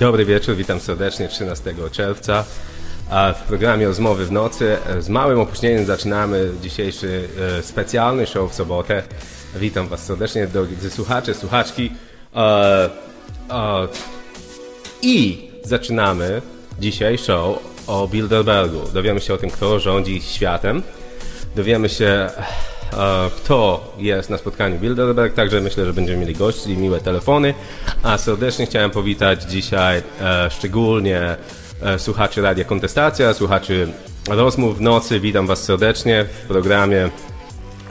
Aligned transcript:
Dobry 0.00 0.24
wieczór, 0.24 0.56
witam 0.56 0.80
serdecznie 0.80 1.28
13 1.28 1.74
czerwca. 1.92 2.44
W 3.10 3.42
programie 3.48 3.86
Rozmowy 3.86 4.26
w 4.26 4.32
nocy 4.32 4.76
z 5.00 5.08
małym 5.08 5.40
opóźnieniem 5.40 5.86
zaczynamy 5.86 6.50
dzisiejszy 6.62 7.28
e, 7.58 7.62
specjalny 7.62 8.26
show 8.26 8.52
w 8.52 8.54
sobotę. 8.54 9.02
Witam 9.56 9.88
Was 9.88 10.04
serdecznie, 10.04 10.46
drodzy 10.46 10.90
słuchacze, 10.90 11.34
słuchaczki. 11.34 11.92
E, 12.36 12.90
e, 13.50 13.88
I 15.02 15.48
zaczynamy 15.64 16.42
dzisiaj 16.80 17.18
show 17.18 17.58
o 17.86 18.08
Bilderbergu. 18.08 18.80
Dowiemy 18.94 19.20
się 19.20 19.34
o 19.34 19.36
tym, 19.36 19.50
kto 19.50 19.80
rządzi 19.80 20.22
światem. 20.22 20.82
Dowiemy 21.56 21.88
się, 21.88 22.30
kto 23.36 23.94
jest 23.98 24.30
na 24.30 24.38
spotkaniu 24.38 24.78
Bilderberg, 24.78 25.34
także 25.34 25.60
myślę, 25.60 25.84
że 25.84 25.92
będziemy 25.92 26.18
mieli 26.18 26.34
gości 26.34 26.70
i 26.70 26.76
miłe 26.76 27.00
telefony. 27.00 27.54
A 28.02 28.18
serdecznie 28.18 28.66
chciałem 28.66 28.90
powitać 28.90 29.42
dzisiaj 29.42 30.02
szczególnie 30.50 31.36
E, 31.82 31.98
słuchaczy 31.98 32.42
Radia 32.42 32.64
Kontestacja, 32.64 33.34
słuchaczy 33.34 33.88
rozmów 34.28 34.78
w 34.78 34.80
nocy. 34.80 35.20
Witam 35.20 35.46
Was 35.46 35.62
serdecznie 35.62 36.24
w 36.24 36.46
programie 36.46 37.10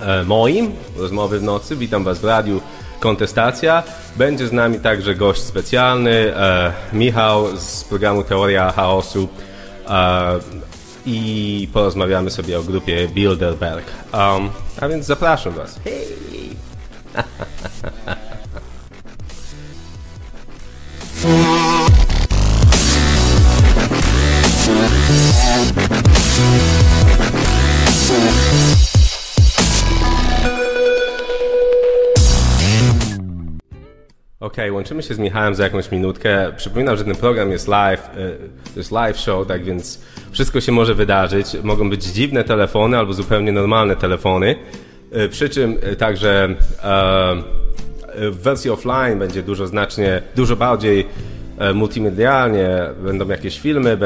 e, 0.02 0.24
moim, 0.24 0.72
Rozmowy 0.98 1.40
w 1.40 1.44
nocy. 1.44 1.76
Witam 1.76 2.04
Was 2.04 2.20
w 2.20 2.24
Radiu 2.24 2.62
Kontestacja. 3.00 3.84
Będzie 4.16 4.48
z 4.48 4.52
nami 4.52 4.80
także 4.80 5.16
gość 5.16 5.42
specjalny, 5.42 6.36
e, 6.36 6.74
Michał 6.94 7.58
z 7.58 7.84
programu 7.84 8.24
Teoria 8.24 8.72
Chaosu 8.72 9.28
i 11.06 11.70
porozmawiamy 11.74 12.30
sobie 12.30 12.60
o 12.60 12.64
grupie 12.64 13.08
Bilderberg. 13.08 13.86
Um, 14.14 14.50
a 14.82 14.88
więc 14.88 15.06
zapraszam 15.06 15.54
Was. 15.54 15.80
Hej! 15.84 16.56
Okej, 34.48 34.66
okay, 34.66 34.74
łączymy 34.74 35.04
się 35.04 35.14
z 35.14 35.20
Michałem 35.20 35.56
za 35.56 35.64
jakąś 35.64 35.92
minutkę. 35.92 36.54
Przypominam, 36.58 36.98
że 36.98 37.06
ten 37.06 37.16
program 37.16 37.52
jest 37.52 37.68
live, 37.68 38.10
e, 38.10 38.14
to 38.74 38.80
jest 38.80 38.92
live 38.92 39.18
show, 39.18 39.48
tak 39.48 39.64
więc 39.64 40.02
wszystko 40.32 40.62
się 40.62 40.72
może 40.72 40.96
wydarzyć. 40.96 41.48
Mogą 41.64 41.90
być 41.90 42.04
dziwne 42.04 42.44
telefony 42.44 42.98
albo 42.98 43.14
zupełnie 43.14 43.52
normalne 43.52 43.96
telefony. 43.96 44.56
E, 45.12 45.30
przy 45.30 45.50
czym 45.50 45.78
e, 45.82 45.96
także 45.96 46.56
w 48.16 48.38
wersji 48.42 48.72
offline 48.72 49.20
będzie 49.20 49.44
dużo 49.44 49.68
znacznie, 49.68 50.22
dużo 50.36 50.56
bardziej 50.56 51.06
multimedialnie, 51.74 52.80
będą 53.04 53.28
jakieś 53.28 53.60
filmy, 53.60 53.98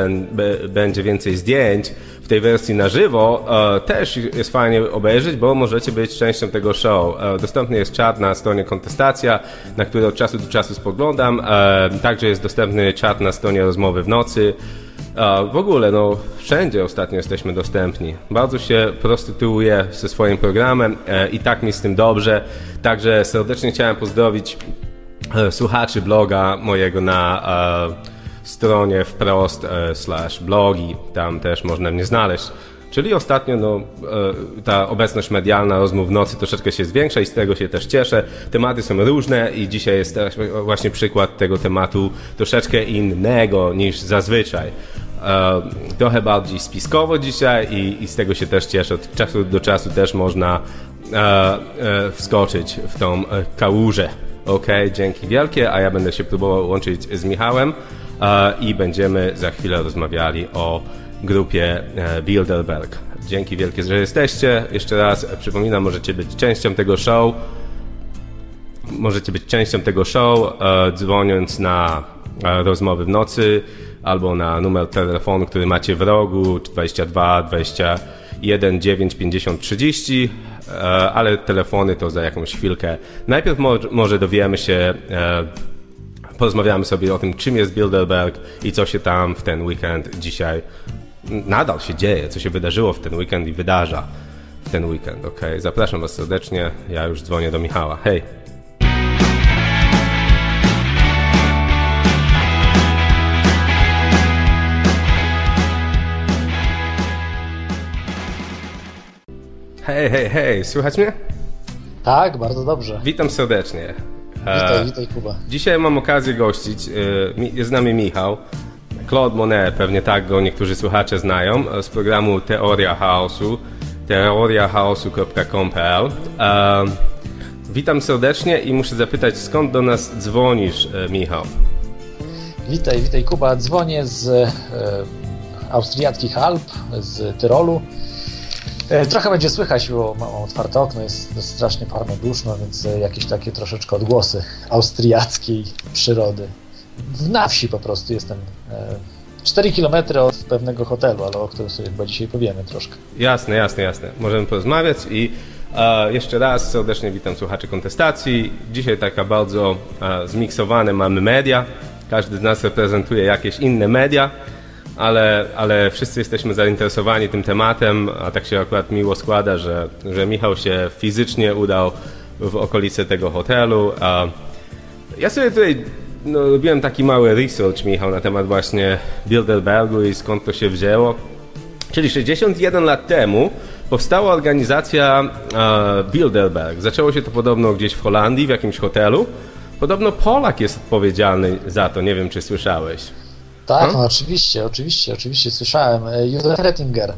będzie 0.69 1.03
więcej 1.03 1.37
zdjęć 1.37 1.91
tej 2.31 2.41
wersji 2.41 2.75
na 2.75 2.89
żywo 2.89 3.45
e, 3.75 3.79
też 3.79 4.17
jest 4.17 4.51
fajnie 4.51 4.91
obejrzeć, 4.91 5.35
bo 5.35 5.55
możecie 5.55 5.91
być 5.91 6.17
częścią 6.17 6.49
tego 6.49 6.73
show. 6.73 7.15
E, 7.21 7.37
dostępny 7.37 7.77
jest 7.77 7.91
czat 7.93 8.19
na 8.19 8.35
stronie 8.35 8.63
Kontestacja, 8.63 9.39
na 9.77 9.85
który 9.85 10.07
od 10.07 10.15
czasu 10.15 10.39
do 10.39 10.47
czasu 10.47 10.73
spoglądam. 10.73 11.39
E, 11.39 11.89
także 12.01 12.27
jest 12.27 12.41
dostępny 12.41 12.93
czat 12.93 13.21
na 13.21 13.31
stronie 13.31 13.61
Rozmowy 13.61 14.03
w 14.03 14.07
nocy. 14.07 14.53
W 15.51 15.57
ogóle, 15.57 15.91
no, 15.91 16.17
wszędzie 16.37 16.83
ostatnio 16.83 17.17
jesteśmy 17.17 17.53
dostępni. 17.53 18.15
Bardzo 18.29 18.59
się 18.59 18.93
prostytuuję 19.01 19.85
ze 19.91 20.09
swoim 20.09 20.37
programem 20.37 20.97
i 21.31 21.39
tak 21.39 21.63
mi 21.63 21.73
z 21.73 21.81
tym 21.81 21.95
dobrze. 21.95 22.43
Także 22.81 23.25
serdecznie 23.25 23.71
chciałem 23.71 23.95
pozdrowić 23.95 24.57
słuchaczy 25.49 26.01
bloga 26.01 26.57
mojego 26.57 27.01
na 27.01 27.41
stronie 28.43 29.05
wprost 29.05 29.65
e, 29.65 29.95
slash 29.95 30.39
blogi, 30.39 30.95
tam 31.13 31.39
też 31.39 31.63
można 31.63 31.91
mnie 31.91 32.05
znaleźć. 32.05 32.51
Czyli 32.91 33.13
ostatnio 33.13 33.57
no, 33.57 33.81
e, 34.57 34.61
ta 34.63 34.89
obecność 34.89 35.31
medialna 35.31 35.79
rozmów 35.79 36.07
w 36.07 36.11
nocy 36.11 36.37
troszeczkę 36.37 36.71
się 36.71 36.85
zwiększa 36.85 37.21
i 37.21 37.25
z 37.25 37.33
tego 37.33 37.55
się 37.55 37.69
też 37.69 37.85
cieszę. 37.85 38.23
Tematy 38.51 38.81
są 38.81 39.05
różne 39.05 39.51
i 39.51 39.69
dzisiaj 39.69 39.97
jest 39.97 40.19
właśnie 40.63 40.89
przykład 40.89 41.37
tego 41.37 41.57
tematu 41.57 42.11
troszeczkę 42.37 42.83
innego 42.83 43.73
niż 43.73 43.99
zazwyczaj. 43.99 44.71
E, 45.23 45.61
trochę 45.97 46.21
bardziej 46.21 46.59
spiskowo 46.59 47.17
dzisiaj 47.17 47.73
i, 47.73 48.03
i 48.03 48.07
z 48.07 48.15
tego 48.15 48.33
się 48.33 48.47
też 48.47 48.65
cieszę. 48.65 48.95
Od 48.95 49.15
czasu 49.15 49.43
do 49.43 49.59
czasu 49.59 49.89
też 49.89 50.13
można 50.13 50.59
wskoczyć 52.15 52.79
w 52.87 52.99
tą 52.99 53.23
kałużę. 53.57 54.09
Ok, 54.45 54.67
dzięki 54.93 55.27
wielkie, 55.27 55.71
a 55.71 55.81
ja 55.81 55.91
będę 55.91 56.11
się 56.11 56.23
próbował 56.23 56.69
łączyć 56.69 57.17
z 57.17 57.25
Michałem 57.25 57.73
i 58.59 58.75
będziemy 58.75 59.31
za 59.35 59.51
chwilę 59.51 59.83
rozmawiali 59.83 60.47
o 60.53 60.81
grupie 61.23 61.83
e, 61.95 62.21
Bilderberg. 62.21 62.97
Dzięki 63.27 63.57
wielkie, 63.57 63.83
że 63.83 63.95
jesteście. 63.95 64.63
Jeszcze 64.71 64.97
raz 64.97 65.25
przypominam, 65.39 65.83
możecie 65.83 66.13
być 66.13 66.35
częścią 66.35 66.75
tego 66.75 66.97
show. 66.97 67.35
Możecie 68.91 69.31
być 69.31 69.45
częścią 69.45 69.79
tego 69.79 70.05
show, 70.05 70.61
e, 70.61 70.91
dzwoniąc 70.91 71.59
na 71.59 72.03
e, 72.43 72.63
rozmowy 72.63 73.05
w 73.05 73.07
nocy 73.07 73.63
albo 74.03 74.35
na 74.35 74.61
numer 74.61 74.87
telefonu, 74.87 75.45
który 75.45 75.65
macie 75.65 75.95
w 75.95 76.01
rogu 76.01 76.59
22 76.59 77.49
21 78.31 78.81
9 78.81 79.15
50 79.15 79.61
30 79.61 80.29
ale 81.13 81.37
telefony 81.37 81.95
to 81.95 82.09
za 82.09 82.23
jakąś 82.23 82.55
chwilkę. 82.55 82.97
Najpierw 83.27 83.59
może 83.91 84.19
dowiemy 84.19 84.57
się 84.57 84.93
porozmawiamy 86.37 86.85
sobie 86.85 87.13
o 87.13 87.19
tym, 87.19 87.33
czym 87.33 87.57
jest 87.57 87.73
Bilderberg 87.73 88.39
i 88.63 88.71
co 88.71 88.85
się 88.85 88.99
tam 88.99 89.35
w 89.35 89.41
ten 89.41 89.61
weekend 89.61 90.19
dzisiaj 90.19 90.61
nadal 91.29 91.79
się 91.79 91.95
dzieje, 91.95 92.29
co 92.29 92.39
się 92.39 92.49
wydarzyło 92.49 92.93
w 92.93 92.99
ten 92.99 93.15
weekend 93.15 93.47
i 93.47 93.53
wydarza 93.53 94.07
w 94.65 94.69
ten 94.69 94.85
weekend. 94.85 95.25
Ok, 95.25 95.41
zapraszam 95.57 96.01
Was 96.01 96.13
serdecznie. 96.13 96.71
Ja 96.89 97.07
już 97.07 97.21
dzwonię 97.21 97.51
do 97.51 97.59
Michała. 97.59 97.97
Hej. 98.03 98.40
Hej, 109.91 110.09
hej, 110.09 110.29
hej, 110.29 110.65
słychać 110.65 110.97
mnie? 110.97 111.13
Tak, 112.03 112.37
bardzo 112.37 112.65
dobrze. 112.65 113.01
Witam 113.03 113.29
serdecznie. 113.29 113.93
Witaj, 114.35 114.81
e, 114.81 114.85
witaj 114.85 115.07
Kuba. 115.07 115.35
Dzisiaj 115.49 115.79
mam 115.79 115.97
okazję 115.97 116.33
gościć, 116.33 116.87
e, 116.87 116.91
jest 117.53 117.69
z 117.69 117.71
nami 117.71 117.93
Michał, 117.93 118.37
Claude 119.09 119.35
Monet, 119.35 119.75
pewnie 119.75 120.01
tak 120.01 120.27
go 120.27 120.41
niektórzy 120.41 120.75
słuchacze 120.75 121.19
znają, 121.19 121.69
e, 121.69 121.83
z 121.83 121.89
programu 121.89 122.41
Teoria 122.41 122.95
Chaosu, 122.95 123.57
teoriachaosu.com.pl. 124.07 126.11
Witam 127.69 128.01
serdecznie 128.01 128.59
i 128.59 128.73
muszę 128.73 128.95
zapytać, 128.95 129.37
skąd 129.37 129.71
do 129.71 129.81
nas 129.81 130.11
dzwonisz, 130.17 130.87
Michał? 131.09 131.43
Witaj, 132.69 133.01
witaj 133.01 133.23
Kuba. 133.23 133.55
Dzwonię 133.55 134.05
z 134.05 134.49
austriackich 135.71 136.37
Alp, 136.37 136.63
z 136.99 137.37
Tyrolu. 137.37 137.81
E, 138.91 139.05
trochę 139.05 139.29
będzie 139.29 139.49
słychać, 139.49 139.89
bo 139.89 140.15
mam 140.19 140.35
otwarte 140.35 140.79
okno, 140.79 141.01
jest 141.01 141.41
strasznie 141.41 141.85
parno 141.87 142.15
duszno, 142.15 142.57
więc 142.57 142.85
e, 142.85 142.99
jakieś 142.99 143.25
takie 143.25 143.51
troszeczkę 143.51 143.95
odgłosy 143.95 144.43
austriackiej 144.69 145.63
przyrody. 145.93 146.47
Na 147.29 147.47
wsi 147.47 147.69
po 147.69 147.79
prostu 147.79 148.13
jestem. 148.13 148.37
4 149.43 149.69
e, 149.69 149.71
km 149.71 150.17
od 150.17 150.35
pewnego 150.35 150.85
hotelu, 150.85 151.23
ale 151.23 151.33
o 151.33 151.47
którym 151.47 151.69
sobie 151.69 151.89
chyba 151.89 152.05
dzisiaj 152.05 152.27
powiemy 152.27 152.63
troszkę. 152.63 152.95
Jasne, 153.17 153.55
jasne, 153.55 153.83
jasne. 153.83 154.11
Możemy 154.19 154.45
porozmawiać 154.45 154.97
i 155.09 155.31
e, 155.75 156.13
jeszcze 156.13 156.39
raz 156.39 156.71
serdecznie 156.71 157.11
witam 157.11 157.35
słuchaczy 157.35 157.67
kontestacji. 157.67 158.53
Dzisiaj 158.73 158.97
taka 158.97 159.25
bardzo 159.25 159.75
e, 160.01 160.27
zmiksowane 160.27 160.93
mamy 160.93 161.21
media. 161.21 161.65
Każdy 162.09 162.37
z 162.37 162.41
nas 162.41 162.63
reprezentuje 162.63 163.23
jakieś 163.23 163.59
inne 163.59 163.87
media 163.87 164.31
ale, 164.97 165.45
ale 165.55 165.91
wszyscy 165.91 166.19
jesteśmy 166.19 166.53
zainteresowani 166.53 167.29
tym 167.29 167.43
tematem, 167.43 168.09
a 168.21 168.31
tak 168.31 168.45
się 168.45 168.59
akurat 168.59 168.91
miło 168.91 169.15
składa, 169.15 169.57
że, 169.57 169.89
że 170.05 170.25
Michał 170.25 170.57
się 170.57 170.89
fizycznie 170.99 171.55
udał 171.55 171.91
w 172.39 172.55
okolice 172.55 173.05
tego 173.05 173.29
hotelu. 173.29 173.91
A 173.99 174.27
ja 175.17 175.29
sobie 175.29 175.49
tutaj 175.49 175.85
no, 176.25 176.49
robiłem 176.49 176.81
taki 176.81 177.03
mały 177.03 177.35
research, 177.35 177.85
Michał, 177.85 178.11
na 178.11 178.21
temat 178.21 178.47
właśnie 178.47 178.97
Bilderbergu 179.27 180.03
i 180.03 180.13
skąd 180.13 180.45
to 180.45 180.53
się 180.53 180.69
wzięło. 180.69 181.15
Czyli 181.91 182.09
61 182.09 182.83
lat 182.83 183.07
temu 183.07 183.51
powstała 183.89 184.33
organizacja 184.33 185.23
uh, 185.23 186.11
Bilderberg. 186.11 186.81
Zaczęło 186.81 187.11
się 187.11 187.21
to 187.21 187.31
podobno 187.31 187.73
gdzieś 187.73 187.93
w 187.93 188.01
Holandii, 188.01 188.47
w 188.47 188.49
jakimś 188.49 188.77
hotelu. 188.77 189.25
Podobno 189.79 190.11
Polak 190.11 190.61
jest 190.61 190.77
odpowiedzialny 190.77 191.57
za 191.67 191.89
to, 191.89 192.01
nie 192.01 192.15
wiem 192.15 192.29
czy 192.29 192.41
słyszałeś. 192.41 193.20
Tak, 193.65 193.93
no, 193.93 193.99
oczywiście, 193.99 194.65
oczywiście, 194.65 195.13
oczywiście 195.13 195.51
słyszałem. 195.51 196.07
E, 196.07 196.27
Józef 196.27 196.59
Rettinger. 196.59 197.13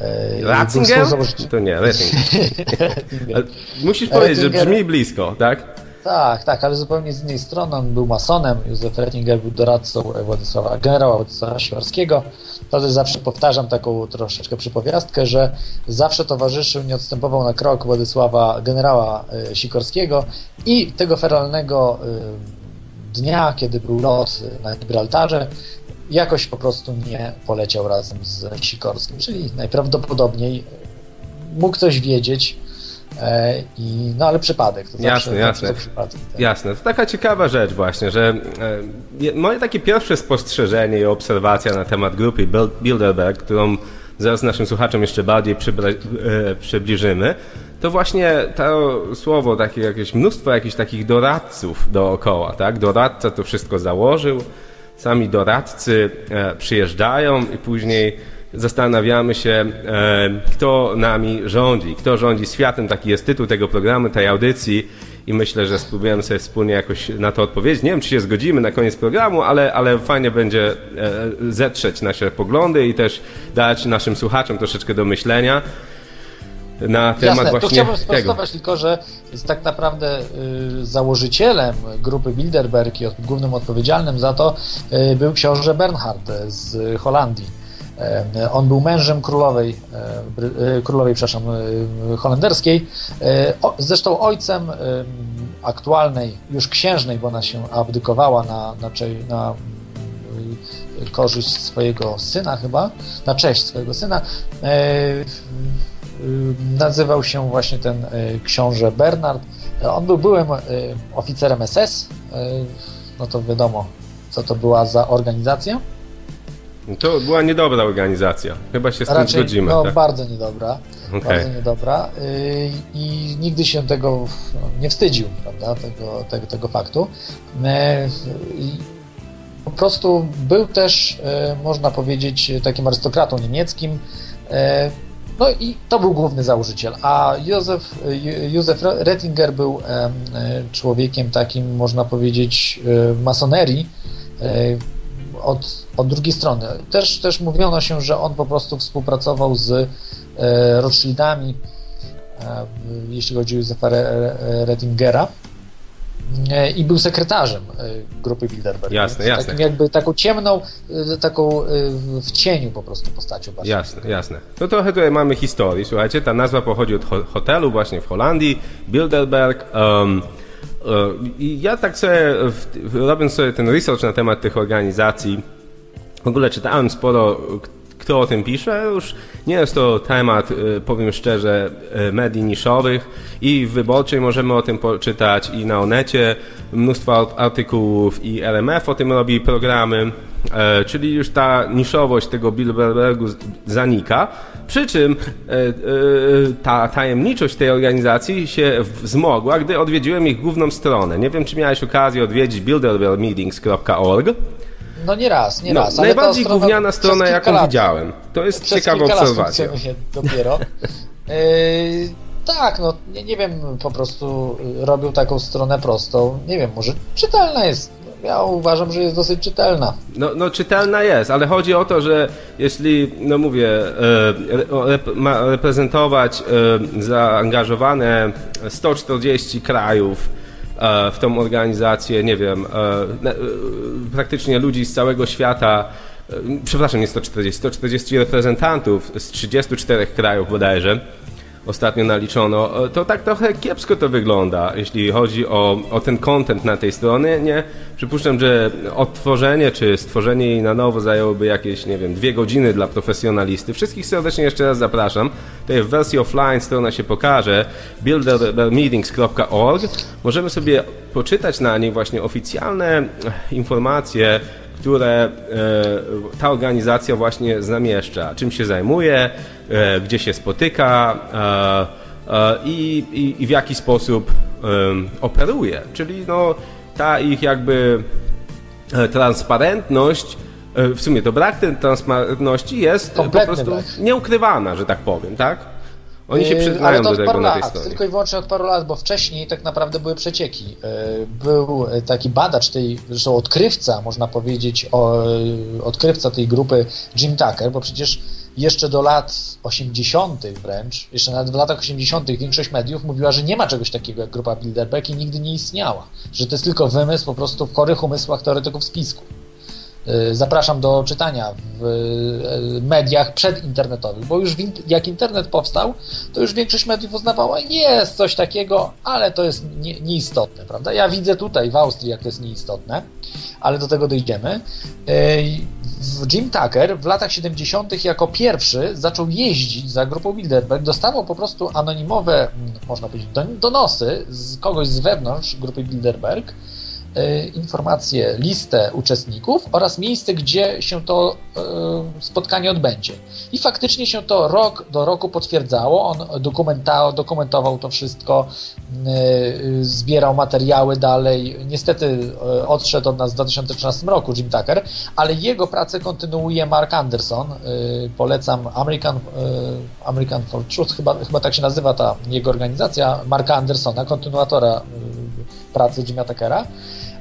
E, 0.00 0.42
Ratzinger? 0.42 1.06
To 1.50 1.58
nie, 1.58 1.80
Rettinger. 1.80 3.44
musisz 3.84 4.08
powiedzieć, 4.08 4.38
że 4.38 4.50
brzmi 4.50 4.84
blisko, 4.84 5.36
tak? 5.38 5.84
Tak, 6.04 6.44
tak, 6.44 6.64
ale 6.64 6.76
zupełnie 6.76 7.12
z 7.12 7.22
innej 7.22 7.38
strony. 7.38 7.76
On 7.76 7.94
był 7.94 8.06
masonem, 8.06 8.58
Józef 8.66 8.98
Rettinger 8.98 9.40
był 9.40 9.50
doradcą 9.50 10.02
Władysława, 10.02 10.78
generała 10.78 11.16
Władysława 11.16 11.58
Sikorskiego. 11.58 12.22
To 12.70 12.80
też 12.80 12.90
zawsze 12.90 13.18
powtarzam 13.18 13.68
taką 13.68 14.06
troszeczkę 14.06 14.56
przypowiastkę, 14.56 15.26
że 15.26 15.56
zawsze 15.88 16.24
towarzyszył, 16.24 16.82
nie 16.82 16.94
odstępował 16.94 17.44
na 17.44 17.52
krok 17.52 17.86
Władysława, 17.86 18.60
generała 18.62 19.24
e, 19.50 19.56
Sikorskiego 19.56 20.24
i 20.66 20.92
tego 20.92 21.16
feralnego 21.16 21.98
dnia, 23.14 23.54
kiedy 23.56 23.80
był 23.80 24.00
lot 24.00 24.42
na 24.62 24.76
Gibraltarze, 24.76 25.46
jakoś 26.10 26.46
po 26.46 26.56
prostu 26.56 26.94
nie 27.06 27.32
poleciał 27.46 27.88
razem 27.88 28.18
z 28.22 28.64
Sikorskim, 28.64 29.18
czyli 29.18 29.50
najprawdopodobniej 29.56 30.64
mógł 31.56 31.76
coś 31.76 32.00
wiedzieć, 32.00 32.56
E, 33.20 33.62
I, 33.78 34.14
no 34.18 34.26
ale 34.26 34.38
przypadek. 34.38 34.88
To 34.88 34.96
jasne, 35.00 35.32
zawsze, 35.32 35.34
jasne. 35.38 35.68
To 35.68 35.74
przypadek, 35.74 36.20
tak. 36.32 36.40
Jasne. 36.40 36.74
To 36.74 36.84
taka 36.84 37.06
ciekawa 37.06 37.48
rzecz 37.48 37.72
właśnie, 37.72 38.10
że 38.10 38.34
e, 39.28 39.32
moje 39.34 39.60
takie 39.60 39.80
pierwsze 39.80 40.16
spostrzeżenie 40.16 40.98
i 40.98 41.04
obserwacja 41.04 41.74
na 41.74 41.84
temat 41.84 42.16
grupy 42.16 42.48
Bilderberg, 42.82 43.38
którą 43.38 43.76
zaraz 44.18 44.42
naszym 44.42 44.66
słuchaczom 44.66 45.00
jeszcze 45.00 45.22
bardziej 45.22 45.54
e, 45.54 46.54
przybliżymy, 46.54 47.34
to 47.80 47.90
właśnie 47.90 48.34
to 48.56 49.02
słowo, 49.14 49.56
takie 49.56 49.80
jakieś 49.80 50.14
mnóstwo 50.14 50.50
jakichś 50.50 50.74
takich 50.74 51.06
doradców 51.06 51.92
dookoła, 51.92 52.52
tak? 52.52 52.78
Doradca 52.78 53.30
to 53.30 53.42
wszystko 53.42 53.78
założył, 53.78 54.44
sami 54.96 55.28
doradcy 55.28 56.10
przyjeżdżają 56.58 57.44
i 57.54 57.58
później 57.58 58.16
zastanawiamy 58.54 59.34
się, 59.34 59.50
e, 59.50 60.30
kto 60.52 60.94
nami 60.96 61.42
rządzi, 61.44 61.94
kto 61.94 62.16
rządzi 62.16 62.46
światem. 62.46 62.88
Taki 62.88 63.10
jest 63.10 63.26
tytuł 63.26 63.46
tego 63.46 63.68
programu, 63.68 64.10
tej 64.10 64.26
audycji 64.26 64.88
i 65.26 65.34
myślę, 65.34 65.66
że 65.66 65.78
spróbujemy 65.78 66.22
sobie 66.22 66.38
wspólnie 66.40 66.74
jakoś 66.74 67.08
na 67.08 67.32
to 67.32 67.42
odpowiedzieć. 67.42 67.82
Nie 67.82 67.90
wiem, 67.90 68.00
czy 68.00 68.08
się 68.08 68.20
zgodzimy 68.20 68.60
na 68.60 68.72
koniec 68.72 68.96
programu, 68.96 69.42
ale, 69.42 69.72
ale 69.72 69.98
fajnie 69.98 70.30
będzie 70.30 70.70
e, 70.70 71.52
zetrzeć 71.52 72.02
nasze 72.02 72.30
poglądy 72.30 72.86
i 72.86 72.94
też 72.94 73.20
dać 73.54 73.84
naszym 73.84 74.16
słuchaczom 74.16 74.58
troszeczkę 74.58 74.94
do 74.94 75.04
myślenia 75.04 75.62
na 76.80 77.14
temat 77.14 77.22
Jasne, 77.22 77.50
właśnie 77.50 77.60
tu 77.60 77.68
chciałbym 77.68 77.96
sprostować 77.96 78.50
tylko, 78.50 78.76
że 78.76 78.98
tak 79.46 79.64
naprawdę 79.64 80.20
y, 80.80 80.86
założycielem 80.86 81.74
grupy 81.98 82.32
Bilderberg 82.32 83.00
i 83.00 83.04
głównym 83.18 83.54
odpowiedzialnym 83.54 84.18
za 84.18 84.34
to 84.34 84.56
y, 85.12 85.16
był 85.16 85.32
książę 85.32 85.74
Bernhard 85.74 86.30
z 86.46 87.00
Holandii 87.00 87.63
on 88.52 88.68
był 88.68 88.80
mężem 88.80 89.22
królowej, 89.22 89.76
e, 90.78 90.82
królowej 90.82 91.14
przepraszam, 91.14 91.42
e, 92.12 92.16
holenderskiej, 92.16 92.86
e, 93.20 93.54
zresztą 93.78 94.20
ojcem 94.20 94.70
aktualnej, 95.62 96.38
już 96.50 96.68
księżnej, 96.68 97.18
bo 97.18 97.28
ona 97.28 97.42
się 97.42 97.68
abdykowała 97.70 98.42
na, 98.42 98.74
na, 98.80 98.90
na 99.28 99.54
korzyść 101.12 101.60
swojego 101.60 102.18
syna 102.18 102.56
chyba, 102.56 102.90
na 103.26 103.34
cześć 103.34 103.64
swojego 103.64 103.94
syna. 103.94 104.20
Nazywał 106.78 107.24
się 107.24 107.50
właśnie 107.50 107.78
ten 107.78 108.06
książę 108.44 108.92
Bernard. 108.92 109.42
On 109.88 110.06
był 110.06 110.18
byłym 110.18 110.46
oficerem 111.14 111.66
SS, 111.66 112.08
no 113.18 113.26
to 113.26 113.42
wiadomo, 113.42 113.86
co 114.30 114.42
to 114.42 114.54
była 114.54 114.86
za 114.86 115.08
organizacja. 115.08 115.80
To 116.98 117.20
była 117.20 117.42
niedobra 117.42 117.84
organizacja. 117.84 118.54
Chyba 118.72 118.92
się 118.92 119.06
z 119.06 119.08
Raczej, 119.08 119.26
tym 119.26 119.28
zgodzimy. 119.28 119.70
No, 119.70 119.82
tak? 119.82 119.94
bardzo 119.94 120.24
niedobra. 120.24 120.78
Okay. 121.08 121.20
Bardzo 121.20 121.48
niedobra. 121.48 122.08
Y, 122.18 122.70
I 122.94 123.36
nigdy 123.40 123.64
się 123.64 123.86
tego 123.86 124.24
nie 124.80 124.90
wstydził, 124.90 125.26
prawda, 125.42 125.74
tego, 125.74 126.24
tego, 126.30 126.46
tego 126.46 126.68
faktu. 126.68 127.06
Y, 127.56 127.64
po 129.64 129.70
prostu 129.70 130.26
był 130.48 130.66
też, 130.66 131.20
y, 131.52 131.62
można 131.62 131.90
powiedzieć, 131.90 132.52
takim 132.62 132.86
arystokratą 132.86 133.38
niemieckim. 133.38 133.98
No 135.38 135.46
i 135.60 135.76
to 135.88 135.98
był 136.00 136.12
główny 136.14 136.44
założyciel. 136.44 136.94
A 137.02 137.36
Józef, 137.44 137.94
Józef 138.52 138.82
Rettinger 138.82 139.52
był 139.52 139.80
człowiekiem 140.72 141.30
takim, 141.30 141.76
można 141.76 142.04
powiedzieć, 142.04 142.80
masonerii, 143.22 143.88
od, 145.44 145.86
od 145.96 146.08
drugiej 146.08 146.32
strony. 146.32 146.66
Też, 146.90 147.18
też 147.18 147.40
mówiono 147.40 147.80
się, 147.80 148.00
że 148.00 148.18
on 148.18 148.34
po 148.34 148.46
prostu 148.46 148.78
współpracował 148.78 149.54
z 149.54 149.70
e, 149.70 150.80
Rothschildami, 150.80 151.54
e, 152.40 152.66
jeśli 153.08 153.36
chodzi 153.36 153.54
o 153.54 153.58
Józefa 153.58 153.88
Rettingera 154.64 155.28
e, 156.50 156.70
i 156.70 156.84
był 156.84 156.98
sekretarzem 156.98 157.62
grupy 158.22 158.48
Bilderberg. 158.48 158.92
Jasne, 158.92 159.26
jasne. 159.26 159.44
Takim 159.44 159.60
jakby 159.60 159.88
taką 159.88 160.14
ciemną, 160.14 160.60
taką 161.20 161.62
w 162.22 162.30
cieniu 162.30 162.70
po 162.70 162.82
prostu 162.82 163.10
postacią. 163.10 163.52
Bardzo. 163.52 163.70
Jasne, 163.70 164.10
jasne. 164.10 164.40
To 164.58 164.68
trochę 164.68 164.92
tutaj 164.92 165.10
mamy 165.10 165.34
historii. 165.34 165.84
Słuchajcie, 165.84 166.20
ta 166.20 166.34
nazwa 166.34 166.62
pochodzi 166.62 166.94
od 166.94 167.04
hotelu 167.32 167.70
właśnie 167.70 168.00
w 168.00 168.06
Holandii, 168.06 168.62
Bilderberg. 168.88 169.64
Um, 169.74 170.22
i 171.38 171.60
ja 171.60 171.76
tak 171.76 171.98
sobie, 171.98 172.34
robiąc 172.94 173.32
sobie 173.32 173.52
ten 173.52 173.68
research 173.68 174.02
na 174.02 174.12
temat 174.12 174.40
tych 174.40 174.56
organizacji, 174.56 175.40
w 176.24 176.28
ogóle 176.28 176.50
czytałem 176.50 176.90
sporo, 176.90 177.40
kto 177.98 178.20
o 178.20 178.26
tym 178.26 178.44
pisze. 178.44 178.84
Już 178.94 179.14
nie 179.46 179.54
jest 179.54 179.74
to 179.74 179.98
temat, 179.98 180.50
y, 180.50 180.80
powiem 180.80 181.12
szczerze, 181.12 181.70
y, 182.08 182.12
medii 182.12 182.42
niszowych 182.42 183.08
i 183.40 183.66
w 183.66 183.70
Wyborczej 183.72 184.20
możemy 184.20 184.54
o 184.54 184.62
tym 184.62 184.78
poczytać 184.78 185.50
i 185.50 185.66
na 185.66 185.80
Onecie 185.80 186.36
mnóstwo 186.72 187.34
artykułów 187.36 188.24
i 188.24 188.42
RMF 188.42 188.88
o 188.88 188.94
tym 188.94 189.12
robi 189.12 189.40
programy, 189.40 190.12
e, 190.52 190.84
czyli 190.84 191.14
już 191.14 191.28
ta 191.28 191.66
niszowość 191.66 192.26
tego 192.26 192.52
Bilderbergu 192.52 193.26
zanika. 193.66 194.28
Przy 194.66 194.86
czym 194.86 195.16
e, 195.48 195.52
e, 195.52 195.72
ta 196.62 196.88
tajemniczość 196.88 197.56
tej 197.56 197.70
organizacji 197.70 198.46
się 198.46 198.78
wzmogła, 199.02 199.58
gdy 199.58 199.78
odwiedziłem 199.78 200.26
ich 200.26 200.40
główną 200.40 200.70
stronę. 200.70 201.18
Nie 201.18 201.30
wiem, 201.30 201.44
czy 201.44 201.56
miałeś 201.56 201.82
okazję 201.84 202.24
odwiedzić 202.24 202.60
bilderbergmeetings.org. 202.60 204.26
No 205.06 205.14
nie 205.14 205.28
raz, 205.28 205.62
nie 205.62 205.74
no, 205.74 205.80
raz. 205.80 205.96
Najbardziej 205.96 206.44
strona 206.44 206.60
gówniana 206.60 206.92
strona, 206.92 207.28
jaką 207.28 207.52
lat, 207.52 207.66
widziałem. 207.66 208.12
To 208.32 208.44
jest 208.44 208.64
ciekawa 208.64 209.04
obserwacja. 209.04 209.78
Się 209.78 209.94
dopiero. 210.14 210.58
yy, 211.28 211.34
tak, 212.56 212.78
no 212.78 212.94
nie, 213.12 213.24
nie 213.24 213.36
wiem, 213.36 213.78
po 213.82 213.90
prostu 213.90 214.56
robił 214.80 215.12
taką 215.12 215.38
stronę 215.38 215.78
prostą. 215.78 216.38
Nie 216.46 216.58
wiem, 216.58 216.70
może 216.76 216.92
czytelna 217.14 217.64
jest 217.64 218.03
ja 218.24 218.42
uważam, 218.42 218.92
że 218.92 219.00
jest 219.00 219.16
dosyć 219.16 219.40
czytelna. 219.40 219.94
No, 220.16 220.30
no 220.36 220.50
czytelna 220.50 221.02
jest, 221.02 221.30
ale 221.30 221.46
chodzi 221.46 221.74
o 221.74 221.84
to, 221.84 222.00
że 222.00 222.28
jeśli, 222.58 223.12
no 223.20 223.38
mówię, 223.38 223.68
e, 225.28 225.50
reprezentować 225.50 226.42
e, 226.96 227.02
zaangażowane 227.02 228.32
140 228.68 229.60
krajów 229.60 230.28
e, 230.78 231.10
w 231.10 231.18
tą 231.18 231.38
organizację, 231.38 232.24
nie 232.24 232.36
wiem, 232.36 232.66
praktycznie 234.12 234.58
ludzi 234.58 234.84
z 234.84 234.94
całego 234.94 235.26
świata, 235.26 235.84
przepraszam, 236.64 237.00
nie 237.00 237.06
140, 237.06 237.58
140 237.58 238.18
reprezentantów 238.18 239.12
z 239.16 239.30
34 239.30 240.06
krajów 240.06 240.50
bodajże, 240.50 241.00
ostatnio 241.66 242.04
naliczono, 242.04 242.88
to 242.88 243.04
tak 243.04 243.22
trochę 243.22 243.52
kiepsko 243.52 243.96
to 243.96 244.08
wygląda, 244.08 244.72
jeśli 244.76 245.10
chodzi 245.10 245.46
o, 245.46 245.80
o 245.90 246.00
ten 246.00 246.18
content 246.18 246.64
na 246.64 246.76
tej 246.76 246.92
stronie. 246.92 247.38
Nie, 247.40 247.62
przypuszczam, 247.96 248.40
że 248.40 248.70
odtworzenie 248.96 249.70
czy 249.70 249.96
stworzenie 249.96 250.46
jej 250.46 250.62
na 250.62 250.74
nowo 250.74 251.00
zajęłoby 251.00 251.46
jakieś, 251.46 251.86
nie 251.86 251.98
wiem, 251.98 252.14
dwie 252.14 252.32
godziny 252.32 252.72
dla 252.72 252.86
profesjonalisty. 252.86 253.72
Wszystkich 253.72 254.06
serdecznie 254.06 254.44
jeszcze 254.44 254.66
raz 254.66 254.78
zapraszam. 254.78 255.30
Tutaj 255.60 255.82
w 255.82 255.88
wersji 255.88 256.18
offline 256.18 256.60
strona 256.60 256.90
się 256.90 257.04
pokaże 257.04 257.64
buildermeetings.org. 258.02 259.82
Możemy 260.24 260.50
sobie 260.50 260.84
poczytać 261.14 261.60
na 261.60 261.78
niej 261.78 261.92
właśnie 261.92 262.22
oficjalne 262.22 263.08
informacje 263.52 264.40
które 264.84 265.24
e, 265.24 265.30
ta 266.38 266.50
organizacja 266.50 267.16
właśnie 267.16 267.62
zamieszcza, 267.62 268.34
czym 268.34 268.50
się 268.50 268.64
zajmuje, 268.64 269.30
e, 269.68 270.00
gdzie 270.00 270.18
się 270.18 270.32
spotyka 270.32 271.18
e, 272.28 272.56
i, 272.64 273.04
i, 273.12 273.42
i 273.42 273.46
w 273.46 273.50
jaki 273.50 273.74
sposób 273.74 274.32
operuje. 275.20 275.80
Czyli 275.92 276.24
no, 276.28 276.54
ta 276.96 277.20
ich 277.20 277.42
jakby 277.42 278.02
transparentność, 279.12 280.36
w 280.74 281.00
sumie 281.00 281.22
to 281.22 281.32
brak 281.32 281.58
tej 281.58 281.76
transparentności 281.76 282.80
jest 282.80 283.14
Kompletny 283.14 283.56
po 283.56 283.64
prostu 283.64 283.70
brak. 283.70 283.98
nieukrywana, 283.98 284.76
że 284.76 284.86
tak 284.86 284.98
powiem, 284.98 285.36
tak? 285.36 285.58
Oni 286.28 286.44
się 286.44 286.56
przyznają 286.56 287.02
do 287.02 287.16
tego 287.16 287.40
na 287.40 287.52
tej 287.52 287.62
lat, 287.62 287.70
stronie. 287.70 287.88
Tylko 287.88 288.04
i 288.04 288.08
wyłącznie 288.08 288.38
od 288.38 288.46
paru 288.46 288.64
lat, 288.64 288.86
bo 288.86 288.96
wcześniej 288.96 289.46
tak 289.46 289.64
naprawdę 289.64 290.00
były 290.00 290.14
przecieki. 290.14 290.76
Był 291.44 291.86
taki 292.06 292.30
badacz 292.30 292.68
tej, 292.68 293.00
zresztą 293.08 293.36
odkrywca, 293.36 294.02
można 294.02 294.28
powiedzieć, 294.28 294.88
odkrywca 295.84 296.30
tej 296.30 296.48
grupy 296.48 296.86
Jim 297.16 297.36
Tucker, 297.36 297.72
bo 297.72 297.80
przecież 297.80 298.20
jeszcze 298.56 298.88
do 298.88 299.02
lat 299.02 299.34
80. 299.62 300.46
wręcz, 300.46 301.08
jeszcze 301.12 301.32
nawet 301.32 301.50
w 301.50 301.54
latach 301.54 301.78
80. 301.78 302.30
większość 302.30 302.70
mediów 302.70 303.04
mówiła, 303.04 303.32
że 303.32 303.42
nie 303.42 303.56
ma 303.56 303.66
czegoś 303.66 303.90
takiego 303.90 304.20
jak 304.20 304.30
grupa 304.30 304.56
Bilderberg 304.56 305.10
i 305.10 305.14
nigdy 305.14 305.40
nie 305.40 305.54
istniała. 305.54 306.06
Że 306.32 306.46
to 306.46 306.54
jest 306.54 306.64
tylko 306.64 306.88
wymysł 306.88 307.24
po 307.24 307.34
prostu 307.34 307.66
w 307.66 307.74
chorych 307.74 308.02
umysłach 308.02 308.42
teoretyków 308.42 308.84
spisku. 308.84 309.24
Y, 310.08 310.34
zapraszam 310.34 310.80
do 310.80 311.04
czytania 311.06 311.54
w 311.78 311.84
y, 311.84 312.80
mediach 312.82 313.34
przedinternetowych, 313.34 314.26
bo 314.26 314.38
już 314.38 314.56
jak 314.86 315.08
internet 315.08 315.46
powstał, 315.46 315.94
to 316.32 316.40
już 316.40 316.54
większość 316.54 316.86
mediów 316.86 317.14
uznawała, 317.14 317.60
jest 317.60 318.16
coś 318.16 318.34
takiego, 318.34 318.92
ale 319.04 319.32
to 319.32 319.44
jest 319.44 319.64
nie, 319.76 320.00
nieistotne, 320.00 320.64
prawda? 320.64 320.92
Ja 320.92 321.08
widzę 321.08 321.36
tutaj 321.36 321.70
w 321.70 321.76
Austrii, 321.76 322.10
jak 322.10 322.20
to 322.20 322.28
jest 322.28 322.40
nieistotne, 322.40 323.02
ale 323.60 323.78
do 323.78 323.88
tego 323.88 324.08
dojdziemy. 324.08 324.60
Y, 325.08 325.74
Jim 326.32 326.50
Tucker 326.50 326.98
w 326.98 327.06
latach 327.06 327.32
70. 327.32 328.04
jako 328.04 328.28
pierwszy 328.28 328.90
zaczął 328.96 329.28
jeździć 329.28 329.90
za 329.90 330.06
grupą 330.06 330.32
Bilderberg, 330.32 330.82
dostawał 330.82 331.24
po 331.24 331.34
prostu 331.34 331.70
anonimowe, 331.74 332.48
można 332.88 333.08
powiedzieć, 333.08 333.30
donosy 333.60 334.26
z 334.28 334.58
kogoś 334.58 334.88
z 334.88 334.98
wewnątrz 334.98 335.56
grupy 335.56 335.84
Bilderberg, 335.84 336.52
informację, 337.54 338.34
listę 338.38 338.90
uczestników 338.92 339.68
oraz 339.72 339.98
miejsce, 339.98 340.34
gdzie 340.34 340.82
się 340.82 341.04
to 341.04 341.36
e, 341.56 341.60
spotkanie 342.20 342.70
odbędzie. 342.70 343.12
I 343.52 343.58
faktycznie 343.58 344.06
się 344.06 344.22
to 344.22 344.48
rok 344.48 344.84
do 344.90 345.04
roku 345.04 345.28
potwierdzało. 345.28 346.08
On 346.08 346.40
dokumentował 347.14 347.78
to 347.78 347.88
wszystko, 347.88 348.46
e, 349.06 349.84
zbierał 349.84 350.34
materiały 350.34 350.96
dalej. 350.96 351.56
Niestety 351.66 352.32
odszedł 352.66 353.08
od 353.08 353.18
nas 353.18 353.32
w 353.32 353.34
2013 353.34 354.06
roku 354.06 354.32
Jim 354.36 354.50
Tucker, 354.50 354.84
ale 355.16 355.34
jego 355.34 355.66
pracę 355.66 356.00
kontynuuje 356.00 356.66
Mark 356.66 356.94
Anderson. 356.94 357.54
Polecam 358.16 358.68
American, 358.74 359.20
American 360.04 360.42
for 360.42 360.64
Truth, 360.64 360.96
chyba, 360.96 361.14
chyba 361.24 361.40
tak 361.40 361.54
się 361.54 361.62
nazywa 361.62 361.94
ta 361.94 362.14
jego 362.26 362.50
organizacja, 362.50 363.20
Marka 363.26 363.54
Andersona, 363.54 364.04
kontynuatora 364.04 364.82
pracy 365.72 366.02
Jim'a 366.02 366.24
Tuckera 366.24 366.66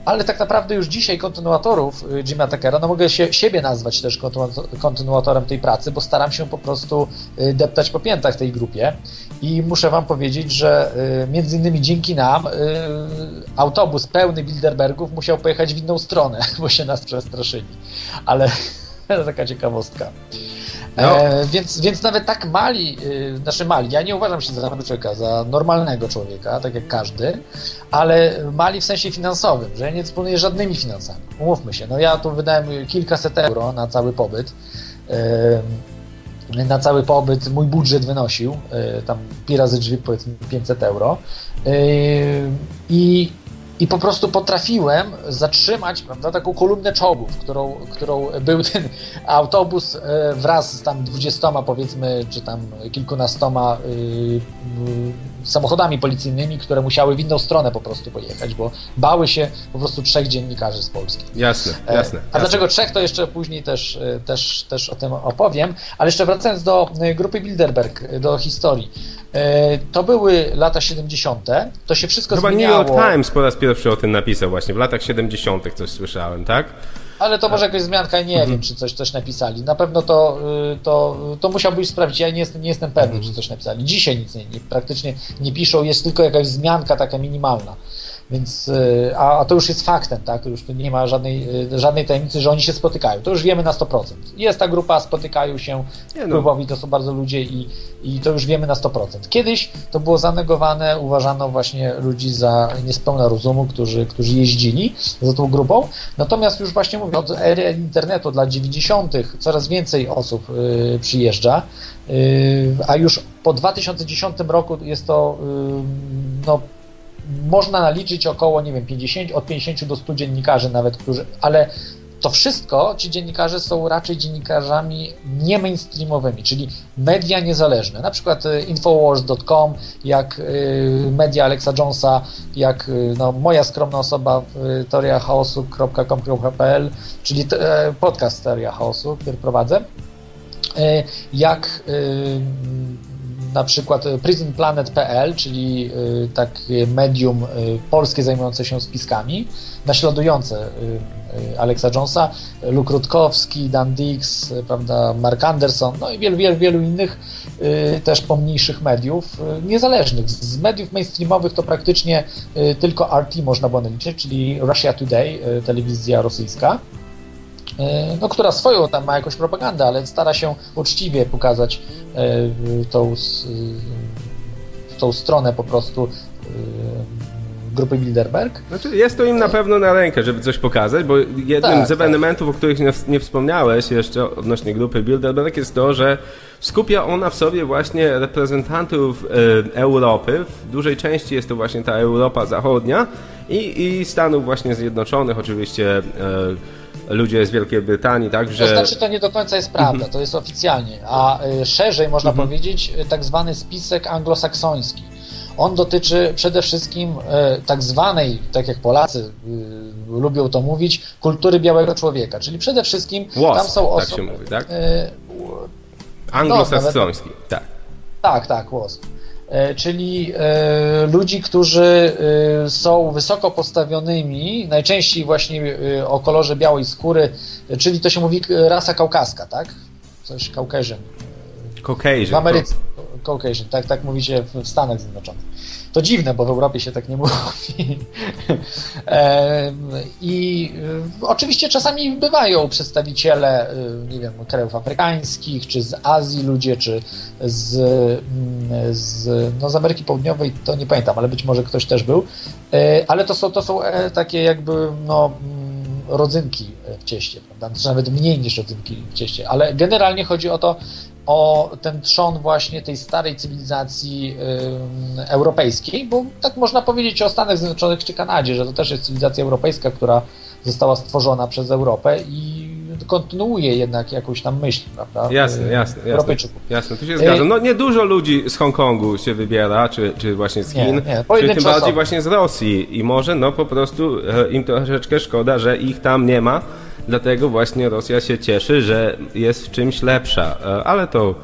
ale 0.05 0.23
tak 0.23 0.39
naprawdę 0.39 0.75
już 0.75 0.87
dzisiaj 0.87 1.17
kontynuatorów 1.17 2.03
y, 2.11 2.23
Jima 2.23 2.47
Tuckera, 2.47 2.79
no 2.79 2.87
mogę 2.87 3.09
się, 3.09 3.33
siebie 3.33 3.61
nazwać 3.61 4.01
też 4.01 4.19
kontynuatorem 4.79 5.45
tej 5.45 5.59
pracy, 5.59 5.91
bo 5.91 6.01
staram 6.01 6.31
się 6.31 6.45
po 6.45 6.57
prostu 6.57 7.07
y, 7.39 7.53
deptać 7.53 7.89
po 7.89 7.99
piętach 7.99 8.35
tej 8.35 8.51
grupie 8.51 8.93
i 9.41 9.61
muszę 9.61 9.89
wam 9.89 10.05
powiedzieć, 10.05 10.51
że 10.51 10.91
y, 11.23 11.31
między 11.31 11.57
innymi 11.57 11.81
dzięki 11.81 12.15
nam 12.15 12.47
autobus 13.55 14.07
pełny 14.07 14.43
Bilderbergów 14.43 15.11
musiał 15.11 15.37
pojechać 15.37 15.73
w 15.73 15.77
inną 15.77 15.97
stronę, 15.97 16.39
bo 16.59 16.69
się 16.69 16.85
nas 16.85 17.01
przestraszyli. 17.01 17.77
Ale 18.25 18.49
taka 19.25 19.45
ciekawostka. 19.45 20.11
No. 20.97 21.17
E, 21.17 21.45
więc, 21.45 21.81
więc 21.81 22.03
nawet 22.03 22.25
tak 22.25 22.45
mali, 22.45 22.97
y, 23.05 23.37
znaczy 23.37 23.65
mali, 23.65 23.91
ja 23.91 24.01
nie 24.01 24.15
uważam 24.15 24.41
się 24.41 24.53
za 24.53 24.69
człowieka, 24.69 25.15
za 25.15 25.45
normalnego 25.49 26.09
człowieka, 26.09 26.59
tak 26.59 26.75
jak 26.75 26.87
każdy, 26.87 27.37
ale 27.91 28.43
mali 28.51 28.81
w 28.81 28.83
sensie 28.83 29.11
finansowym, 29.11 29.69
że 29.75 29.85
ja 29.85 29.91
nie 29.91 30.03
dysponuję 30.03 30.37
żadnymi 30.37 30.75
finansami. 30.75 31.21
Umówmy 31.39 31.73
się, 31.73 31.87
no 31.87 31.99
ja 31.99 32.17
tu 32.17 32.31
wydałem 32.31 32.87
kilkaset 32.87 33.37
euro 33.37 33.71
na 33.71 33.87
cały 33.87 34.13
pobyt. 34.13 34.53
na 36.67 36.79
cały 36.79 37.03
pobyt 37.03 37.49
mój 37.49 37.65
budżet 37.65 38.05
wynosił 38.05 38.53
y, 38.99 39.01
tam 39.01 39.17
pi 39.45 39.57
razy 39.57 39.79
drzwi 39.79 39.97
powiedzmy 39.97 40.33
500 40.49 40.83
euro 40.83 41.17
y, 41.67 42.49
i 42.89 43.31
i 43.79 43.87
po 43.87 43.99
prostu 43.99 44.29
potrafiłem 44.29 45.11
zatrzymać 45.29 46.01
prawda, 46.01 46.31
taką 46.31 46.53
kolumnę 46.53 46.93
czołgów, 46.93 47.37
którą, 47.37 47.75
którą 47.91 48.27
był 48.41 48.63
ten 48.63 48.89
autobus 49.27 49.95
e, 49.95 50.33
wraz 50.35 50.73
z 50.73 50.81
tam 50.81 51.03
dwudziestoma 51.03 51.63
powiedzmy, 51.63 52.25
czy 52.29 52.41
tam 52.41 52.61
kilkunastoma 52.91 53.77
yy, 53.85 54.41
samochodami 55.43 55.99
policyjnymi, 55.99 56.57
które 56.57 56.81
musiały 56.81 57.15
w 57.15 57.19
inną 57.19 57.39
stronę 57.39 57.71
po 57.71 57.81
prostu 57.81 58.11
pojechać, 58.11 58.55
bo 58.55 58.71
bały 58.97 59.27
się 59.27 59.51
po 59.73 59.79
prostu 59.79 60.01
trzech 60.01 60.27
dziennikarzy 60.27 60.83
z 60.83 60.89
Polski. 60.89 61.25
Jasne, 61.35 61.71
jasne. 61.71 61.93
jasne. 61.93 62.19
A 62.31 62.39
dlaczego 62.39 62.67
trzech, 62.67 62.91
to 62.91 62.99
jeszcze 62.99 63.27
później 63.27 63.63
też, 63.63 63.99
też, 64.25 64.63
też 64.63 64.89
o 64.89 64.95
tym 64.95 65.13
opowiem. 65.13 65.75
Ale 65.97 66.07
jeszcze 66.07 66.25
wracając 66.25 66.63
do 66.63 66.89
grupy 67.15 67.41
Bilderberg, 67.41 68.19
do 68.19 68.37
historii. 68.37 68.91
E, 69.33 69.77
to 69.91 70.03
były 70.03 70.51
lata 70.55 70.81
70. 70.81 71.49
To 71.87 71.95
się 71.95 72.07
wszystko 72.07 72.35
Chyba 72.35 72.49
zmieniało. 72.49 72.77
New 72.83 72.87
York 72.87 73.01
Times 73.01 73.31
po 73.31 73.41
raz 73.41 73.55
pierwszy 73.55 73.91
o 73.91 73.95
tym 73.95 74.11
napisał 74.11 74.49
właśnie. 74.49 74.73
W 74.73 74.77
latach 74.77 75.03
70. 75.03 75.73
coś 75.73 75.89
słyszałem, 75.89 76.45
tak? 76.45 76.65
Ale 77.19 77.39
to 77.39 77.49
może 77.49 77.65
jakaś 77.65 77.81
zmianka, 77.81 78.21
nie 78.21 78.33
mhm. 78.33 78.51
wiem, 78.51 78.61
czy 78.61 78.75
coś, 78.75 78.93
coś 78.93 79.13
napisali. 79.13 79.61
Na 79.61 79.75
pewno 79.75 80.01
to, 80.01 80.39
y, 80.73 80.77
to, 80.83 81.17
to 81.39 81.49
musiałbyś 81.49 81.87
sprawdzić. 81.87 82.19
Ja 82.19 82.29
nie 82.29 82.39
jestem, 82.39 82.61
nie 82.61 82.69
jestem 82.69 82.91
pewny, 82.91 83.15
mhm. 83.15 83.23
czy 83.23 83.33
coś 83.33 83.49
napisali. 83.49 83.83
Dzisiaj 83.83 84.17
nic 84.17 84.35
nie, 84.35 84.45
nie, 84.45 84.59
praktycznie 84.59 85.13
nie 85.41 85.51
piszą, 85.51 85.83
jest 85.83 86.03
tylko 86.03 86.23
jakaś 86.23 86.47
zmianka 86.47 86.95
taka 86.95 87.17
minimalna. 87.17 87.75
Więc, 88.33 88.67
y, 88.67 89.13
a, 89.17 89.39
a, 89.39 89.45
to 89.45 89.55
już 89.55 89.69
jest 89.69 89.85
faktem, 89.85 90.19
tak? 90.25 90.43
To 90.43 90.49
już 90.49 90.67
nie 90.67 90.91
ma 90.91 91.07
żadnej, 91.07 91.65
y, 91.73 91.79
żadnej 91.79 92.05
tajemnicy, 92.05 92.41
że 92.41 92.51
oni 92.51 92.61
się 92.61 92.73
spotykają. 92.73 93.21
To 93.21 93.31
już 93.31 93.43
wiemy 93.43 93.63
na 93.63 93.71
100%. 93.71 94.03
Jest 94.37 94.59
ta 94.59 94.67
grupa, 94.67 94.99
spotykają 94.99 95.57
się, 95.57 95.83
no. 96.27 96.65
to 96.67 96.75
są 96.75 96.87
bardzo 96.87 97.13
ludzie 97.13 97.41
i, 97.41 97.69
i 98.03 98.19
to 98.19 98.29
już 98.29 98.45
wiemy 98.45 98.67
na 98.67 98.73
100%. 98.73 99.29
Kiedyś 99.29 99.71
to 99.91 99.99
było 99.99 100.17
zanegowane, 100.17 100.99
uważano 100.99 101.49
właśnie 101.49 101.93
ludzi 101.93 102.33
za 102.33 102.69
niespełna 102.85 103.27
rozumu, 103.27 103.65
którzy, 103.65 104.05
którzy 104.05 104.37
jeździli 104.37 104.95
za 105.21 105.33
tą 105.33 105.47
grupą. 105.47 105.87
Natomiast 106.17 106.59
już 106.59 106.73
właśnie 106.73 106.99
mówię, 106.99 107.17
od 107.17 107.31
ery 107.31 107.75
internetu 107.77 108.31
dla 108.31 108.45
90. 108.45 109.13
coraz 109.39 109.67
więcej 109.67 110.07
osób 110.07 110.49
y, 110.49 110.99
przyjeżdża, 111.01 111.61
y, 112.09 112.77
a 112.87 112.95
już 112.95 113.19
po 113.43 113.53
2010 113.53 114.37
roku 114.47 114.77
jest 114.81 115.07
to 115.07 115.37
y, 115.41 116.45
no, 116.47 116.61
można 117.49 117.81
naliczyć 117.81 118.27
około, 118.27 118.61
nie 118.61 118.73
wiem, 118.73 118.85
50, 118.85 119.31
od 119.31 119.45
50 119.45 119.85
do 119.85 119.95
100 119.95 120.15
dziennikarzy 120.15 120.69
nawet, 120.69 120.97
którzy, 120.97 121.25
ale 121.41 121.69
to 122.23 122.29
wszystko, 122.29 122.95
ci 122.97 123.09
dziennikarze 123.09 123.59
są 123.59 123.89
raczej 123.89 124.17
dziennikarzami 124.17 125.13
nie 125.25 125.59
mainstreamowymi, 125.59 126.43
czyli 126.43 126.69
media 126.97 127.39
niezależne, 127.39 128.01
na 128.01 128.11
przykład 128.11 128.45
y, 128.45 128.61
infowars.com, 128.61 129.73
jak 130.03 130.39
y, 130.39 131.11
media 131.11 131.45
Alexa 131.45 131.73
Jonesa, 131.77 132.21
jak 132.55 132.89
y, 132.89 133.13
no, 133.17 133.31
moja 133.31 133.63
skromna 133.63 133.99
osoba 133.99 134.41
teoriachaosu.com.pl, 134.89 136.89
czyli 137.23 137.47
podcast 137.99 138.43
Teoria 138.43 138.71
Chaosu, 138.71 139.17
który 139.17 139.37
prowadzę, 139.37 139.83
jak 141.33 141.83
na 143.53 143.63
przykład 143.63 144.05
e, 144.05 144.17
prisonplanet.pl, 144.17 145.35
czyli 145.35 145.85
e, 145.85 146.27
takie 146.27 146.87
medium 146.87 147.43
e, 147.43 147.47
polskie 147.91 148.23
zajmujące 148.23 148.65
się 148.65 148.81
spiskami, 148.81 149.47
naśladujące 149.85 150.67
Alexa 151.57 151.89
Jonesa, 151.95 152.31
Luke 152.63 152.93
Rutkowski, 152.93 153.69
Dan 153.69 153.93
Dix, 153.93 154.53
prawda, 154.67 155.13
Mark 155.13 155.43
Anderson, 155.43 155.93
no 155.99 156.09
i 156.09 156.19
wielu, 156.19 156.37
wielu, 156.37 156.57
wielu 156.57 156.81
innych 156.81 157.19
też 158.03 158.21
pomniejszych 158.21 158.81
mediów 158.81 159.41
niezależnych. 159.65 160.29
Z 160.29 160.57
mediów 160.57 160.91
mainstreamowych 160.91 161.53
to 161.53 161.63
praktycznie 161.63 162.23
tylko 162.79 163.19
RT 163.21 163.43
można 163.43 163.69
było 163.69 163.81
naliczyć, 163.81 164.17
czyli 164.17 164.59
Russia 164.61 164.93
Today, 164.93 165.39
telewizja 165.65 166.21
rosyjska. 166.21 166.79
E, 167.79 168.17
no, 168.21 168.29
która 168.29 168.51
swoją 168.51 168.87
tam 168.87 169.05
ma 169.05 169.15
jakąś 169.15 169.35
propagandę, 169.35 169.85
ale 169.85 170.07
stara 170.07 170.33
się 170.33 170.55
uczciwie 170.75 171.25
pokazać 171.25 171.81
e, 172.15 172.29
tą, 172.91 173.15
tą 174.99 175.13
stronę 175.13 175.53
po 175.53 175.63
prostu 175.63 176.03
e, 176.03 176.47
grupy 177.75 177.97
Bilderberg. 177.97 178.61
Znaczy 178.69 178.95
jest 178.95 179.17
to 179.17 179.23
im 179.23 179.37
na 179.37 179.49
pewno 179.49 179.79
na 179.79 179.93
rękę, 179.93 180.23
żeby 180.23 180.41
coś 180.41 180.57
pokazać, 180.57 181.03
bo 181.03 181.17
jednym 181.17 181.61
tak, 181.61 181.85
z 181.85 181.89
tak. 181.89 181.91
ewenementów, 181.91 182.47
tak. 182.47 182.55
o 182.55 182.57
których 182.57 182.79
nie, 182.79 182.93
nie, 183.07 183.19
wspomniałeś 183.19 183.91
jeszcze 183.91 184.35
odnośnie 184.35 184.73
grupy 184.73 185.03
Bilderberg 185.03 185.57
jest 185.57 185.75
to, 185.75 185.93
że 185.93 186.17
skupia 186.59 187.05
ona 187.05 187.29
w 187.29 187.35
sobie 187.35 187.65
właśnie 187.65 188.19
reprezentantów 188.19 189.25
e, 189.25 189.75
Europy. 189.75 190.45
W 190.47 190.71
dużej 190.71 190.97
części 190.97 191.35
jest 191.35 191.49
to 191.49 191.55
właśnie 191.55 191.83
ta 191.83 191.93
Europa 191.93 192.45
Zachodnia 192.45 193.07
i, 193.49 193.83
i 193.83 194.05
Stanów 194.05 194.45
właśnie 194.45 194.75
Zjednoczonych, 194.75 195.39
oczywiście 195.39 195.97
e, 195.97 196.03
ludzie 197.13 197.45
z 197.45 197.51
Wielkiej 197.51 197.81
Brytanii, 197.81 198.29
tak? 198.29 198.51
Że... 198.51 198.67
To 198.67 198.73
znaczy 198.73 198.95
to 198.95 199.07
nie 199.07 199.19
do 199.19 199.29
końca 199.29 199.55
jest 199.55 199.71
prawda, 199.71 199.93
mhm. 199.93 200.11
to 200.11 200.19
jest 200.19 200.35
oficjalnie, 200.35 200.99
a 201.07 201.45
y, 201.45 201.65
szerzej 201.65 202.09
można 202.09 202.29
mhm. 202.29 202.47
powiedzieć 202.47 202.93
y, 202.99 203.05
tak 203.05 203.23
zwany 203.23 203.55
spisek 203.55 204.07
anglosaksoński. 204.07 205.03
On 205.57 205.75
dotyczy 205.75 206.33
przede 206.35 206.61
wszystkim 206.61 207.09
y, 207.11 207.61
tak 207.65 207.83
zwanej, 207.83 208.39
tak 208.51 208.67
jak 208.67 208.77
Polacy 208.79 209.31
lubią 210.09 210.49
to 210.49 210.61
mówić, 210.61 211.01
kultury 211.21 211.59
białego 211.59 211.95
człowieka, 211.95 212.39
czyli 212.39 212.59
przede 212.59 212.83
wszystkim 212.83 213.25
tam 213.55 213.67
są 213.67 213.89
osoby... 213.89 214.05
tak 214.05 214.15
się 214.17 214.23
mówi, 214.23 214.45
tak? 214.47 214.67
Anglosaksoński, 216.31 217.29
no, 217.29 217.45
tak. 217.49 217.63
Tak, 218.21 218.47
tak, 218.47 218.69
WOSP. 218.69 219.05
E, 219.53 219.75
czyli 219.75 220.33
e, 220.35 221.07
ludzi, 221.11 221.41
którzy 221.41 222.17
e, 222.65 222.69
są 222.69 223.11
wysoko 223.11 223.51
postawionymi, 223.51 224.67
najczęściej 224.67 225.25
właśnie 225.25 225.61
o 226.07 226.19
kolorze 226.19 226.55
białej 226.55 226.85
skóry, 226.85 227.29
czyli 227.79 227.99
to 227.99 228.09
się 228.09 228.19
mówi 228.19 228.41
rasa 228.49 228.93
kaukaska, 228.93 229.45
tak? 229.45 229.75
Coś 230.23 230.49
Caucasian. 230.49 230.99
Caucasian. 231.83 232.31
W 232.31 232.33
Ameryce. 232.33 232.75
Caucasian, 233.23 233.67
tak, 233.69 233.85
tak 233.85 234.03
mówi 234.03 234.23
się 234.23 234.43
w 234.53 234.67
Stanach 234.67 235.01
Zjednoczonych. 235.01 235.43
To 235.93 236.01
dziwne, 236.01 236.33
bo 236.33 236.45
w 236.45 236.49
Europie 236.49 236.79
się 236.79 236.91
tak 236.91 237.09
nie 237.09 237.17
mówi. 237.17 237.33
I 240.21 240.71
oczywiście 241.21 241.69
czasami 241.69 242.11
bywają 242.11 242.69
przedstawiciele, 242.69 243.75
nie 244.09 244.19
wiem, 244.19 244.33
krajów 244.47 244.75
afrykańskich, 244.75 245.67
czy 245.67 245.81
z 245.81 245.95
Azji 246.03 246.43
ludzie, 246.43 246.77
czy 246.77 247.01
z, 247.41 247.75
mm, 247.75 248.95
z, 248.95 249.53
no 249.61 249.69
z 249.69 249.75
Ameryki 249.75 250.03
Południowej, 250.03 250.53
to 250.65 250.75
nie 250.75 250.85
pamiętam, 250.85 251.19
ale 251.19 251.27
być 251.27 251.43
może 251.43 251.63
ktoś 251.63 251.85
też 251.85 252.03
był. 252.03 252.25
E, 252.73 253.05
ale 253.07 253.25
to 253.25 253.35
są, 253.35 253.51
to 253.51 253.61
są 253.61 253.83
e, 253.83 254.11
takie 254.11 254.43
jakby, 254.43 254.91
no 255.05 255.25
mm, 255.25 256.01
rodzynki 256.07 256.71
w 256.99 257.03
cieście, 257.03 257.41
prawda? 257.41 257.67
Znaczy 257.67 257.87
nawet 257.87 258.09
mniej 258.09 258.39
niż 258.39 258.57
rodzynki 258.57 259.03
w 259.09 259.13
cieście, 259.13 259.49
ale 259.49 259.73
generalnie 259.73 260.25
chodzi 260.25 260.49
o 260.49 260.57
to, 260.57 260.75
o 261.25 261.71
ten 261.81 262.01
trzon 262.01 262.39
właśnie 262.39 262.81
tej 262.81 262.97
starej 262.97 263.35
cywilizacji 263.35 264.37
y, 265.19 265.29
europejskiej, 265.29 266.05
bo 266.05 266.25
tak 266.41 266.57
można 266.57 266.81
powiedzieć 266.81 267.21
o 267.21 267.29
Stanach 267.29 267.57
Zjednoczonych 267.57 268.03
czy 268.03 268.13
Kanadzie, 268.13 268.55
że 268.55 268.65
to 268.65 268.73
też 268.73 268.91
jest 268.91 269.03
cywilizacja 269.03 269.43
europejska, 269.43 269.91
która 269.91 270.21
została 270.63 270.95
stworzona 270.95 271.47
przez 271.47 271.71
Europę 271.71 272.19
i 272.29 272.73
kontynuuje 273.07 273.75
jednak 273.75 274.11
jakąś 274.11 274.41
tam 274.41 274.59
myśl, 274.59 274.81
prawda? 274.95 275.27
Jasne, 275.31 275.67
jasne, 275.67 276.09
jasne. 276.09 276.35
Jasne, 276.69 276.97
tu 276.97 277.05
się 277.05 277.17
zgadzam. 277.17 277.47
No 277.47 277.57
niedużo 277.57 278.03
ludzi 278.03 278.43
z 278.49 278.57
Hongkongu 278.57 279.17
się 279.17 279.33
wybiera, 279.33 279.89
czy, 279.89 280.13
czy 280.17 280.35
właśnie 280.35 280.63
z 280.63 280.71
Chin, 280.73 280.85
nie, 280.85 280.91
nie, 280.91 281.25
czy 281.39 281.55
tym 281.55 281.63
bardziej 281.63 281.93
właśnie 281.93 282.21
z 282.21 282.27
Rosji 282.27 282.97
i 282.97 283.03
może 283.03 283.35
no 283.35 283.51
po 283.51 283.65
prostu 283.65 284.17
e, 284.19 284.51
im 284.51 284.63
troszeczkę 284.63 285.19
szkoda, 285.19 285.59
że 285.59 285.77
ich 285.77 286.01
tam 286.01 286.25
nie 286.25 286.41
ma, 286.41 286.61
Dlatego 287.07 287.49
właśnie 287.49 287.89
Rosja 287.89 288.21
się 288.21 288.39
cieszy, 288.39 288.81
że 288.81 289.17
jest 289.35 289.67
w 289.67 289.71
czymś 289.71 290.01
lepsza, 290.01 290.57
e, 290.65 290.83
ale 290.83 291.07
to... 291.07 291.35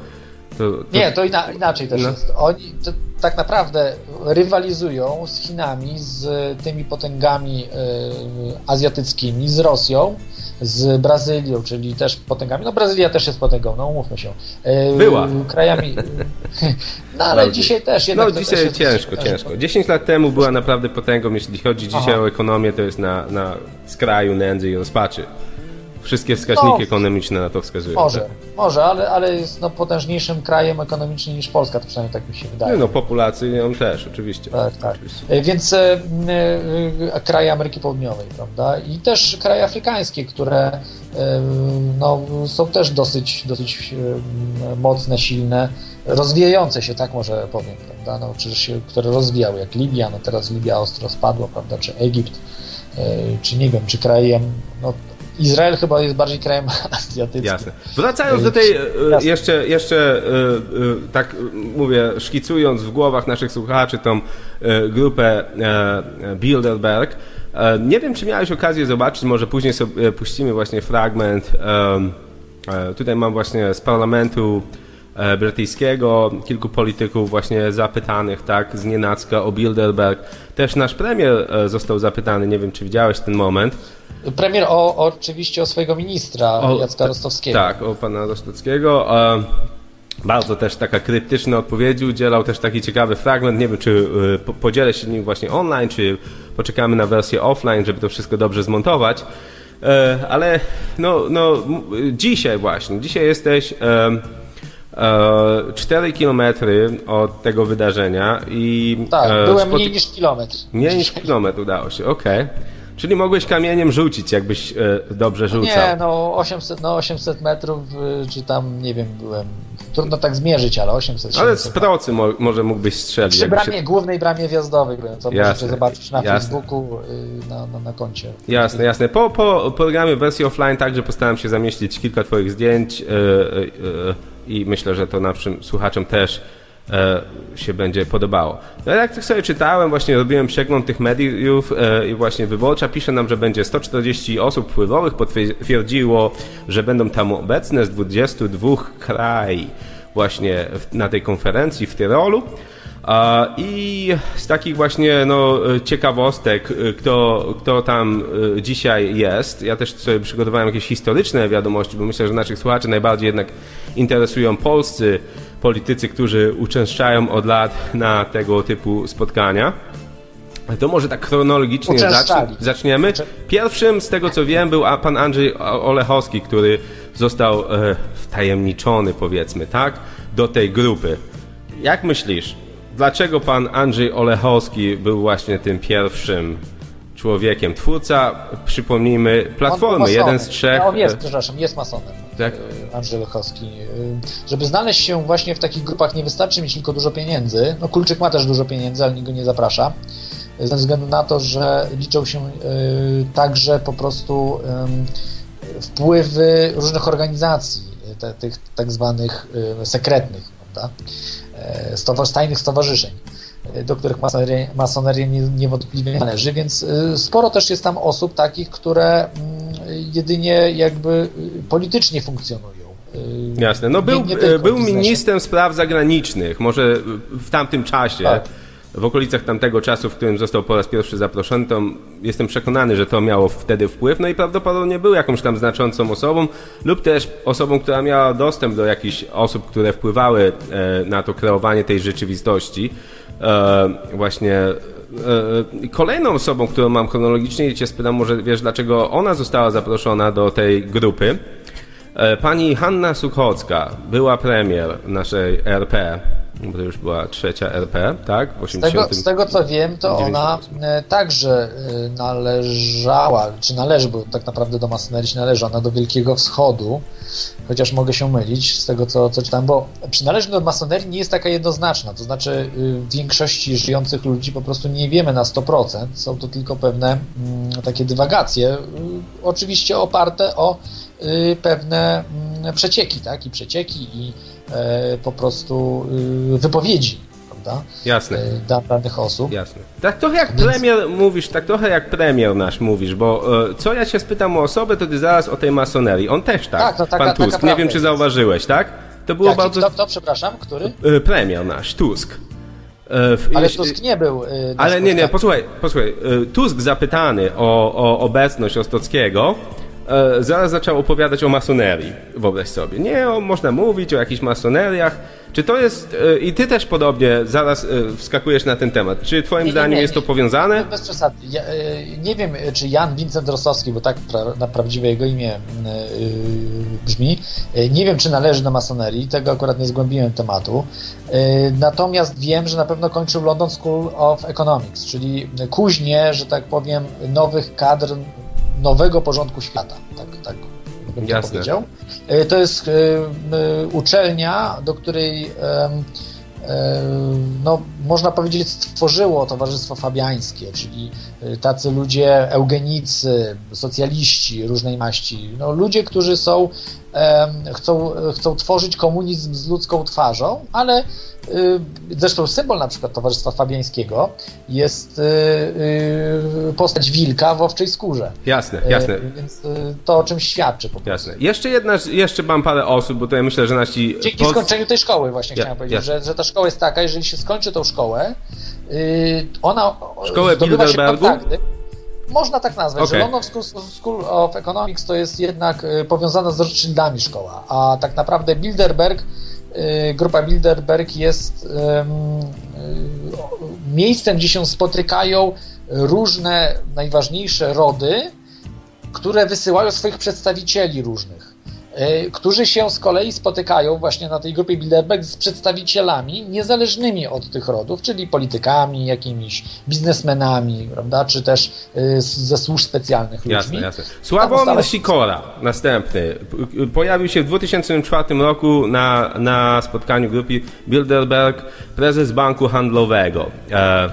to, 0.58 0.72
to... 0.72 0.84
Nie, 0.92 1.12
to 1.12 1.24
inaczej 1.54 1.88
też 1.88 2.02
no. 2.02 2.08
jest. 2.08 2.32
Oni 2.36 2.74
tak 3.20 3.36
naprawdę 3.36 3.94
rywalizują 4.24 5.26
z 5.26 5.38
Chinami, 5.38 5.98
z 5.98 6.26
tymi 6.62 6.84
potęgami 6.84 7.64
y, 7.64 7.68
azjatyckimi, 8.66 9.48
z 9.48 9.58
Rosją, 9.58 10.16
z 10.60 11.00
Brazylią, 11.00 11.62
czyli 11.62 11.94
też 11.94 12.16
potęgami. 12.16 12.64
No 12.64 12.72
Brazylia 12.72 13.10
też 13.10 13.26
jest 13.26 13.40
potęgą, 13.40 13.76
no 13.76 13.86
umówmy 13.86 14.18
się. 14.18 14.28
Y, 14.66 14.96
Była. 14.96 15.28
Krajami... 15.48 15.96
No 17.18 17.24
ale 17.24 17.34
Prawdy. 17.34 17.52
dzisiaj 17.52 17.82
też. 17.82 18.10
No 18.16 18.30
dzisiaj 18.30 18.64
jest 18.64 18.76
ciężko, 18.76 19.16
ciężko. 19.16 19.56
10 19.56 19.88
lat 19.88 20.04
temu 20.04 20.32
była 20.32 20.50
naprawdę 20.50 20.88
potęgą, 20.88 21.34
jeśli 21.34 21.58
chodzi 21.58 21.88
dzisiaj 21.88 22.12
Aha. 22.12 22.22
o 22.22 22.28
ekonomię, 22.28 22.72
to 22.72 22.82
jest 22.82 22.98
na, 22.98 23.26
na 23.26 23.56
skraju 23.86 24.34
nędzy 24.34 24.70
i 24.70 24.76
rozpaczy. 24.76 25.24
Wszystkie 26.02 26.36
wskaźniki 26.36 26.78
no, 26.78 26.82
ekonomiczne 26.82 27.40
na 27.40 27.50
to 27.50 27.62
wskazują. 27.62 27.94
Może, 27.94 28.20
tak? 28.20 28.30
może, 28.56 28.84
ale, 28.84 29.08
ale 29.10 29.34
jest 29.34 29.60
no, 29.60 29.70
potężniejszym 29.70 30.42
krajem 30.42 30.80
ekonomicznie 30.80 31.34
niż 31.34 31.48
Polska, 31.48 31.80
to 31.80 31.86
przynajmniej 31.86 32.12
tak 32.12 32.28
mi 32.28 32.34
się 32.34 32.48
wydaje. 32.48 32.76
No, 32.76 32.88
populacją 32.88 33.74
też, 33.74 34.06
oczywiście. 34.06 34.50
Tak, 34.50 34.76
tak. 34.76 34.94
Oczywiście. 34.94 35.24
E, 35.28 35.42
więc 35.42 35.72
e, 35.72 36.00
e, 37.14 37.20
kraje 37.20 37.52
Ameryki 37.52 37.80
Południowej, 37.80 38.26
prawda? 38.36 38.78
I 38.78 38.98
też 38.98 39.36
kraje 39.40 39.64
afrykańskie, 39.64 40.24
które 40.24 40.58
e, 40.66 40.80
no, 41.98 42.20
są 42.46 42.66
też 42.66 42.90
dosyć, 42.90 43.44
dosyć 43.46 43.94
e, 44.72 44.76
mocne, 44.76 45.18
silne, 45.18 45.68
rozwijające 46.06 46.82
się, 46.82 46.94
tak 46.94 47.14
może 47.14 47.46
powiem, 47.52 47.76
prawda? 47.76 48.26
No, 48.26 48.34
czy 48.36 48.54
się, 48.54 48.80
które 48.88 49.10
rozwijały, 49.10 49.60
jak 49.60 49.74
Libia, 49.74 50.10
no 50.10 50.18
teraz 50.18 50.50
Libia 50.50 50.78
ostro 50.78 51.08
spadła, 51.08 51.48
prawda? 51.48 51.78
Czy 51.78 51.96
Egipt, 51.96 52.38
e, 52.98 53.02
czy 53.42 53.56
nie 53.56 53.70
wiem, 53.70 53.86
czy 53.86 53.98
krajem, 53.98 54.42
no, 54.82 54.92
Izrael 55.38 55.76
chyba 55.76 56.00
jest 56.02 56.14
bardziej 56.14 56.38
krajem 56.38 56.64
azjatyckim. 56.98 57.44
Jasne. 57.44 57.72
Wracając 57.96 58.42
do 58.42 58.50
tej, 58.50 58.72
e, 58.72 58.80
Jasne. 59.10 59.28
jeszcze, 59.30 59.68
jeszcze 59.68 59.96
e, 59.96 60.18
e, 60.18 60.62
tak 61.12 61.36
mówię, 61.76 62.10
szkicując 62.18 62.82
w 62.82 62.90
głowach 62.90 63.26
naszych 63.26 63.52
słuchaczy 63.52 63.98
tą 63.98 64.20
grupę 64.90 65.44
Bilderberg, 66.36 67.16
nie 67.80 68.00
wiem, 68.00 68.14
czy 68.14 68.26
miałeś 68.26 68.52
okazję 68.52 68.86
zobaczyć, 68.86 69.22
może 69.22 69.46
później 69.46 69.72
sobie 69.72 70.12
puścimy 70.12 70.52
właśnie 70.52 70.82
fragment. 70.82 71.50
Tutaj 72.96 73.16
mam 73.16 73.32
właśnie 73.32 73.74
z 73.74 73.80
parlamentu 73.80 74.62
brytyjskiego, 75.38 76.30
kilku 76.44 76.68
polityków 76.68 77.30
właśnie 77.30 77.72
zapytanych, 77.72 78.42
tak, 78.42 78.78
z 78.78 78.84
nienacka 78.84 79.42
o 79.42 79.52
Bilderberg. 79.52 80.20
Też 80.54 80.76
nasz 80.76 80.94
premier 80.94 81.48
został 81.66 81.98
zapytany, 81.98 82.46
nie 82.46 82.58
wiem, 82.58 82.72
czy 82.72 82.84
widziałeś 82.84 83.20
ten 83.20 83.34
moment. 83.34 83.76
Premier 84.36 84.64
o, 84.68 84.96
oczywiście 84.96 85.62
o 85.62 85.66
swojego 85.66 85.96
ministra 85.96 86.48
o, 86.52 86.78
Jacka 86.78 87.06
Rostowskiego. 87.06 87.58
Tak, 87.58 87.82
o 87.82 87.94
pana 87.94 88.26
Rostowskiego. 88.26 89.06
Bardzo 90.24 90.56
też 90.56 90.76
taka 90.76 91.00
kryptyczna 91.00 91.58
odpowiedzi 91.58 92.04
udzielał, 92.04 92.44
też 92.44 92.58
taki 92.58 92.80
ciekawy 92.80 93.16
fragment. 93.16 93.58
Nie 93.58 93.68
wiem, 93.68 93.78
czy 93.78 94.08
podzielę 94.60 94.92
się 94.92 95.06
nim 95.06 95.24
właśnie 95.24 95.50
online, 95.50 95.88
czy 95.88 96.18
poczekamy 96.56 96.96
na 96.96 97.06
wersję 97.06 97.42
offline, 97.42 97.84
żeby 97.84 98.00
to 98.00 98.08
wszystko 98.08 98.36
dobrze 98.36 98.62
zmontować. 98.62 99.24
E, 99.82 100.18
ale 100.28 100.60
no, 100.98 101.22
no, 101.30 101.56
dzisiaj 102.12 102.58
właśnie, 102.58 103.00
dzisiaj 103.00 103.26
jesteś 103.26 103.74
4 105.74 106.06
e, 106.06 106.12
kilometry 106.12 107.00
od 107.06 107.42
tego 107.42 107.66
wydarzenia 107.66 108.40
i... 108.48 108.96
Tak, 109.10 109.30
e, 109.30 109.44
byłem 109.44 109.72
mniej 109.72 109.90
niż 109.90 110.10
kilometr. 110.10 110.56
Mniej 110.72 110.96
niż 110.96 111.12
kilometr 111.22 111.60
udało 111.60 111.90
się, 111.90 112.06
okej. 112.06 112.42
Okay. 112.42 112.80
Czyli 113.00 113.16
mogłeś 113.16 113.46
kamieniem 113.46 113.92
rzucić, 113.92 114.32
jakbyś 114.32 114.72
e, 114.72 114.76
dobrze 115.10 115.48
rzucał. 115.48 115.76
Nie, 115.76 115.96
no 115.98 116.36
800, 116.36 116.80
no 116.80 116.96
800 116.96 117.40
metrów, 117.40 117.80
e, 118.24 118.28
czy 118.28 118.42
tam, 118.42 118.82
nie 118.82 118.94
wiem, 118.94 119.06
byłem... 119.20 119.46
Trudno 119.92 120.16
tak 120.16 120.36
zmierzyć, 120.36 120.78
ale 120.78 120.92
800 120.92 121.36
Ale 121.38 121.56
z 121.56 121.68
procy 121.68 122.12
mo 122.12 122.28
może 122.38 122.62
mógłbyś 122.62 122.94
strzelić. 122.94 123.36
Przy 123.36 123.48
bramie, 123.48 123.72
się... 123.72 123.82
głównej 123.82 124.18
bramie 124.18 124.48
wjazdowej 124.48 124.98
co 125.18 125.32
jasne, 125.32 125.48
możecie 125.48 125.68
zobaczyć 125.68 126.10
na 126.10 126.22
jasne. 126.22 126.40
Facebooku, 126.40 126.98
y, 127.44 127.48
na, 127.48 127.66
na, 127.66 127.78
na 127.78 127.92
koncie. 127.92 128.32
Jasne, 128.48 128.84
jasne. 128.84 129.08
Po, 129.08 129.30
po 129.30 129.70
programie 129.76 130.16
wersji 130.16 130.44
offline 130.44 130.76
także 130.76 131.02
postaram 131.02 131.36
się 131.36 131.48
zamieścić 131.48 132.00
kilka 132.00 132.24
twoich 132.24 132.50
zdjęć 132.50 133.00
yy, 133.00 133.06
yy, 133.82 134.14
i 134.56 134.66
myślę, 134.66 134.94
że 134.94 135.06
to 135.06 135.20
naszym 135.20 135.62
słuchaczom 135.62 136.04
też 136.04 136.40
E, 136.92 137.22
się 137.56 137.74
będzie 137.74 138.06
podobało. 138.06 138.58
No 138.86 138.94
jak 138.94 139.14
tak 139.14 139.24
sobie 139.24 139.42
czytałem, 139.42 139.90
właśnie 139.90 140.16
robiłem 140.16 140.46
przegląd 140.46 140.86
tych 140.86 141.00
mediów 141.00 141.72
e, 141.78 142.08
i 142.08 142.14
właśnie 142.14 142.46
Wyborcza 142.46 142.88
pisze 142.88 143.12
nam, 143.12 143.28
że 143.28 143.36
będzie 143.36 143.64
140 143.64 144.38
osób 144.38 144.70
wpływowych, 144.70 145.14
potwierdziło, 145.14 146.32
że 146.68 146.82
będą 146.82 147.10
tam 147.10 147.32
obecne 147.32 147.86
z 147.86 147.90
22 147.90 148.76
krajów 148.98 149.70
właśnie 150.14 150.66
na 150.92 151.08
tej 151.08 151.22
konferencji 151.22 151.86
w 151.86 151.94
Tyrolu. 151.94 152.42
I 153.56 154.08
z 154.36 154.46
takich 154.46 154.76
właśnie 154.76 155.24
no, 155.26 155.60
ciekawostek, 155.84 156.68
kto, 156.98 157.46
kto 157.58 157.82
tam 157.82 158.24
e, 158.56 158.62
dzisiaj 158.62 159.16
jest, 159.16 159.62
ja 159.62 159.76
też 159.76 159.94
sobie 159.94 160.20
przygotowałem 160.20 160.66
jakieś 160.66 160.86
historyczne 160.86 161.48
wiadomości, 161.48 161.96
bo 161.96 162.04
myślę, 162.04 162.28
że 162.28 162.34
naszych 162.34 162.58
słuchaczy 162.58 162.88
najbardziej 162.88 163.26
jednak 163.26 163.46
interesują 163.96 164.56
polscy 164.56 165.18
politycy, 165.60 166.08
którzy 166.08 166.54
uczęszczają 166.58 167.30
od 167.30 167.46
lat 167.46 167.94
na 167.94 168.24
tego 168.24 168.62
typu 168.62 169.06
spotkania. 169.06 169.72
To 170.78 170.88
może 170.88 171.08
tak 171.08 171.26
chronologicznie 171.26 171.98
zaczniemy. 172.60 173.12
Pierwszym, 173.48 174.00
z 174.00 174.08
tego 174.08 174.30
co 174.30 174.46
wiem, 174.46 174.70
był 174.70 174.82
pan 175.02 175.16
Andrzej 175.16 175.54
Olechowski, 175.58 176.40
który 176.40 176.78
został 177.14 177.60
e, 177.74 177.96
wtajemniczony, 178.14 179.14
powiedzmy, 179.14 179.66
tak, 179.66 179.94
do 180.36 180.48
tej 180.48 180.70
grupy. 180.70 181.16
Jak 181.82 182.04
myślisz, 182.04 182.56
dlaczego 183.00 183.40
pan 183.40 183.68
Andrzej 183.72 184.12
Olechowski 184.12 184.96
był 184.96 185.20
właśnie 185.20 185.58
tym 185.58 185.78
pierwszym 185.78 186.58
człowiekiem? 187.14 187.74
Twórca, 187.74 188.34
przypomnijmy, 188.64 189.54
Platformy, 189.58 190.12
jeden 190.12 190.38
z 190.38 190.48
trzech... 190.48 190.80
No, 190.84 190.92
jest, 190.92 191.16
przepraszam, 191.16 191.58
jest 191.58 191.76
masonem 191.76 192.12
tak? 192.38 192.54
E, 192.54 192.96
Andrzej 192.96 193.20
Lechowski. 193.20 193.66
E, 193.66 194.48
żeby 194.48 194.66
znaleźć 194.66 195.00
się 195.00 195.22
właśnie 195.22 195.54
w 195.54 195.58
takich 195.58 195.84
grupach 195.84 196.14
nie 196.14 196.24
wystarczy 196.24 196.62
mieć 196.62 196.74
tylko 196.74 196.92
dużo 196.92 197.10
pieniędzy. 197.10 197.76
No 197.80 197.88
Kulczyk 197.88 198.20
ma 198.20 198.30
też 198.30 198.46
dużo 198.46 198.64
pieniędzy, 198.64 199.04
ale 199.04 199.12
nikt 199.12 199.26
go 199.26 199.32
nie 199.32 199.44
zaprasza. 199.44 199.92
Ze 200.60 200.76
względu 200.76 201.06
na 201.06 201.22
to, 201.22 201.40
że 201.40 201.88
liczą 201.98 202.24
się 202.24 202.38
e, 202.38 202.50
także 203.34 203.78
po 203.78 203.92
prostu 203.92 204.60
wpływy 205.80 206.72
różnych 206.74 207.08
organizacji, 207.08 207.82
tych 208.38 208.54
tak 208.74 208.92
zwanych 208.92 209.46
sekretnych, 209.84 210.59
prawda? 210.74 210.94
tajnych 212.32 212.58
stowarzyszeń 212.58 213.10
do 213.84 213.96
których 213.96 214.18
masoneria, 214.76 215.26
niewątpliwie 215.56 216.18
należy, 216.18 216.52
więc 216.52 216.86
sporo 217.16 217.50
też 217.50 217.70
jest 217.70 217.84
tam 217.84 217.98
osób 217.98 218.34
takich, 218.34 218.70
które 218.70 219.24
mm, 219.24 220.10
jedynie 220.12 220.70
jakby 220.70 221.28
politycznie 221.68 222.22
funkcjonują. 222.22 222.70
Jasne, 223.56 223.88
no 223.88 224.02
był, 224.02 224.24
był 224.62 224.78
ministrem 224.78 225.40
spraw 225.40 225.74
zagranicznych, 225.74 226.60
może 226.60 226.96
w 227.30 227.50
tamtym 227.50 227.84
czasie. 227.84 228.24
Tak 228.24 228.48
w 228.94 229.04
okolicach 229.04 229.44
tamtego 229.44 229.80
czasu, 229.80 230.10
w 230.10 230.14
którym 230.14 230.38
został 230.38 230.62
po 230.62 230.76
raz 230.76 230.88
pierwszy 230.88 231.16
zaproszony, 231.16 231.66
to 231.66 231.82
jestem 232.22 232.46
przekonany, 232.46 232.96
że 232.96 233.06
to 233.06 233.20
miało 233.20 233.48
wtedy 233.48 233.88
wpływ, 233.88 234.20
no 234.20 234.28
i 234.28 234.34
prawdopodobnie 234.34 234.98
był 234.98 235.14
jakąś 235.14 235.42
tam 235.42 235.56
znaczącą 235.56 236.10
osobą, 236.10 236.48
lub 236.84 237.02
też 237.02 237.30
osobą, 237.44 237.80
która 237.80 238.02
miała 238.02 238.34
dostęp 238.34 238.74
do 238.74 238.84
jakichś 238.84 239.24
osób, 239.32 239.66
które 239.66 239.92
wpływały 239.92 240.52
e, 240.70 241.04
na 241.04 241.22
to 241.22 241.34
kreowanie 241.34 241.84
tej 241.84 242.00
rzeczywistości. 242.00 242.90
E, 243.40 243.90
właśnie 244.14 244.54
e, 244.54 245.88
kolejną 245.90 246.30
osobą, 246.30 246.66
którą 246.66 246.88
mam 246.88 247.08
chronologicznie 247.08 247.66
i 247.66 247.74
cię 247.74 247.86
spytam, 247.86 248.14
może 248.14 248.42
wiesz, 248.42 248.60
dlaczego 248.60 249.10
ona 249.10 249.34
została 249.34 249.70
zaproszona 249.70 250.32
do 250.32 250.50
tej 250.50 250.82
grupy. 250.82 251.38
Pani 252.42 252.74
Hanna 252.74 253.14
Suchocka 253.14 253.90
była 254.10 254.36
premier 254.36 254.98
naszej 255.06 255.60
RP 255.64 256.20
bo 256.64 256.78
to 256.78 256.84
już 256.84 256.98
była 256.98 257.26
trzecia 257.26 257.72
RP, 257.72 258.14
tak? 258.26 258.58
W 258.58 258.62
80... 258.62 258.92
z, 258.92 259.08
tego, 259.08 259.20
z 259.20 259.24
tego 259.24 259.46
co 259.46 259.64
wiem, 259.64 259.98
to 259.98 260.18
ona 260.18 260.58
e, 260.80 261.02
także 261.02 261.68
e, 262.06 262.08
należała, 262.08 263.52
czy 263.60 263.74
należy, 263.74 264.08
bo 264.08 264.24
tak 264.32 264.46
naprawdę 264.46 264.78
do 264.78 264.88
masonerii 264.88 265.30
należy, 265.36 265.66
ona 265.66 265.80
do 265.80 265.90
Wielkiego 265.90 266.36
Wschodu, 266.36 267.00
chociaż 267.68 267.92
mogę 267.92 268.12
się 268.12 268.32
mylić 268.32 268.78
z 268.78 268.86
tego 268.86 269.06
co, 269.06 269.30
co 269.30 269.42
czytałem, 269.42 269.66
bo 269.66 269.86
przynależność 270.10 270.52
do 270.52 270.60
masonerii 270.60 271.08
nie 271.08 271.18
jest 271.18 271.30
taka 271.30 271.48
jednoznaczna, 271.48 272.14
to 272.14 272.24
znaczy 272.24 272.50
y, 272.50 273.00
w 273.00 273.12
większości 273.12 273.76
żyjących 273.76 274.24
ludzi 274.24 274.52
po 274.52 274.62
prostu 274.62 274.88
nie 274.88 275.08
wiemy 275.08 275.32
na 275.32 275.42
100%, 275.42 276.06
są 276.14 276.38
to 276.38 276.48
tylko 276.48 276.76
pewne 276.76 277.18
mm, 277.46 277.82
takie 277.82 278.04
dywagacje, 278.04 278.74
y, 278.74 278.78
oczywiście 279.42 279.98
oparte 279.98 280.56
o 280.56 280.76
y, 281.22 281.56
pewne 281.62 282.24
mm, 282.62 282.74
przecieki, 282.74 283.20
tak, 283.20 283.46
i 283.46 283.50
przecieki 283.50 284.08
i 284.14 284.32
po 285.22 285.32
prostu 285.32 286.06
y, 286.54 286.58
wypowiedzi 286.58 287.30
prawda? 287.62 287.82
Jasne. 288.04 288.38
E, 288.38 288.80
danych 288.88 289.18
osób. 289.18 289.52
Jasne. 289.52 289.82
Tak 290.00 290.18
trochę 290.18 290.36
jak 290.36 290.48
Więc... 290.48 290.62
premier 290.62 291.08
mówisz, 291.08 291.48
tak 291.48 291.64
trochę 291.64 291.88
jak 291.88 292.10
premier 292.10 292.56
nasz 292.56 292.80
mówisz, 292.80 293.14
bo 293.14 293.42
e, 293.70 293.74
co 293.74 293.94
ja 293.94 294.04
się 294.06 294.20
spytam 294.20 294.56
o 294.56 294.62
osobę, 294.62 294.96
to 294.96 295.06
ty 295.06 295.18
zaraz 295.18 295.48
o 295.48 295.56
tej 295.56 295.70
masonerii. 295.70 296.28
On 296.28 296.42
też 296.42 296.68
tak, 296.68 296.80
tak 296.80 296.98
no, 296.98 297.06
taka, 297.06 297.24
pan 297.24 297.36
Tusk. 297.36 297.62
Nie 297.62 297.76
wiem, 297.76 297.88
czy 297.88 298.00
zauważyłeś, 298.00 298.66
tak? 298.66 298.92
To 299.26 299.34
było 299.34 299.48
Jaki, 299.48 299.58
bardzo... 299.58 299.80
Kto, 299.80 299.90
kto, 299.90 300.06
przepraszam, 300.06 300.54
który? 300.60 300.92
Premier 301.24 301.66
nasz, 301.66 301.94
Tusk. 301.94 302.38
Ale 303.54 303.70
Tusk 303.70 304.02
nie 304.02 304.16
był. 304.16 304.42
Ale 304.76 305.00
nie, 305.00 305.14
nie, 305.14 305.28
posłuchaj, 305.28 305.64
posłuchaj. 305.80 306.14
Tusk 306.52 306.80
zapytany 306.80 307.50
o, 307.56 307.94
o 307.94 308.18
obecność 308.18 308.76
Ostockiego 308.76 309.54
e, 310.10 310.42
zaraz 310.44 310.70
zaczął 310.70 310.98
opowiadać 310.98 311.44
o 311.44 311.48
masonerii, 311.48 312.12
wyobraź 312.36 312.68
sobie. 312.68 312.98
Nie, 312.98 313.28
o, 313.28 313.40
można 313.40 313.72
mówić 313.72 314.14
o 314.14 314.18
jakichś 314.18 314.42
masoneriach. 314.42 315.16
Czy 315.52 315.64
to 315.64 315.76
jest, 315.76 316.16
e, 316.34 316.38
i 316.38 316.52
ty 316.52 316.66
też 316.66 316.86
podobnie 316.86 317.40
zaraz 317.44 317.84
e, 317.84 318.16
wskakujesz 318.16 318.64
na 318.64 318.76
ten 318.76 318.90
temat. 318.90 319.22
Czy 319.22 319.42
twoim 319.42 319.66
nie, 319.66 319.72
zdaniem 319.72 319.90
nie, 319.90 319.96
nie, 319.96 320.02
jest 320.02 320.14
to 320.14 320.22
powiązane? 320.22 320.84
Bez 320.84 321.00
przesady. 321.00 321.36
Ja, 321.50 321.62
nie 322.22 322.34
wiem, 322.34 322.52
czy 322.72 322.88
Jan 322.88 323.16
Vincent 323.16 323.48
Rostowski, 323.48 323.92
bo 323.92 324.00
tak 324.00 324.16
pra, 324.16 324.44
na 324.58 324.68
prawdziwe 324.68 325.08
jego 325.08 325.24
imię 325.24 325.60
brzmi, 327.06 327.38
nie 327.90 328.04
wiem, 328.04 328.18
czy 328.18 328.30
należy 328.30 328.62
do 328.62 328.70
masonerii, 328.70 329.28
tego 329.28 329.52
akurat 329.52 329.78
nie 329.78 329.86
zgłębiłem 329.86 330.32
tematu. 330.32 330.84
Natomiast 331.78 332.38
wiem, 332.38 332.68
że 332.68 332.76
na 332.76 332.84
pewno 332.84 333.10
kończył 333.10 333.44
London 333.44 333.70
School 333.70 334.10
of 334.16 334.44
Economics, 334.44 335.06
czyli 335.06 335.50
kuźnie, 335.70 336.34
że 336.34 336.46
tak 336.46 336.64
powiem, 336.64 337.04
nowych 337.28 337.74
kadr 337.74 338.14
nowego 338.82 339.20
porządku 339.20 339.60
świata. 339.60 339.94
Tak, 340.16 340.26
tak 340.44 340.56
bym 341.14 341.26
to 341.26 341.48
powiedział. 341.48 341.82
E, 342.28 342.44
to 342.44 342.58
jest 342.58 342.88
e, 342.88 342.92
e, 342.92 343.86
uczelnia, 343.86 344.76
do 344.84 344.94
której 344.94 345.50
no, 347.64 347.82
można 348.06 348.30
powiedzieć, 348.30 348.68
stworzyło 348.68 349.46
Towarzystwo 349.46 349.94
Fabiańskie, 349.94 350.72
czyli 350.72 351.10
tacy 351.60 351.90
ludzie 351.90 352.52
eugenicy, 352.52 353.56
socjaliści 353.72 354.66
różnej 354.66 354.96
maści, 354.96 355.50
no, 355.58 355.72
ludzie, 355.72 356.04
którzy 356.04 356.36
są, 356.36 356.68
chcą, 357.74 358.12
chcą 358.36 358.56
tworzyć 358.56 358.96
komunizm 358.96 359.54
z 359.54 359.68
ludzką 359.68 360.04
twarzą, 360.04 360.60
ale 360.72 361.04
Y, 361.48 361.80
zresztą 362.10 362.46
symbol 362.46 362.78
na 362.78 362.88
przykład 362.88 363.12
Towarzystwa 363.12 363.50
Fabiańskiego 363.50 364.30
jest 364.68 365.18
y, 365.18 365.22
y, 365.22 366.74
postać 366.76 367.10
wilka 367.10 367.54
w 367.54 367.62
owczej 367.62 367.88
skórze. 367.88 368.32
Jasne, 368.46 368.82
jasne. 368.88 369.18
Więc 369.36 369.60
to 370.04 370.18
o 370.18 370.24
czym 370.24 370.40
świadczy 370.40 370.88
po 370.88 371.00
prostu. 371.00 371.10
Jasne. 371.10 371.44
Jeszcze 371.44 371.68
jedna, 371.68 371.98
jeszcze 372.10 372.42
mam 372.42 372.62
parę 372.62 372.86
osób, 372.86 373.18
bo 373.18 373.26
to 373.26 373.36
ja 373.36 373.42
myślę, 373.42 373.66
że 373.66 373.74
nasi... 373.74 374.16
Dzięki 374.20 374.46
skończeniu 374.46 374.86
tej 374.86 374.98
szkoły 374.98 375.30
właśnie 375.30 375.56
ja, 375.56 375.62
chciałem 375.62 375.78
powiedzieć, 375.78 376.04
że, 376.04 376.24
że 376.24 376.34
ta 376.34 376.44
szkoła 376.44 376.66
jest 376.66 376.80
taka, 376.80 377.02
jeżeli 377.02 377.24
się 377.24 377.36
skończy 377.36 377.72
tą 377.72 377.84
szkołę, 377.84 378.34
ona 379.62 379.96
Szkołę 380.24 380.56
Bilderbergu? 380.56 381.26
Można 382.28 382.60
tak 382.60 382.76
nazwać, 382.76 383.04
okay. 383.04 383.18
że 383.18 383.28
London 383.28 383.62
School 383.90 384.24
of 384.28 384.56
Economics 384.56 385.04
to 385.04 385.14
jest 385.14 385.40
jednak 385.40 385.86
powiązana 386.08 386.50
z 386.50 386.60
Rothschildami 386.60 387.20
szkoła, 387.20 387.64
a 387.68 387.96
tak 388.00 388.16
naprawdę 388.16 388.56
Bilderberg 388.56 389.22
Y, 389.76 390.14
grupa 390.14 390.42
Bilderberg 390.42 391.16
jest 391.16 391.64
y, 391.64 391.68
miejscem, 393.94 394.36
gdzie 394.36 394.48
się 394.48 394.66
spotykają 394.66 395.52
różne 395.88 396.74
najważniejsze 396.94 397.72
rody, 397.72 398.30
które 399.12 399.46
wysyłają 399.46 399.90
swoich 399.90 400.18
przedstawicieli 400.18 401.02
różnych. 401.02 401.49
E, 401.94 402.30
którzy 402.30 402.66
się 402.66 402.90
z 402.90 402.98
kolei 402.98 403.32
spotykają 403.32 403.98
właśnie 403.98 404.28
na 404.28 404.38
tej 404.38 404.52
grupie 404.52 404.76
Bilderberg 404.76 405.24
z 405.24 405.36
przedstawicielami 405.36 406.42
niezależnymi 406.42 407.26
od 407.26 407.50
tych 407.50 407.68
rodów, 407.68 408.02
czyli 408.02 408.26
politykami, 408.26 409.06
jakimiś 409.06 409.64
biznesmenami, 409.88 410.88
prawda, 410.94 411.24
czy 411.24 411.42
też 411.42 411.72
e, 411.94 412.20
ze 412.20 412.56
służb 412.56 412.84
specjalnych 412.84 413.44
ludźmi. 413.44 413.52
Jasne, 413.52 413.80
jasne. 413.80 414.04
Sławomir 414.22 414.84
Sikora, 414.84 415.42
następny, 415.62 416.34
pojawił 416.94 417.28
się 417.28 417.42
w 417.42 417.46
2004 417.46 418.34
roku 418.34 418.86
na, 418.86 419.34
na 419.38 419.82
spotkaniu 419.82 420.30
grupy 420.30 420.60
Bilderberg, 420.88 421.62
prezes 421.96 422.32
banku 422.32 422.68
handlowego. 422.68 423.50
E, 423.70 423.74
e, 423.74 424.10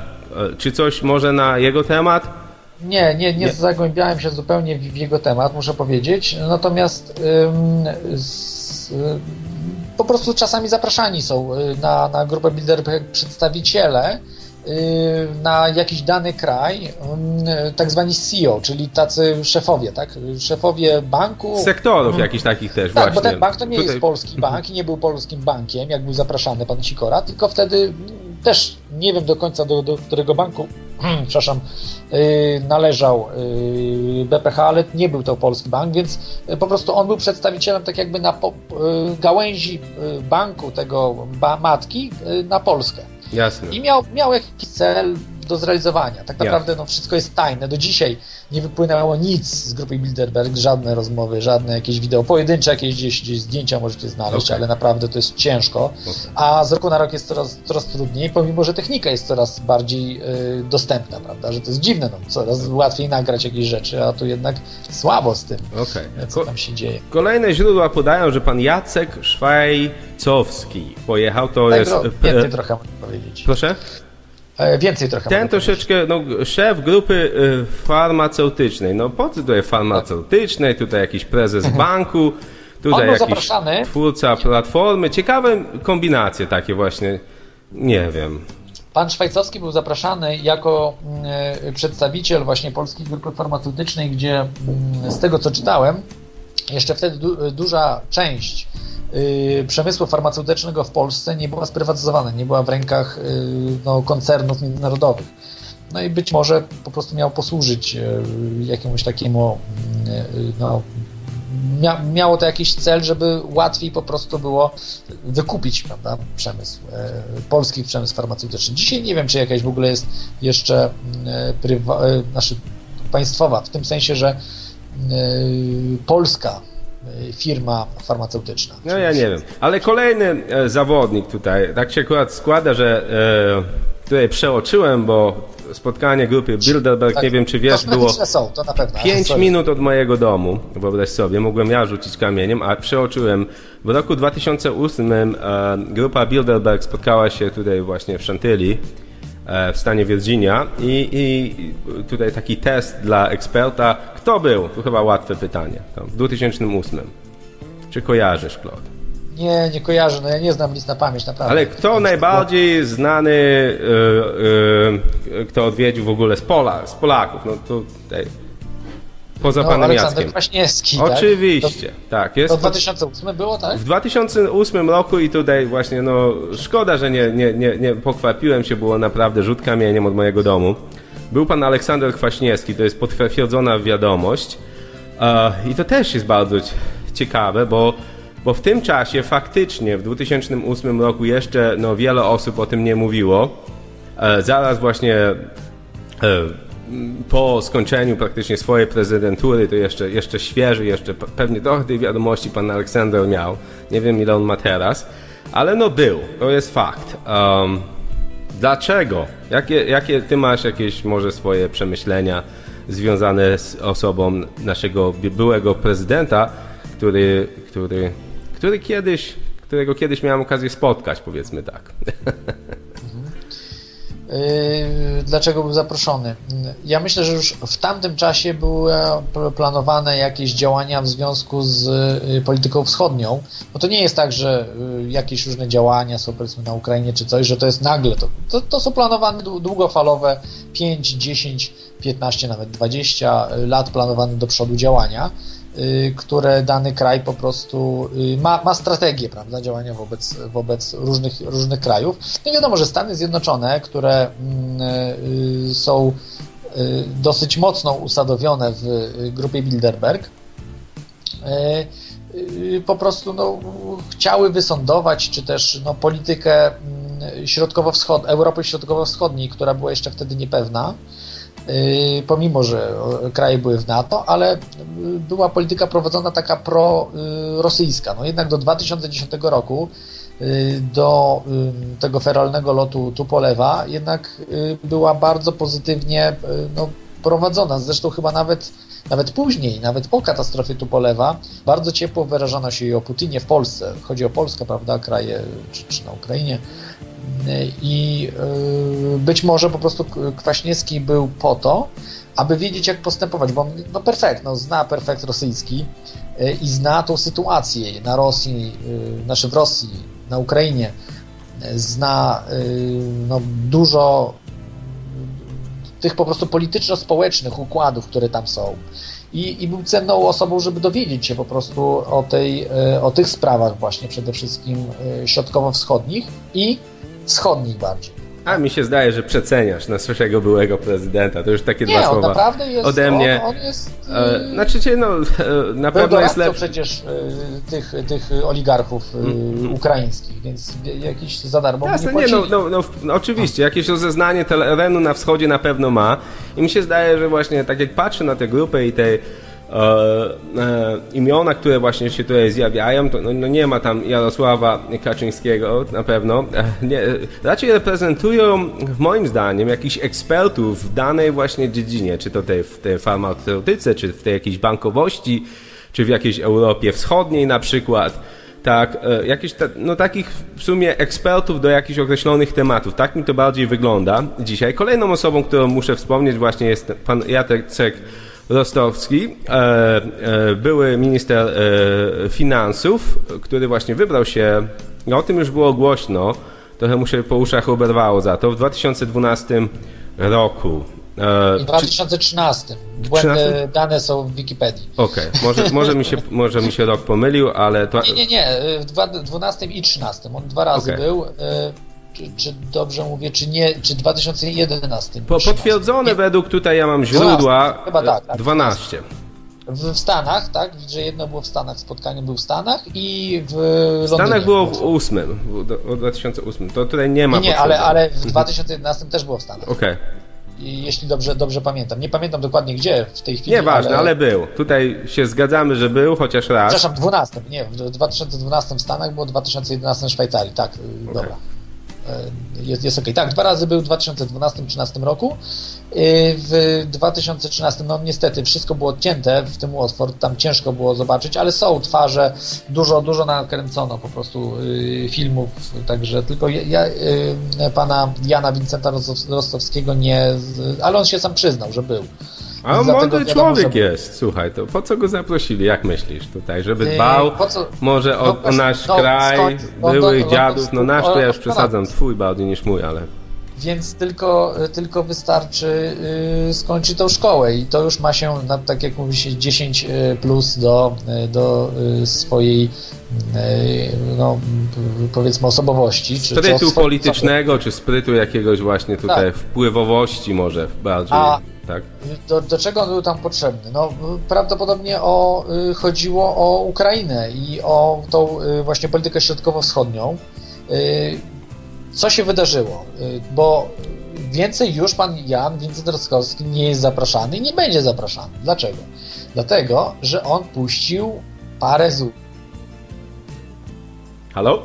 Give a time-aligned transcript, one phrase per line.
[0.58, 2.47] czy coś może na jego temat?
[2.82, 6.38] Nie, nie, nie, nie, zagłębiałem się zupełnie w, jego temat, muszę powiedzieć.
[6.48, 7.86] Natomiast ym,
[8.18, 9.20] z, y,
[9.98, 14.20] po prostu czasami zapraszani są y, na, na grupę Bilderberg przedstawiciele
[14.68, 16.94] y, na jakiś dany kraj,
[17.76, 20.10] tak zwani CEO, czyli tacy szefowie, tak?
[20.40, 21.58] Szefowie banku.
[21.64, 22.22] Sektorów hmm.
[22.22, 23.16] jakichś takich też, tak, właśnie.
[23.16, 23.88] bo ten bank to nie Tutaj...
[23.88, 27.94] jest polski bank i nie był polskim bankiem, jak był zapraszany pan Sikora, tylko wtedy
[28.44, 30.68] też nie wiem do końca do, do którego banku,
[31.28, 31.60] przepraszam,
[32.12, 32.20] yy,
[32.68, 33.28] należał
[34.18, 37.84] yy, BPH, ale nie był to polski bank, więc yy, po prostu on był przedstawicielem
[37.84, 38.34] tak jakby na
[39.20, 39.80] gałęzi
[40.30, 41.28] banku tego
[41.62, 42.12] matki
[42.50, 43.02] na Polskę.
[43.34, 43.70] Jasne.
[43.70, 45.16] I miał, miał jakiś cel
[45.48, 46.24] do zrealizowania.
[46.24, 47.68] Tak naprawdę no, wszystko jest tajne.
[47.68, 48.18] Do dzisiaj
[48.52, 53.42] nie wypłynęło nic z grupy Bilderberg, żadne rozmowy, żadne jakieś wideo, pojedyncze jakieś gdzieś, gdzieś
[53.42, 54.58] zdjęcia możecie znaleźć, okay.
[54.58, 55.86] ale naprawdę to jest ciężko.
[55.86, 56.14] Okay.
[56.36, 60.22] A z roku na rok jest coraz, coraz trudniej, pomimo, że technika jest coraz bardziej
[60.60, 61.52] y, dostępna, prawda?
[61.52, 64.56] Że to jest dziwne, no, coraz łatwiej nagrać jakieś rzeczy, a tu jednak
[64.92, 66.28] słabo z tym, okay.
[66.28, 67.00] co tam się dzieje.
[67.10, 71.94] Kolejne źródła podają, że pan Jacek Szwajcowski pojechał, to tak, jest...
[72.24, 73.44] Więcej trochę mogę powiedzieć.
[73.46, 73.76] Proszę?
[74.58, 75.30] E, więcej trochę.
[75.30, 78.96] Ten troszeczkę, no, szef grupy e, farmaceutycznej.
[78.96, 82.34] No po co tutaj farmaceutycznej, tutaj jakiś prezes banku,
[82.84, 83.82] tutaj jakiś zapraszany.
[83.86, 85.10] twórca platformy.
[85.10, 87.20] Ciekawe kombinacje takie właśnie,
[87.72, 88.46] nie wiem.
[88.94, 95.40] Pan Szwajcowski był zapraszany jako mm, przedstawiciel właśnie Polskiej Grupy Farmaceutycznej, gdzie mm, z tego
[95.40, 96.02] co czytałem,
[96.72, 98.68] jeszcze wtedy du duża część
[99.68, 103.20] przemysłu farmaceutycznego w Polsce nie była sprywatyzowana, nie była w rękach
[103.86, 105.28] no, koncernów międzynarodowych.
[105.94, 107.98] No i być może po prostu miał posłużyć
[108.60, 109.58] jakiemuś takiemu
[110.60, 110.82] no,
[111.80, 114.72] mia, miało to jakiś cel, żeby łatwiej po prostu było
[115.24, 116.80] wykupić prawda, przemysł,
[117.50, 118.76] polski przemysł farmaceutyczny.
[118.76, 120.06] Dzisiaj nie wiem, czy jakaś w ogóle jest
[120.42, 120.90] jeszcze
[121.62, 122.56] prywa, znaczy
[123.12, 124.40] państwowa, w tym sensie, że
[126.06, 126.62] polska
[127.34, 128.76] firma farmaceutyczna.
[128.86, 133.06] No ja nie wiem, ale kolejny e, zawodnik tutaj, tak się akurat składa, że
[134.04, 138.74] tutaj przeoczyłem, bo spotkanie grupy Bilderberg, tak, nie wiem czy wiesz, było są, to na
[138.74, 139.00] pewno.
[139.04, 143.46] 5 minut od mojego domu, wyobraź sobie, mogłem ja rzucić kamieniem, a przeoczyłem.
[143.86, 145.36] W roku 2008 e,
[145.90, 149.07] grupa Bilderberg spotkała się tutaj właśnie w Chantilly e,
[149.74, 153.96] w stanie Virginia i, i tutaj taki test dla eksperta.
[154.16, 154.70] Kto był?
[154.70, 155.80] To chyba łatwe pytanie.
[155.98, 157.00] w 2008.
[157.90, 158.98] Czy kojarzysz, Claude?
[159.38, 161.52] Nie, nie kojarzę, no ja nie znam list na pamięć, naprawdę.
[161.52, 167.52] Ale kto najbardziej znany, yy, yy, kto odwiedził w ogóle z Pola, z Polaków, no
[167.68, 168.26] to tutaj,
[169.42, 170.32] poza no, panem Aleksander Jackiem.
[170.32, 171.12] Kwaśniewski, tak?
[171.12, 172.24] Oczywiście, tak.
[172.24, 172.38] tak.
[172.38, 173.80] Jest to 2008 było, tak?
[173.80, 178.76] W 2008 roku i tutaj właśnie, no szkoda, że nie, nie, nie, nie pokwapiłem się,
[178.76, 180.76] było naprawdę rzut kamieniem od mojego domu.
[181.32, 184.58] Był pan Aleksander Kwaśniewski, to jest potwierdzona wiadomość.
[185.72, 186.56] I to też jest bardzo
[187.14, 187.94] ciekawe, bo
[188.48, 192.96] bo w tym czasie faktycznie w 2008 roku jeszcze no, wiele osób o tym nie
[192.96, 193.64] mówiło.
[194.18, 195.36] E, zaraz właśnie e,
[197.30, 202.72] po skończeniu praktycznie swojej prezydentury, to jeszcze, jeszcze świeży, jeszcze pewnie trochę tej wiadomości pan
[202.72, 203.58] Aleksander miał.
[203.92, 205.10] Nie wiem ile on ma teraz,
[205.52, 207.18] ale no był, to jest fakt.
[207.28, 207.82] Um,
[208.60, 209.26] dlaczego?
[209.50, 212.44] Jakie, jakie ty masz jakieś może swoje przemyślenia
[212.90, 216.50] związane z osobą naszego byłego prezydenta,
[216.98, 218.12] który, który
[218.58, 221.94] który kiedyś, którego kiedyś miałem okazję spotkać, powiedzmy tak.
[224.28, 226.36] Yy, dlaczego był zaproszony?
[226.86, 228.94] Ja myślę, że już w tamtym czasie były
[229.56, 231.86] planowane jakieś działania w związku z
[232.28, 233.44] yy, polityką wschodnią.
[233.74, 237.26] Bo to nie jest tak, że yy, jakieś różne działania są powiedzmy na Ukrainie czy
[237.26, 238.16] coś, że to jest nagle.
[238.16, 240.40] To, to, to są planowane długofalowe
[240.74, 245.32] 5, 10, 15, nawet 20 lat planowane do przodu działania.
[245.78, 251.42] Y, które dany kraj po prostu y, ma, ma strategię prawda, działania wobec, wobec różnych,
[251.42, 252.18] różnych krajów.
[252.46, 254.82] No i wiadomo, że Stany Zjednoczone, które mm,
[255.70, 256.14] y, są
[257.22, 258.84] dosyć mocno usadowione w
[259.34, 260.30] grupie Bilderberg,
[262.86, 263.60] po prostu no,
[264.10, 270.94] chciały wysądować, czy też no, politykę mm, środkowo-wschod, Europy Środkowo-Wschodniej, która była jeszcze wtedy niepewna,
[272.28, 272.94] pomimo że
[273.34, 274.60] kraje były w NATO, ale y,
[275.30, 278.14] była polityka prowadzona taka pro-rosyjska.
[278.14, 279.88] No jednak do 2010 roku
[280.42, 281.42] y, do
[282.00, 284.42] tego feralnego lotu Tupolewa jednak
[284.84, 286.36] była bardzo pozytywnie
[286.76, 286.90] no,
[287.24, 287.80] prowadzona.
[287.80, 288.72] Zresztą chyba nawet,
[289.10, 293.94] nawet później, nawet po katastrofie Tupolewa, bardzo ciepło wyrażano się o Putinie w Polsce.
[294.02, 296.60] Chodzi o Polskę, prawda, kraje, czy, czy na Ukrainie,
[297.82, 298.30] i
[299.16, 301.88] y, być może po prostu Kwaśniewski był po to,
[302.36, 305.86] aby wiedzieć, jak postępować, bo on no perfekt, no, zna perfekt rosyjski
[306.42, 308.78] y, i zna tą sytuację na Rosji,
[309.20, 309.90] y, znaczy w Rosji,
[310.30, 310.92] na Ukrainie,
[311.76, 312.44] zna
[313.28, 314.34] no, dużo
[316.00, 318.76] tych po prostu polityczno-społecznych układów, które tam są.
[319.34, 322.68] I, I, był cenną osobą, żeby dowiedzieć się po prostu o, tej,
[323.02, 324.86] o tych sprawach właśnie przede wszystkim
[325.26, 326.78] środkowo-wschodnich i
[327.28, 328.18] wschodnich bardziej.
[328.48, 331.44] A mi się zdaje, że przeceniasz naszego byłego prezydenta.
[331.44, 332.28] To już takie nie, dwa słowa.
[332.28, 333.42] naprawdę jest, ode mnie.
[333.44, 333.92] On, on jest.
[334.10, 336.56] E, znaczy, no, e, na pewno jest lepszy.
[336.56, 337.04] przecież
[337.68, 339.74] e, tych, tych oligarchów e, mm.
[339.74, 344.46] ukraińskich, więc jakiś za darmo Jasne, nie, nie no, no, no, no, oczywiście, jakieś rozeznanie
[344.46, 346.18] terenu na wschodzie na pewno ma.
[346.58, 349.20] I mi się zdaje, że właśnie tak jak patrzę na tę grupę i tej
[351.14, 356.04] imiona, które właśnie się tutaj zjawiają, to no, no, nie ma tam Jarosława Kaczyńskiego na
[356.04, 356.46] pewno.
[356.54, 357.02] E, nie,
[357.44, 363.00] raczej reprezentują, moim zdaniem, jakichś ekspertów w danej właśnie dziedzinie, czy to tej, w tej
[363.00, 365.44] farmaceutyce, czy w tej jakiejś bankowości,
[365.92, 368.20] czy w jakiejś Europie Wschodniej na przykład.
[368.64, 372.94] Tak, jakichś no, takich w sumie ekspertów do jakichś określonych tematów.
[372.94, 374.74] Tak mi to bardziej wygląda dzisiaj.
[374.74, 377.98] Kolejną osobą, którą muszę wspomnieć właśnie jest pan Jacek
[378.50, 384.68] Rostowski, e, e, były minister e, finansów, który właśnie wybrał się,
[385.08, 386.34] no o tym już było głośno,
[386.78, 389.68] trochę mu się po uszach oberwało za to, w 2012
[390.18, 390.84] roku
[391.60, 392.76] w 2013.
[393.10, 393.70] Błędy 13?
[393.74, 394.90] dane są w Wikipedii.
[394.98, 395.42] Okej, okay.
[395.44, 397.88] może, może, mi się, może mi się rok pomylił, ale...
[397.88, 398.02] To...
[398.02, 398.48] Nie, nie, nie,
[398.80, 400.30] w 2012 i 2013.
[400.34, 401.06] On dwa razy okay.
[401.06, 401.26] był.
[402.18, 405.22] Czy, czy, dobrze mówię, czy nie, czy 2011?
[405.22, 406.16] Po, potwierdzone nie.
[406.16, 409.04] według tutaj ja mam źródła 12, chyba tak, tak, 12.
[409.68, 410.72] W, Stanach, tak?
[410.90, 414.08] Że jedno było w Stanach, spotkanie było w Stanach i w Londynie.
[414.08, 415.40] W Stanach było w 8,
[415.86, 416.70] w 2008.
[416.70, 417.40] To tutaj nie ma.
[417.40, 419.70] Nie, nie ale, ale w 2011 też było w Stanach.
[419.70, 419.94] Okej.
[419.94, 420.18] Okay.
[420.60, 422.00] Jeśli dobrze, dobrze pamiętam.
[422.00, 423.52] Nie pamiętam dokładnie gdzie w tej chwili.
[423.52, 424.00] Nieważne, ale...
[424.00, 424.48] ale był.
[424.58, 426.74] Tutaj się zgadzamy, że był, chociaż raz.
[426.74, 427.42] Przepraszam, 12.
[427.50, 430.54] Nie, w 2012 w Stanach było 2011 w Szwajcarii.
[430.54, 431.14] Tak, okay.
[431.14, 431.36] dobra.
[432.10, 433.06] E, jest, jest ok.
[433.16, 435.32] Tak, dwa razy był w 2012-2013 roku.
[435.32, 435.36] E,
[436.38, 441.52] w 2013, no niestety, wszystko było odcięte w tym Watford, tam ciężko było zobaczyć, ale
[441.52, 442.34] są twarze,
[442.70, 444.54] dużo, dużo nakręcono po prostu
[445.06, 445.50] e, filmów,
[445.86, 446.86] także tylko ja,
[447.74, 448.92] pana Jana Wincenta
[449.30, 450.36] Rostowskiego nie,
[450.82, 452.04] ale on się sam przyznał, że był.
[452.68, 456.86] A on mądry człowiek jest, słuchaj, to po co go zaprosili, jak myślisz tutaj, żeby
[456.86, 460.84] yy, dbał co, może o, no, o nasz no, kraj, skąd, byłych no, dziadów, no
[460.84, 463.02] nasz to ja już przesadzam, twój bardziej niż mój, ale...
[463.60, 465.96] Więc tylko, tylko wystarczy
[466.48, 469.84] yy, skończyć tą szkołę i to już ma się, na, tak jak mówi się, 10
[469.84, 472.70] y, plus do, y, do y, swojej yy,
[474.18, 474.40] no,
[475.14, 476.20] powiedzmy osobowości.
[476.20, 479.36] Czy, sprytu czy politycznego, czy sprytu jakiegoś właśnie tutaj tak.
[479.36, 481.18] wpływowości może bardziej.
[481.18, 481.84] A, tak?
[482.28, 483.72] Do, do czego on był tam potrzebny?
[483.72, 483.90] No,
[484.28, 490.18] prawdopodobnie o, y, chodziło o Ukrainę i o tą y, właśnie politykę środkowo-wschodnią.
[490.72, 491.20] Y,
[491.94, 492.86] co się wydarzyło?
[493.32, 493.70] Bo
[494.32, 498.34] więcej już pan Jan Wincent nie jest zapraszany i nie będzie zapraszany.
[498.44, 498.78] Dlaczego?
[499.34, 501.22] Dlatego, że on puścił
[501.60, 502.04] parę z...
[504.34, 504.62] Halo?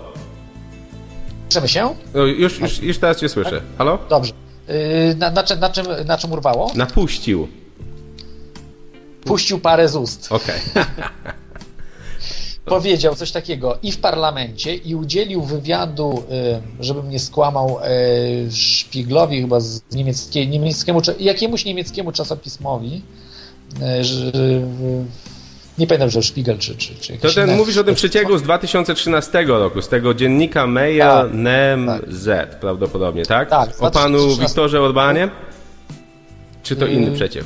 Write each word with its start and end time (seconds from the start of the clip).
Słyszymy 1.48 1.68
się? 1.68 1.94
już, 2.14 2.60
już, 2.60 2.82
już 2.82 2.98
teraz 2.98 3.16
cię 3.16 3.28
słyszę. 3.28 3.60
Halo? 3.78 3.98
Dobrze. 4.08 4.41
Yy, 4.68 5.14
na, 5.14 5.30
na, 5.30 5.42
czym, 5.42 5.60
na, 5.60 5.70
czym, 5.70 5.86
na 6.06 6.18
czym 6.18 6.32
urwało? 6.32 6.72
Napuścił. 6.74 7.48
Puścił 9.24 9.58
parę 9.58 9.88
z 9.88 9.96
ust. 9.96 10.32
Okej. 10.32 10.60
Okay. 10.70 10.84
Powiedział 12.64 13.14
coś 13.14 13.32
takiego 13.32 13.78
i 13.82 13.92
w 13.92 13.98
parlamencie, 13.98 14.74
i 14.74 14.94
udzielił 14.94 15.42
wywiadu, 15.42 16.22
yy, 16.30 16.84
żebym 16.84 17.10
nie 17.10 17.18
skłamał, 17.18 17.78
yy, 18.44 18.52
Szpiglowi 18.52 19.40
chyba 19.40 19.60
z 19.60 19.82
niemieckiej, 19.92 20.48
niemieckiemu, 20.48 21.00
jakiemuś 21.20 21.64
niemieckiemu 21.64 22.12
czasopismowi, 22.12 23.02
że 24.00 24.32
nie 25.78 25.86
pamiętam, 25.86 26.10
że 26.10 26.22
Spiegel 26.22 26.58
czy, 26.58 26.76
czy, 26.76 26.94
czy 26.94 27.18
To 27.18 27.32
ten, 27.32 27.56
mówisz 27.56 27.76
o 27.76 27.84
tym 27.84 27.94
przecieku 27.94 28.38
z 28.38 28.42
2013 28.42 29.44
roku, 29.44 29.82
z 29.82 29.88
tego 29.88 30.14
dziennika 30.14 30.66
Meja 30.66 31.22
tak, 31.22 31.32
Nem 31.32 31.86
tak. 31.86 32.02
Z 32.08 32.54
prawdopodobnie, 32.54 33.26
tak? 33.26 33.50
Tak. 33.50 33.70
O 33.80 33.90
panu 33.90 34.36
Wiktorze 34.36 34.80
Orbanie? 34.80 35.28
Czy 36.62 36.76
to 36.76 36.86
inny 36.86 37.10
y, 37.10 37.14
przeciek? 37.14 37.44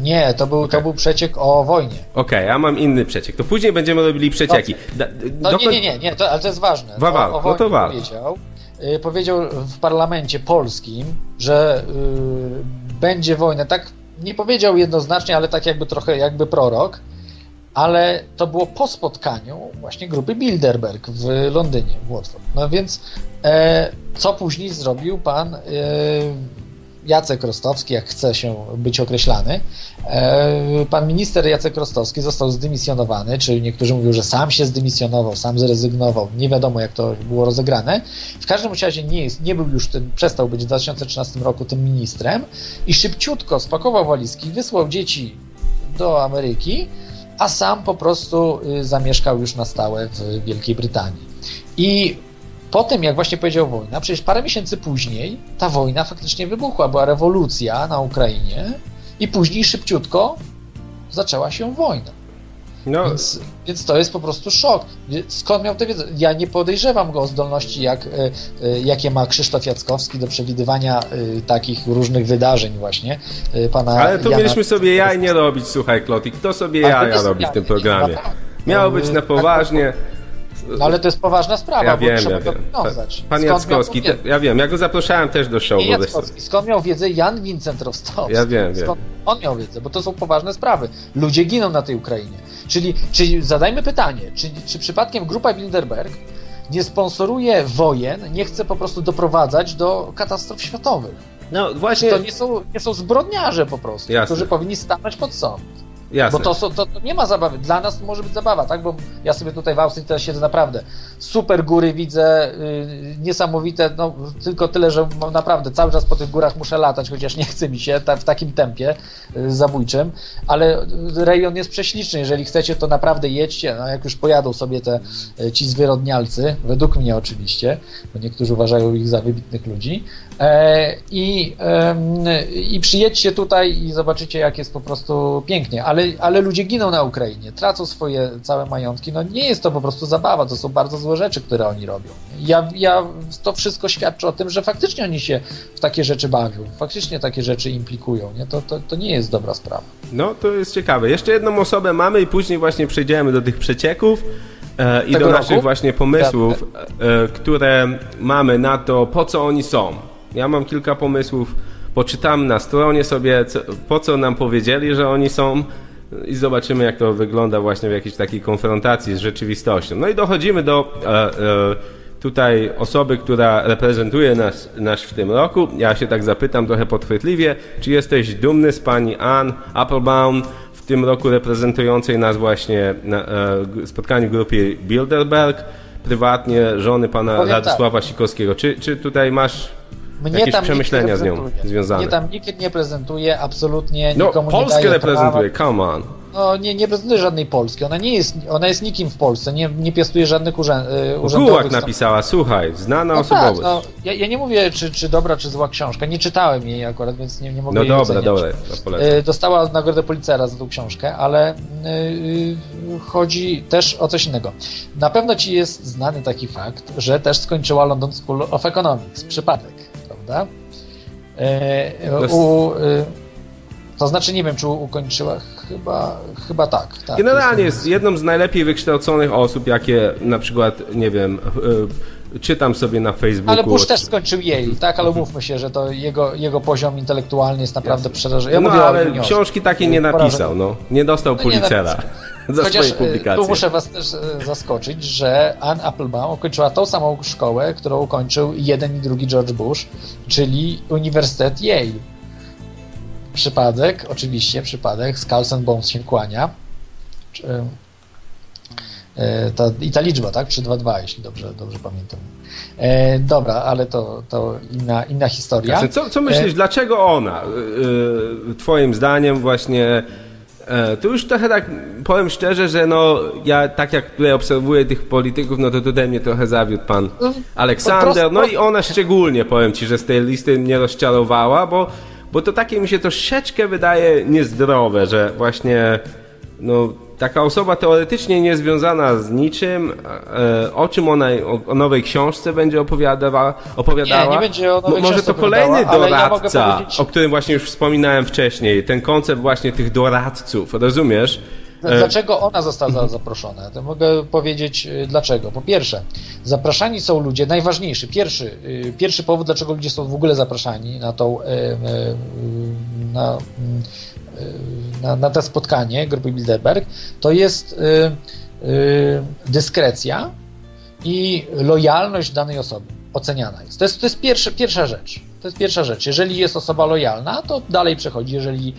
Nie, 0.00 0.34
to 0.34 0.46
był, 0.46 0.58
okay. 0.62 0.70
to 0.70 0.82
był 0.82 0.94
przeciek 0.94 1.38
o 1.38 1.64
wojnie. 1.64 1.98
Okej, 2.14 2.38
okay, 2.38 2.44
ja 2.44 2.58
mam 2.58 2.78
inny 2.78 3.04
przeciek. 3.04 3.36
To 3.36 3.44
później 3.44 3.72
będziemy 3.72 4.02
robili 4.02 4.30
przecieki. 4.30 4.74
Da, 4.96 5.06
no 5.40 5.50
dokąd... 5.50 5.72
nie, 5.72 5.80
nie, 5.80 5.92
nie, 5.92 5.98
nie 5.98 6.16
to, 6.16 6.30
ale 6.30 6.40
to 6.40 6.48
jest 6.48 6.60
ważne. 6.60 6.94
Wawal, 6.98 7.34
o, 7.34 7.38
o 7.38 7.42
no 7.42 7.54
to 7.54 7.70
wal. 7.70 7.90
Powiedział, 7.90 8.38
y, 8.94 8.98
powiedział 8.98 9.40
w 9.50 9.78
parlamencie 9.78 10.40
polskim, 10.40 11.06
że 11.38 11.84
y, 11.88 13.00
będzie 13.00 13.36
wojna. 13.36 13.64
Tak 13.64 13.86
nie 14.22 14.34
powiedział 14.34 14.76
jednoznacznie, 14.76 15.36
ale 15.36 15.48
tak 15.48 15.66
jakby 15.66 15.86
trochę 15.86 16.16
jakby 16.16 16.46
prorok, 16.46 17.00
ale 17.74 18.22
to 18.36 18.46
było 18.46 18.66
po 18.66 18.88
spotkaniu 18.88 19.60
właśnie 19.80 20.08
grupy 20.08 20.34
Bilderberg 20.34 21.10
w 21.10 21.28
Londynie, 21.52 21.94
w 22.08 22.12
Watford. 22.12 22.44
No 22.54 22.68
więc 22.68 23.00
e, 23.44 23.92
co 24.14 24.32
później 24.32 24.68
zrobił 24.68 25.18
pan 25.18 25.54
e, 25.54 25.60
Jacek 27.06 27.44
Rostowski, 27.44 27.94
jak 27.94 28.06
chce 28.08 28.34
się 28.34 28.54
być 28.76 29.00
określany. 29.00 29.60
E, 30.06 30.86
pan 30.90 31.06
minister 31.06 31.46
Jacek 31.46 31.76
Rostowski 31.76 32.22
został 32.22 32.50
zdymisjonowany, 32.50 33.38
czyli 33.38 33.62
niektórzy 33.62 33.94
mówią, 33.94 34.12
że 34.12 34.22
sam 34.22 34.50
się 34.50 34.66
zdymisjonował, 34.66 35.36
sam 35.36 35.58
zrezygnował. 35.58 36.28
Nie 36.36 36.48
wiadomo, 36.48 36.80
jak 36.80 36.92
to 36.92 37.14
było 37.28 37.44
rozegrane. 37.44 38.00
W 38.40 38.46
każdym 38.46 38.72
razie 38.82 39.02
nie, 39.02 39.24
jest, 39.24 39.42
nie 39.42 39.54
był 39.54 39.68
już 39.68 39.88
tym, 39.88 40.12
przestał 40.16 40.48
być 40.48 40.62
w 40.64 40.66
2013 40.66 41.40
roku 41.40 41.64
tym 41.64 41.84
ministrem 41.84 42.44
i 42.86 42.94
szybciutko 42.94 43.60
spakował 43.60 44.06
walizki, 44.06 44.50
wysłał 44.50 44.88
dzieci 44.88 45.36
do 45.98 46.24
Ameryki, 46.24 46.88
a 47.38 47.48
sam 47.48 47.82
po 47.82 47.94
prostu 47.94 48.60
y, 48.80 48.84
zamieszkał 48.84 49.40
już 49.40 49.54
na 49.54 49.64
stałe 49.64 50.08
w 50.08 50.44
Wielkiej 50.44 50.74
Brytanii. 50.74 51.22
I 51.76 52.16
po 52.76 52.84
tym, 52.84 53.04
jak 53.04 53.14
właśnie 53.14 53.38
powiedział 53.38 53.68
wojna, 53.68 54.00
przecież 54.00 54.22
parę 54.22 54.42
miesięcy 54.42 54.76
później 54.76 55.40
ta 55.58 55.68
wojna 55.68 56.04
faktycznie 56.04 56.46
wybuchła, 56.46 56.88
była 56.88 57.04
rewolucja 57.04 57.86
na 57.86 58.00
Ukrainie 58.00 58.72
i 59.20 59.28
później 59.28 59.64
szybciutko 59.64 60.36
zaczęła 61.10 61.50
się 61.50 61.74
wojna. 61.74 62.10
No. 62.86 63.08
Więc, 63.08 63.40
więc 63.66 63.84
to 63.84 63.98
jest 63.98 64.12
po 64.12 64.20
prostu 64.20 64.50
szok. 64.50 64.84
Skąd 65.28 65.64
miał 65.64 65.74
tę 65.74 65.86
wiedzę? 65.86 66.04
Ja 66.16 66.32
nie 66.32 66.46
podejrzewam 66.46 67.12
go 67.12 67.20
o 67.20 67.26
zdolności, 67.26 67.82
jak, 67.82 68.06
e, 68.06 68.30
e, 68.62 68.80
jakie 68.80 69.10
ma 69.10 69.26
Krzysztof 69.26 69.66
Jackowski 69.66 70.18
do 70.18 70.26
przewidywania 70.26 71.00
e, 71.00 71.40
takich 71.46 71.86
różnych 71.86 72.26
wydarzeń 72.26 72.72
właśnie. 72.78 73.18
Pana 73.72 73.92
Ale 73.92 74.18
tu 74.18 74.30
Jana... 74.30 74.42
mieliśmy 74.42 74.64
sobie 74.64 74.94
jaj 74.94 75.18
nie 75.18 75.32
robić, 75.32 75.66
słuchaj 75.66 76.02
Klotik. 76.02 76.34
Kto 76.34 76.52
sobie 76.52 76.80
jaja 76.80 77.22
robi 77.22 77.46
w 77.46 77.50
tym 77.50 77.64
programie? 77.64 78.18
Miało 78.66 78.90
być 78.90 79.10
na 79.10 79.22
poważnie. 79.22 79.92
No 80.78 80.84
ale 80.84 80.98
to 80.98 81.08
jest 81.08 81.20
poważna 81.20 81.56
sprawa, 81.56 81.84
ja 81.84 81.96
wiem, 81.96 82.18
ja 82.30 82.40
wiem. 82.40 82.54
Pan 83.28 83.42
Jackowski, 83.42 84.02
te, 84.02 84.16
ja 84.24 84.40
wiem, 84.40 84.58
ja 84.58 84.66
go 84.66 84.78
zapraszałem 84.78 85.28
też 85.28 85.48
do 85.48 85.60
show. 85.60 85.78
Nie 85.78 85.88
Jackowski, 85.88 86.40
skąd 86.40 86.68
miał 86.68 86.80
wiedzę 86.80 87.10
Jan 87.10 87.42
Vincent 87.42 87.82
Rostowski? 87.82 88.34
Ja 88.34 88.46
wiem, 88.46 88.74
wiem. 88.74 88.84
Skąd 88.84 89.00
on 89.26 89.40
miał 89.40 89.56
wiedzę, 89.56 89.80
bo 89.80 89.90
to 89.90 90.02
są 90.02 90.12
poważne 90.12 90.54
sprawy. 90.54 90.88
Ludzie 91.14 91.44
giną 91.44 91.70
na 91.70 91.82
tej 91.82 91.96
Ukrainie. 91.96 92.38
Czyli, 92.68 92.94
czyli 93.12 93.42
zadajmy 93.42 93.82
pytanie, 93.82 94.22
czy, 94.34 94.50
czy 94.66 94.78
przypadkiem 94.78 95.24
grupa 95.24 95.54
Bilderberg 95.54 96.12
nie 96.70 96.84
sponsoruje 96.84 97.64
wojen, 97.64 98.32
nie 98.32 98.44
chce 98.44 98.64
po 98.64 98.76
prostu 98.76 99.02
doprowadzać 99.02 99.74
do 99.74 100.12
katastrof 100.14 100.62
światowych? 100.62 101.14
No 101.52 101.74
właśnie. 101.74 102.10
To 102.10 102.18
nie 102.18 102.32
są, 102.32 102.60
nie 102.74 102.80
są 102.80 102.94
zbrodniarze 102.94 103.66
po 103.66 103.78
prostu, 103.78 104.12
Jasne. 104.12 104.26
którzy 104.26 104.46
powinni 104.46 104.76
stanąć 104.76 105.16
pod 105.16 105.34
sąd. 105.34 105.85
Jasne. 106.12 106.38
Bo 106.38 106.44
to, 106.44 106.70
to, 106.70 106.86
to, 106.86 107.00
nie 107.00 107.14
ma 107.14 107.26
zabawy. 107.26 107.58
Dla 107.58 107.80
nas 107.80 108.00
może 108.00 108.22
być 108.22 108.32
zabawa, 108.32 108.64
tak? 108.64 108.82
Bo 108.82 108.94
ja 109.24 109.32
sobie 109.32 109.52
tutaj 109.52 109.74
w 109.74 109.78
Austrii 109.78 110.06
teraz 110.06 110.22
siedzę 110.22 110.40
naprawdę. 110.40 110.82
Super 111.18 111.64
góry 111.64 111.92
widzę, 111.92 112.52
yy, 112.58 113.16
niesamowite, 113.20 113.90
no 113.96 114.14
tylko 114.44 114.68
tyle, 114.68 114.90
że 114.90 115.08
naprawdę 115.32 115.70
cały 115.70 115.92
czas 115.92 116.04
po 116.04 116.16
tych 116.16 116.30
górach 116.30 116.56
muszę 116.56 116.78
latać, 116.78 117.10
chociaż 117.10 117.36
nie 117.36 117.44
chce 117.44 117.68
mi 117.68 117.78
się 117.78 118.00
ta, 118.00 118.16
w 118.16 118.24
takim 118.24 118.52
tempie 118.52 118.94
yy, 119.36 119.52
zabójczym, 119.52 120.12
ale 120.46 120.86
rejon 121.14 121.56
jest 121.56 121.70
prześliczny. 121.70 122.18
Jeżeli 122.18 122.44
chcecie, 122.44 122.76
to 122.76 122.86
naprawdę 122.86 123.28
jedźcie. 123.28 123.76
No, 123.78 123.88
jak 123.88 124.04
już 124.04 124.16
pojadą 124.16 124.52
sobie 124.52 124.80
te 124.80 125.00
yy, 125.38 125.52
ci 125.52 125.68
zwyrodnialcy, 125.68 126.56
według 126.64 126.96
mnie 126.96 127.16
oczywiście, 127.16 127.78
bo 128.14 128.20
niektórzy 128.20 128.52
uważają 128.52 128.94
ich 128.94 129.08
za 129.08 129.20
wybitnych 129.20 129.66
ludzi, 129.66 130.04
i, 131.10 131.56
i 132.70 132.80
przyjedźcie 132.80 133.32
tutaj 133.32 133.82
i 133.82 133.92
zobaczycie, 133.92 134.38
jak 134.38 134.58
jest 134.58 134.72
po 134.72 134.80
prostu 134.80 135.42
pięknie. 135.46 135.84
Ale 135.84 136.02
ale, 136.18 136.40
ludzie 136.40 136.62
giną 136.62 136.90
na 136.90 137.02
Ukrainie, 137.02 137.52
tracą 137.52 137.86
swoje 137.86 138.30
całe 138.42 138.66
majątki. 138.66 139.12
No 139.12 139.22
nie 139.22 139.48
jest 139.48 139.62
to 139.62 139.70
po 139.70 139.80
prostu 139.80 140.06
zabawa, 140.06 140.46
to 140.46 140.56
są 140.56 140.68
bardzo 140.68 140.98
złe 140.98 141.16
rzeczy, 141.16 141.40
które 141.40 141.68
oni 141.68 141.86
robią. 141.86 142.10
Ja, 142.40 142.68
ja, 142.74 143.06
to 143.42 143.52
wszystko 143.52 143.88
świadczy 143.88 144.26
o 144.26 144.32
tym, 144.32 144.50
że 144.50 144.62
faktycznie 144.62 145.04
oni 145.04 145.20
się 145.20 145.40
w 145.74 145.80
takie 145.80 146.04
rzeczy 146.04 146.28
bawią, 146.28 146.64
faktycznie 146.78 147.20
takie 147.20 147.42
rzeczy 147.42 147.70
implikują. 147.70 148.32
Nie? 148.32 148.46
To, 148.46 148.62
to, 148.62 148.80
to 148.88 148.96
nie 148.96 149.10
jest 149.10 149.30
dobra 149.30 149.54
sprawa. 149.54 149.82
No, 150.12 150.34
to 150.34 150.52
jest 150.52 150.74
ciekawe. 150.74 151.10
Jeszcze 151.10 151.32
jedną 151.32 151.58
osobę 151.58 151.92
mamy 151.92 152.20
i 152.20 152.26
później 152.26 152.58
właśnie 152.58 152.86
przejdziemy 152.86 153.32
do 153.32 153.42
tych 153.42 153.58
przecieków. 153.58 154.22
E, 154.78 155.06
I 155.06 155.12
do 155.12 155.18
roku? 155.18 155.32
naszych 155.32 155.62
właśnie 155.62 155.92
pomysłów, 155.92 156.64
e, 157.00 157.28
które 157.28 157.98
mamy 158.20 158.58
na 158.58 158.78
to, 158.78 159.06
po 159.06 159.24
co 159.24 159.46
oni 159.46 159.62
są. 159.62 159.96
Ja 160.36 160.48
mam 160.48 160.64
kilka 160.64 160.94
pomysłów 160.94 161.54
poczytam 161.94 162.46
na 162.46 162.58
stronie 162.58 163.04
sobie, 163.04 163.44
co, 163.44 163.60
po 163.88 164.00
co 164.00 164.16
nam 164.16 164.34
powiedzieli, 164.34 164.94
że 164.94 165.08
oni 165.08 165.28
są 165.28 165.64
i 166.24 166.34
zobaczymy, 166.34 166.84
jak 166.84 166.96
to 166.96 167.12
wygląda 167.12 167.60
właśnie 167.60 167.88
w 167.88 167.92
jakiejś 167.92 168.16
takiej 168.16 168.40
konfrontacji 168.40 169.14
z 169.14 169.18
rzeczywistością. 169.18 169.96
No 169.96 170.08
i 170.08 170.14
dochodzimy 170.14 170.62
do 170.62 171.00
e, 171.04 171.08
e, 171.08 171.30
tutaj 172.20 172.70
osoby, 172.78 173.16
która 173.16 173.62
reprezentuje 173.62 174.34
nas, 174.34 174.70
nas 174.76 175.02
w 175.02 175.14
tym 175.14 175.30
roku. 175.30 175.68
Ja 175.76 175.96
się 175.96 176.06
tak 176.06 176.24
zapytam 176.24 176.66
trochę 176.66 176.86
podchwytliwie, 176.86 177.56
czy 177.80 177.90
jesteś 177.90 178.34
dumny 178.34 178.72
z 178.72 178.80
pani 178.80 179.16
Ann 179.16 179.52
Applebaum, 179.74 180.42
w 180.72 180.86
tym 180.86 181.04
roku 181.04 181.30
reprezentującej 181.30 182.18
nas 182.18 182.36
właśnie 182.36 182.94
na 183.04 183.26
e, 183.26 183.86
spotkaniu 183.86 184.28
w 184.28 184.30
grupie 184.30 184.76
Bilderberg, 184.76 185.64
prywatnie 186.04 186.80
żony 186.80 187.08
pana 187.08 187.36
Powiem 187.36 187.50
Radosława 187.50 188.00
tak. 188.00 188.08
Sikorskiego. 188.08 188.54
Czy, 188.54 188.76
czy 188.80 188.96
tutaj 188.96 189.32
masz 189.32 189.68
mnie 190.22 190.38
Jakieś 190.38 190.54
tam 190.54 190.64
przemyślenia 190.64 191.16
z 191.16 191.22
nią 191.22 191.50
związane. 191.64 192.02
Mnie 192.02 192.10
tam 192.10 192.30
nikt 192.30 192.60
nie 192.60 192.70
prezentuje, 192.70 193.40
absolutnie 193.40 194.14
no, 194.16 194.26
nikomu 194.26 194.50
Polskę 194.50 194.78
nie 194.78 194.84
daje 194.84 194.94
reprezentuje, 194.94 195.50
prawa. 195.50 195.70
come 195.70 195.82
on. 195.82 196.02
No, 196.36 196.56
nie, 196.56 196.74
nie 196.74 196.88
prezentuje 196.88 197.20
żadnej 197.20 197.46
Polski. 197.46 197.84
Ona 197.84 197.96
nie 197.96 198.14
jest, 198.14 198.36
ona 198.50 198.68
jest 198.68 198.82
nikim 198.82 199.10
w 199.10 199.16
Polsce, 199.16 199.52
nie, 199.52 199.70
nie 199.78 199.92
piastuje 199.92 200.26
żadnych 200.26 200.58
urzęd, 200.58 200.86
y, 200.88 201.20
urzędowych... 201.20 201.54
Gułak 201.54 201.70
napisała, 201.70 202.22
słuchaj, 202.22 202.72
znana 202.74 203.14
no 203.14 203.20
osobowość. 203.20 203.60
Tak, 203.60 203.62
no, 203.62 203.82
ja, 204.04 204.12
ja, 204.12 204.26
nie 204.26 204.38
mówię, 204.38 204.70
czy, 204.70 204.90
czy 204.90 205.08
dobra, 205.08 205.36
czy 205.36 205.50
zła 205.50 205.68
książka. 205.68 206.06
Nie 206.06 206.18
czytałem 206.18 206.68
jej 206.68 206.84
akurat, 206.84 207.16
więc 207.16 207.40
nie, 207.40 207.52
nie 207.52 207.62
mogę 207.62 207.74
No 207.74 207.80
jej 207.80 208.06
dobra, 208.06 208.22
dobra, 208.22 208.48
y, 208.98 209.22
Dostała 209.22 209.68
nagrodę 209.68 210.02
Policera 210.02 210.46
za 210.46 210.56
tą 210.56 210.68
książkę, 210.68 211.16
ale 211.16 211.54
yy, 211.84 212.98
chodzi 213.06 213.62
też 213.68 213.94
o 213.94 214.08
coś 214.08 214.26
innego. 214.26 214.52
Na 215.00 215.10
pewno 215.10 215.34
ci 215.34 215.52
jest 215.52 215.86
znany 215.86 216.22
taki 216.22 216.46
fakt, 216.46 216.92
że 216.98 217.20
też 217.20 217.38
skończyła 217.38 217.84
London 217.84 218.12
School 218.12 218.42
of 218.50 218.66
Economics. 218.66 219.24
Przypadek, 219.24 219.72
prawda? 220.26 220.46
E, 221.38 221.92
u, 222.30 222.72
e, 222.74 223.04
to 223.98 224.08
znaczy, 224.08 224.32
nie 224.32 224.44
wiem, 224.44 224.56
czy 224.56 224.68
ukończyła. 224.68 225.36
Chyba, 225.68 226.20
chyba 226.48 226.66
tak. 226.66 226.88
tak 227.06 227.16
Generalnie 227.16 227.64
jest, 227.64 227.76
jest 227.76 227.86
jedną 227.86 228.16
z 228.16 228.22
najlepiej 228.22 228.64
wykształconych 228.64 229.32
osób, 229.32 229.66
jakie 229.66 230.14
na 230.20 230.38
przykład, 230.38 230.94
nie 230.94 231.10
wiem, 231.10 231.38
e, 232.34 232.38
czytam 232.38 232.74
sobie 232.74 233.00
na 233.00 233.12
Facebooku. 233.12 233.52
Ale 233.52 233.64
Bush 233.64 233.86
też 233.86 234.02
skończył 234.02 234.40
Yale, 234.40 234.76
tak? 234.80 234.98
Ale 234.98 235.10
umówmy 235.10 235.42
się, 235.42 235.58
że 235.58 235.70
to 235.70 235.90
jego, 235.90 236.34
jego 236.34 236.60
poziom 236.60 236.98
intelektualny 236.98 237.60
jest 237.60 237.74
naprawdę 237.74 238.10
przerażający. 238.10 238.66
Ja 238.66 238.78
no 238.78 238.84
ale 238.84 239.20
książki 239.22 239.60
takie 239.60 239.86
nie 239.86 240.00
napisał, 240.00 240.56
no. 240.56 240.76
Nie 240.90 241.04
dostał 241.04 241.34
no, 241.34 241.42
Pulitzera. 241.42 241.96
Za 242.48 242.62
Chociaż 242.62 242.86
swoje 242.86 242.98
publikacje. 242.98 243.42
tu 243.42 243.48
muszę 243.48 243.70
was 243.70 243.88
też 243.88 244.06
zaskoczyć, 244.46 245.04
że 245.04 245.56
Ann 245.60 245.80
Applebaum 245.80 246.32
ukończyła 246.32 246.70
tą 246.70 246.86
samą 246.86 247.18
szkołę, 247.22 247.74
którą 247.74 248.00
ukończył 248.00 248.54
jeden 248.56 248.96
i 248.96 249.00
drugi 249.00 249.26
George 249.26 249.52
Bush, 249.52 249.86
czyli 250.28 250.82
Uniwersytet 250.88 251.60
Yale. 251.60 252.00
Przypadek, 253.34 254.06
oczywiście 254.08 254.62
przypadek, 254.62 255.18
Skalsen 255.18 255.64
Bones 255.64 255.88
się 255.88 255.98
kłania. 255.98 256.50
E, 259.16 259.50
ta, 259.50 259.72
I 259.80 259.90
ta 259.90 260.00
liczba, 260.00 260.30
tak? 260.30 260.48
322, 260.48 261.00
jeśli 261.00 261.22
dobrze, 261.22 261.54
dobrze 261.54 261.78
pamiętam. 261.78 262.20
E, 262.78 263.18
dobra, 263.18 263.54
ale 263.54 263.86
to, 263.86 264.22
to 264.28 264.58
inna, 264.72 265.04
inna 265.04 265.28
historia. 265.28 265.88
co, 265.88 266.10
co 266.10 266.20
myślisz, 266.20 266.52
e... 266.52 266.54
dlaczego 266.54 267.06
ona, 267.06 267.42
e, 267.42 268.54
twoim 268.54 268.94
zdaniem, 268.94 269.38
właśnie 269.38 270.02
tu 271.00 271.12
już 271.12 271.24
trochę 271.24 271.48
tak 271.48 271.70
powiem 272.04 272.30
szczerze, 272.30 272.68
że 272.68 272.86
no 272.86 273.20
ja 273.44 273.68
tak 273.68 273.92
jak 273.92 274.10
tutaj 274.10 274.32
obserwuję 274.32 274.84
tych 274.84 275.08
polityków, 275.08 275.58
no 275.58 275.70
to 275.70 275.80
tutaj 275.80 276.08
mnie 276.08 276.20
trochę 276.20 276.46
zawiódł 276.46 276.84
pan 276.84 277.08
Aleksander, 277.54 278.32
no 278.32 278.44
i 278.44 278.56
ona 278.56 278.82
szczególnie 278.82 279.44
powiem 279.44 279.72
ci, 279.72 279.86
że 279.86 279.98
z 279.98 280.04
tej 280.04 280.20
listy 280.20 280.58
mnie 280.58 280.78
rozczarowała, 280.78 281.66
bo, 281.66 281.90
bo 282.32 282.42
to 282.42 282.52
takie 282.52 282.80
mi 282.80 282.88
się 282.88 282.98
troszeczkę 282.98 283.68
wydaje 283.68 284.24
niezdrowe, 284.24 285.06
że 285.06 285.32
właśnie 285.36 285.98
no 286.60 286.92
taka 287.18 287.42
osoba 287.42 287.76
teoretycznie 287.76 288.40
niezwiązana 288.40 289.16
z 289.16 289.30
niczym, 289.30 289.92
e, 290.64 290.74
o 290.74 290.88
czym 290.88 291.08
ona, 291.08 291.26
o, 291.66 291.74
nowej 291.74 292.02
książce 292.02 292.52
będzie 292.52 292.80
opowiadała, 292.80 293.54
opowiadała. 293.76 294.24
Nie, 294.24 294.30
nie 294.30 294.38
będzie 294.38 294.74
o 294.74 294.80
nowej 294.80 295.02
Może 295.02 295.22
to 295.22 295.34
kolejny 295.34 295.86
doradca, 295.86 296.58
ja 296.58 296.74
powiedzieć... 296.74 297.00
o 297.00 297.04
którym 297.04 297.30
właśnie 297.30 297.54
już 297.54 297.62
wspominałem 297.62 298.24
wcześniej, 298.24 298.84
ten 298.84 299.00
koncept 299.00 299.42
właśnie 299.42 299.72
tych 299.72 299.92
doradców, 299.92 300.74
rozumiesz? 300.74 301.40
E, 301.84 301.98
dlaczego 301.98 302.40
ona 302.40 302.62
została 302.62 303.08
zaproszona? 303.08 303.70
To 303.70 303.82
mogę 303.82 304.24
powiedzieć 304.24 304.86
e, 304.86 305.06
dlaczego. 305.06 305.52
Po 305.52 305.60
pierwsze, 305.60 306.02
zapraszani 306.44 307.00
są 307.00 307.20
ludzie, 307.20 307.46
najważniejszy, 307.46 308.08
pierwszy, 308.08 308.50
pierwszy 308.98 309.22
powód, 309.22 309.46
dlaczego 309.46 309.72
ludzie 309.72 309.90
są 309.90 310.08
w 310.08 310.14
ogóle 310.14 310.34
zapraszani 310.34 310.98
na 310.98 311.12
tą 311.12 311.38
na, 313.12 313.38
mm, 313.58 313.82
na, 315.02 315.16
na 315.16 315.30
to 315.30 315.42
spotkanie 315.42 316.08
grupy 316.08 316.32
Bilderberg, 316.32 316.86
to 317.20 317.30
jest 317.30 317.72
y, 317.72 318.66
y, 318.66 319.22
dyskrecja 319.48 320.30
i 321.04 321.46
lojalność 321.52 322.30
danej 322.30 322.58
osoby 322.58 322.86
oceniana 323.12 323.62
jest. 323.62 323.78
To 323.78 323.84
jest, 323.84 324.00
to 324.00 324.06
jest 324.06 324.20
pierwsza, 324.20 324.50
pierwsza 324.50 324.86
rzecz. 324.86 325.20
To 325.42 325.48
jest 325.48 325.58
pierwsza 325.58 325.84
rzecz. 325.84 326.06
Jeżeli 326.06 326.36
jest 326.36 326.56
osoba 326.56 326.86
lojalna, 326.86 327.42
to 327.42 327.62
dalej 327.70 327.96
przechodzi. 327.96 328.34
Jeżeli 328.34 328.74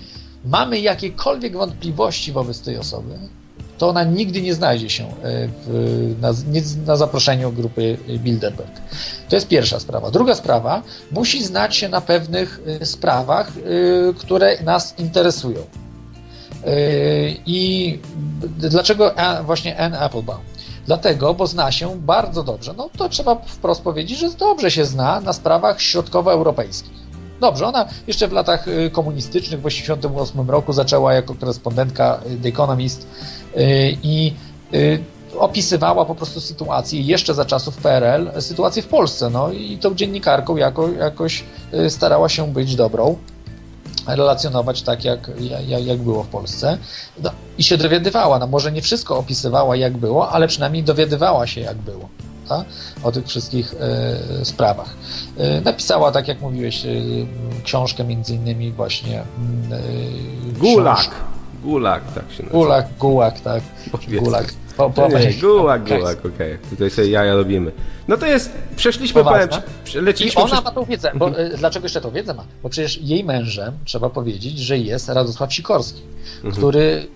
mamy 0.45 0.79
jakiekolwiek 0.79 1.57
wątpliwości 1.57 2.31
wobec 2.31 2.61
tej 2.61 2.77
osoby, 2.77 3.19
to 3.77 3.89
ona 3.89 4.03
nigdy 4.03 4.41
nie 4.41 4.53
znajdzie 4.53 4.89
się 4.89 5.03
e, 5.03 5.13
w, 5.65 6.15
na, 6.21 6.31
na, 6.85 6.95
zaproszeniu 6.95 7.51
grupy 7.51 7.97
Bilderberg. 8.19 8.71
To 9.29 9.35
jest 9.35 9.47
pierwsza 9.47 9.79
sprawa. 9.79 10.11
Druga 10.11 10.35
sprawa, 10.35 10.81
musi 11.11 11.43
znać 11.43 11.75
się 11.75 11.89
na 11.89 12.01
pewnych 12.01 12.59
e, 12.81 12.85
sprawach, 12.85 13.47
e, 13.47 14.13
które 14.13 14.63
nas 14.63 14.95
interesują. 14.97 15.61
I 17.45 17.99
dlaczego 18.57 19.11
właśnie 19.45 19.79
Anne 19.79 19.99
Applebaum? 19.99 20.41
Dlatego, 20.85 21.33
bo 21.33 21.47
zna 21.47 21.71
się 21.71 21.95
bardzo 21.95 22.43
dobrze, 22.43 22.73
no 22.77 22.89
to 22.97 23.09
trzeba 23.09 23.35
wprost 23.35 23.81
powiedzieć, 23.81 24.19
że 24.19 24.29
dobrze 24.29 24.71
się 24.71 24.85
zna 24.85 25.21
na 25.21 25.33
sprawach 25.33 25.81
środkowoeuropejskich. 25.81 27.07
Dobrze, 27.39 27.67
ona 27.67 27.87
jeszcze 28.07 28.27
w 28.27 28.31
latach 28.31 28.65
komunistycznych, 28.91 29.59
w 29.59 29.63
1988 29.63 30.49
roku 30.49 30.73
zaczęła 30.73 31.13
jako 31.13 31.35
korespondentka 31.35 32.19
The 32.43 32.49
Economist 32.49 33.07
i 34.03 34.33
y, 34.73 34.99
opisywała 35.37 36.05
po 36.05 36.15
prostu 36.15 36.41
sytuację 36.41 37.01
jeszcze 37.01 37.33
za 37.33 37.45
czasów 37.45 37.77
PRL, 37.77 38.31
sytuację 38.39 38.81
w 38.81 38.87
Polsce. 38.87 39.29
No 39.29 39.51
i 39.51 39.77
tą 39.77 39.95
dziennikarką 39.95 40.55
jako, 40.55 40.89
jakoś 40.89 41.43
y, 41.73 41.89
starała 41.89 42.29
się 42.29 42.53
być 42.53 42.75
dobrą, 42.75 43.17
relacjonować 44.07 44.81
tak, 44.81 45.05
jak, 45.05 45.31
jak, 45.67 45.85
jak 45.85 45.97
było 45.97 46.23
w 46.23 46.27
Polsce. 46.27 46.77
No, 47.23 47.31
I 47.57 47.63
się 47.63 47.77
dowiadywała, 47.77 48.39
no 48.39 48.47
może 48.47 48.71
nie 48.71 48.81
wszystko 48.81 49.17
opisywała, 49.17 49.75
jak 49.75 49.97
było, 49.97 50.29
ale 50.29 50.47
przynajmniej 50.47 50.83
dowiadywała 50.83 51.47
się, 51.47 51.61
jak 51.61 51.77
było. 51.77 52.09
O 53.03 53.11
tych 53.11 53.27
wszystkich 53.27 53.73
y, 54.41 54.45
sprawach. 54.45 54.95
Y, 55.39 55.61
napisała, 55.61 56.11
tak 56.11 56.27
jak 56.27 56.41
mówiłeś, 56.41 56.85
y, 56.85 57.27
książkę 57.63 58.03
między 58.03 58.35
innymi 58.35 58.71
właśnie 58.71 59.23
Gulag. 60.59 61.09
Gulag, 61.63 62.13
tak 62.13 62.23
się 62.31 62.43
nazywa. 62.43 62.49
Gulag, 62.51 62.85
gułak, 62.99 63.39
tak. 63.39 63.63
Gulag. 64.07 64.53
Po, 64.77 64.89
po, 64.89 65.07
nie, 65.07 65.33
gułak, 65.33 65.87
gułak, 65.87 66.19
okej. 66.19 66.31
Okay. 66.33 66.57
Tutaj 66.69 66.89
sobie 66.89 67.07
jaja 67.07 67.35
robimy. 67.35 67.71
No 68.07 68.17
to 68.17 68.25
jest, 68.25 68.51
przeszliśmy, 68.75 69.23
powiem, 69.23 69.49
leciliśmy 69.95 70.41
I 70.41 70.43
ona 70.43 70.53
przez... 70.53 70.65
ma 70.65 70.71
tą 70.71 70.85
wiedzę, 70.85 71.11
bo 71.15 71.27
mhm. 71.27 71.51
y, 71.51 71.57
dlaczego 71.57 71.85
jeszcze 71.85 72.01
tą 72.01 72.11
wiedzę 72.11 72.33
ma? 72.33 72.43
Bo 72.63 72.69
przecież 72.69 73.01
jej 73.01 73.23
mężem, 73.23 73.73
trzeba 73.85 74.09
powiedzieć, 74.09 74.59
że 74.59 74.77
jest 74.77 75.09
Radosław 75.09 75.53
Sikorski, 75.53 76.01
mhm. 76.35 76.55
który 76.55 77.07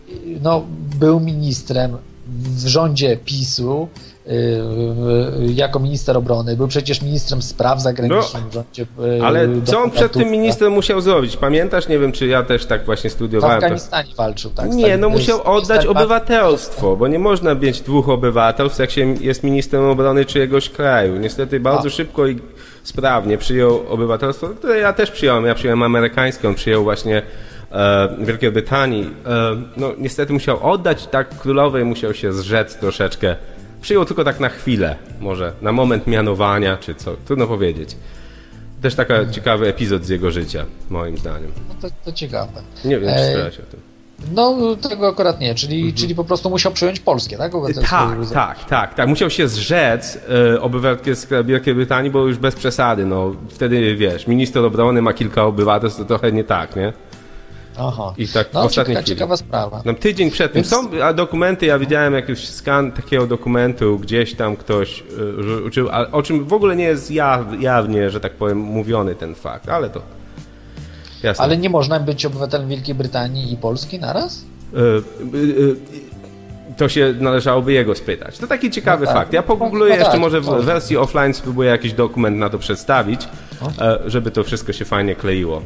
no, 0.41 0.65
był 0.99 1.19
ministrem 1.19 1.97
w 2.27 2.67
rządzie 2.67 3.17
PiSu, 3.17 3.87
jako 5.55 5.79
minister 5.79 6.17
obrony, 6.17 6.57
był 6.57 6.67
przecież 6.67 7.01
ministrem 7.01 7.41
spraw 7.41 7.81
zagranicznych 7.81 8.43
no, 8.43 8.49
w 8.49 8.53
rządzie. 8.53 8.85
Y, 9.17 9.23
ale 9.23 9.47
co 9.63 9.81
on 9.81 9.91
przed 9.91 10.11
tym 10.11 10.31
ministrem 10.31 10.73
musiał 10.73 11.01
zrobić? 11.01 11.37
Pamiętasz? 11.37 11.87
Nie 11.87 11.99
wiem, 11.99 12.11
czy 12.11 12.27
ja 12.27 12.43
też 12.43 12.65
tak 12.65 12.85
właśnie 12.85 13.09
studiowałem. 13.09 13.61
W 13.61 13.63
Afganistanie 13.63 14.09
to... 14.09 14.15
walczył, 14.15 14.51
tak? 14.51 14.73
Nie, 14.73 14.97
no 14.97 15.09
musiał 15.09 15.43
oddać 15.43 15.85
obywatelstwo, 15.85 16.95
bo 16.95 17.07
nie 17.07 17.19
można 17.19 17.55
mieć 17.55 17.81
dwóch 17.81 18.09
obywatelstw, 18.09 18.79
jak 18.79 18.91
się 18.91 19.15
jest 19.21 19.43
ministrem 19.43 19.85
obrony 19.85 20.25
czyjegoś 20.25 20.69
kraju. 20.69 21.17
Niestety 21.17 21.59
bardzo 21.59 21.87
A. 21.87 21.91
szybko 21.91 22.27
i 22.27 22.39
sprawnie 22.83 23.37
przyjął 23.37 23.81
obywatelstwo, 23.89 24.47
które 24.47 24.79
ja 24.79 24.93
też 24.93 25.11
przyjąłem. 25.11 25.45
Ja 25.45 25.55
przyjąłem 25.55 25.83
amerykańskie, 25.83 26.47
on 26.47 26.55
przyjął 26.55 26.83
właśnie 26.83 27.21
Wielkiej 28.19 28.51
Brytanii, 28.51 29.09
no 29.77 29.91
niestety 29.97 30.33
musiał 30.33 30.71
oddać, 30.71 31.07
tak 31.07 31.37
królowej 31.37 31.85
musiał 31.85 32.13
się 32.13 32.33
zrzec 32.33 32.75
troszeczkę. 32.75 33.35
Przyjął 33.81 34.05
tylko 34.05 34.23
tak 34.23 34.39
na 34.39 34.49
chwilę, 34.49 34.95
może 35.19 35.53
na 35.61 35.71
moment 35.71 36.07
mianowania, 36.07 36.77
czy 36.77 36.95
co, 36.95 37.15
trudno 37.25 37.47
powiedzieć. 37.47 37.95
Też 38.81 38.95
taki 38.95 39.31
ciekawy 39.31 39.67
epizod 39.67 40.05
z 40.05 40.09
jego 40.09 40.31
życia, 40.31 40.65
moim 40.89 41.17
zdaniem. 41.17 41.51
No 41.69 41.75
to, 41.81 41.95
to 42.05 42.11
ciekawe. 42.11 42.61
Nie 42.85 42.99
wiem, 42.99 43.09
czy 43.15 43.23
słyszałeś 43.23 43.59
o 43.59 43.63
tym. 43.63 43.79
No, 44.33 44.75
tego 44.89 45.07
akurat 45.07 45.39
nie, 45.39 45.55
czyli, 45.55 45.77
mhm. 45.77 45.95
czyli 45.95 46.15
po 46.15 46.23
prostu 46.23 46.49
musiał 46.49 46.71
przyjąć 46.71 46.99
polskie, 46.99 47.37
tak? 47.37 47.51
Tak, 47.89 48.29
tak, 48.33 48.65
tak, 48.65 48.93
tak. 48.93 49.07
Musiał 49.07 49.29
się 49.29 49.47
zrzec 49.47 50.19
e, 50.55 50.61
obywatelstwa 50.61 51.43
Wielkiej 51.43 51.75
Brytanii, 51.75 52.11
bo 52.11 52.27
już 52.27 52.37
bez 52.37 52.55
przesady, 52.55 53.05
no. 53.05 53.35
Wtedy, 53.49 53.95
wiesz, 53.95 54.27
minister 54.27 54.65
obrony 54.65 55.01
ma 55.01 55.13
kilka 55.13 55.43
obywatelstw, 55.43 55.99
to 55.99 56.05
trochę 56.05 56.31
nie 56.31 56.43
tak, 56.43 56.75
nie? 56.75 56.93
Aha. 57.77 58.13
I 58.17 58.27
tak 58.27 58.53
no, 58.53 58.69
ciekawa, 58.69 59.03
ciekawa 59.03 59.37
sprawa. 59.37 59.81
No, 59.85 59.93
tydzień 59.93 60.31
przed 60.31 60.53
tym 60.53 60.63
są 60.63 61.01
a 61.03 61.13
dokumenty, 61.13 61.65
ja 61.65 61.79
widziałem 61.79 62.13
jakiś 62.13 62.49
skan 62.49 62.91
takiego 62.91 63.27
dokumentu, 63.27 63.99
gdzieś 63.99 64.35
tam 64.35 64.55
ktoś 64.55 65.03
y, 65.59 65.63
uczył, 65.63 65.89
o 66.11 66.23
czym 66.23 66.45
w 66.45 66.53
ogóle 66.53 66.75
nie 66.75 66.83
jest 66.83 67.11
jaw, 67.11 67.45
jawnie, 67.59 68.09
że 68.09 68.19
tak 68.19 68.33
powiem, 68.33 68.57
mówiony 68.57 69.15
ten 69.15 69.35
fakt, 69.35 69.69
ale 69.69 69.89
to 69.89 70.01
Jasne. 71.23 71.45
Ale 71.45 71.57
nie 71.57 71.69
można 71.69 71.99
być 71.99 72.25
obywatelem 72.25 72.69
Wielkiej 72.69 72.95
Brytanii 72.95 73.53
i 73.53 73.57
Polski 73.57 73.99
naraz? 73.99 74.45
Y, 74.73 75.37
y, 75.37 75.75
to 76.77 76.89
się 76.89 77.13
należałoby 77.19 77.73
jego 77.73 77.95
spytać. 77.95 78.37
To 78.37 78.47
taki 78.47 78.71
ciekawy 78.71 79.05
no 79.05 79.11
tak. 79.11 79.17
fakt. 79.21 79.33
Ja 79.33 79.43
pogoogluję 79.43 79.89
no, 79.89 79.95
no 79.95 79.99
jeszcze, 79.99 80.11
tak, 80.11 80.21
może 80.21 80.41
w 80.41 80.65
wersji 80.65 80.97
offline 80.97 81.33
spróbuję 81.33 81.69
jakiś 81.69 81.93
dokument 81.93 82.37
na 82.37 82.49
to 82.49 82.57
przedstawić, 82.57 83.27
e, 83.81 83.99
żeby 84.05 84.31
to 84.31 84.43
wszystko 84.43 84.73
się 84.73 84.85
fajnie 84.85 85.15
kleiło. 85.15 85.61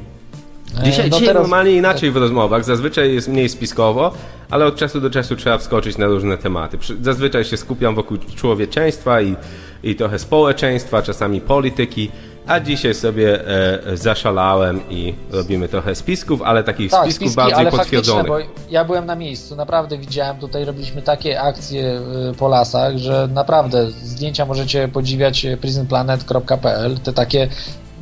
E, 0.81 0.83
dzisiaj, 0.83 1.09
no 1.09 1.15
dzisiaj 1.15 1.27
teraz... 1.27 1.43
normalnie 1.43 1.71
inaczej 1.71 2.11
w 2.11 2.17
rozmowach. 2.17 2.63
Zazwyczaj 2.63 3.13
jest 3.13 3.27
mniej 3.27 3.49
spiskowo, 3.49 4.13
ale 4.49 4.65
od 4.65 4.75
czasu 4.75 5.01
do 5.01 5.09
czasu 5.09 5.35
trzeba 5.35 5.57
wskoczyć 5.57 5.97
na 5.97 6.05
różne 6.05 6.37
tematy. 6.37 6.77
Zazwyczaj 7.01 7.45
się 7.45 7.57
skupiam 7.57 7.95
wokół 7.95 8.17
człowieczeństwa 8.17 9.21
i, 9.21 9.35
i 9.83 9.95
trochę 9.95 10.19
społeczeństwa, 10.19 11.01
czasami 11.01 11.41
polityki. 11.41 12.11
A 12.47 12.59
dzisiaj 12.59 12.93
sobie 12.93 13.47
e, 13.47 13.97
zaszalałem 13.97 14.89
i 14.89 15.13
robimy 15.31 15.67
trochę 15.67 15.95
spisków, 15.95 16.41
ale 16.41 16.63
takich 16.63 16.91
tak, 16.91 17.03
spisków 17.03 17.27
spiski, 17.27 17.35
bardziej 17.35 17.55
ale 17.55 17.71
potwierdzonych. 17.71 18.27
Bo 18.27 18.37
ja 18.69 18.85
byłem 18.85 19.05
na 19.05 19.15
miejscu, 19.15 19.55
naprawdę 19.55 19.97
widziałem, 19.97 20.37
tutaj 20.37 20.65
robiliśmy 20.65 21.01
takie 21.01 21.41
akcje 21.41 21.83
e, 21.83 22.33
po 22.33 22.47
lasach, 22.47 22.97
że 22.97 23.27
naprawdę 23.33 23.91
zdjęcia 23.91 24.45
możecie 24.45 24.87
podziwiać 24.87 25.45
e, 25.45 25.57
prisonplanet.pl, 25.57 26.99
te 26.99 27.13
takie 27.13 27.47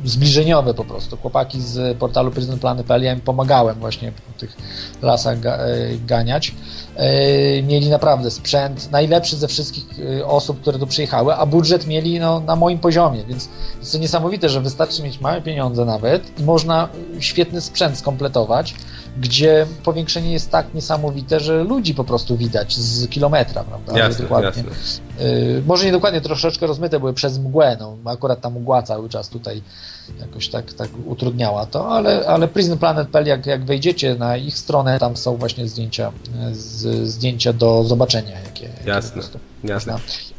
zbliżeniowe 0.04 0.74
po 0.74 0.84
prostu. 0.84 1.16
Chłopaki 1.16 1.60
z 1.60 1.98
portalu 1.98 2.30
prisonplanet.pl, 2.30 3.02
ja 3.02 3.12
im 3.12 3.20
pomagałem 3.20 3.76
właśnie 3.80 4.12
po 4.12 4.38
tych 4.38 4.56
lasach 5.02 5.40
ga, 5.40 5.56
e, 5.56 5.96
ganiać. 6.06 6.54
E, 6.96 7.62
mieli 7.62 7.90
naprawdę 7.90 8.30
sprzęt 8.30 8.90
najlepszy 8.90 9.36
ze 9.36 9.48
wszystkich 9.48 9.84
e, 10.20 10.26
osób, 10.26 10.60
które 10.60 10.78
tu 10.78 10.86
przyjechały, 10.86 11.34
a 11.34 11.46
budżet 11.46 11.86
mieli 11.86 12.20
no, 12.20 12.40
na 12.40 12.56
moim 12.56 12.78
poziomie, 12.78 13.24
więc 13.24 13.48
jest 13.80 13.92
to 13.92 13.98
niesamowite, 13.98 14.48
że 14.48 14.60
wystarczy 14.60 15.02
mieć 15.02 15.20
małe 15.20 15.42
pieniądze 15.42 15.84
nawet 15.84 16.40
i 16.40 16.42
można 16.42 16.88
świetny 17.20 17.60
sprzęt 17.60 17.98
skompletować, 17.98 18.74
gdzie 19.20 19.66
powiększenie 19.84 20.32
jest 20.32 20.50
tak 20.50 20.74
niesamowite, 20.74 21.40
że 21.40 21.64
ludzi 21.64 21.94
po 21.94 22.04
prostu 22.04 22.36
widać 22.36 22.76
z 22.76 23.08
kilometra, 23.08 23.64
prawda? 23.64 23.98
Jasne, 23.98 24.22
dokładnie. 24.22 24.48
Jasne. 24.48 25.04
Może 25.66 25.84
nie 25.84 25.92
dokładnie, 25.92 26.20
troszeczkę 26.20 26.66
rozmyte 26.66 27.00
były 27.00 27.12
przez 27.12 27.38
mgłę, 27.38 27.76
no, 27.80 27.96
akurat 28.04 28.40
ta 28.40 28.50
mgła 28.50 28.82
cały 28.82 29.08
czas 29.08 29.28
tutaj 29.28 29.62
jakoś 30.20 30.48
tak, 30.48 30.72
tak 30.72 30.90
utrudniała 31.06 31.66
to, 31.66 31.88
ale, 31.88 32.26
ale 32.26 32.48
Planet.pl, 32.48 33.26
jak, 33.26 33.46
jak 33.46 33.64
wejdziecie 33.64 34.14
na 34.14 34.36
ich 34.36 34.58
stronę, 34.58 34.98
tam 34.98 35.16
są 35.16 35.36
właśnie 35.36 35.68
zdjęcia, 35.68 36.12
z, 36.52 37.08
zdjęcia 37.08 37.52
do 37.52 37.84
zobaczenia, 37.84 38.40
jakie, 38.40 38.68
jasne, 38.86 39.22
jakie 39.22 39.38
jasne. 39.64 39.92
Można, 39.92 39.98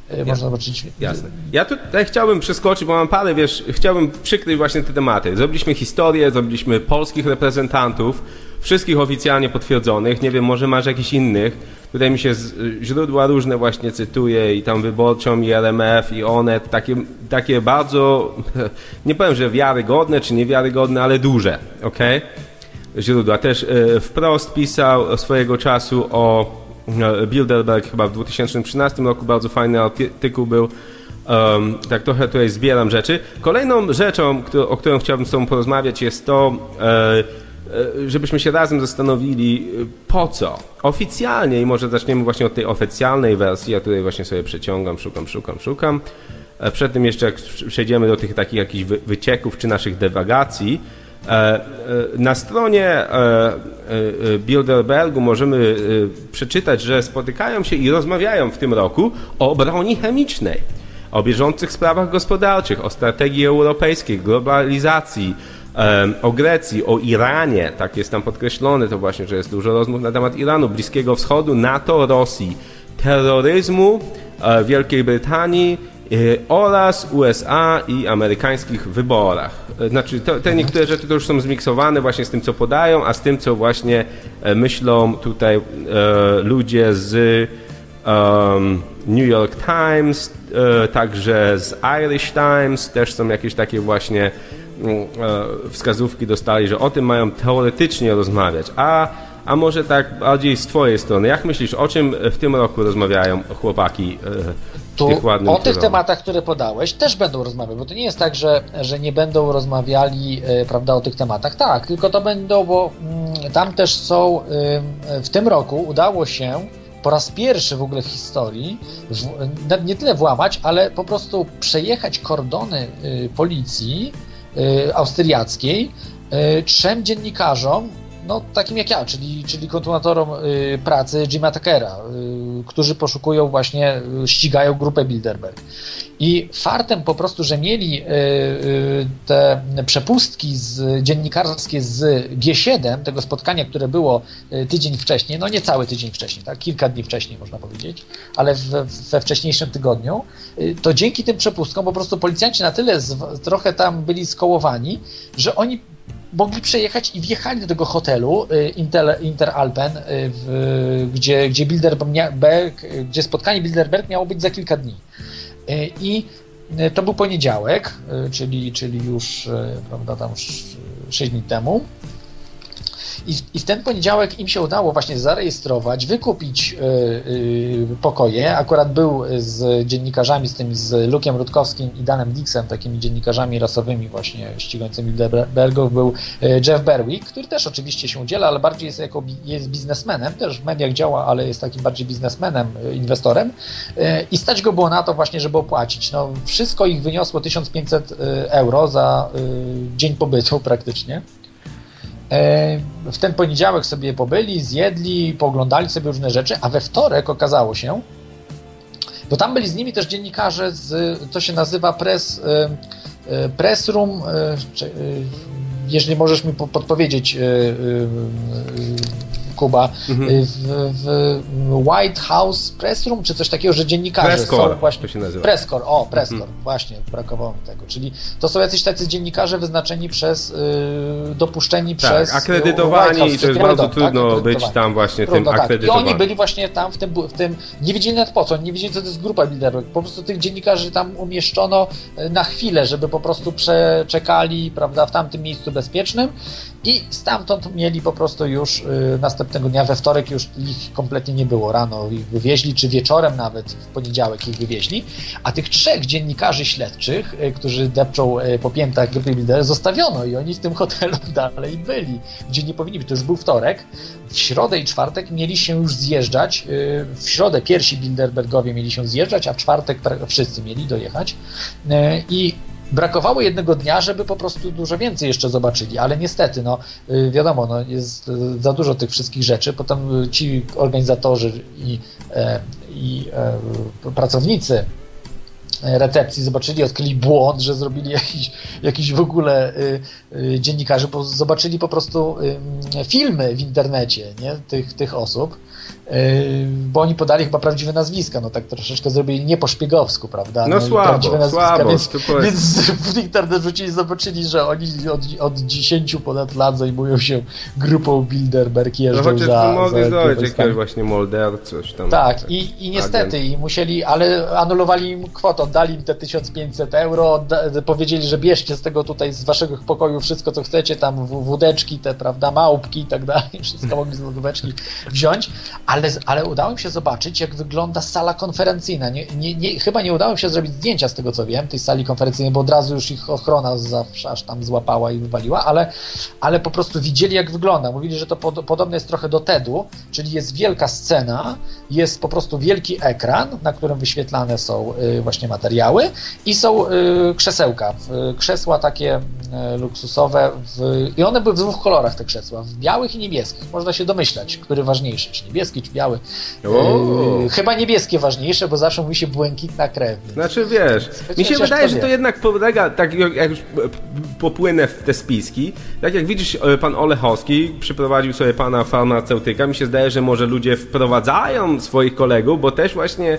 e, 0.09 0.25
można 0.25 0.45
zobaczyć. 0.45 0.87
Jasne. 0.99 1.29
Ja 1.51 1.65
tutaj 1.65 2.05
chciałbym 2.05 2.39
przeskoczyć, 2.39 2.85
bo 2.85 2.93
mam 2.93 3.07
parę, 3.07 3.35
wiesz, 3.35 3.63
chciałbym 3.69 4.11
przykryć 4.23 4.57
właśnie 4.57 4.83
te 4.83 4.93
tematy. 4.93 5.37
Zrobiliśmy 5.37 5.73
historię, 5.73 6.31
zrobiliśmy 6.31 6.79
polskich 6.79 7.25
reprezentantów, 7.25 8.23
wszystkich 8.65 8.99
oficjalnie 8.99 9.49
potwierdzonych, 9.49 10.21
nie 10.21 10.31
wiem, 10.31 10.45
może 10.45 10.67
masz 10.67 10.85
jakichś 10.85 11.13
innych. 11.13 11.57
Tutaj 11.91 12.11
mi 12.11 12.19
się 12.19 12.33
źródła 12.81 13.27
różne 13.27 13.57
właśnie 13.57 13.91
cytuje 13.91 14.55
i 14.55 14.63
tam 14.63 14.81
Wyborczą, 14.81 15.41
i 15.41 15.51
LMF, 15.51 16.11
i 16.11 16.23
ONET, 16.23 16.69
takie, 16.69 16.95
takie 17.29 17.61
bardzo, 17.61 18.35
nie 19.05 19.15
powiem, 19.15 19.35
że 19.35 19.49
wiarygodne 19.49 20.21
czy 20.21 20.33
niewiarygodne, 20.33 21.03
ale 21.03 21.19
duże, 21.19 21.59
ok? 21.83 21.97
Źródła. 22.97 23.37
Też 23.37 23.63
e, 23.63 23.99
wprost 23.99 24.53
pisał 24.53 25.17
swojego 25.17 25.57
czasu 25.57 26.07
o 26.11 26.51
e, 27.21 27.27
Bilderberg 27.27 27.91
chyba 27.91 28.07
w 28.07 28.11
2013 28.11 29.03
roku, 29.03 29.25
bardzo 29.25 29.49
fajny 29.49 29.81
artykuł 29.81 30.45
był, 30.45 30.69
Um, 31.29 31.77
tak 31.89 32.03
trochę 32.03 32.27
tutaj 32.27 32.49
zbieram 32.49 32.89
rzeczy. 32.89 33.19
Kolejną 33.41 33.93
rzeczą, 33.93 34.43
o 34.69 34.77
którą 34.77 34.99
chciałbym 34.99 35.25
z 35.25 35.29
Tobą 35.31 35.45
porozmawiać 35.45 36.01
jest 36.01 36.25
to, 36.25 36.57
E, 36.81 37.44
żebyśmy 38.07 38.39
się 38.39 38.51
razem 38.51 38.79
zastanowili, 38.81 39.67
e, 39.81 39.85
po 40.07 40.27
co. 40.27 40.59
Oficjalnie, 40.83 41.61
i 41.61 41.65
może 41.65 41.89
zaczniemy 41.89 42.23
właśnie 42.23 42.45
od 42.45 42.53
tej 42.53 42.65
oficjalnej 42.65 43.35
wersji, 43.35 43.73
ja 43.73 43.79
tutaj 43.79 44.01
właśnie 44.01 44.25
sobie 44.25 44.43
przeciągam, 44.43 44.99
szukam, 44.99 45.27
szukam, 45.27 45.59
szukam. 45.59 46.01
E, 46.59 46.71
przed 46.71 46.93
tym 46.93 47.05
jeszcze 47.05 47.25
jak 47.25 47.35
przejdziemy 47.67 48.07
do 48.07 48.17
tych 48.17 48.33
takich 48.33 48.53
jakichś 48.53 48.83
wycieków 48.83 49.57
czy 49.57 49.67
naszych 49.67 49.97
dewagacji, 49.97 50.81
na 52.17 52.35
stronie 52.35 53.05
Bilderbergu 54.39 55.21
możemy 55.21 55.75
przeczytać, 56.31 56.81
że 56.81 57.03
spotykają 57.03 57.63
się 57.63 57.75
i 57.75 57.91
rozmawiają 57.91 58.51
w 58.51 58.57
tym 58.57 58.73
roku 58.73 59.11
o 59.39 59.55
broni 59.55 59.95
chemicznej, 59.95 60.61
o 61.11 61.23
bieżących 61.23 61.71
sprawach 61.71 62.11
gospodarczych, 62.11 62.85
o 62.85 62.89
strategii 62.89 63.45
europejskiej, 63.45 64.19
globalizacji, 64.19 65.35
o 66.21 66.31
Grecji, 66.31 66.85
o 66.85 66.99
Iranie, 66.99 67.71
tak 67.77 67.97
jest 67.97 68.11
tam 68.11 68.21
podkreślone 68.21 68.87
to 68.87 68.99
właśnie, 68.99 69.27
że 69.27 69.35
jest 69.35 69.49
dużo 69.49 69.73
rozmów 69.73 70.01
na 70.01 70.11
temat 70.11 70.37
Iranu, 70.37 70.69
Bliskiego 70.69 71.15
Wschodu, 71.15 71.55
NATO, 71.55 72.05
Rosji, 72.05 72.57
terroryzmu 73.03 73.99
e, 74.41 74.63
Wielkiej 74.63 75.03
Brytanii 75.03 75.77
e, 76.11 76.15
oraz 76.49 77.07
USA 77.11 77.81
i 77.87 78.07
amerykańskich 78.07 78.87
wyborach. 78.87 79.51
E, 79.79 79.89
znaczy, 79.89 80.19
to, 80.19 80.39
te 80.39 80.55
niektóre 80.55 80.87
rzeczy 80.87 81.07
to 81.07 81.13
już 81.13 81.25
są 81.25 81.41
zmiksowane 81.41 82.01
właśnie 82.01 82.25
z 82.25 82.29
tym, 82.29 82.41
co 82.41 82.53
podają, 82.53 83.05
a 83.05 83.13
z 83.13 83.21
tym, 83.21 83.37
co 83.37 83.55
właśnie 83.55 84.05
myślą 84.55 85.13
tutaj 85.13 85.61
ludzie 86.43 86.93
z 86.93 87.49
New 89.07 89.27
York 89.27 89.55
Times, 89.65 90.33
także 90.91 91.59
z 91.59 91.75
Irish 92.03 92.31
Times, 92.31 92.89
też 92.89 93.13
są 93.13 93.27
jakieś 93.27 93.53
takie 93.53 93.79
właśnie 93.79 94.31
wskazówki 95.69 96.27
dostali, 96.27 96.67
że 96.67 96.79
o 96.79 96.89
tym 96.89 97.05
mają 97.05 97.31
teoretycznie 97.31 98.13
rozmawiać, 98.13 98.67
a, 98.75 99.07
a 99.45 99.55
może 99.55 99.83
tak 99.83 100.19
bardziej 100.19 100.57
z 100.57 100.67
twojej 100.67 100.99
strony. 100.99 101.27
Jak 101.27 101.45
myślisz, 101.45 101.73
o 101.73 101.87
czym 101.87 102.15
w 102.31 102.37
tym 102.37 102.55
roku 102.55 102.83
rozmawiają 102.83 103.43
chłopaki 103.61 104.17
e, 104.25 104.53
tu, 104.95 105.09
O 105.47 105.59
tych 105.59 105.77
tematach, 105.77 106.19
które 106.19 106.41
podałeś, 106.41 106.93
też 106.93 107.15
będą 107.15 107.43
rozmawiać, 107.43 107.77
bo 107.77 107.85
to 107.85 107.93
nie 107.93 108.03
jest 108.03 108.19
tak, 108.19 108.35
że, 108.35 108.63
że 108.81 108.99
nie 108.99 109.11
będą 109.11 109.51
rozmawiali 109.51 110.41
e, 110.45 110.65
prawda, 110.65 110.95
o 110.95 111.01
tych 111.01 111.15
tematach. 111.15 111.55
Tak, 111.55 111.87
tylko 111.87 112.09
to 112.09 112.21
będą, 112.21 112.63
bo 112.63 112.91
mm, 113.01 113.51
tam 113.51 113.73
też 113.73 113.95
są, 113.95 114.41
w 115.23 115.29
tym 115.29 115.47
roku 115.47 115.83
udało 115.87 116.25
się 116.25 116.67
po 117.03 117.09
raz 117.09 117.31
pierwszy 117.31 117.75
w 117.77 117.81
ogóle 117.81 118.01
w 118.01 118.07
historii 118.07 118.79
w, 119.09 119.85
nie 119.85 119.95
tyle 119.95 120.15
włamać, 120.15 120.59
ale 120.63 120.91
po 120.91 121.03
prostu 121.03 121.45
przejechać 121.59 122.19
kordony 122.19 122.87
policji 123.35 124.11
Y, 124.11 124.24
austriackiej 124.93 125.91
y, 126.31 126.63
trzem 126.63 127.03
dziennikarzom, 127.03 127.89
no 128.27 128.41
takim 128.53 128.77
jak 128.77 128.89
ja, 128.89 129.05
czyli, 129.05 129.43
czyli 129.43 129.67
kontynuatorom 129.67 130.29
y, 130.45 130.79
pracy 130.83 131.27
Jima 131.27 131.51
Tuckera, 131.51 131.95
którzy 132.65 132.95
poszukują 132.95 133.47
właśnie, 133.47 134.01
ścigają 134.25 134.73
grupę 134.73 135.05
Bilderberg. 135.05 135.61
I 136.19 136.49
fartem 136.53 137.03
po 137.03 137.15
prostu, 137.15 137.43
że 137.43 137.57
mieli 137.57 138.03
te 139.25 139.61
przepustki 139.85 140.57
z, 140.57 141.03
dziennikarskie 141.03 141.81
z 141.81 142.27
G7, 142.39 143.03
tego 143.03 143.21
spotkania, 143.21 143.65
które 143.65 143.87
było 143.87 144.21
tydzień 144.69 144.97
wcześniej, 144.97 145.39
no 145.39 145.47
nie 145.47 145.61
cały 145.61 145.87
tydzień 145.87 146.11
wcześniej, 146.11 146.45
tak, 146.45 146.59
kilka 146.59 146.89
dni 146.89 147.03
wcześniej 147.03 147.39
można 147.39 147.57
powiedzieć, 147.57 148.05
ale 148.35 148.55
we, 148.55 148.85
we 148.85 149.21
wcześniejszym 149.21 149.69
tygodniu, 149.69 150.23
to 150.81 150.93
dzięki 150.93 151.23
tym 151.23 151.37
przepustkom 151.37 151.85
po 151.85 151.93
prostu 151.93 152.17
policjanci 152.17 152.63
na 152.63 152.71
tyle 152.71 153.01
z, 153.01 153.41
trochę 153.41 153.73
tam 153.73 154.03
byli 154.03 154.25
skołowani, 154.25 154.99
że 155.37 155.55
oni 155.55 155.79
mogli 156.35 156.61
przejechać 156.61 157.15
i 157.15 157.21
wjechali 157.21 157.61
do 157.61 157.67
tego 157.67 157.85
hotelu 157.85 158.47
Inter, 158.75 159.17
Interalpen, 159.21 159.91
w, 160.07 161.09
gdzie, 161.13 161.49
gdzie, 161.49 161.65
Bilderberg, 161.65 162.81
gdzie 163.09 163.23
spotkanie 163.23 163.61
Bilderberg 163.61 164.09
miało 164.09 164.25
być 164.25 164.41
za 164.41 164.49
kilka 164.49 164.77
dni. 164.77 164.95
I 166.01 166.25
to 166.93 167.03
był 167.03 167.13
poniedziałek, 167.13 167.93
czyli, 168.31 168.71
czyli 168.71 169.05
już 169.05 169.49
prawda, 169.89 170.15
tam 170.15 170.31
6 171.09 171.31
dni 171.31 171.41
temu. 171.41 171.83
I, 173.27 173.35
I, 173.53 173.59
w 173.59 173.63
ten 173.63 173.83
poniedziałek 173.83 174.39
im 174.39 174.47
się 174.47 174.61
udało 174.61 174.91
właśnie 174.91 175.19
zarejestrować, 175.19 176.05
wykupić 176.05 176.71
yy, 176.71 176.79
yy, 177.89 177.95
pokoje. 178.01 178.57
Akurat 178.57 178.93
był 178.93 179.23
z 179.37 179.87
dziennikarzami, 179.87 180.47
z 180.47 180.53
tym 180.53 180.75
z 180.75 181.11
Lukiem 181.11 181.35
Rutkowskim 181.35 181.89
i 181.99 182.03
Danem 182.03 182.31
Dixem, 182.31 182.67
takimi 182.67 182.99
dziennikarzami 182.99 183.59
rasowymi 183.59 184.09
właśnie 184.09 184.47
ścigającymi 184.57 185.13
Bergów, 185.55 185.93
był 185.93 186.13
Jeff 186.67 186.83
Berwick, 186.83 187.25
który 187.25 187.47
też 187.47 187.67
oczywiście 187.67 188.07
się 188.07 188.19
udziela, 188.19 188.47
ale 188.47 188.59
bardziej 188.59 188.87
jest 188.87 188.99
jako 188.99 189.23
jest 189.45 189.69
biznesmenem, 189.69 190.33
też 190.33 190.59
w 190.61 190.65
mediach 190.65 190.93
działa, 190.93 191.25
ale 191.25 191.47
jest 191.47 191.61
takim 191.61 191.81
bardziej 191.81 192.07
biznesmenem, 192.07 192.67
inwestorem 192.93 193.53
i 194.31 194.37
stać 194.37 194.61
go 194.61 194.73
było 194.73 194.89
na 194.89 195.03
to 195.03 195.13
właśnie, 195.13 195.39
żeby 195.39 195.57
opłacić. 195.57 196.11
No, 196.11 196.29
wszystko 196.45 196.85
ich 196.85 197.01
wyniosło 197.01 197.41
1500 197.41 198.13
euro 198.49 198.87
za 198.87 199.29
dzień 199.97 200.15
pobytu 200.15 200.59
praktycznie. 200.59 201.21
E, 202.31 202.79
w 203.11 203.17
ten 203.17 203.33
poniedziałek 203.33 203.85
sobie 203.85 204.13
pobyli, 204.13 204.61
zjedli, 204.61 205.33
pooglądali 205.33 205.89
sobie 205.89 206.07
różne 206.07 206.29
rzeczy, 206.29 206.57
a 206.61 206.69
we 206.69 206.81
wtorek 206.81 207.29
okazało 207.29 207.75
się, 207.75 208.01
bo 209.29 209.37
tam 209.37 209.53
byli 209.53 209.67
z 209.67 209.75
nimi 209.75 209.93
też 209.93 210.05
dziennikarze 210.05 210.71
z, 210.71 211.19
to 211.31 211.41
się 211.41 211.53
nazywa 211.53 211.93
press, 211.93 212.41
e, 212.45 212.69
e, 213.27 213.49
press 213.49 213.89
room, 213.89 214.21
jeżeli 215.87 216.15
możesz 216.15 216.43
mi 216.43 216.53
podpowiedzieć 216.53 217.37
Kuba, 219.55 219.89
mhm. 220.09 220.29
Y, 220.29 220.45
w, 220.45 220.93
w, 220.93 221.87
White 221.87 222.21
House 222.21 222.71
Press 222.71 223.07
Room, 223.07 223.23
czy 223.23 223.35
coś 223.35 223.49
takiego, 223.49 223.73
że 223.73 223.85
dziennikarze 223.85 224.27
Presscore, 224.27 224.73
są 224.73 224.79
właśnie... 224.79 225.01
To 225.01 225.07
się 225.07 225.19
nazywa. 225.19 225.43
Presscore, 225.43 225.85
o, 225.85 226.07
Presscore, 226.11 226.43
mhm. 226.43 226.63
właśnie, 226.63 226.97
brakowało 227.11 227.53
mi 227.53 227.59
tego. 227.65 227.85
Czyli 227.87 228.11
to 228.39 228.47
są 228.49 228.59
jacyś 228.59 228.83
tacy 228.83 229.07
dziennikarze 229.07 229.57
wyznaczeni 229.57 230.09
przez, 230.09 230.49
y, 230.49 231.35
dopuszczeni 231.35 231.95
tak, 231.95 232.11
przez... 232.11 232.35
akredytowani 232.35 233.33
i 233.33 233.39
to 233.39 233.47
jest 233.47 233.59
bardzo 233.59 233.83
tak, 233.83 233.93
trudno 233.93 234.41
być 234.41 234.69
tam 234.69 234.93
właśnie 234.93 235.27
Trudno, 235.27 235.51
tym 235.51 235.61
akredytowanym. 235.61 236.05
I 236.05 236.09
oni 236.09 236.17
byli 236.17 236.35
właśnie 236.35 236.69
tam 236.69 236.91
w 236.91 236.97
tym, 236.97 237.13
w 237.13 237.33
tym, 237.33 237.55
nie 237.81 237.93
wiedzieli 237.93 238.15
nawet 238.15 238.33
po 238.33 238.45
co, 238.45 238.57
nie 238.57 238.73
wiedzieli 238.73 238.93
co 238.93 239.01
to 239.01 239.07
jest 239.07 239.21
grupa 239.21 239.47
Bilderberg, 239.47 239.87
po 239.87 240.01
prostu 240.01 240.23
tych 240.23 240.37
dziennikarzy 240.37 240.91
tam 240.91 241.17
umieszczono 241.17 241.87
y, 242.19 242.29
na 242.29 242.43
chwilę, 242.43 242.85
żeby 242.85 243.09
po 243.09 243.19
prostu 243.19 243.51
przeczekali, 243.51 244.71
prawda, 244.71 245.05
w 245.05 245.11
tamtym 245.11 245.41
miejscu 245.41 245.71
bezpiecznym 245.71 246.29
i 246.85 247.03
stamtąd 247.09 247.75
mieli 247.75 248.01
po 248.01 248.13
prostu 248.13 248.45
już 248.45 248.79
y, 248.79 249.19
następnego 249.21 249.69
dnia, 249.69 249.85
we 249.85 249.95
wtorek 249.95 250.31
już 250.31 250.49
ich 250.57 250.93
kompletnie 250.93 251.33
nie 251.33 251.45
było. 251.45 251.71
Rano 251.71 252.09
ich 252.09 252.25
wywieźli, 252.25 252.73
czy 252.73 252.89
wieczorem 252.89 253.35
nawet 253.35 253.71
w 253.71 253.85
poniedziałek 253.85 254.47
ich 254.47 254.55
wywieźli. 254.55 255.05
A 255.43 255.51
tych 255.51 255.69
trzech 255.69 256.05
dziennikarzy 256.05 256.65
śledczych, 256.65 257.33
y, 257.33 257.51
którzy 257.51 257.89
depczą 257.89 258.39
y, 258.39 258.59
po 258.59 258.69
piętach 258.69 259.11
grupy 259.11 259.35
Bilder, 259.35 259.63
zostawiono 259.63 260.25
i 260.25 260.35
oni 260.35 260.53
w 260.53 260.59
tym 260.59 260.73
hotelu 260.73 261.17
dalej 261.33 261.77
byli, 261.77 262.19
gdzie 262.49 262.63
nie 262.63 262.73
powinni 262.73 262.99
być. 262.99 263.07
To 263.07 263.13
już 263.13 263.23
był 263.23 263.37
wtorek. 263.37 263.83
W 264.29 264.39
środę 264.39 264.79
i 264.79 264.85
czwartek 264.85 265.31
mieli 265.31 265.57
się 265.57 265.75
już 265.75 265.95
zjeżdżać. 265.95 266.67
Y, 266.69 267.05
w 267.15 267.29
środę 267.29 267.61
pierwsi 267.61 267.97
Bilderbergowie 267.97 268.73
mieli 268.73 268.91
się 268.91 269.07
zjeżdżać, 269.07 269.47
a 269.47 269.53
w 269.53 269.57
czwartek 269.57 269.99
wszyscy 270.27 270.61
mieli 270.61 270.85
dojechać. 270.85 271.35
Y, 271.91 272.23
I 272.29 272.55
brakowało 272.91 273.41
jednego 273.41 273.75
dnia, 273.75 274.01
żeby 274.01 274.25
po 274.25 274.35
prostu 274.35 274.71
dużo 274.71 274.97
więcej 274.97 275.27
jeszcze 275.27 275.49
zobaczyli, 275.49 275.97
ale 275.97 276.17
niestety, 276.17 276.63
no 276.63 276.77
y, 277.09 277.31
wiadomo, 277.31 277.65
no, 277.65 277.81
jest 277.81 278.29
y, 278.29 278.61
za 278.61 278.73
dużo 278.73 278.95
tych 278.95 279.09
wszystkich 279.09 279.43
rzeczy, 279.43 279.73
potem 279.73 280.23
y, 280.23 280.29
ci 280.29 280.65
organizatorzy 280.75 281.51
i, 281.77 281.99
e, 282.35 282.59
i 282.89 283.29
e, 284.05 284.11
pracownicy 284.11 284.85
recepcji 285.83 286.43
zobaczyli, 286.43 286.83
odkryli 286.83 287.15
błąd, 287.15 287.61
że 287.61 287.75
zrobili 287.75 288.11
jakiś, 288.19 288.51
jakiś 288.83 289.13
w 289.13 289.19
ogóle 289.19 289.75
y, 289.75 289.99
y, 291.01 291.07
bo 291.11 291.23
zobaczyli 291.23 291.79
po 291.79 291.87
prostu 291.87 292.37
y, 292.41 293.05
filmy 293.05 293.55
w 293.55 293.59
internecie 293.59 294.33
nie? 294.41 294.55
Tych, 294.67 294.93
tych 294.93 295.13
osób 295.13 295.57
bo 296.65 297.01
oni 297.01 297.15
podali 297.15 297.45
chyba 297.45 297.59
prawdziwe 297.59 297.93
nazwiska, 297.93 298.41
no 298.41 298.49
tak 298.49 298.65
troszeczkę 298.65 299.09
zrobili 299.09 299.45
nie 299.45 299.57
po 299.57 299.67
szpiegowsku, 299.67 300.27
prawda? 300.27 300.67
No, 300.67 300.75
no 300.75 300.81
słabo, 300.81 301.09
prawdziwe 301.09 301.37
nazwiska, 301.37 301.75
słabo. 301.75 301.89
Więc, 301.89 302.09
więc 302.43 302.91
w 302.91 303.17
internet 303.17 303.61
wrzucili, 303.61 303.91
zobaczyli, 303.91 304.45
że 304.45 304.67
oni 304.67 304.87
od, 305.09 305.21
od 305.39 305.59
10 305.59 306.15
ponad 306.15 306.55
lat 306.55 306.77
zajmują 306.77 307.17
się 307.17 307.41
grupą 307.77 308.21
Bilderberg, 308.21 308.99
jeżdżą 308.99 309.23
no, 309.23 309.31
chociaż 309.31 309.47
za... 309.47 309.71
mogli 309.71 310.01
jakiegoś 310.43 310.73
właśnie 310.73 311.03
Molder, 311.03 311.63
coś 311.63 311.93
tam. 311.93 312.09
Tak, 312.09 312.41
tak 312.41 312.51
i, 312.51 312.87
i 312.87 312.89
niestety, 312.89 313.39
i 313.39 313.57
musieli, 313.57 314.03
ale 314.03 314.49
anulowali 314.49 315.09
im 315.09 315.29
kwotę, 315.29 315.63
oddali 315.63 315.93
im 315.93 316.03
te 316.03 316.15
1500 316.15 316.93
euro, 316.93 317.45
powiedzieli, 317.85 318.27
że 318.27 318.37
bierzcie 318.37 318.75
z 318.75 318.81
tego 318.81 319.03
tutaj, 319.03 319.33
z 319.33 319.43
waszego 319.43 319.77
pokoju 319.87 320.19
wszystko, 320.19 320.51
co 320.51 320.63
chcecie, 320.63 320.95
tam 320.95 321.25
wódeczki, 321.25 321.99
te, 321.99 322.13
prawda, 322.13 322.51
małpki 322.51 322.99
i 322.99 323.05
tak 323.05 323.25
dalej, 323.25 323.49
wszystko 323.63 323.95
mogli 323.95 324.15
z 324.15 324.19
lodóweczki 324.19 324.73
wziąć, 325.11 325.49
ale, 325.95 326.11
ale 326.25 326.45
udało 326.45 326.71
mi 326.71 326.79
się 326.79 326.89
zobaczyć, 326.89 327.39
jak 327.39 327.55
wygląda 327.55 328.01
sala 328.01 328.33
konferencyjna. 328.33 329.09
Nie, 329.09 329.25
nie, 329.25 329.55
nie, 329.55 329.79
chyba 329.79 330.01
nie 330.01 330.13
udało 330.13 330.31
mi 330.31 330.39
się 330.39 330.49
zrobić 330.49 330.71
zdjęcia 330.71 331.07
z 331.07 331.13
tego, 331.13 331.31
co 331.31 331.45
wiem, 331.45 331.67
tej 331.67 331.79
sali 331.79 332.05
konferencyjnej, 332.05 332.51
bo 332.51 332.59
od 332.59 332.69
razu 332.69 332.95
już 332.95 333.11
ich 333.11 333.29
ochrona 333.29 333.77
zawsze 333.77 334.29
aż 334.29 334.43
tam 334.43 334.63
złapała 334.63 335.11
i 335.11 335.17
wywaliła, 335.17 335.65
ale, 335.65 335.91
ale 336.41 336.59
po 336.59 336.71
prostu 336.71 337.01
widzieli, 337.01 337.35
jak 337.35 337.51
wygląda. 337.51 337.91
Mówili, 337.91 338.19
że 338.19 338.27
to 338.27 338.35
pod, 338.35 338.65
podobne 338.65 338.95
jest 338.95 339.07
trochę 339.07 339.29
do 339.29 339.39
TED-u, 339.39 339.85
czyli 340.11 340.31
jest 340.31 340.55
wielka 340.55 340.87
scena, 340.87 341.57
jest 341.91 342.21
po 342.21 342.29
prostu 342.29 342.59
wielki 342.59 342.97
ekran, 343.01 343.49
na 343.63 343.73
którym 343.73 343.99
wyświetlane 343.99 344.57
są 344.57 344.93
y, 344.93 345.21
właśnie 345.21 345.47
materiały 345.47 346.11
i 346.45 346.55
są 346.55 346.87
y, 346.87 347.35
krzesełka. 347.35 347.93
Krzesła 348.37 348.79
takie 348.79 349.17
y, 349.17 349.77
luksusowe 349.77 350.51
w, 350.77 351.07
i 351.17 351.23
one 351.23 351.41
były 351.41 351.55
w 351.55 351.57
dwóch 351.57 351.81
kolorach, 351.81 352.15
te 352.15 352.25
krzesła, 352.25 352.63
w 352.63 352.73
białych 352.73 353.15
i 353.15 353.17
niebieskich. 353.17 353.71
Można 353.73 353.93
się 353.93 354.05
domyślać, 354.05 354.57
który 354.57 354.83
ważniejszy, 354.83 355.31
czy 355.31 355.45
niebieski, 355.45 355.81
czy 355.85 355.91
biały. 355.91 356.19
Yy, 356.63 357.49
chyba 357.49 357.75
niebieskie 357.75 358.19
ważniejsze, 358.19 358.67
bo 358.67 358.77
zawsze 358.77 359.01
mówi 359.01 359.15
się 359.15 359.27
błękitna 359.27 359.87
krew. 359.87 360.19
Więc... 360.21 360.33
Znaczy 360.33 360.65
wiesz, 360.65 361.09
mi 361.37 361.45
się 361.45 361.57
wydaje, 361.57 361.89
że 361.89 361.95
to 361.95 362.07
jednak 362.07 362.39
polega, 362.39 362.89
tak 362.89 363.13
jak 363.13 363.49
już 363.49 363.59
popłynę 364.39 364.87
w 364.87 365.03
te 365.03 365.13
spiski, 365.13 365.73
tak 366.01 366.13
jak 366.13 366.25
widzisz, 366.25 366.57
e, 366.61 366.77
pan 366.77 366.95
Olechowski 366.95 367.75
przyprowadził 367.79 368.33
sobie 368.33 368.53
pana 368.53 368.83
farmaceutyka, 368.83 369.67
mi 369.67 369.75
się 369.75 369.85
zdaje, 369.85 370.11
że 370.11 370.21
może 370.21 370.45
ludzie 370.45 370.77
wprowadzają 370.77 371.81
swoich 371.81 372.15
kolegów, 372.15 372.61
bo 372.61 372.71
też 372.71 372.93
właśnie 372.93 373.37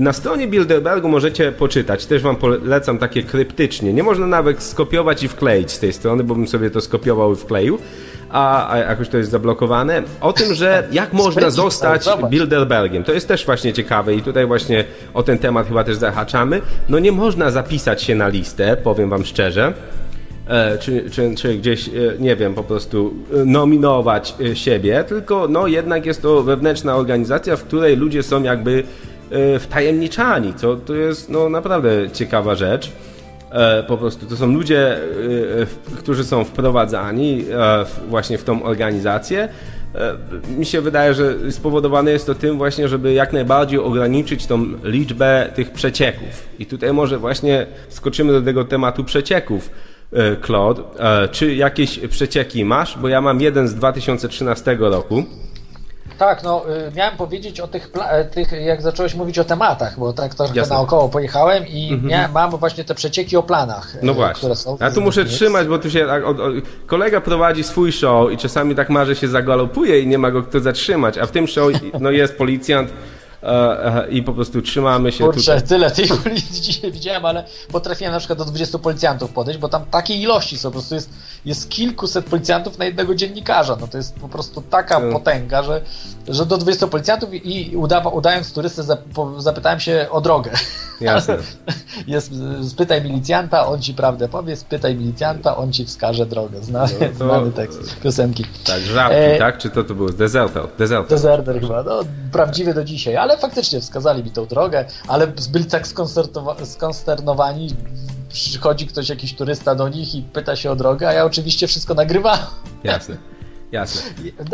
na 0.00 0.12
stronie 0.12 0.48
Bilderbergu 0.48 1.08
możecie 1.08 1.52
poczytać, 1.52 2.06
też 2.06 2.22
wam 2.22 2.36
polecam 2.36 2.98
takie 2.98 3.22
kryptycznie. 3.22 3.92
Nie 3.92 4.02
można 4.02 4.26
nawet 4.26 4.62
skopiować 4.62 5.22
i 5.22 5.28
wkleić 5.28 5.70
z 5.70 5.78
tej 5.78 5.92
strony, 5.92 6.24
bo 6.24 6.34
bym 6.34 6.48
sobie 6.48 6.70
to 6.70 6.80
skopiował 6.80 7.32
i 7.32 7.36
wkleił 7.36 7.78
a, 8.32 8.70
a 8.72 8.78
jakoś 8.78 9.08
to 9.08 9.18
jest 9.18 9.30
zablokowane, 9.30 10.02
o 10.20 10.32
tym, 10.32 10.54
że 10.54 10.88
jak 10.92 11.12
można 11.22 11.50
zostać 11.50 12.06
Bilderbergiem. 12.30 13.04
To 13.04 13.12
jest 13.12 13.28
też 13.28 13.46
właśnie 13.46 13.72
ciekawe 13.72 14.14
i 14.14 14.22
tutaj 14.22 14.46
właśnie 14.46 14.84
o 15.14 15.22
ten 15.22 15.38
temat 15.38 15.68
chyba 15.68 15.84
też 15.84 15.96
zahaczamy. 15.96 16.60
No 16.88 16.98
nie 16.98 17.12
można 17.12 17.50
zapisać 17.50 18.02
się 18.02 18.14
na 18.14 18.28
listę, 18.28 18.76
powiem 18.76 19.10
wam 19.10 19.24
szczerze. 19.24 19.72
E, 20.48 20.78
czy, 20.78 21.10
czy, 21.10 21.34
czy 21.34 21.54
gdzieś, 21.56 21.88
e, 21.88 21.92
nie 22.18 22.36
wiem, 22.36 22.54
po 22.54 22.62
prostu 22.62 23.14
e, 23.34 23.44
nominować 23.44 24.34
siebie, 24.54 25.04
tylko 25.08 25.48
no 25.48 25.66
jednak 25.66 26.06
jest 26.06 26.22
to 26.22 26.42
wewnętrzna 26.42 26.96
organizacja, 26.96 27.56
w 27.56 27.64
której 27.64 27.96
ludzie 27.96 28.22
są 28.22 28.42
jakby 28.42 28.84
wtajemniczani, 29.58 30.54
co 30.54 30.76
to 30.76 30.94
jest 30.94 31.30
no 31.30 31.48
naprawdę 31.48 32.10
ciekawa 32.12 32.54
rzecz. 32.54 32.92
E, 33.52 33.82
po 33.82 33.96
prostu 33.96 34.26
to 34.26 34.36
są 34.36 34.46
ludzie, 34.46 34.96
e, 34.96 35.96
którzy 35.98 36.24
są 36.24 36.44
wprowadzani 36.44 37.44
e, 37.52 37.84
właśnie 38.08 38.38
w 38.38 38.44
tą 38.44 38.62
organizację. 38.62 39.48
Mi 40.58 40.66
się 40.66 40.80
wydaje, 40.80 41.14
że 41.14 41.52
spowodowane 41.52 42.10
jest 42.10 42.26
to 42.26 42.34
tym 42.34 42.58
właśnie, 42.58 42.88
żeby 42.88 43.12
jak 43.12 43.32
najbardziej 43.32 43.78
ograniczyć 43.78 44.46
tą 44.46 44.66
liczbę 44.84 45.50
tych 45.54 45.70
przecieków. 45.70 46.48
I 46.58 46.66
tutaj 46.66 46.92
może 46.92 47.18
właśnie 47.18 47.66
skoczymy 47.88 48.32
do 48.32 48.42
tego 48.42 48.64
tematu 48.64 49.04
przecieków. 49.04 49.70
Claude, 50.46 50.82
czy 51.30 51.54
jakieś 51.54 51.98
przecieki 51.98 52.64
masz? 52.64 52.98
Bo 52.98 53.08
ja 53.08 53.20
mam 53.20 53.40
jeden 53.40 53.68
z 53.68 53.74
2013 53.74 54.76
roku. 54.80 55.24
Tak, 56.22 56.42
no 56.42 56.64
y, 56.88 56.92
miałem 56.96 57.16
powiedzieć 57.16 57.60
o 57.60 57.68
tych, 57.68 57.90
e, 58.10 58.24
tych, 58.24 58.52
jak 58.52 58.82
zacząłeś 58.82 59.14
mówić 59.14 59.38
o 59.38 59.44
tematach, 59.44 59.98
bo 59.98 60.12
tak 60.12 60.34
trochę 60.34 60.54
Jasne. 60.54 60.76
naokoło 60.76 61.08
pojechałem 61.08 61.66
i 61.66 61.92
mhm. 61.92 62.10
miałem, 62.10 62.32
mam 62.32 62.50
właśnie 62.50 62.84
te 62.84 62.94
przecieki 62.94 63.36
o 63.36 63.42
planach. 63.42 63.96
No 64.02 64.12
y, 64.12 64.14
właśnie. 64.14 64.38
Które 64.38 64.56
są, 64.56 64.76
ja 64.80 64.90
tu 64.90 65.00
muszę 65.00 65.24
trzymać, 65.24 65.68
bo 65.68 65.78
tu 65.78 65.90
się 65.90 66.06
tak, 66.06 66.24
o, 66.24 66.28
o, 66.28 66.36
kolega 66.86 67.20
prowadzi 67.20 67.64
swój 67.64 67.92
show 67.92 68.32
i 68.32 68.36
czasami 68.36 68.74
tak 68.74 68.90
ma, 68.90 69.04
że 69.04 69.16
się 69.16 69.28
zagalopuje 69.28 70.00
i 70.00 70.06
nie 70.06 70.18
ma 70.18 70.30
go 70.30 70.42
kto 70.42 70.60
zatrzymać, 70.60 71.18
a 71.18 71.26
w 71.26 71.30
tym 71.30 71.46
show 71.46 71.72
no, 72.00 72.10
jest 72.10 72.38
policjant, 72.38 72.92
i 74.10 74.22
po 74.22 74.32
prostu 74.32 74.62
trzymamy 74.62 75.12
się 75.12 75.24
Kurczę, 75.24 75.40
tutaj. 75.54 75.68
tyle 75.68 75.90
tej 75.90 76.08
policji 76.24 76.60
dzisiaj 76.62 76.92
widziałem, 76.92 77.24
ale 77.24 77.44
potrafiłem 77.72 78.12
na 78.12 78.18
przykład 78.18 78.38
do 78.38 78.44
20 78.44 78.78
policjantów 78.78 79.30
podejść, 79.32 79.60
bo 79.60 79.68
tam 79.68 79.84
takiej 79.84 80.20
ilości 80.20 80.58
są, 80.58 80.68
po 80.68 80.72
prostu 80.72 80.94
jest, 80.94 81.10
jest 81.44 81.70
kilkuset 81.70 82.24
policjantów 82.26 82.78
na 82.78 82.84
jednego 82.84 83.14
dziennikarza, 83.14 83.76
no 83.80 83.86
to 83.88 83.96
jest 83.96 84.14
po 84.14 84.28
prostu 84.28 84.62
taka 84.70 84.94
Hmm. 84.94 85.12
potęga, 85.12 85.62
że, 85.62 85.82
że 86.28 86.46
do 86.46 86.58
20 86.58 86.86
policjantów 86.86 87.34
i 87.34 87.76
udawa, 87.76 88.10
udając 88.10 88.52
turystę 88.52 88.82
zap, 88.82 89.00
zapytałem 89.38 89.80
się 89.80 90.06
o 90.10 90.20
drogę. 90.20 90.50
Jasne. 91.00 91.36
Jest, 92.06 92.30
spytaj 92.68 93.02
milicjanta, 93.02 93.66
on 93.66 93.82
ci 93.82 93.94
prawdę 93.94 94.28
powie, 94.28 94.56
spytaj 94.56 94.94
milicjanta, 94.96 95.56
on 95.56 95.72
ci 95.72 95.84
wskaże 95.84 96.26
drogę. 96.26 96.62
Znany, 96.62 96.92
No 97.00 97.08
to- 97.08 97.14
znany 97.14 97.52
tekst 97.52 98.00
piosenki. 98.00 98.44
Tak, 98.64 98.80
żabki, 98.80 99.16
E, 99.16 99.38
tak? 99.38 99.58
Czy 99.58 99.70
to 99.70 99.84
to 99.84 99.94
było? 99.94 100.08
Deserter, 100.08 100.62
deserter. 100.78 101.08
Dezerter 101.10 101.60
chyba, 101.60 101.82
no 101.82 102.00
prawdziwy 102.32 102.74
do 102.74 102.84
dzisiaj, 102.84 103.16
ale 103.16 103.31
faktycznie 103.36 103.80
wskazali 103.80 104.24
mi 104.24 104.30
tą 104.30 104.46
drogę, 104.46 104.84
ale 105.08 105.26
byli 105.26 105.64
tak 105.64 105.86
skonsternowani, 106.64 107.74
przychodzi 108.28 108.86
ktoś, 108.86 109.08
jakiś 109.08 109.34
turysta 109.34 109.74
do 109.74 109.88
nich 109.88 110.14
i 110.14 110.22
pyta 110.22 110.56
się 110.56 110.70
o 110.70 110.76
drogę, 110.76 111.08
a 111.08 111.12
ja 111.12 111.24
oczywiście 111.24 111.66
wszystko 111.66 111.94
nagrywam. 111.94 112.38
Jasne, 112.84 113.16
jasne. 113.72 114.02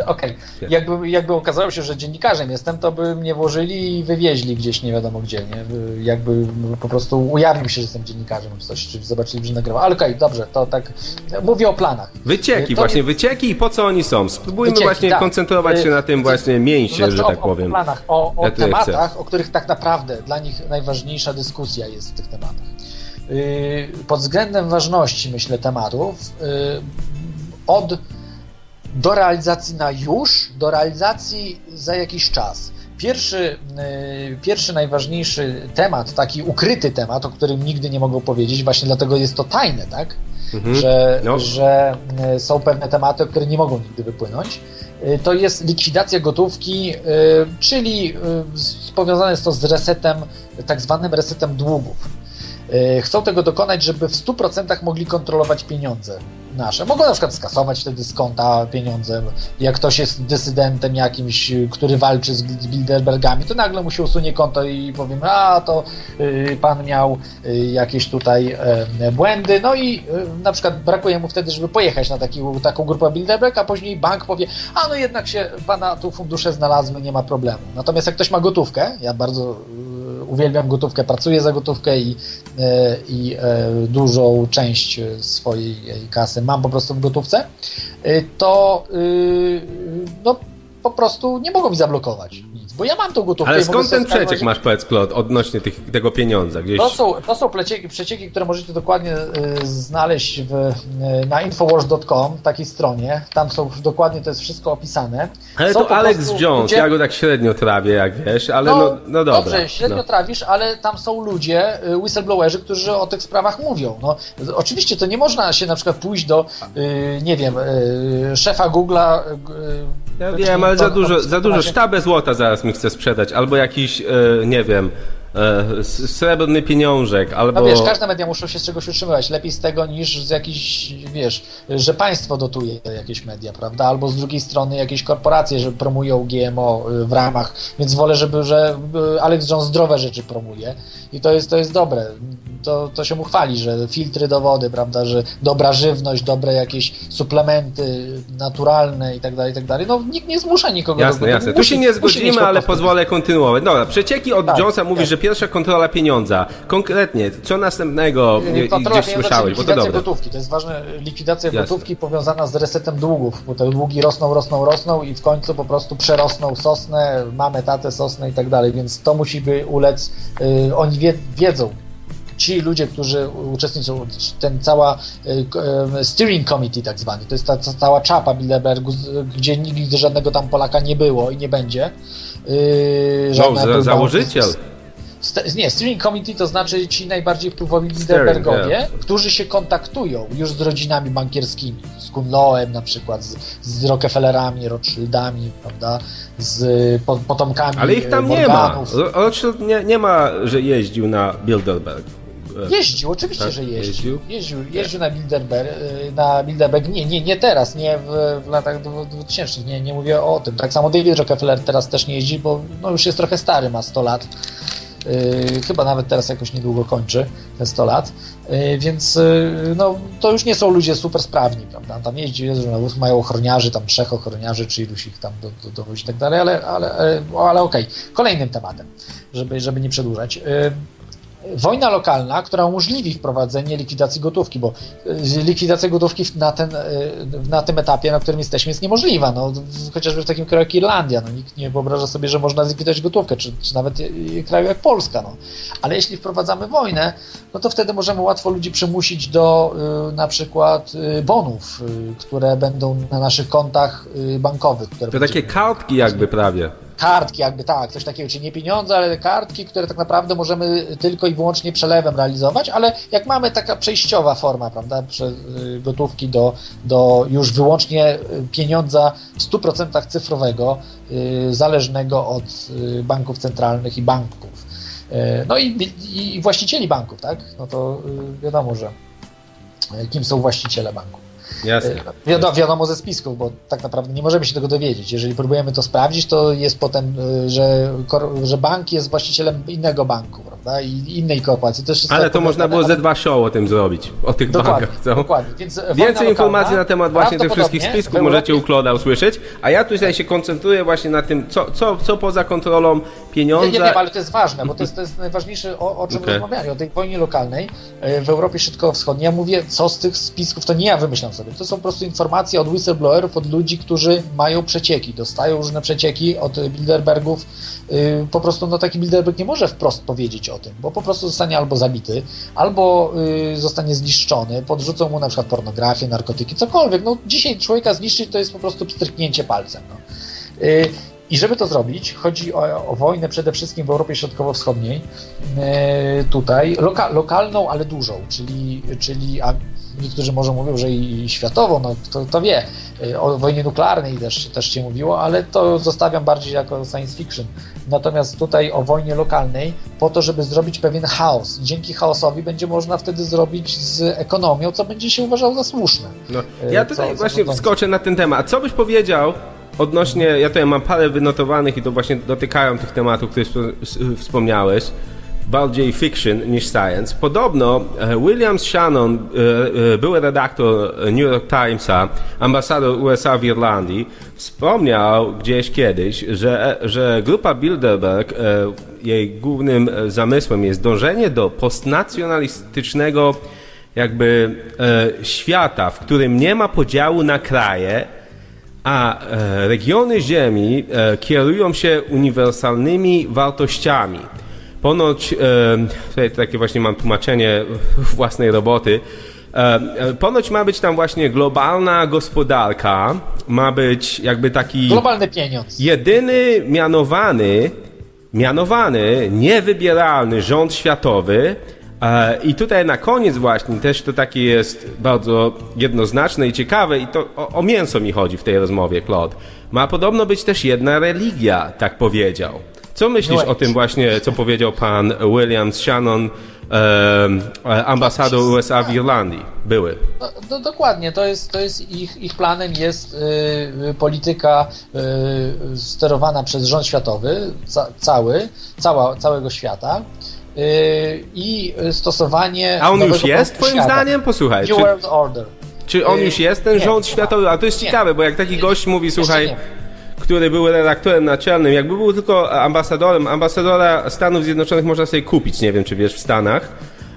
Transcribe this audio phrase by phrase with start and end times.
[0.05, 0.35] Okej,
[0.69, 4.91] jakby, jakby okazało się, że dziennikarzem jestem, to by mnie włożyli i wywieźli gdzieś nie
[4.91, 5.65] wiadomo gdzie, nie?
[6.03, 6.47] Jakby
[6.81, 9.81] po prostu ujawnił się, że jestem dziennikarzem czy coś, czy zobaczyli, że nagrywam.
[9.83, 10.93] Ale okej, dobrze, to tak,
[11.43, 12.11] mówię o planach.
[12.25, 14.29] Wycieki, To właśnie nie- wycieki i po co oni są?
[14.29, 15.19] Spróbujmy Wycieki, właśnie tak.
[15.19, 17.67] koncentrować się na tym Y, właśnie mięsie, To znaczy że o, tak powiem.
[17.67, 22.11] O planach, o, o Ja tematach, o których tak naprawdę dla nich najważniejsza dyskusja jest
[22.11, 22.55] w tych tematach.
[23.29, 26.47] Yy, Pod względem ważności, myślę, tematów, yy,
[27.67, 27.97] od
[28.95, 32.71] do realizacji na już, do realizacji za jakiś czas.
[32.97, 33.57] Pierwszy,
[34.29, 39.17] yy, pierwszy najważniejszy temat, taki ukryty temat, o którym nigdy nie mogą powiedzieć, właśnie dlatego
[39.17, 40.15] jest to tajne, tak?
[40.53, 40.75] Mhm.
[40.75, 41.39] że, No.
[41.39, 41.95] że
[42.35, 44.59] y, są pewne tematy, które nie mogą nigdy wypłynąć.
[45.03, 46.99] Y, To jest likwidacja gotówki, y,
[47.59, 48.13] czyli
[48.95, 50.17] powiązane jest to z resetem,
[50.65, 52.19] tak zwanym resetem długów.
[53.01, 56.19] Chcą tego dokonać, żeby w 100% mogli kontrolować pieniądze
[56.57, 56.85] nasze.
[56.85, 59.21] Mogą na przykład skasować wtedy z konta pieniądze.
[59.59, 64.63] Jak ktoś jest dysydentem jakimś, który walczy z Bilderbergami, to nagle mu się usunie konto
[64.63, 65.83] i powiem, a to
[66.19, 68.57] y, pan miał y, jakieś tutaj
[69.11, 69.99] błędy, no i
[70.39, 73.97] y, na przykład brakuje mu wtedy, żeby pojechać na taki, taką grupę Bilderberg, a później
[73.97, 77.59] bank powie, a no jednak się pana tu fundusze znalazły, nie ma problemu.
[77.75, 79.55] Natomiast jak ktoś ma gotówkę, ja bardzo
[80.29, 82.15] uwielbiam gotówkę, pracuję za gotówkę i,
[82.59, 87.45] e, i e, dużą część e, swojej e, kasy mam po prostu w gotówce,
[88.05, 89.61] y, to y,
[90.23, 90.35] no
[90.83, 92.43] po prostu nie mogą mi zablokować
[92.79, 93.53] bo ja mam tą gotówkę.
[93.53, 96.61] Ale skąd ten przeciek masz, powiedz, Klot, odnośnie tych, tego pieniądza?
[96.61, 96.77] Gdzieś...
[96.77, 100.73] to są, to są przecieki, przecieki, które możecie dokładnie y, znaleźć w, y,
[101.27, 103.21] na infowars.com, takiej stronie.
[103.33, 105.27] Tam są dokładnie, to jest wszystko opisane.
[105.57, 108.97] Ale Są to Alex Jones, ludzie- ja go tak średnio trawię, jak wiesz, ale no,
[109.07, 109.41] no, dobra.
[109.41, 110.03] Dobrze, średnio no.
[110.03, 113.99] trawisz, ale tam są ludzie, y, whistleblowerzy, którzy o tych sprawach mówią.
[114.01, 114.15] No,
[114.55, 116.45] oczywiście to nie można się na przykład pójść do,
[116.77, 119.19] y, nie wiem, y, szefa Google'a.
[120.19, 123.55] Ja y, wiem, ale za dużo, za dużo sztabę złota zaraz mi chce sprzedać, albo
[123.55, 124.05] jakiś, e,
[124.45, 124.89] nie wiem,
[125.35, 127.59] e, srebrny pieniążek, albo...
[127.59, 129.29] No wiesz, każde media muszą się z czegoś utrzymywać.
[129.29, 133.85] Lepiej z tego niż z jakichś, wiesz, że państwo dotuje jakieś media, prawda?
[133.85, 138.43] Albo z drugiej strony jakieś korporacje, że promują GMO y, w ramach, więc wolę, żeby,
[138.43, 138.77] że
[139.15, 140.75] y, Alex Jones zdrowe rzeczy promuje
[141.13, 142.05] i to jest, to jest dobre.
[142.63, 146.93] To, to się mu chwali, że filtry do wody, prawda, że dobra żywność, dobre jakieś
[147.09, 148.07] suplementy
[148.37, 149.85] naturalne i tak dalej, i tak dalej.
[149.87, 151.53] No nikt nie zmusza nikogo Jasne, do jasne.
[151.53, 153.63] Tu musi- się nie zgodzimy, ale pozwolę kontynuować.
[153.63, 155.07] Dobra, przecieki od Tak, Jonesa mówi, tak.
[155.07, 156.45] że pierwsza kontrola pieniądza.
[156.67, 159.91] Konkretnie, co następnego nie, gdzieś słyszałeś, bo czyli to likwidacja dobre.
[159.91, 160.29] gotówki.
[160.29, 161.61] To jest ważne, likwidacja Jasne.
[161.61, 165.65] gotówki powiązana z resetem długów, bo te długi rosną, rosną, rosną i w końcu po
[165.65, 170.11] prostu przerosną sosnę, mamy tatę, sosnę i tak dalej, więc to musi by ulec,
[170.41, 171.69] y, oni wie, wiedzą,
[172.37, 174.05] ci ludzie, którzy uczestniczą,
[174.39, 175.45] ten cała y,
[175.99, 178.91] y, steering committee tak zwany, to jest ta, ta cała czapa Bilderbergu,
[179.37, 181.91] gdzie nigdy żadnego tam Polaka nie było i nie będzie.
[182.47, 184.53] Yy, No, za, założyciel.
[185.21, 188.89] St- nie, steering committee to znaczy ci najbardziej wpływowi Bilderbergowie, yeah.
[188.91, 195.51] którzy się kontaktują już z rodzinami bankierskimi, z Kunloem na przykład, z, z Rockefellerami, Rothschildami,
[195.61, 195.99] prawda,
[196.37, 198.53] z po, potomkami Ale ich tam nie ma.
[198.63, 198.93] Morganów.
[198.93, 202.05] Ro- Rothschild nie, nie ma, że jeździł na Bilderberg.
[202.71, 204.19] E, Jeździł, oczywiście, Tak, że jeździł.
[204.29, 204.65] jeździł?
[204.71, 205.69] Jeździł, na, Bilderberg,
[206.07, 206.87] y, na Bilderberg.
[206.87, 210.55] Nie, nie, nie teraz, nie w, w latach dwu- 2000, nie, nie mówię o tym.
[210.55, 213.81] Tak samo David Rockefeller teraz też nie jeździ, bo no, już jest trochę stary, ma
[213.81, 214.27] 100 lat.
[215.05, 217.25] Y, chyba nawet teraz jakoś niedługo kończy
[217.57, 218.11] te 100 lat,
[218.53, 221.99] Y, więc y, no, to już nie są ludzie super sprawni, prawda?
[221.99, 225.51] Tam jeździ, jeżdżą na wóz, mają ochroniarzy, tam trzech ochroniarzy, czy iluś ich tam do,
[225.63, 227.87] do, dowozi i tak dalej, ale, ale, ale, okej.
[228.13, 228.87] Kolejnym tematem,
[229.33, 230.39] żeby, żeby nie przedłużać.
[231.55, 234.73] Wojna lokalna, która umożliwi wprowadzenie likwidacji gotówki, bo
[235.37, 239.31] y, likwidacja gotówki na, ten, y, na tym etapie, na którym jesteśmy, jest niemożliwa.
[239.31, 239.53] No,
[239.93, 241.21] chociażby w takim kraju jak Irlandia.
[241.21, 244.77] No, nikt nie wyobraża sobie, że można zlikwidować gotówkę, czy, czy nawet y, kraju jak
[244.77, 245.21] Polska.
[245.21, 245.35] No.
[245.81, 247.13] Ale jeśli wprowadzamy wojnę,
[247.53, 249.75] no to wtedy możemy łatwo ludzi przymusić do
[250.15, 250.91] na przykład
[251.23, 251.81] bonów,
[252.17, 254.05] które będą na naszych kontach
[254.39, 254.89] bankowych.
[254.89, 256.71] Które To takie kartki jakby prawie.
[256.99, 261.27] Kartki jakby, tak, coś takiego, czyli nie pieniądze, ale kartki, które tak naprawdę możemy tylko
[261.27, 265.03] i wyłącznie przelewem realizować, ale jak mamy taka przejściowa forma, prawda,
[265.75, 266.53] y, gotówki do,
[266.85, 268.19] do już wyłącznie
[268.51, 270.77] pieniądza w 100% cyfrowego,
[271.51, 272.43] zależnego od
[273.03, 274.65] banków centralnych i banków.
[275.47, 277.39] No i, i właścicieli banków, tak?
[277.59, 278.01] No to
[278.41, 278.89] wiadomo, że
[280.09, 281.28] kim są właściciele banków.
[281.63, 281.95] Jasne.
[282.25, 285.11] Wiadomo, wiadomo ze spisków, bo tak naprawdę nie możemy się tego dowiedzieć.
[285.11, 287.93] Jeżeli próbujemy to sprawdzić, to jest potem, y, że,
[288.43, 290.81] że bank jest właścicielem innego banku, prawda?
[290.81, 291.83] I innej korporacji.
[291.83, 295.03] To Ale to można było ze dwa show o tym zrobić, o tych dokładnie, bankach.
[295.03, 295.15] Co?
[295.15, 295.53] Dokładnie.
[295.57, 299.83] Więc Więcej informacji na temat właśnie tych wszystkich spisków możecie u Kloda usłyszeć, a ja
[299.83, 303.01] tutaj się koncentruję właśnie na tym, co, co, co poza kontrolą
[303.31, 303.65] pieniądza...
[303.65, 306.07] Nie, nie, nie, ale to jest ważne, bo to jest, to jest najważniejsze, o, o
[306.07, 306.33] czym okay.
[306.39, 307.69] rozmawiali, o tej wojnie lokalnej
[308.19, 309.25] y, w Europie Środkowo-Wschodniej.
[309.25, 312.05] Ja mówię, co z tych spisków, to nie ja wymyślam sobie, to są po prostu
[312.05, 317.45] informacje od whistleblowerów, od ludzi, którzy mają przecieki, dostają różne przecieki od Bilderbergów.
[317.91, 321.27] Y, po prostu no, taki Bilderberg nie może wprost powiedzieć o tym, bo po prostu
[321.27, 322.23] zostanie albo zabity,
[322.55, 323.13] albo
[323.53, 327.03] y, zostanie zniszczony, podrzucą mu na przykład pornografię, narkotyki, cokolwiek.
[327.03, 329.83] No, dzisiaj człowieka zniszczyć to jest po prostu pstryknięcie palcem.
[329.89, 329.95] No.
[330.67, 330.89] Y,
[331.29, 335.01] I żeby to zrobić, chodzi o, o, wojnę przede wszystkim w Europie Środkowo-Wschodniej,
[336.29, 339.41] tutaj, loka, lokalną, ale dużą, czyli, czyli
[340.01, 342.63] niektórzy może mówią, że i światową, no kto, kto wie,
[343.03, 347.45] y, o wojnie nuklearnej też, też się mówiło, ale to zostawiam bardziej jako science fiction.
[347.89, 351.59] Natomiast tutaj o wojnie lokalnej, po to, żeby zrobić pewien chaos.
[351.61, 356.07] Dzięki chaosowi będzie można wtedy zrobić z ekonomią, co będzie się uważało za słuszne.
[356.29, 358.49] No, y, ja tutaj co, właśnie co wskoczę na ten temat.
[358.49, 359.33] Co byś powiedział
[359.77, 363.45] odnośnie, ja tutaj mam parę wynotowanych i to właśnie dotykają tych tematów, które
[364.17, 364.83] wspomniałeś
[365.49, 367.15] bardziej fiction niż science.
[367.21, 374.07] Podobno e, William Shannon, e, e, były redaktor New York Timesa, ambasador USA w Irlandii,
[374.35, 378.33] wspomniał gdzieś kiedyś, że, że grupa Bilderberg,
[379.03, 383.35] jej głównym zamysłem jest dążenie do postnacjonalistycznego
[383.95, 384.55] jakby
[385.23, 388.07] świata, w którym nie ma podziału na kraje,
[388.83, 389.19] a
[389.67, 390.85] regiony Ziemi
[391.19, 394.19] kierują się uniwersalnymi wartościami.
[394.81, 395.35] Ponoć,
[396.09, 397.65] tutaj takie właśnie mam tłumaczenie
[398.15, 398.99] własnej roboty,
[400.19, 404.87] Ponoć ma być tam właśnie globalna gospodarka, ma być jakby taki.
[404.87, 405.79] Globalny pieniądz.
[405.79, 407.71] Jedyny mianowany,
[408.33, 411.55] mianowany, niewybieralny rząd światowy.
[412.43, 417.27] I tutaj na koniec właśnie też to takie jest bardzo jednoznaczne i ciekawe, i to
[417.35, 419.35] o, o mięso mi chodzi w tej rozmowie, Claude.
[419.71, 422.59] Ma podobno być też jedna religia, tak powiedział.
[422.99, 426.29] Co myślisz o tym właśnie, co powiedział pan William Shannon,
[427.65, 429.45] e, ambasador USA w Irlandii?
[429.65, 429.97] Były.
[430.19, 434.67] No, no, dokładnie, to jest, to jest ich, ich planem jest y, polityka
[435.73, 440.01] y, sterowana przez rząd światowy, ca, cały, cała, całego świata
[440.57, 442.79] y, i stosowanie.
[442.81, 443.93] A on już jest, twoim świata.
[443.93, 444.21] zdaniem?
[444.21, 444.61] Posłuchaj.
[444.61, 444.81] New czy...
[444.81, 445.45] World Order.
[445.87, 447.49] Czy on już jest, ten nie, rząd światowy?
[447.49, 449.55] A to jest nie, ciekawe, bo jak taki gość mówi, słuchaj,
[450.19, 455.73] który był redaktorem naczelnym, jakby był tylko ambasadorem, ambasadora Stanów Zjednoczonych można sobie kupić, nie
[455.73, 456.71] wiem czy wiesz, w Stanach.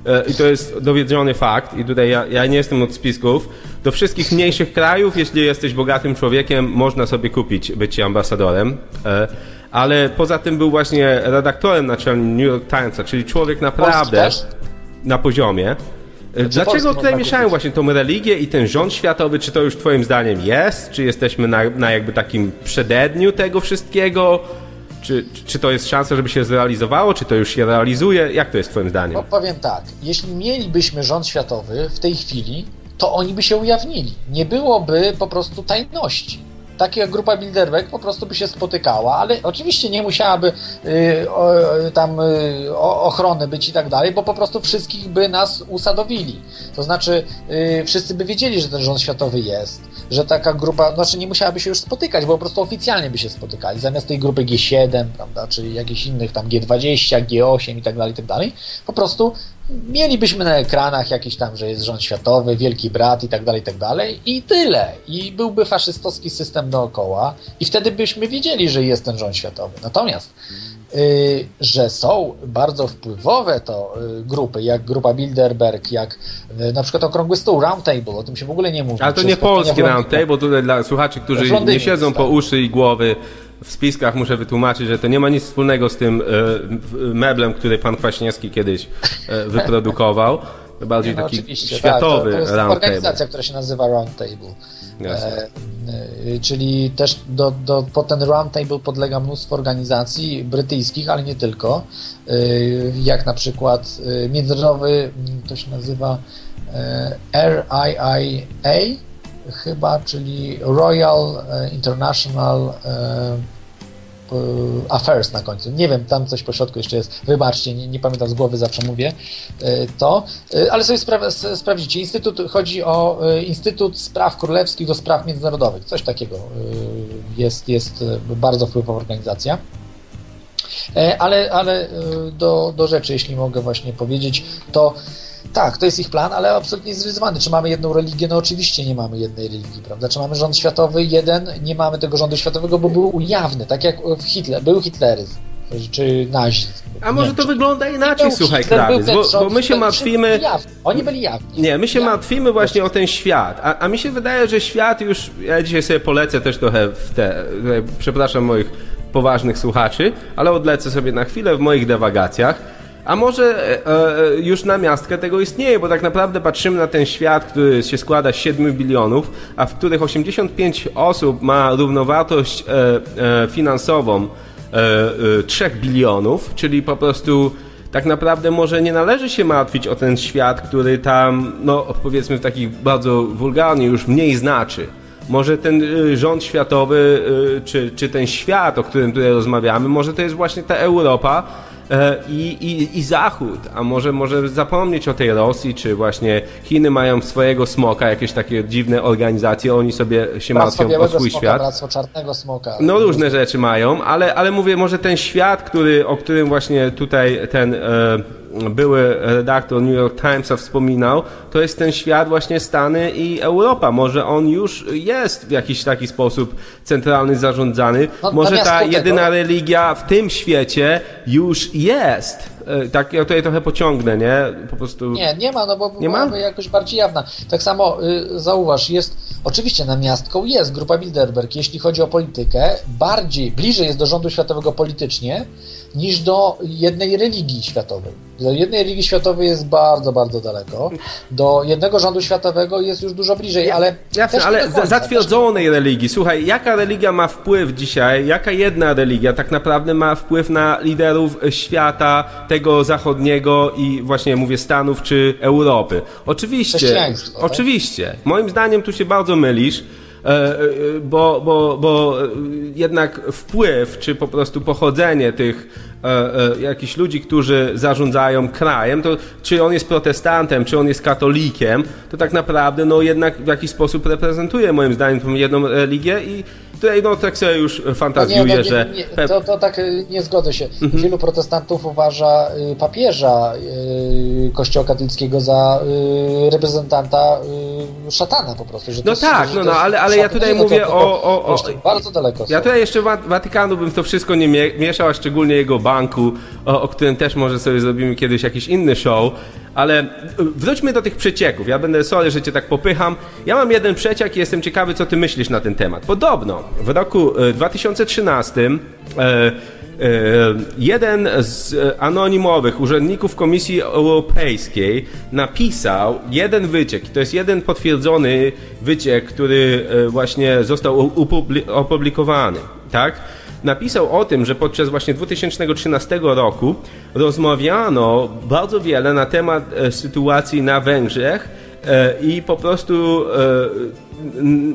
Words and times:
E, 0.07 0.25
I 0.27 0.35
to 0.35 0.47
jest 0.47 0.79
dowiedziony 0.79 1.35
fakt, 1.35 1.77
i 1.79 1.85
tutaj 1.85 2.09
ja, 2.09 2.27
ja 2.27 2.47
nie 2.47 2.57
jestem 2.57 2.83
od 2.83 2.95
spisków. 2.95 3.49
Do 3.85 3.93
wszystkich 3.93 4.33
mniejszych 4.33 4.73
krajów, 4.73 5.17
jeśli 5.17 5.45
jesteś 5.45 5.75
bogatym 5.75 6.15
człowiekiem, 6.15 6.69
można 6.71 7.07
sobie 7.07 7.31
kupić 7.31 7.73
bycie 7.73 8.05
ambasadorem. 8.05 8.77
E, 9.07 9.29
ale 9.71 10.09
poza 10.17 10.39
tym 10.39 10.59
był 10.59 10.71
właśnie 10.71 11.21
redaktorem 11.25 11.87
naczelnym 11.87 12.37
New 12.37 12.47
York 12.47 12.65
Timesa, 12.69 13.05
czyli 13.05 13.25
człowiek 13.25 13.61
naprawdę 13.61 14.29
na 15.05 15.19
poziomie. 15.19 15.77
Dlaczego 16.33 16.95
tutaj 16.95 17.17
mieszają 17.17 17.49
właśnie 17.49 17.71
tą 17.71 17.93
religię 17.93 18.39
i 18.39 18.49
ten 18.49 18.67
rząd 18.67 18.93
światowy? 18.93 19.39
Czy 19.39 19.53
to 19.53 19.61
już 19.61 19.77
twoim 19.77 20.05
zdaniem 20.05 20.41
jest? 20.41 20.91
Czy 20.91 21.03
jesteśmy 21.03 21.49
na, 21.49 21.71
na 21.71 21.91
jakby 21.91 22.13
takim 22.13 22.53
przededniu 22.65 23.33
tego 23.33 23.61
wszystkiego? 23.61 24.41
Czy, 25.03 25.25
czy 25.47 25.59
to 25.59 25.71
jest 25.71 25.89
szansa, 25.89 26.17
żeby 26.17 26.29
się 26.29 26.45
zrealizowało? 26.45 27.15
Czy 27.15 27.25
to 27.25 27.35
już 27.35 27.51
się 27.51 27.67
realizuje? 27.67 28.33
Jak 28.33 28.51
to 28.51 28.59
jest 28.59 28.71
twoim 28.71 28.89
zdaniem? 28.89 29.15
No, 29.15 29.23
powiem 29.23 29.57
tak. 29.57 29.85
Jeśli 30.03 30.35
mielibyśmy 30.35 31.03
rząd 31.03 31.27
światowy 31.27 31.91
w 31.95 31.99
tej 31.99 32.15
chwili, 32.15 32.67
to 32.99 33.15
oni 33.15 33.35
by 33.35 33.43
się 33.43 33.57
ujawnili. 33.57 34.15
Nie 34.31 34.45
byłoby 34.45 35.13
po 35.19 35.27
prostu 35.27 35.63
tajności 35.63 36.52
taka 36.79 37.07
grupa 37.07 37.37
Bilderberg 37.37 37.91
po 37.91 37.99
prostu 37.99 38.27
by 38.27 38.35
się 38.35 38.49
spotykała, 38.49 39.17
ale 39.17 39.39
oczywiście 39.43 39.91
nie 39.91 40.03
musiałaby 40.03 40.53
y, 40.85 41.31
o, 41.31 41.55
tam 41.95 42.21
y, 42.21 42.77
ochrony 42.79 43.49
być 43.49 43.69
i 43.69 43.73
tak 43.73 43.89
dalej, 43.89 44.13
bo 44.13 44.23
po 44.23 44.35
prostu 44.35 44.61
wszystkich 44.61 45.09
by 45.09 45.29
nas 45.29 45.65
usadowili. 45.69 46.43
To 46.77 46.83
znaczy 46.83 47.25
y, 47.51 47.85
wszyscy 47.87 48.15
by 48.15 48.25
wiedzieli, 48.25 48.61
że 48.61 48.69
ten 48.69 48.81
rząd 48.81 49.01
światowy 49.01 49.41
jest, 49.41 49.83
że 50.13 50.25
taka 50.25 50.53
grupa, 50.55 50.95
znaczy 50.95 51.19
nie 51.19 51.27
musiałaby 51.27 51.61
się 51.61 51.71
już 51.71 51.79
spotykać, 51.79 52.27
bo 52.27 52.33
po 52.33 52.39
prostu 52.39 52.61
oficjalnie 52.61 53.11
by 53.11 53.19
się 53.19 53.31
spotykali, 53.31 53.81
zamiast 53.81 54.09
tej 54.09 54.19
grupy 54.19 54.45
G7, 54.45 55.05
prawda, 55.17 55.49
czy 55.49 55.69
jakichś 55.69 56.07
innych 56.07 56.33
tam 56.33 56.49
G20, 56.49 57.27
G8 57.27 57.79
i 57.79 57.83
tak 57.83 57.97
dalej, 57.97 58.13
i 58.13 58.17
tak 58.17 58.27
dalej, 58.27 58.53
po 58.87 58.93
prostu 58.93 59.33
mielibyśmy 59.71 60.45
na 60.45 60.57
ekranach 60.57 61.11
jakiś 61.11 61.37
tam, 61.37 61.57
że 61.57 61.69
jest 61.69 61.83
rząd 61.83 62.03
światowy, 62.03 62.57
wielki 62.57 62.91
brat 62.91 63.25
i 63.25 63.29
tak 63.29 63.45
dalej, 63.45 63.61
i 63.61 63.65
tak 63.65 63.79
dalej 63.79 64.21
i 64.27 64.43
tyle. 64.43 64.93
I 65.09 65.33
byłby 65.33 65.65
faszystowski 65.65 66.31
system 66.31 66.71
dookoła 66.71 67.35
i 67.61 67.65
wtedy 67.65 67.93
byśmy 67.93 68.29
wiedzieli, 68.29 68.69
że 68.69 68.85
jest 68.85 69.05
ten 69.05 69.19
rząd 69.19 69.37
światowy. 69.37 69.75
Natomiast 69.83 70.31
że 71.61 71.91
są 71.91 72.35
bardzo 72.47 72.89
wpływowe 72.89 73.61
to 73.61 73.95
yy, 74.17 74.25
grupy, 74.25 74.63
jak 74.63 74.85
grupa 74.85 75.15
Bilderberg, 75.15 75.93
jak 75.93 76.19
yy, 76.59 76.73
na 76.73 76.83
przykład 76.83 77.05
Okrągły 77.05 77.37
Stół, 77.37 77.61
Roundtable, 77.61 78.15
o 78.15 78.23
tym 78.23 78.37
się 78.37 78.47
w 78.47 78.51
ogóle 78.51 78.73
nie 78.73 78.85
mówi. 78.85 79.03
Ale 79.03 79.13
to 79.13 79.23
nie 79.23 79.37
polski 79.37 79.83
Roundtable, 79.83 80.39
tutaj 80.39 80.63
dla 80.63 80.83
słuchaczy, 80.83 81.21
którzy 81.21 81.61
nie 81.61 81.81
siedzą 81.81 82.13
po 82.13 82.29
uszy 82.29 82.61
i 82.61 82.71
głowy 82.71 83.17
w 83.65 83.73
spiskach 83.73 84.15
muszę 84.15 84.37
wytłumaczyć, 84.37 84.89
że 84.89 84.99
to 84.99 85.09
nie 85.09 85.21
ma 85.21 85.29
nic 85.29 85.45
wspólnego 85.45 85.89
z 85.89 85.97
tym 85.97 86.23
e, 86.23 87.15
meblem, 87.15 87.55
który 87.55 87.79
pan 87.79 87.97
Kwaśniewski 87.97 88.51
kiedyś 88.51 88.89
e, 89.29 89.49
wyprodukował. 89.49 90.39
bardziej 90.87 91.17
no, 91.17 91.23
taki 91.23 91.57
światowy 91.57 92.33
tak, 92.33 92.41
to, 92.41 92.47
to 92.47 92.53
jest 92.53 92.53
organizacja, 92.53 93.27
która 93.27 93.43
się 93.43 93.55
nazywa 93.55 93.87
Roundtable. 93.87 94.55
E, 95.11 95.49
e, 96.35 96.39
czyli 96.41 96.91
też 96.91 97.21
do, 97.29 97.51
do, 97.51 97.87
pod 97.93 98.09
ten 98.09 98.23
Roundtable 98.23 98.79
podlega 98.79 99.21
mnóstwo 99.21 99.55
organizacji 99.55 100.45
brytyjskich, 100.45 101.09
ale 101.09 101.23
nie 101.23 101.35
tylko. 101.35 101.83
E, 102.29 102.35
jak 103.03 103.27
na 103.27 103.35
przykład 103.35 103.99
międzynarodowy, 104.31 105.11
to 105.49 105.57
się 105.57 105.71
nazywa 105.71 106.19
RIIA 107.35 108.97
chyba, 109.53 110.01
czyli 110.01 110.59
Royal 110.61 111.45
International 111.73 112.73
affairs 114.89 115.33
na 115.33 115.43
końcu. 115.43 115.71
Nie 115.71 115.89
wiem, 115.89 116.05
tam 116.05 116.27
coś 116.27 116.43
po 116.43 116.53
środku 116.53 116.79
jeszcze 116.79 116.97
jest. 116.97 117.21
Wybaczcie, 117.25 117.75
nie, 117.75 117.89
nie 117.89 117.99
pamiętam 117.99 118.29
z 118.29 118.35
głowy, 118.35 118.57
zawsze 118.57 118.83
mówię 118.87 119.13
e, 119.63 119.87
to. 119.99 120.25
E, 120.55 120.73
ale 120.73 120.85
sobie 120.85 120.99
spra 120.99 121.31
sprawdzicie. 121.31 122.01
Instytut, 122.01 122.51
chodzi 122.51 122.83
o 122.83 123.19
Instytut 123.47 123.99
Spraw 123.99 124.37
Królewskich 124.37 124.87
do 124.87 124.95
Spraw 124.95 125.27
Międzynarodowych. 125.27 125.85
Coś 125.85 126.03
takiego 126.03 126.37
jest, 127.37 127.69
jest 127.69 128.05
bardzo 128.29 128.67
wpływowa 128.67 128.99
organizacja. 128.99 129.59
Ale, 131.19 131.51
ale 131.53 131.89
do, 132.33 132.75
do 132.77 132.87
rzeczy, 132.87 133.13
jeśli 133.13 133.37
mogę 133.37 133.61
właśnie 133.61 133.93
powiedzieć, 133.93 134.45
to 134.73 134.95
tak, 135.53 135.79
to 135.79 135.87
jest 135.87 135.99
ich 135.99 136.11
plan, 136.11 136.33
ale 136.33 136.55
absolutnie 136.55 136.95
zrealizowany. 136.95 137.41
Czy 137.41 137.51
mamy 137.51 137.69
jedną 137.69 137.93
religię? 137.93 138.29
No 138.29 138.37
oczywiście 138.37 138.87
nie 138.87 138.95
mamy 138.95 139.19
jednej 139.19 139.49
religii, 139.49 139.83
prawda? 139.83 140.09
Czy 140.09 140.19
mamy 140.19 140.35
rząd 140.35 140.57
światowy? 140.57 141.05
Jeden. 141.05 141.49
Nie 141.63 141.75
mamy 141.75 141.99
tego 141.99 142.17
rządu 142.17 142.37
światowego, 142.37 142.79
bo 142.79 142.89
był 142.89 143.17
ujawny, 143.17 143.67
tak 143.67 143.85
jak 143.85 143.97
w 144.19 144.23
Hitler, 144.23 144.63
był 144.63 144.83
hitleryzm 144.83 145.37
czy 145.91 146.27
nazizm. 146.31 146.83
A 147.01 147.13
może 147.13 147.35
to 147.35 147.47
wygląda 147.47 147.89
inaczej, 147.89 148.33
słuchaj, 148.33 148.65
Krawiec, 148.65 149.07
bo, 149.07 149.25
bo, 149.33 149.51
my 149.51 149.63
się 149.63 149.77
martwimy... 149.77 150.41
Oni 150.85 151.03
byli 151.03 151.21
jawni. 151.21 151.63
Nie, 151.63 151.79
my 151.79 151.89
się 151.89 152.01
martwimy 152.01 152.53
właśnie 152.53 152.85
o 152.85 152.91
ten 152.91 153.07
świat, 153.07 153.61
a, 153.63 153.79
a 153.79 153.89
mi 153.89 153.99
się 153.99 154.11
wydaje, 154.11 154.49
że 154.49 154.61
świat 154.61 155.01
już... 155.01 155.31
Ja 155.41 155.63
dzisiaj 155.63 155.83
sobie 155.83 156.01
polecę 156.01 156.41
też 156.41 156.59
trochę 156.59 156.89
w 156.89 157.15
te... 157.15 157.45
Przepraszam 157.99 158.45
moich 158.45 158.71
poważnych 159.13 159.59
słuchaczy, 159.59 160.13
ale 160.37 160.51
odlecę 160.51 160.91
sobie 160.91 161.13
na 161.13 161.25
chwilę 161.25 161.57
w 161.57 161.61
moich 161.61 161.87
dewagacjach 161.87 162.82
a 163.05 163.17
może 163.17 163.69
e, 163.69 163.87
e, 163.87 164.41
już 164.41 164.65
na 164.65 164.79
miastkę 164.79 165.19
tego 165.19 165.41
istnieje, 165.41 165.79
bo 165.79 165.89
tak 165.89 166.03
naprawdę 166.03 166.41
patrzymy 166.41 166.79
na 166.79 166.87
ten 166.87 167.07
świat, 167.07 167.45
który 167.45 167.83
się 167.83 167.99
składa 167.99 168.33
z 168.33 168.37
7 168.37 168.73
bilionów, 168.73 169.31
a 169.57 169.67
w 169.67 169.75
których 169.75 170.03
85 170.03 170.89
osób 170.95 171.43
ma 171.43 171.71
równowartość 171.71 172.65
e, 172.69 173.45
e 173.45 173.49
finansową 173.49 174.29
3 175.47 175.65
e, 175.65 175.67
e, 175.67 175.71
bilionów, 175.71 176.55
czyli 176.55 176.83
po 176.83 176.97
prostu 176.97 177.53
tak 177.93 178.07
naprawdę 178.07 178.51
może 178.51 178.83
nie 178.83 178.93
należy 178.93 179.29
się 179.29 179.45
martwić 179.45 179.89
o 179.89 179.97
ten 179.97 180.17
świat, 180.17 180.61
który 180.61 180.99
tam, 180.99 181.53
no 181.63 181.87
powiedzmy 182.03 182.39
w 182.39 182.41
takich 182.41 182.71
bardzo 182.71 183.23
wulgarnie 183.23 183.87
już 183.87 184.07
mniej 184.07 184.37
znaczy. 184.37 184.87
Może 185.29 185.59
ten 185.59 185.83
rząd 186.15 186.45
światowy, 186.45 187.23
czy, 187.65 187.91
czy 187.97 188.09
ten 188.09 188.27
świat, 188.27 188.79
o 188.79 188.85
którym 188.85 189.13
tutaj 189.13 189.31
rozmawiamy, 189.31 189.89
może 189.89 190.15
to 190.15 190.23
jest 190.23 190.35
właśnie 190.35 190.63
ta 190.63 190.75
Europa, 190.75 191.43
E, 191.43 191.72
i, 192.29 192.57
i, 192.61 192.99
i 192.99 193.03
Zachód, 193.03 193.61
a 193.75 193.83
może, 193.83 194.13
może 194.13 194.49
zapomnieć 194.49 195.09
o 195.09 195.15
tej 195.15 195.33
Rosji, 195.33 195.75
czy 195.75 195.95
właśnie 195.95 196.43
Chiny 196.65 196.91
mają 196.91 197.23
swojego 197.23 197.67
smoka, 197.67 198.11
jakieś 198.11 198.33
takie 198.33 198.65
dziwne 198.65 199.03
organizacje, 199.03 199.75
oni 199.75 199.93
sobie 199.93 200.29
się 200.39 200.55
martwią 200.55 200.99
o 200.99 201.09
swój 201.09 201.31
smoka, 201.31 201.47
świat. 201.47 201.59
Bractwo 201.59 201.89
czarnego 201.89 202.35
smoka. 202.35 202.77
No 202.81 202.99
różne 202.99 203.31
rzeczy 203.31 203.59
mają, 203.59 204.03
ale, 204.03 204.35
ale 204.35 204.51
mówię, 204.51 204.77
może 204.77 204.99
ten 204.99 205.17
świat, 205.17 205.63
który, 205.63 206.07
o 206.07 206.17
którym 206.17 206.49
właśnie 206.49 206.91
tutaj 206.91 207.49
ten... 207.51 207.75
E, 207.75 208.42
były 208.71 209.17
redaktor 209.21 209.83
New 209.83 209.95
York 209.95 210.21
Timesa 210.21 210.57
wspominał, 210.57 211.23
to 211.51 211.61
jest 211.61 211.79
ten 211.79 211.93
świat 211.93 212.29
właśnie 212.29 212.61
Stany 212.61 213.11
i 213.11 213.41
Europa. 213.41 213.91
Może 213.91 214.27
on 214.27 214.49
już 214.49 214.85
jest 214.93 215.47
w 215.47 215.51
jakiś 215.51 215.85
taki 215.85 216.07
sposób 216.07 216.55
centralny, 216.85 217.37
zarządzany. 217.37 218.09
No, 218.23 218.33
Może 218.33 218.59
ta 218.59 218.83
jedyna 218.83 219.29
religia 219.29 219.95
w 219.95 220.07
tym 220.07 220.31
świecie 220.31 221.01
już 221.27 221.75
jest. 221.75 222.53
E, 222.67 222.89
tak, 222.89 223.13
ja 223.13 223.23
tutaj 223.23 223.43
trochę 223.43 223.61
pociągnę, 223.61 224.19
nie? 224.19 224.37
Po 224.71 224.77
prostu... 224.77 225.11
Nie, 225.11 225.37
nie 225.39 225.53
ma, 225.53 225.67
no 225.67 225.77
bo 225.77 225.93
nie 226.01 226.09
byłaby 226.09 226.31
ma? 226.31 226.39
jakoś 226.39 226.69
bardziej 226.69 226.99
jawna. 226.99 227.25
Tak 227.51 227.63
samo 227.63 228.03
y, 228.03 228.41
zauważ, 228.41 228.91
jest, 228.91 229.17
oczywiście 229.45 229.85
namiastką 229.85 230.45
jest 230.45 230.73
grupa 230.73 230.99
Bilderberg, 230.99 231.57
jeśli 231.57 231.79
chodzi 231.79 232.03
o 232.03 232.07
politykę, 232.07 232.71
bardziej, 232.89 233.53
bliżej 233.53 233.87
jest 233.87 233.99
do 233.99 234.07
rządu 234.07 234.31
światowego 234.31 234.73
politycznie, 234.73 235.45
niż 235.95 236.21
do 236.21 236.59
jednej 236.63 237.17
religii 237.17 237.63
światowej. 237.63 238.13
Do 238.41 238.53
jednej 238.53 238.83
religii 238.83 239.03
światowej 239.03 239.49
jest 239.49 239.67
bardzo, 239.67 240.13
bardzo 240.13 240.41
daleko. 240.41 240.91
Do 241.31 241.63
jednego 241.67 241.99
rządu 241.99 242.21
światowego 242.21 242.81
jest 242.81 243.03
już 243.03 243.13
dużo 243.13 243.37
bliżej, 243.37 243.71
ale. 243.71 243.95
Jasne, 244.17 244.43
ale 244.43 244.61
końca, 244.63 244.87
zatwierdzonej 244.87 245.71
religii. 245.71 246.09
Słuchaj, 246.09 246.47
jaka 246.47 246.77
religia 246.77 247.13
ma 247.13 247.29
wpływ 247.29 247.73
dzisiaj, 247.75 248.27
jaka 248.27 248.51
jedna 248.51 248.95
religia 248.95 249.33
tak 249.33 249.51
naprawdę 249.51 249.95
ma 249.95 250.15
wpływ 250.15 250.51
na 250.51 250.79
liderów 250.81 251.37
świata, 251.51 252.25
tego 252.49 252.85
zachodniego 252.85 253.73
i 253.77 254.03
właśnie 254.03 254.37
mówię 254.37 254.59
Stanów 254.59 255.03
czy 255.03 255.35
Europy? 255.41 256.03
Oczywiście. 256.27 256.95
Tak? 256.95 257.15
Oczywiście. 257.35 258.17
Moim 258.25 258.51
zdaniem 258.51 258.83
tu 258.83 258.93
się 258.93 259.05
bardzo 259.05 259.37
mylisz. 259.37 259.85
E, 260.25 260.29
e, 260.29 261.01
bo, 261.01 261.41
bo, 261.45 261.79
bo 261.79 262.19
jednak 262.75 263.21
wpływ, 263.33 263.99
czy 263.99 264.15
po 264.15 264.29
prostu 264.29 264.61
pochodzenie 264.61 265.33
tych 265.33 265.69
e, 266.05 266.31
jakichś 266.61 266.97
ludzi, 266.97 267.21
którzy 267.21 267.71
zarządzają 267.75 268.49
krajem, 268.49 269.03
to 269.03 269.17
czy 269.43 269.63
on 269.63 269.73
jest 269.73 269.89
protestantem, 269.89 270.65
czy 270.65 270.79
on 270.79 270.89
jest 270.89 271.03
katolikiem, 271.03 271.85
to 272.11 272.17
tak 272.17 272.33
naprawdę 272.33 272.85
no 272.85 273.03
jednak 273.03 273.37
w 273.37 273.47
jakiś 273.47 273.71
sposób 273.71 274.07
reprezentuje 274.07 274.73
moim 274.73 274.95
zdaniem 274.95 275.21
tą 275.21 275.35
jedną 275.35 275.69
religię 275.69 276.21
i 276.25 276.45
tutaj 276.83 277.03
no 277.03 277.17
tak 277.17 277.39
sobie 277.39 277.59
już 277.59 277.83
fantazjuję, 277.95 278.43
no 278.43 278.47
nie, 278.47 278.57
no, 278.57 278.65
że... 278.65 278.87
Nie, 279.19 279.29
to, 279.29 279.41
to 279.41 279.59
tak 279.59 279.79
y, 279.79 280.07
nie 280.11 280.23
zgodzę 280.23 280.53
się. 280.53 280.65
Mhm. 280.83 281.03
Wielu 281.03 281.19
protestantów 281.19 281.85
uważa 281.87 282.49
y, 282.73 282.77
papieża 282.77 283.53
y, 283.55 284.51
kościoła 284.55 284.87
katolickiego 284.87 285.41
za 285.41 285.81
reprezentanta 286.53 287.41
szatana 288.11 288.55
po 288.55 288.65
prostu. 288.65 288.91
no 289.05 289.17
tak, 289.17 289.49
no, 289.55 289.65
no, 289.65 289.73
ale, 289.73 290.01
ale 290.01 290.17
ja 290.17 290.29
tutaj 290.29 290.55
mówię 290.55 290.81
to, 290.81 290.95
o, 290.95 291.23
o, 291.23 291.45
o... 291.45 291.57
Bardzo 291.85 292.11
daleko 292.11 292.45
Ja 292.49 292.61
tutaj 292.61 292.81
jeszcze 292.81 293.03
Watykanu 293.27 293.77
bym 293.77 293.91
to 293.91 294.03
wszystko 294.03 294.35
nie 294.35 294.49
mieszał, 294.79 295.09
a 295.09 295.15
szczególnie 295.15 295.55
jego 295.55 295.79
banku, 295.79 296.33
o, 296.67 296.83
o 296.83 296.89
którym 296.89 297.17
też 297.17 297.37
może 297.37 297.59
sobie 297.59 297.81
zrobimy 297.81 298.15
kiedyś 298.15 298.43
jakiś 298.43 298.69
inny 298.69 298.97
show, 298.97 299.33
ale 299.75 300.07
wróćmy 300.39 300.93
do 300.93 301.03
tych 301.03 301.17
przecieków. 301.17 301.69
Ja 301.69 301.79
będę 301.79 302.05
sorry, 302.05 302.31
że 302.31 302.43
cię 302.43 302.53
tak 302.53 302.67
popycham. 302.67 303.17
Ja 303.47 303.55
mam 303.55 303.73
jeden 303.73 303.95
przeciek 303.95 304.37
i 304.37 304.39
jestem 304.39 304.63
ciekawy, 304.63 304.95
co 304.95 305.07
ty 305.07 305.17
myślisz 305.17 305.49
na 305.49 305.61
ten 305.61 305.75
temat. 305.75 306.07
Podobno 306.07 306.63
w 306.81 306.89
roku 306.89 307.33
2013 307.55 308.61
e, 308.61 308.69
e, 308.69 309.27
e, 309.27 309.53
jeden 310.79 311.29
z 311.39 311.77
anonimowych 311.99 312.81
urzędników 312.81 313.37
Komisji 313.37 313.81
Europejskiej 313.81 315.07
napisał 315.33 316.19
jeden 316.31 316.67
wyciek. 316.67 317.09
To 317.09 317.21
jest 317.21 317.35
jeden 317.35 317.63
potwierdzony 317.63 318.53
wyciek, 318.83 319.25
który 319.25 319.87
właśnie 320.09 320.65
został 320.65 321.13
opublikowany. 321.67 322.61
Tak? 322.91 323.15
Napisał 323.65 324.19
o 324.21 324.25
tym, 324.25 324.45
że 324.45 324.55
podczas 324.55 324.89
właśnie 324.89 325.15
2013 325.15 326.21
roku 326.23 326.75
rozmawiano 327.15 328.29
bardzo 328.45 328.81
wiele 328.81 329.15
na 329.15 329.27
temat 329.27 329.65
e, 329.77 329.93
sytuacji 329.93 330.63
na 330.63 330.81
Węgrzech 330.81 331.49
e, 331.87 332.15
i 332.21 332.43
po 332.43 332.57
prostu 332.57 333.25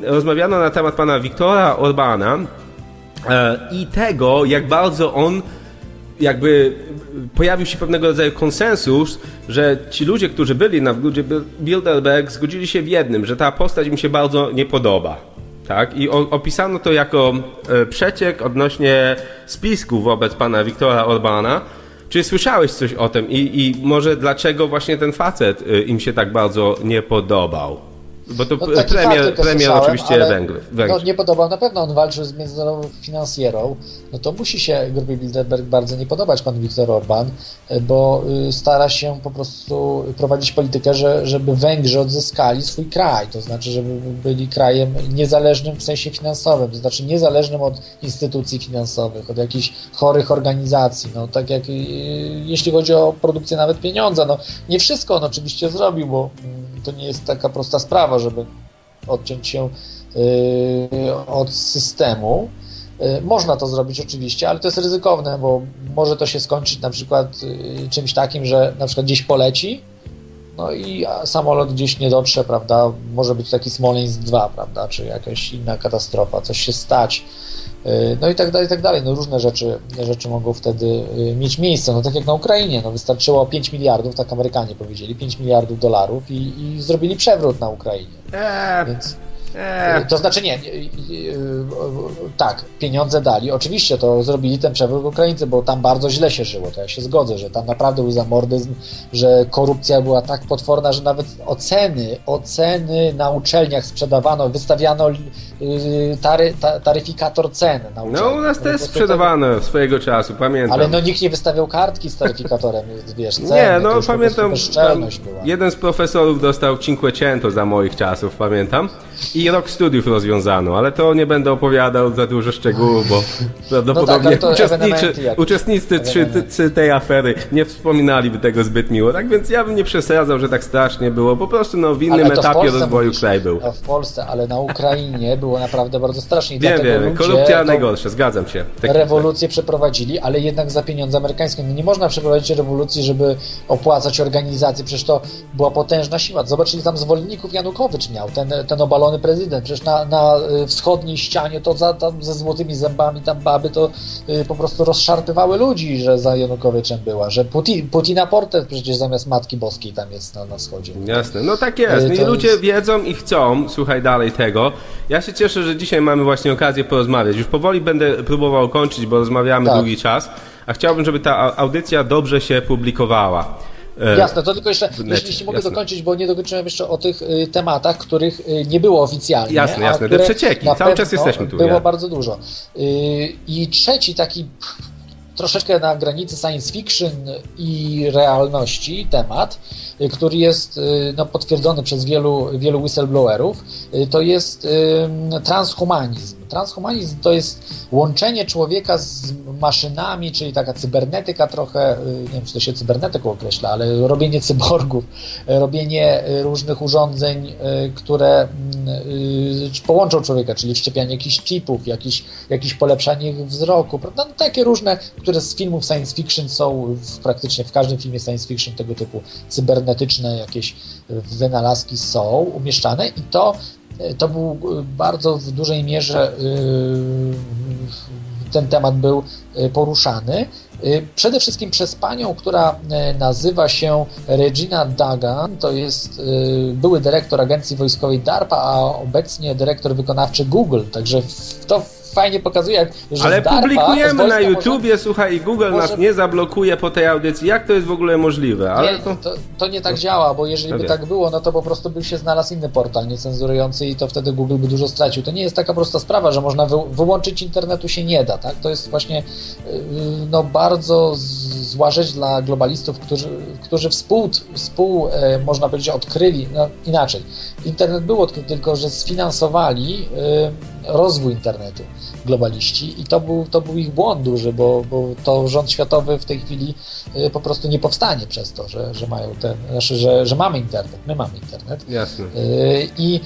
e, 0.03 0.11
rozmawiano 0.11 0.59
na 0.59 0.69
temat 0.69 0.95
pana 0.95 1.19
Wiktora 1.19 1.77
Orbana 1.77 2.37
i 3.71 3.87
tego, 3.87 4.45
jak 4.45 4.67
bardzo 4.67 5.13
on 5.13 5.41
jakby 6.19 6.73
pojawił 7.35 7.65
się 7.65 7.77
pewnego 7.77 8.07
rodzaju 8.07 8.31
konsensus, 8.31 9.19
że 9.49 9.77
ci 9.89 10.05
ludzie, 10.05 10.29
którzy 10.29 10.55
byli 10.55 10.81
na 10.81 10.93
wgódzie 10.93 11.23
Bilderberg, 11.61 12.31
zgodzili 12.31 12.67
się 12.67 12.81
w 12.81 12.87
jednym, 12.87 13.25
że 13.25 13.35
ta 13.35 13.51
postać 13.51 13.87
im 13.87 13.97
się 13.97 14.09
bardzo 14.09 14.51
nie 14.51 14.65
podoba. 14.65 15.36
Tak? 15.67 15.97
I 15.97 16.09
opisano 16.09 16.79
to 16.79 16.93
jako 16.93 17.33
e, 17.69 17.85
przeciek 17.85 18.41
odnośnie 18.41 19.15
spisku 19.45 20.01
wobec 20.01 20.35
pana 20.35 20.63
Wiktora 20.63 21.05
Orbana. 21.05 21.61
Czy 22.09 22.23
słyszałeś 22.23 22.71
coś 22.71 22.93
o 22.93 23.09
tym 23.09 23.29
i, 23.29 23.37
i 23.37 23.87
może 23.87 24.17
dlaczego 24.17 24.67
właśnie 24.67 24.97
ten 24.97 25.13
facet 25.13 25.63
e, 25.67 25.81
im 25.81 25.99
się 25.99 26.13
tak 26.13 26.31
bardzo 26.31 26.75
nie 26.83 27.01
podobał? 27.01 27.86
Bo 28.29 28.45
to 28.45 28.55
no, 28.55 28.83
premier, 28.83 29.35
premier 29.35 29.71
oczywiście 29.71 30.19
Węgry. 30.19 30.61
No, 30.71 30.99
nie 30.99 31.13
podobał 31.13 31.49
na 31.49 31.57
pewno, 31.57 31.81
on 31.81 31.93
walczył 31.93 32.23
z 32.23 32.33
międzynarodową 32.33 32.89
finansjerą, 33.01 33.75
no 34.13 34.19
to 34.19 34.31
musi 34.31 34.59
się 34.59 34.89
grupie 34.93 35.17
Bilderberg 35.17 35.63
bardzo 35.63 35.95
nie 35.95 36.05
podobać 36.05 36.41
pan 36.41 36.59
Viktor 36.59 36.91
Orban, 36.91 37.29
bo 37.81 38.23
y, 38.47 38.51
stara 38.51 38.89
się 38.89 39.19
po 39.23 39.31
prostu 39.31 40.05
prowadzić 40.17 40.51
politykę, 40.51 40.93
że, 40.93 41.27
żeby 41.27 41.55
Węgrzy 41.55 41.99
odzyskali 41.99 42.61
swój 42.61 42.85
kraj, 42.85 43.27
to 43.27 43.41
znaczy, 43.41 43.71
żeby 43.71 43.99
byli 44.23 44.47
krajem 44.47 44.93
niezależnym 45.13 45.75
w 45.75 45.83
sensie 45.83 46.09
finansowym, 46.09 46.71
to 46.71 46.77
znaczy 46.77 47.03
niezależnym 47.03 47.61
od 47.61 47.81
instytucji 48.01 48.59
finansowych, 48.59 49.29
od 49.29 49.37
jakichś 49.37 49.73
chorych 49.93 50.31
organizacji, 50.31 51.09
no 51.15 51.27
tak 51.27 51.49
jak 51.49 51.69
y, 51.69 51.73
jeśli 52.45 52.71
chodzi 52.71 52.93
o 52.93 53.13
produkcję 53.21 53.57
nawet 53.57 53.79
pieniądza, 53.79 54.25
no 54.25 54.37
nie 54.69 54.79
wszystko 54.79 55.15
on 55.15 55.23
oczywiście 55.23 55.69
zrobił, 55.69 56.07
bo 56.07 56.29
mm, 56.43 56.66
to 56.91 56.97
nie 56.97 57.05
jest 57.05 57.25
taka 57.25 57.49
prosta 57.49 57.79
sprawa, 57.79 58.19
żeby 58.19 58.45
odciąć 59.07 59.47
się 59.47 59.69
y, 60.15 61.15
od 61.27 61.49
systemu, 61.49 62.49
Y, 63.01 63.21
można 63.21 63.57
to 63.57 63.67
zrobić 63.67 63.99
oczywiście, 63.99 64.49
ale 64.49 64.59
to 64.59 64.67
jest 64.67 64.77
ryzykowne, 64.77 65.37
bo 65.39 65.61
może 65.95 66.17
to 66.17 66.25
się 66.25 66.39
skończyć 66.39 66.79
na 66.79 66.89
przykład 66.89 67.35
y, 67.43 67.89
czymś 67.89 68.13
takim, 68.13 68.45
że 68.45 68.73
na 68.79 68.85
przykład 68.85 69.05
gdzieś 69.05 69.21
poleci, 69.21 69.81
no 70.57 70.71
i 70.71 71.05
samolot 71.25 71.73
gdzieś 71.73 71.99
nie 71.99 72.09
dotrze, 72.09 72.43
prawda? 72.43 72.91
Może 73.13 73.35
być 73.35 73.49
taki 73.49 73.69
Smoleńsk 73.69 74.19
2, 74.19 74.49
prawda? 74.49 74.87
Czy 74.87 75.05
jakaś 75.05 75.53
inna 75.53 75.77
katastrofa, 75.77 76.41
coś 76.41 76.59
się 76.59 76.73
stać. 76.73 77.23
Y, 77.87 78.17
no 78.21 78.29
i 78.29 78.35
tak 78.35 78.51
dalej, 78.51 78.65
i 78.65 78.69
tak 78.69 78.81
dalej. 78.81 79.01
No 79.05 79.15
różne 79.15 79.39
rzeczy, 79.39 79.79
rzeczy 80.01 80.29
mogą 80.29 80.53
wtedy 80.53 81.03
mieć 81.35 81.57
miejsce. 81.57 81.93
No 81.93 82.01
tak 82.01 82.15
jak 82.15 82.25
na 82.25 82.33
Ukrainie, 82.33 82.81
no 82.83 82.91
wystarczyło 82.91 83.45
5 83.45 83.73
miliardów, 83.73 84.15
tak 84.15 84.33
Amerykanie 84.33 84.75
powiedzieli, 84.75 85.15
5 85.15 85.39
miliardów 85.39 85.79
dolarów 85.79 86.31
i, 86.31 86.53
i 86.61 86.81
zrobili 86.81 87.15
przewrót 87.15 87.59
na 87.59 87.69
Ukrainie. 87.69 88.17
Eee. 88.33 88.85
Więc... 88.85 89.17
Eee. 89.57 90.05
To 90.05 90.17
znaczy 90.17 90.41
nie, 90.41 90.59
tak, 92.37 92.65
pieniądze 92.79 93.21
dali. 93.21 93.51
Oczywiście 93.51 93.97
to 93.97 94.23
zrobili 94.23 94.59
ten 94.59 94.73
przewrót 94.73 95.05
Ukraińcy, 95.05 95.47
bo 95.47 95.61
tam 95.61 95.81
bardzo 95.81 96.09
źle 96.09 96.31
się 96.31 96.45
żyło, 96.45 96.71
to 96.71 96.81
ja 96.81 96.87
się 96.87 97.01
zgodzę, 97.01 97.37
że 97.37 97.49
tam 97.49 97.65
naprawdę 97.65 98.01
był 98.01 98.11
zamordyzm, 98.11 98.75
że 99.13 99.45
korupcja 99.49 100.01
była 100.01 100.21
tak 100.21 100.41
potworna, 100.41 100.93
że 100.93 101.01
nawet 101.01 101.25
oceny, 101.45 102.17
oceny 102.25 103.13
na 103.13 103.29
uczelniach 103.29 103.85
sprzedawano, 103.85 104.49
wystawiano 104.49 105.09
y, 105.09 106.17
tary, 106.21 106.53
taryfikator 106.83 107.51
cen 107.51 107.81
na 107.95 108.03
uczelniach. 108.03 108.31
No 108.31 108.37
u 108.37 108.41
nas 108.41 108.59
też 108.59 108.81
sprzedawano 108.81 109.61
swojego 109.61 109.99
czasu, 109.99 110.33
pamiętam. 110.39 110.71
Ale 110.71 110.87
no 110.87 110.99
nikt 110.99 111.21
nie 111.21 111.29
wystawiał 111.29 111.67
kartki 111.67 112.09
z 112.09 112.17
taryfikatorem, 112.17 112.85
wiesz, 113.17 113.35
ceny. 113.35 113.49
Nie, 113.49 113.79
no 113.81 113.89
pamiętam, 114.07 114.53
jeden 115.43 115.71
z 115.71 115.75
profesorów 115.75 116.41
dostał 116.41 116.77
Cinquecento 116.77 117.51
za 117.51 117.65
moich 117.65 117.95
czasów, 117.95 118.35
pamiętam. 118.35 118.89
I 119.35 119.49
rok 119.49 119.69
studiów 119.69 120.07
rozwiązano, 120.07 120.77
ale 120.77 120.91
to 120.91 121.13
nie 121.13 121.25
będę 121.25 121.51
opowiadał 121.51 122.15
za 122.15 122.27
dużo 122.27 122.51
szczegółów, 122.51 123.09
bo 123.09 123.23
prawdopodobnie 123.69 124.31
no 124.31 124.37
tak, 124.37 124.51
uczestniczy, 124.51 125.13
uczestnicy 125.37 126.71
tej 126.75 126.91
afery 126.91 127.35
nie 127.51 127.65
wspominaliby 127.65 128.39
tego 128.39 128.63
zbyt 128.63 128.91
miło. 128.91 129.13
Tak 129.13 129.29
więc 129.29 129.49
ja 129.49 129.63
bym 129.63 129.75
nie 129.75 129.83
przesadzał, 129.83 130.39
że 130.39 130.49
tak 130.49 130.63
strasznie 130.63 131.11
było. 131.11 131.35
Po 131.35 131.47
prostu 131.47 131.77
no, 131.77 131.95
w 131.95 132.03
innym 132.03 132.31
etapie 132.31 132.69
rozwoju 132.71 133.05
mówisz, 133.07 133.19
kraj 133.19 133.41
był. 133.41 133.59
w 133.73 133.81
Polsce, 133.81 134.25
ale 134.25 134.47
na 134.47 134.59
Ukrainie 134.59 135.37
było 135.37 135.59
naprawdę 135.59 135.99
bardzo 135.99 136.21
strasznie. 136.21 136.59
Wiem, 136.59 136.81
wiem, 136.83 137.15
korupcja 137.15 137.63
najgorsza, 137.63 138.09
zgadzam 138.09 138.47
się. 138.47 138.65
Tak, 138.81 138.91
rewolucję 138.91 139.47
tak. 139.47 139.53
przeprowadzili, 139.53 140.19
ale 140.19 140.39
jednak 140.39 140.71
za 140.71 140.83
pieniądze 140.83 141.17
amerykańskie. 141.17 141.63
No 141.63 141.73
nie 141.73 141.83
można 141.83 142.09
przeprowadzić 142.09 142.57
rewolucji, 142.57 143.03
żeby 143.03 143.35
opłacać 143.67 144.19
organizację, 144.19 144.85
przecież 144.85 145.03
to 145.03 145.21
była 145.53 145.71
potężna 145.71 146.19
siła. 146.19 146.45
Zobaczyli 146.45 146.83
tam 146.83 146.97
zwolenników 146.97 147.53
Janukowycz 147.53 148.09
miał, 148.09 148.29
ten, 148.29 148.53
ten 148.67 148.81
obalony 148.81 149.06
prezydent. 149.19 149.63
Przecież 149.63 149.85
na, 149.85 150.05
na 150.05 150.35
y, 150.63 150.67
wschodniej 150.67 151.17
ścianie 151.17 151.61
to 151.61 151.73
za, 151.73 151.93
tam 151.93 152.23
ze 152.23 152.33
złotymi 152.33 152.75
zębami 152.75 153.21
tam 153.21 153.39
baby 153.39 153.69
to 153.69 153.89
y, 154.29 154.45
po 154.45 154.55
prostu 154.55 154.83
rozszarpywały 154.83 155.57
ludzi, 155.57 155.99
że 155.99 156.19
za 156.19 156.35
Janukowiczem 156.35 156.99
była, 157.05 157.29
że 157.29 157.45
Putin, 157.45 157.89
Putina 157.89 158.27
portret 158.27 158.67
przecież 158.67 158.95
zamiast 158.95 159.27
Matki 159.27 159.57
Boskiej 159.57 159.93
tam 159.93 160.11
jest 160.11 160.35
na, 160.35 160.45
na 160.45 160.57
wschodzie. 160.57 160.93
Jasne, 161.05 161.43
no 161.43 161.57
tak 161.57 161.79
jest. 161.79 162.07
Y, 162.07 162.15
I 162.15 162.25
ludzie 162.25 162.47
jest... 162.47 162.61
wiedzą 162.61 163.03
i 163.03 163.13
chcą, 163.13 163.69
słuchaj 163.69 164.01
dalej 164.01 164.31
tego. 164.31 164.71
Ja 165.09 165.21
się 165.21 165.33
cieszę, 165.33 165.63
że 165.63 165.75
dzisiaj 165.75 166.01
mamy 166.01 166.23
właśnie 166.23 166.53
okazję 166.53 166.83
porozmawiać. 166.83 167.37
Już 167.37 167.47
powoli 167.47 167.81
będę 167.81 168.23
próbował 168.23 168.69
kończyć, 168.69 169.05
bo 169.05 169.17
rozmawiamy 169.17 169.65
tak. 169.65 169.75
długi 169.75 169.97
czas, 169.97 170.29
a 170.65 170.73
chciałbym, 170.73 171.05
żeby 171.05 171.19
ta 171.19 171.57
audycja 171.57 172.03
dobrze 172.03 172.41
się 172.41 172.61
publikowała. 172.61 173.57
E, 174.01 174.17
jasne, 174.17 174.43
to 174.43 174.53
tylko 174.53 174.69
jeszcze, 174.69 174.89
jeśli, 175.05 175.27
jeśli 175.27 175.45
mogę 175.45 175.57
jasne. 175.57 175.71
dokończyć, 175.71 176.01
bo 176.01 176.15
nie 176.15 176.27
dokończyłem 176.27 176.65
jeszcze 176.65 176.89
o 176.89 176.97
tych 176.97 177.21
y, 177.21 177.47
tematach, 177.51 177.97
których 177.97 178.39
y, 178.39 178.65
nie 178.65 178.79
było 178.79 179.03
oficjalnie. 179.03 179.53
Jasne, 179.53 179.83
jasne, 179.83 180.09
te 180.09 180.19
przecieki, 180.19 180.67
cały 180.77 180.95
czas 180.95 181.11
jesteśmy 181.11 181.47
tu. 181.47 181.57
Było 181.57 181.69
ja. 181.69 181.79
bardzo 181.79 182.09
dużo. 182.09 182.39
Y, 182.77 182.79
I 183.47 183.67
trzeci 183.67 184.15
taki 184.15 184.45
troszeczkę 185.35 185.79
na 185.79 185.95
granicy 185.95 186.37
science 186.37 186.73
fiction 186.73 187.11
i 187.57 188.05
realności 188.13 189.07
temat, 189.11 189.59
który 190.13 190.37
jest 190.37 190.79
no, 191.17 191.25
potwierdzony 191.25 191.83
przez 191.83 192.05
wielu, 192.05 192.49
wielu 192.53 192.81
whistleblowerów, 192.81 193.63
to 194.09 194.21
jest 194.21 194.67
transhumanizm. 195.43 196.36
Transhumanizm 196.49 197.17
to 197.21 197.31
jest 197.31 197.63
łączenie 197.91 198.45
człowieka 198.45 198.97
z 198.97 199.33
maszynami, 199.61 200.31
czyli 200.31 200.53
taka 200.53 200.73
cybernetyka 200.73 201.47
trochę, 201.47 201.97
y, 201.97 202.23
nie 202.23 202.29
wiem 202.29 202.45
czy 202.45 202.53
to 202.53 202.59
się 202.59 202.73
cybernetyką 202.73 203.31
określa, 203.31 203.69
ale 203.69 204.07
robienie 204.07 204.41
cyborgów, 204.41 205.03
robienie 205.47 206.23
różnych 206.43 206.81
urządzeń, 206.81 207.47
y, 207.47 207.91
które 207.95 208.47
y, 209.77 209.87
połączą 209.87 210.21
człowieka, 210.21 210.55
czyli 210.55 210.73
wszczepianie 210.73 211.11
jakichś 211.11 211.41
chipów, 211.41 211.87
jakiś, 211.87 212.23
jakieś 212.49 212.73
polepszanie 212.73 213.33
wzroku, 213.33 213.99
prawda? 213.99 214.25
No, 214.25 214.33
takie 214.37 214.63
różne, 214.63 214.97
które 215.21 215.41
z 215.41 215.55
filmów 215.55 215.85
science 215.85 216.15
fiction 216.15 216.49
są 216.49 216.95
w, 217.01 217.17
praktycznie 217.17 217.63
w 217.63 217.71
każdym 217.71 217.97
filmie 217.97 218.19
science 218.19 218.47
fiction 218.47 218.73
tego 218.73 218.95
typu 218.95 219.21
cybernetyczne 219.49 220.37
jakieś 220.37 220.75
wynalazki 221.09 221.97
są 221.97 222.29
umieszczane 222.29 223.07
i 223.07 223.21
to 223.21 223.55
to 224.17 224.27
był 224.27 224.57
bardzo 224.97 225.37
w 225.37 225.51
dużej 225.51 225.83
mierze 225.83 226.31
ten 228.51 228.67
temat 228.67 228.95
był 228.95 229.23
poruszany. 229.73 230.45
Przede 231.15 231.39
wszystkim 231.39 231.71
przez 231.71 231.95
panią, 231.95 232.35
która 232.35 232.75
nazywa 233.19 233.67
się 233.67 234.05
Regina 234.27 234.85
Dagan, 234.85 235.57
to 235.57 235.71
jest 235.71 236.21
były 236.73 237.01
dyrektor 237.01 237.41
agencji 237.41 237.75
wojskowej 237.75 238.19
DARPA, 238.19 238.57
a 238.57 238.79
obecnie 238.79 239.55
dyrektor 239.55 239.95
wykonawczy 239.95 240.45
Google. 240.45 240.81
Także 240.91 241.21
to 241.67 241.81
fajnie 242.13 242.39
pokazuje, 242.39 242.87
że 243.11 243.23
Ale 243.23 243.41
DARPA 243.41 243.61
publikujemy 243.61 244.27
na 244.27 244.39
YouTubie, 244.39 244.97
słuchaj, 244.97 245.35
i 245.35 245.41
Google 245.41 245.71
może... 245.71 245.87
nas 245.87 245.97
nie 245.97 246.13
zablokuje 246.13 246.77
po 246.77 246.91
tej 246.91 247.07
audycji. 247.07 247.47
Jak 247.47 247.67
to 247.67 247.73
jest 247.73 247.87
w 247.87 247.91
ogóle 247.91 248.17
możliwe? 248.17 248.73
Ale 248.73 248.93
nie, 248.93 248.99
to... 248.99 249.15
To, 249.15 249.33
to... 249.57 249.67
nie 249.67 249.81
tak 249.81 249.97
działa, 249.97 250.33
bo 250.33 250.45
jeżeli 250.45 250.73
by 250.73 250.83
tak 250.83 251.05
było, 251.05 251.29
no 251.29 251.39
to 251.39 251.51
po 251.51 251.61
prostu 251.61 251.89
by 251.89 252.03
się 252.03 252.17
znalazł 252.17 252.53
inny 252.53 252.69
portal 252.69 253.07
niecenzurujący 253.07 253.87
i 253.87 253.95
to 253.95 254.07
wtedy 254.07 254.33
Google 254.33 254.55
by 254.55 254.67
dużo 254.67 254.87
stracił. 254.87 255.23
To 255.23 255.31
nie 255.31 255.41
jest 255.41 255.55
taka 255.55 255.73
prosta 255.73 255.99
sprawa, 255.99 256.31
że 256.31 256.41
można 256.41 256.65
wy... 256.65 256.77
wyłączyć 256.91 257.41
internetu 257.41 257.87
się 257.87 258.03
nie 258.03 258.23
da, 258.23 258.37
tak? 258.37 258.55
To 258.55 258.69
jest 258.69 258.89
właśnie 258.89 259.15
yy, 259.15 259.81
no, 260.31 260.43
bardzo 260.43 261.13
zła 261.15 261.91
rzecz 261.91 262.11
dla 262.11 262.41
globalistów, 262.41 262.99
którzy, 262.99 263.29
którzy 263.63 263.89
współ, 263.89 264.29
współ 264.53 265.07
e, 265.07 265.39
można 265.39 265.69
powiedzieć, 265.69 265.89
odkryli, 265.89 266.47
no, 266.53 266.69
inaczej. 266.85 267.23
Internet 267.65 268.03
był 268.03 268.21
odkryty, 268.21 268.47
tylko 268.47 268.75
że 268.75 268.89
sfinansowali 268.89 270.09
e, 270.17 270.51
rozwój 270.85 271.33
internetu 271.33 271.83
globaliści 272.25 273.01
i 273.01 273.03
to 273.03 273.19
był, 273.19 273.45
to 273.51 273.61
był 273.61 273.77
ich 273.77 273.93
błąd 273.93 274.21
duży, 274.21 274.53
bo, 274.53 274.83
bo 274.89 275.07
to 275.23 275.47
rząd 275.47 275.71
światowy 275.71 276.19
w 276.19 276.25
tej 276.25 276.39
chwili 276.39 276.75
y, 277.15 277.29
po 277.29 277.39
prostu 277.39 277.67
nie 277.67 277.79
powstanie 277.79 278.27
przez 278.27 278.53
to, 278.53 278.67
że, 278.67 278.93
że 278.93 279.07
mają 279.07 279.35
ten, 279.35 279.57
znaczy, 279.71 279.95
że, 279.95 280.25
że 280.25 280.35
mamy 280.35 280.59
internet, 280.59 280.99
my 281.07 281.15
mamy 281.15 281.37
internet. 281.37 281.89
Jasne. 281.89 282.25
Y, 282.25 282.89
I 282.97 283.19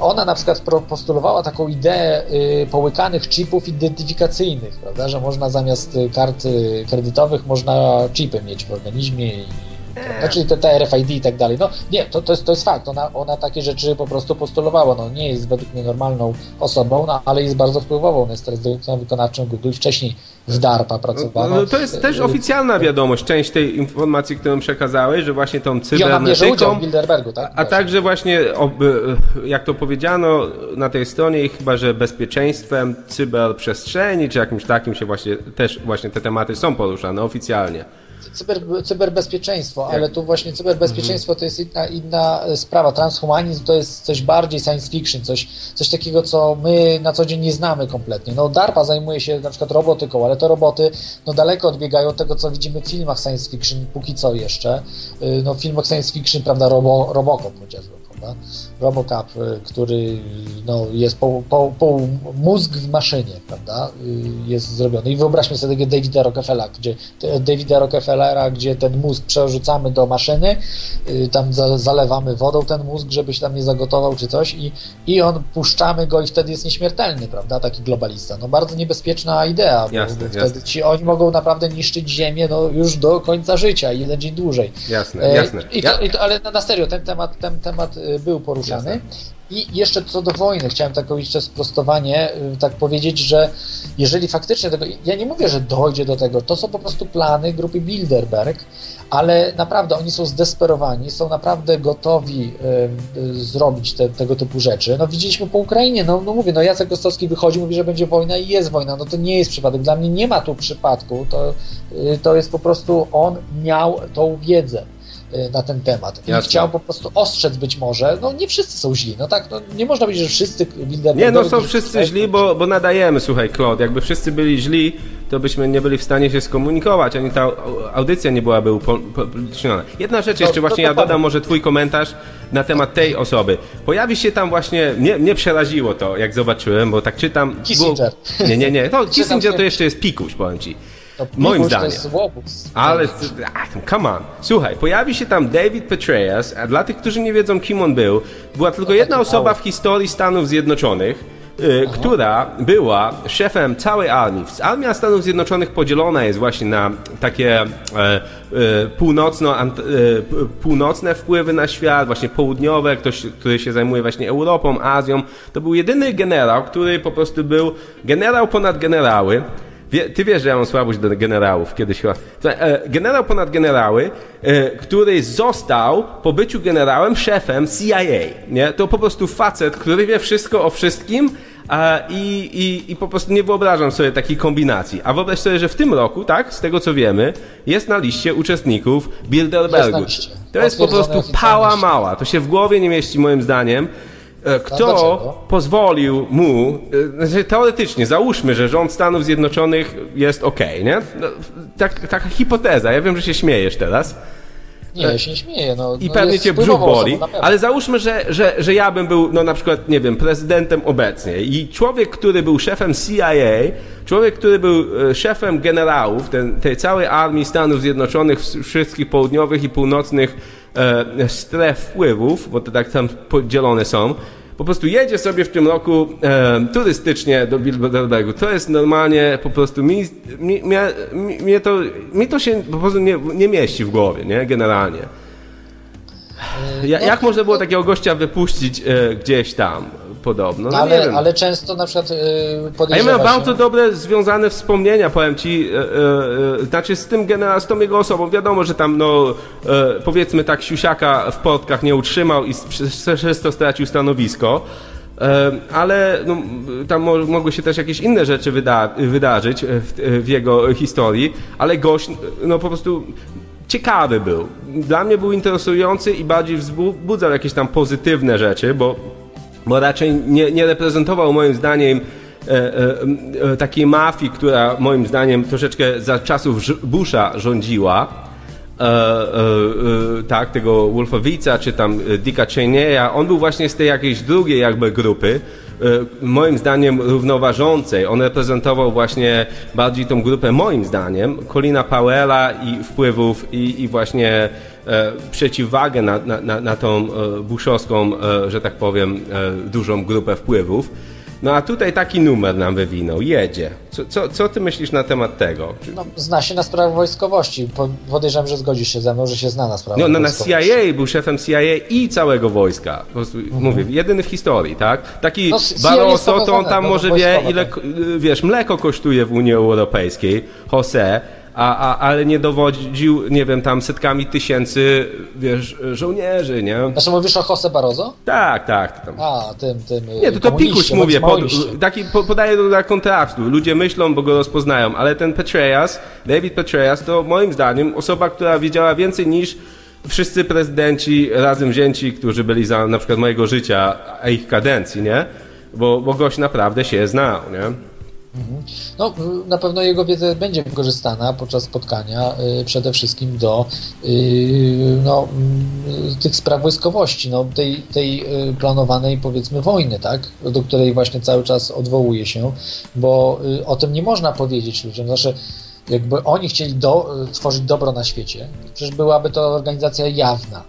ona 0.00 0.24
na 0.24 0.34
przykład 0.34 0.62
postulowała 0.88 1.42
taką 1.42 1.68
ideę 1.68 2.22
y, 2.30 2.66
połykanych 2.70 3.28
chipów 3.28 3.68
identyfikacyjnych, 3.68 4.76
prawda, 4.76 5.08
że 5.08 5.20
można 5.20 5.50
zamiast 5.50 5.98
kart 6.14 6.44
kredytowych 6.88 7.46
można 7.46 8.08
chipy 8.12 8.42
mieć 8.42 8.64
w 8.64 8.72
organizmie 8.72 9.34
i 9.34 9.44
znaczy 10.18 10.44
te, 10.44 10.56
te 10.56 10.78
RFID 10.78 11.10
i 11.10 11.20
tak 11.20 11.36
dalej. 11.36 11.56
No 11.60 11.70
nie, 11.92 12.04
to, 12.04 12.22
to, 12.22 12.32
jest, 12.32 12.44
to 12.44 12.52
jest 12.52 12.64
fakt. 12.64 12.88
Ona, 12.88 13.10
ona 13.14 13.36
takie 13.36 13.62
rzeczy 13.62 13.96
po 13.96 14.06
prostu 14.06 14.34
postulowała. 14.34 14.94
No, 14.94 15.10
nie 15.10 15.28
jest 15.28 15.48
według 15.48 15.74
mnie 15.74 15.82
normalną 15.82 16.34
osobą, 16.60 17.04
no, 17.06 17.22
ale 17.24 17.42
jest 17.42 17.56
bardzo 17.56 17.80
wpływową. 17.80 18.22
Ona 18.22 18.32
jest 18.32 18.44
teraz 18.44 18.60
dyrektorem 18.60 19.00
wykonawczym 19.00 19.46
Google. 19.46 19.70
Wcześniej 19.72 20.16
w 20.48 20.58
DARPA 20.58 20.98
pracowała. 20.98 21.48
No, 21.48 21.66
to 21.66 21.78
jest 21.78 22.02
też 22.02 22.20
oficjalna 22.20 22.78
wiadomość, 22.78 23.24
część 23.24 23.50
tej 23.50 23.76
informacji, 23.76 24.36
którą 24.36 24.60
przekazałeś, 24.60 25.24
że 25.24 25.32
właśnie 25.32 25.60
tą 25.60 25.80
cybernetyką... 25.80 26.80
I 26.80 27.32
tak? 27.34 27.52
A 27.56 27.64
także 27.64 28.00
właśnie, 28.00 28.40
jak 29.44 29.64
to 29.64 29.74
powiedziano 29.74 30.40
na 30.76 30.90
tej 30.90 31.06
stronie, 31.06 31.48
chyba, 31.48 31.76
że 31.76 31.94
bezpieczeństwem 31.94 32.96
cyberprzestrzeni, 33.08 34.28
czy 34.28 34.38
jakimś 34.38 34.64
takim 34.64 34.94
się 34.94 35.06
właśnie, 35.06 35.36
też 35.36 35.78
właśnie 35.78 36.10
te 36.10 36.20
tematy 36.20 36.56
są 36.56 36.74
poruszane 36.74 37.22
oficjalnie. 37.22 37.84
Cyber, 38.32 38.60
cyberbezpieczeństwo, 38.84 39.88
ale 39.88 40.08
tu 40.08 40.22
właśnie 40.22 40.52
cyberbezpieczeństwo 40.52 41.34
to 41.34 41.44
jest 41.44 41.60
inna, 41.60 41.86
inna 41.86 42.56
sprawa. 42.56 42.92
Transhumanizm 42.92 43.64
to 43.64 43.74
jest 43.74 44.04
coś 44.04 44.22
bardziej 44.22 44.60
science 44.60 44.90
fiction, 44.90 45.24
coś, 45.24 45.48
coś 45.74 45.88
takiego, 45.88 46.22
co 46.22 46.54
my 46.54 47.00
na 47.02 47.12
co 47.12 47.24
dzień 47.24 47.40
nie 47.40 47.52
znamy 47.52 47.86
kompletnie. 47.86 48.32
No 48.34 48.48
DARPA 48.48 48.84
zajmuje 48.84 49.20
się 49.20 49.40
na 49.40 49.50
przykład 49.50 49.70
robotyką, 49.70 50.24
ale 50.24 50.36
te 50.36 50.48
roboty 50.48 50.90
no 51.26 51.34
daleko 51.34 51.68
odbiegają 51.68 52.08
od 52.08 52.16
tego, 52.16 52.36
co 52.36 52.50
widzimy 52.50 52.80
w 52.80 52.88
filmach 52.88 53.20
science 53.20 53.50
fiction, 53.50 53.86
póki 53.92 54.14
co 54.14 54.34
jeszcze. 54.34 54.82
Y, 55.22 55.42
no 55.44 55.54
w 55.54 55.60
filmach 55.60 55.86
science 55.86 56.12
fiction, 56.12 56.42
prawda, 56.42 56.68
Robo, 56.68 57.12
Robocop 57.12 57.60
chociażby 57.60 57.97
prawda? 58.20 58.40
Robocop, 58.80 59.26
y, 59.36 59.60
który 59.64 60.18
no, 60.66 60.86
jest 60.92 61.18
pół, 61.18 61.42
pół, 61.42 61.72
pół 61.72 62.08
mózg 62.34 62.72
w 62.72 62.90
maszynie, 62.90 63.40
prawda? 63.46 63.90
Y, 64.06 64.50
jest 64.50 64.76
zrobiony. 64.76 65.10
I 65.10 65.16
wyobraźmy 65.16 65.58
sobie 65.58 65.76
tego 65.76 65.90
Davida 65.90 66.22
Rockefellera, 66.22 66.68
gdzie 66.78 66.94
Davida 67.40 67.78
Rockefellera, 67.78 68.50
gdzie 68.50 68.76
ten 68.76 69.00
mózg 69.00 69.24
przerzucamy 69.26 69.90
do 69.90 70.06
maszyny, 70.06 70.56
y, 71.08 71.28
tam 71.28 71.52
za, 71.52 71.78
zalewamy 71.78 72.36
wodą 72.36 72.64
ten 72.64 72.84
mózg, 72.84 73.10
żeby 73.10 73.34
się 73.34 73.40
tam 73.40 73.54
nie 73.54 73.62
zagotował 73.62 74.16
czy 74.16 74.28
coś 74.28 74.54
i, 74.54 74.72
i 75.06 75.22
on 75.22 75.42
puszczamy 75.54 76.06
go 76.06 76.20
i 76.20 76.26
wtedy 76.26 76.50
jest 76.50 76.64
nieśmiertelny, 76.64 77.28
prawda? 77.28 77.60
Taki 77.60 77.82
globalista. 77.82 78.36
No 78.40 78.48
bardzo 78.48 78.76
niebezpieczna 78.76 79.46
idea, 79.46 79.88
jasne, 79.92 80.16
bo 80.16 80.24
jasne. 80.24 80.40
wtedy 80.40 80.62
ci 80.62 80.82
oni 80.82 81.04
mogą 81.04 81.30
naprawdę 81.30 81.68
niszczyć 81.68 82.10
Ziemię 82.10 82.48
no, 82.50 82.62
już 82.62 82.96
do 82.96 83.20
końca 83.20 83.56
życia, 83.56 83.92
jeden 83.92 84.20
dzień 84.20 84.34
dłużej. 84.34 84.72
Jasne, 84.88 85.28
jasne. 85.28 85.62
I 85.72 85.82
to, 85.82 86.00
i 86.00 86.10
to, 86.10 86.20
ale 86.20 86.40
na 86.40 86.60
serio, 86.60 86.86
ten 86.86 87.02
temat, 87.02 87.38
ten 87.38 87.60
temat 87.60 87.96
był 88.18 88.40
poruszany. 88.40 88.90
Jasne. 88.90 89.38
I 89.50 89.66
jeszcze 89.72 90.04
co 90.04 90.22
do 90.22 90.30
wojny, 90.30 90.68
chciałem 90.68 90.92
taką 90.92 91.16
jeszcze 91.16 91.40
sprostowanie, 91.40 92.32
tak 92.58 92.72
powiedzieć, 92.72 93.18
że 93.18 93.50
jeżeli 93.98 94.28
faktycznie 94.28 94.70
tego, 94.70 94.84
ja 95.04 95.16
nie 95.16 95.26
mówię, 95.26 95.48
że 95.48 95.60
dojdzie 95.60 96.04
do 96.04 96.16
tego, 96.16 96.42
to 96.42 96.56
są 96.56 96.68
po 96.68 96.78
prostu 96.78 97.06
plany 97.06 97.52
grupy 97.52 97.80
Bilderberg, 97.80 98.58
ale 99.10 99.52
naprawdę 99.56 99.96
oni 99.96 100.10
są 100.10 100.26
zdesperowani, 100.26 101.10
są 101.10 101.28
naprawdę 101.28 101.78
gotowi 101.78 102.52
y, 103.16 103.44
zrobić 103.44 103.92
te, 103.92 104.08
tego 104.08 104.36
typu 104.36 104.60
rzeczy. 104.60 104.96
No 104.98 105.08
widzieliśmy 105.08 105.46
po 105.46 105.58
Ukrainie, 105.58 106.04
no, 106.04 106.20
no 106.20 106.34
mówię, 106.34 106.52
no 106.52 106.62
Jacek 106.62 106.88
Kostowski 106.88 107.28
wychodzi, 107.28 107.58
mówi, 107.58 107.74
że 107.74 107.84
będzie 107.84 108.06
wojna 108.06 108.36
i 108.36 108.48
jest 108.48 108.70
wojna, 108.70 108.96
no 108.96 109.04
to 109.04 109.16
nie 109.16 109.38
jest 109.38 109.50
przypadek, 109.50 109.82
dla 109.82 109.96
mnie 109.96 110.08
nie 110.08 110.28
ma 110.28 110.40
tu 110.40 110.54
przypadku, 110.54 111.26
to, 111.30 111.54
y, 111.92 112.18
to 112.22 112.36
jest 112.36 112.52
po 112.52 112.58
prostu, 112.58 113.06
on 113.12 113.36
miał 113.62 114.00
tą 114.14 114.38
wiedzę 114.42 114.84
na 115.52 115.62
ten 115.62 115.80
temat. 115.80 116.28
I 116.28 116.30
Jasne. 116.30 116.48
chciał 116.48 116.68
po 116.68 116.80
prostu 116.80 117.10
ostrzec 117.14 117.56
być 117.56 117.76
może, 117.76 118.18
no 118.22 118.32
nie 118.32 118.48
wszyscy 118.48 118.78
są 118.78 118.94
źli, 118.94 119.16
no 119.18 119.28
tak, 119.28 119.50
no, 119.50 119.60
nie 119.74 119.86
można 119.86 120.06
powiedzieć, 120.06 120.28
że 120.28 120.34
wszyscy 120.34 120.66
Nie, 121.14 121.30
no 121.30 121.44
są 121.44 121.60
wszyscy 121.60 122.04
źli, 122.04 122.28
bo, 122.28 122.54
bo 122.54 122.66
nadajemy, 122.66 123.20
słuchaj 123.20 123.50
Claude, 123.50 123.84
jakby 123.84 124.00
wszyscy 124.00 124.32
byli 124.32 124.60
źli, 124.60 124.92
to 125.30 125.40
byśmy 125.40 125.68
nie 125.68 125.80
byli 125.80 125.98
w 125.98 126.02
stanie 126.02 126.30
się 126.30 126.40
skomunikować, 126.40 127.16
ani 127.16 127.30
ta 127.30 127.50
audycja 127.94 128.30
nie 128.30 128.42
byłaby 128.42 128.72
upubliczniona. 128.72 129.82
Jedna 129.98 130.22
rzecz 130.22 130.40
jeszcze, 130.40 130.60
właśnie 130.60 130.84
ja 130.84 130.94
dodam 130.94 131.20
może 131.20 131.40
twój 131.40 131.60
komentarz 131.60 132.14
na 132.52 132.64
temat 132.64 132.94
tej 132.94 133.16
osoby. 133.16 133.58
Pojawi 133.86 134.16
się 134.16 134.32
tam 134.32 134.48
właśnie, 134.48 134.94
nie, 134.98 135.18
mnie 135.18 135.34
przeraziło 135.34 135.94
to, 135.94 136.16
jak 136.16 136.34
zobaczyłem, 136.34 136.90
bo 136.90 137.02
tak 137.02 137.16
czytam... 137.16 137.62
Kissinger. 137.62 138.12
Było, 138.38 138.48
nie, 138.48 138.56
nie, 138.56 138.70
nie, 138.70 138.88
to 138.88 139.06
Kissinger 139.14 139.56
to 139.56 139.62
jeszcze 139.62 139.84
jest 139.84 140.00
pikuś, 140.00 140.34
powiem 140.34 140.58
ci. 140.58 140.76
Moim 141.36 141.64
zdaniem. 141.64 141.90
Ale, 142.74 143.08
come 143.90 144.08
on. 144.08 144.22
Słuchaj, 144.40 144.76
pojawi 144.76 145.14
się 145.14 145.26
tam 145.26 145.48
David 145.48 145.84
Petraeus, 145.84 146.54
a 146.56 146.66
dla 146.66 146.84
tych, 146.84 146.96
którzy 146.96 147.20
nie 147.20 147.32
wiedzą, 147.32 147.60
kim 147.60 147.82
on 147.82 147.94
był, 147.94 148.20
była 148.56 148.70
tylko 148.70 148.92
jedna 148.92 149.20
osoba 149.20 149.54
w 149.54 149.60
historii 149.60 150.08
Stanów 150.08 150.48
Zjednoczonych, 150.48 151.24
y, 151.60 151.86
która 151.92 152.50
była 152.58 153.12
szefem 153.26 153.76
całej 153.76 154.08
armii. 154.08 154.44
Armia 154.62 154.94
Stanów 154.94 155.22
Zjednoczonych 155.22 155.70
podzielona 155.70 156.24
jest 156.24 156.38
właśnie 156.38 156.66
na 156.66 156.90
takie 157.20 157.60
e, 157.60 157.66
e, 157.96 158.20
północno, 158.98 159.62
e, 159.62 159.66
północne 160.62 161.14
wpływy 161.14 161.52
na 161.52 161.66
świat, 161.66 162.06
właśnie 162.06 162.28
południowe, 162.28 162.96
ktoś, 162.96 163.26
który 163.40 163.58
się 163.58 163.72
zajmuje 163.72 164.02
właśnie 164.02 164.28
Europą, 164.28 164.80
Azją. 164.80 165.22
To 165.52 165.60
był 165.60 165.74
jedyny 165.74 166.12
generał, 166.12 166.64
który 166.64 166.98
po 166.98 167.10
prostu 167.10 167.44
był 167.44 167.74
generał 168.04 168.48
ponad 168.48 168.78
generały. 168.78 169.42
Wie, 169.92 170.10
ty 170.10 170.24
wiesz, 170.24 170.42
że 170.42 170.48
ja 170.48 170.56
mam 170.56 170.66
słabość 170.66 170.98
do 170.98 171.16
generałów 171.16 171.74
kiedyś 171.74 172.00
chyba. 172.00 172.14
E, 172.44 172.88
generał 172.88 173.24
ponad 173.24 173.50
generały, 173.50 174.10
e, 174.42 174.70
który 174.70 175.22
został 175.22 176.04
po 176.22 176.32
byciu 176.32 176.60
generałem 176.60 177.16
szefem 177.16 177.66
CIA. 177.66 178.00
Nie? 178.48 178.72
To 178.72 178.88
po 178.88 178.98
prostu 178.98 179.26
facet, 179.26 179.76
który 179.76 180.06
wie 180.06 180.18
wszystko 180.18 180.64
o 180.64 180.70
wszystkim 180.70 181.30
i, 182.08 182.50
i, 182.52 182.92
i 182.92 182.96
po 182.96 183.08
prostu 183.08 183.32
nie 183.32 183.42
wyobrażam 183.42 183.92
sobie 183.92 184.12
takiej 184.12 184.36
kombinacji. 184.36 185.00
A 185.04 185.12
wyobraź 185.12 185.38
sobie, 185.38 185.58
że 185.58 185.68
w 185.68 185.74
tym 185.74 185.94
roku, 185.94 186.24
tak, 186.24 186.54
z 186.54 186.60
tego 186.60 186.80
co 186.80 186.94
wiemy, 186.94 187.32
jest 187.66 187.88
na 187.88 187.98
liście 187.98 188.34
uczestników 188.34 189.08
Bilderbergu. 189.28 190.04
To 190.52 190.58
jest 190.58 190.78
po 190.78 190.88
prostu 190.88 191.22
pała 191.32 191.76
mała. 191.76 192.16
To 192.16 192.24
się 192.24 192.40
w 192.40 192.48
głowie 192.48 192.80
nie 192.80 192.88
mieści 192.88 193.18
moim 193.18 193.42
zdaniem. 193.42 193.88
E, 194.44 194.60
kto 194.60 195.44
pozwolił 195.48 196.26
mu, 196.30 196.78
e, 197.20 197.26
znaczy 197.26 197.44
teoretycznie, 197.44 198.06
załóżmy, 198.06 198.54
że 198.54 198.68
rząd 198.68 198.92
Stanów 198.92 199.24
Zjednoczonych 199.24 199.94
jest 200.14 200.44
ok, 200.44 200.60
nie? 200.84 201.00
No, 201.20 201.26
tak, 201.76 202.08
taka 202.08 202.28
hipoteza, 202.28 202.92
ja 202.92 203.02
wiem, 203.02 203.16
że 203.16 203.22
się 203.22 203.34
śmiejesz 203.34 203.76
teraz. 203.76 204.14
Nie, 204.94 205.02
ja 205.02 205.18
się 205.18 205.30
nie 205.30 205.36
śmieję. 205.36 205.74
No, 205.76 205.98
I 206.00 206.06
no 206.06 206.14
pewnie 206.14 206.38
cię 206.38 206.52
brzuch 206.52 206.80
boli, 206.80 207.18
ale 207.40 207.58
załóżmy, 207.58 207.98
że, 207.98 208.24
że, 208.28 208.54
że 208.58 208.74
ja 208.74 208.90
bym 208.90 209.06
był, 209.06 209.32
no 209.32 209.44
na 209.44 209.54
przykład, 209.54 209.88
nie 209.88 210.00
wiem, 210.00 210.16
prezydentem 210.16 210.82
obecnie 210.84 211.40
i 211.40 211.68
człowiek, 211.68 212.10
który 212.10 212.42
był 212.42 212.58
szefem 212.58 212.94
CIA, 212.94 213.32
człowiek, 214.04 214.34
który 214.34 214.58
był 214.58 215.08
e, 215.10 215.14
szefem 215.14 215.60
generałów 215.60 216.28
ten, 216.28 216.60
tej 216.60 216.76
całej 216.76 217.06
armii 217.06 217.44
Stanów 217.44 217.80
Zjednoczonych, 217.80 218.38
wszystkich 218.64 219.10
południowych 219.10 219.62
i 219.62 219.68
północnych 219.68 220.36
e, 220.74 221.28
stref 221.28 221.78
wpływów, 221.78 222.50
bo 222.50 222.60
to 222.60 222.70
tak 222.70 222.90
tam 222.90 223.08
podzielone 223.08 223.84
są, 223.84 224.14
po 224.58 224.64
prostu 224.64 224.86
jedzie 224.86 225.18
sobie 225.18 225.44
w 225.44 225.48
tym 225.48 225.68
roku 225.68 226.08
e, 226.22 226.66
turystycznie 226.72 227.46
do 227.46 227.58
Bilderbergu. 227.58 228.32
To 228.32 228.52
jest 228.52 228.68
normalnie 228.68 229.38
po 229.42 229.50
prostu 229.50 229.82
mi, 229.82 230.04
mi, 230.38 230.62
mi, 231.12 231.42
mi, 231.42 231.60
to, 231.60 231.78
mi 232.12 232.28
to 232.28 232.38
się 232.38 232.62
po 232.70 232.78
prostu 232.78 232.98
nie, 232.98 233.18
nie 233.34 233.48
mieści 233.48 233.84
w 233.84 233.90
głowie, 233.90 234.24
nie? 234.24 234.46
Generalnie. 234.46 234.98
Ja, 236.84 237.00
jak 237.00 237.22
można 237.22 237.44
było 237.44 237.58
takiego 237.58 237.84
gościa 237.84 238.14
wypuścić 238.14 238.82
e, 238.86 239.14
gdzieś 239.14 239.54
tam? 239.54 239.84
Podobno. 240.28 240.70
No, 240.70 240.78
ale, 240.78 241.12
ale 241.12 241.34
często 241.34 241.74
na 241.74 241.86
przykład 241.86 242.10
yy, 242.10 242.86
A 242.92 242.96
ja 242.96 243.04
miałem 243.04 243.22
bardzo 243.22 243.54
dobre 243.54 243.92
związane 243.92 244.50
wspomnienia, 244.50 245.10
powiem 245.10 245.34
ci, 245.34 245.60
yy, 245.60 245.72
yy, 246.58 246.64
znaczy 246.64 246.96
z 246.96 247.06
tym 247.06 247.26
generał, 247.26 247.60
z 247.60 247.66
tą 247.66 247.80
jego 247.80 247.98
osobą, 247.98 248.30
wiadomo, 248.30 248.64
że 248.64 248.74
tam 248.74 248.98
no 248.98 249.34
powiedzmy 250.04 250.44
tak 250.44 250.62
siusiaka 250.62 251.30
w 251.30 251.36
plotkach 251.36 251.82
nie 251.82 251.96
utrzymał 251.96 252.44
i 252.44 252.54
przez 253.14 253.40
to 253.40 253.52
stracił 253.52 253.86
stanowisko. 253.86 254.60
Ale 255.72 256.20
no, 256.26 256.36
tam 256.88 257.02
mogły 257.26 257.52
się 257.52 257.62
też 257.62 257.76
jakieś 257.76 258.00
inne 258.00 258.24
rzeczy 258.24 258.52
wyda 258.52 258.88
wydarzyć 258.98 259.64
w, 259.64 260.20
w 260.24 260.28
jego 260.28 260.74
historii, 260.74 261.32
ale 261.58 261.78
gość 261.78 262.10
no 262.42 262.58
po 262.58 262.68
prostu 262.68 263.04
ciekawy 263.68 264.20
był. 264.20 264.48
Dla 264.68 265.04
mnie 265.04 265.18
był 265.18 265.32
interesujący 265.32 266.12
i 266.12 266.24
bardziej 266.24 266.56
wzbudzał 266.56 267.30
jakieś 267.30 267.52
tam 267.52 267.68
pozytywne 267.68 268.38
rzeczy, 268.38 268.74
bo 268.74 268.96
bo 269.68 269.80
raczej 269.80 270.14
nie, 270.14 270.52
nie 270.52 270.66
reprezentował 270.66 271.32
moim 271.32 271.54
zdaniem 271.54 272.00
e, 272.48 272.50
e, 272.50 273.52
e, 273.52 273.56
takiej 273.56 273.86
mafii, 273.86 274.30
która 274.30 274.76
moim 274.78 275.06
zdaniem 275.06 275.44
troszeczkę 275.44 276.00
za 276.00 276.18
czasów 276.18 276.60
Busha 276.82 277.38
rządziła. 277.38 278.28
E, 278.80 278.84
e, 278.84 278.88
e, 280.18 280.22
tak, 280.22 280.50
tego 280.50 280.88
Wolfowica, 280.88 281.58
czy 281.58 281.72
tam 281.72 282.00
Dicka 282.18 282.46
Cheneya, 282.46 283.14
on 283.14 283.26
był 283.26 283.38
właśnie 283.38 283.68
z 283.68 283.74
tej 283.74 283.86
jakiejś 283.86 284.20
drugiej 284.22 284.60
jakby 284.60 284.92
grupy, 284.92 285.40
moim 286.22 286.58
zdaniem 286.58 287.00
równoważącej. 287.00 288.06
On 288.06 288.22
reprezentował 288.22 288.92
właśnie 288.92 289.46
bardziej 289.74 290.06
tą 290.06 290.22
grupę, 290.22 290.52
moim 290.52 290.84
zdaniem, 290.84 291.38
Colina 291.52 291.84
Powella 291.84 292.52
i 292.52 292.84
wpływów 292.84 293.52
i, 293.52 293.82
i 293.82 293.88
właśnie 293.88 294.48
E, 294.88 295.12
przeciwwagę 295.30 296.02
na, 296.02 296.18
na, 296.18 296.60
na 296.60 296.76
tą 296.76 297.08
e, 297.14 297.40
buszowską, 297.42 298.20
e, 298.20 298.50
że 298.50 298.60
tak 298.60 298.74
powiem, 298.74 299.20
dużą 299.66 300.04
grupę 300.04 300.36
wpływów. 300.36 300.90
No 301.42 301.54
a 301.54 301.62
tutaj 301.62 301.92
taki 301.92 302.20
numer 302.20 302.56
nam 302.56 302.74
wywinął, 302.74 303.22
jedzie. 303.22 303.70
Co, 303.90 304.04
co, 304.04 304.28
co 304.28 304.48
ty 304.48 304.60
myślisz 304.60 304.92
na 304.92 305.04
temat 305.04 305.38
tego? 305.38 305.74
No, 305.94 306.04
zna 306.16 306.42
się 306.42 306.54
na 306.54 306.62
sprawach 306.62 306.94
wojskowości. 306.94 307.68
Podejrzewam, 308.10 308.46
że 308.46 308.56
zgodzisz 308.56 308.88
się 308.88 309.00
ze 309.00 309.14
mną, 309.14 309.26
że 309.26 309.36
się 309.36 309.50
zna 309.50 309.68
na 309.68 309.78
sprawach 309.78 310.00
No, 310.00 310.08
no 310.08 310.18
na 310.18 310.32
CIA, 310.32 310.92
był 310.94 311.06
szefem 311.06 311.38
CIA 311.38 311.60
i 311.90 312.08
całego 312.08 312.50
wojska. 312.50 313.04
Po 313.06 313.12
prostu, 313.12 313.38
mhm. 313.38 313.62
Mówię, 313.62 313.84
jedyny 313.88 314.22
w 314.22 314.26
historii, 314.26 314.76
tak? 314.76 315.20
Taki 315.20 315.50
no, 315.50 315.58
Barroso, 315.82 316.40
to 316.46 316.56
on 316.56 316.64
tam 316.64 316.86
może 316.86 317.10
wie, 317.10 317.42
ile, 317.48 317.66
wiesz, 318.18 318.42
mleko 318.42 318.78
kosztuje 318.78 319.26
w 319.26 319.32
Unii 319.32 319.52
Europejskiej, 319.52 320.44
Jose, 320.72 321.20
a, 321.58 321.76
a, 321.76 321.98
ale 321.98 322.26
nie 322.26 322.38
dowodził, 322.38 323.28
nie 323.28 323.44
wiem, 323.44 323.62
tam 323.62 323.82
setkami 323.82 324.26
tysięcy, 324.26 325.06
wiesz, 325.36 325.76
żołnierzy, 325.92 326.62
nie? 326.62 326.78
Znaczy 326.92 327.10
mówisz 327.10 327.36
o 327.36 327.44
Jose 327.48 327.70
Barroso? 327.70 328.14
Tak, 328.24 328.66
tak. 328.66 329.06
Tam. 329.06 329.14
A, 329.20 329.54
tym, 329.58 329.78
tym 329.88 330.20
Nie, 330.22 330.32
to 330.32 330.40
to 330.40 330.52
Pikuś 330.52 330.90
mówię, 330.90 331.20
pod, 331.20 331.40
taki 331.80 332.04
po, 332.12 332.24
podaję 332.24 332.56
do 332.56 332.68
dla 332.68 332.82
kontrastu. 332.82 333.42
Ludzie 333.42 333.74
myślą, 333.74 334.14
bo 334.14 334.22
go 334.22 334.34
rozpoznają, 334.34 334.96
ale 334.96 335.16
ten 335.16 335.32
Petraeus, 335.32 335.98
David 336.26 336.54
Petraeus, 336.54 337.02
to 337.02 337.22
moim 337.22 337.52
zdaniem 337.52 337.94
osoba, 337.96 338.30
która 338.30 338.58
wiedziała 338.58 338.94
więcej 338.94 339.26
niż 339.26 339.56
wszyscy 340.08 340.44
prezydenci 340.44 341.30
razem 341.32 341.70
wzięci, 341.70 342.12
którzy 342.12 342.44
byli 342.44 342.64
za 342.64 342.86
na 342.86 342.98
przykład 342.98 343.18
mojego 343.18 343.46
życia, 343.46 343.96
a 344.22 344.28
ich 344.28 344.48
kadencji, 344.48 345.02
nie? 345.02 345.26
Bo, 345.74 346.00
bo 346.00 346.14
gość 346.14 346.38
naprawdę 346.38 346.84
się 346.84 347.08
znał, 347.08 347.40
nie? 347.52 347.87
Mhm. 348.38 348.62
No, 348.98 349.14
na 349.46 349.58
pewno 349.58 349.82
jego 349.82 350.04
wiedza 350.04 350.34
będzie 350.34 350.62
wykorzystana 350.62 351.32
podczas 351.32 351.62
spotkania 351.62 352.34
y, 352.60 352.64
przede 352.64 352.92
wszystkim 352.92 353.38
do 353.38 353.66
y, 354.04 355.00
no, 355.04 355.28
y, 356.12 356.22
tych 356.22 356.36
spraw 356.36 356.62
wojskowości, 356.62 357.30
no, 357.30 357.44
tej, 357.54 357.82
tej 357.82 358.24
y, 358.50 358.54
planowanej 358.54 359.18
powiedzmy 359.18 359.62
wojny, 359.62 359.98
tak, 359.98 360.20
do 360.42 360.62
której 360.62 360.94
właśnie 360.94 361.20
cały 361.20 361.44
czas 361.44 361.70
odwołuje 361.70 362.26
się, 362.26 362.52
bo 362.96 363.40
o 363.66 363.76
tym 363.76 363.92
nie 363.92 364.02
można 364.02 364.32
powiedzieć 364.32 364.84
ludziom. 364.84 365.06
Znaczy, 365.06 365.34
jakby 365.88 366.24
oni 366.24 366.48
chcieli 366.48 366.74
do, 366.74 367.14
tworzyć 367.32 367.62
dobro 367.62 367.92
na 367.92 368.04
świecie, 368.04 368.48
przecież 368.74 368.96
byłaby 368.96 369.30
to 369.30 369.54
organizacja 369.54 370.06
jawna. 370.06 370.64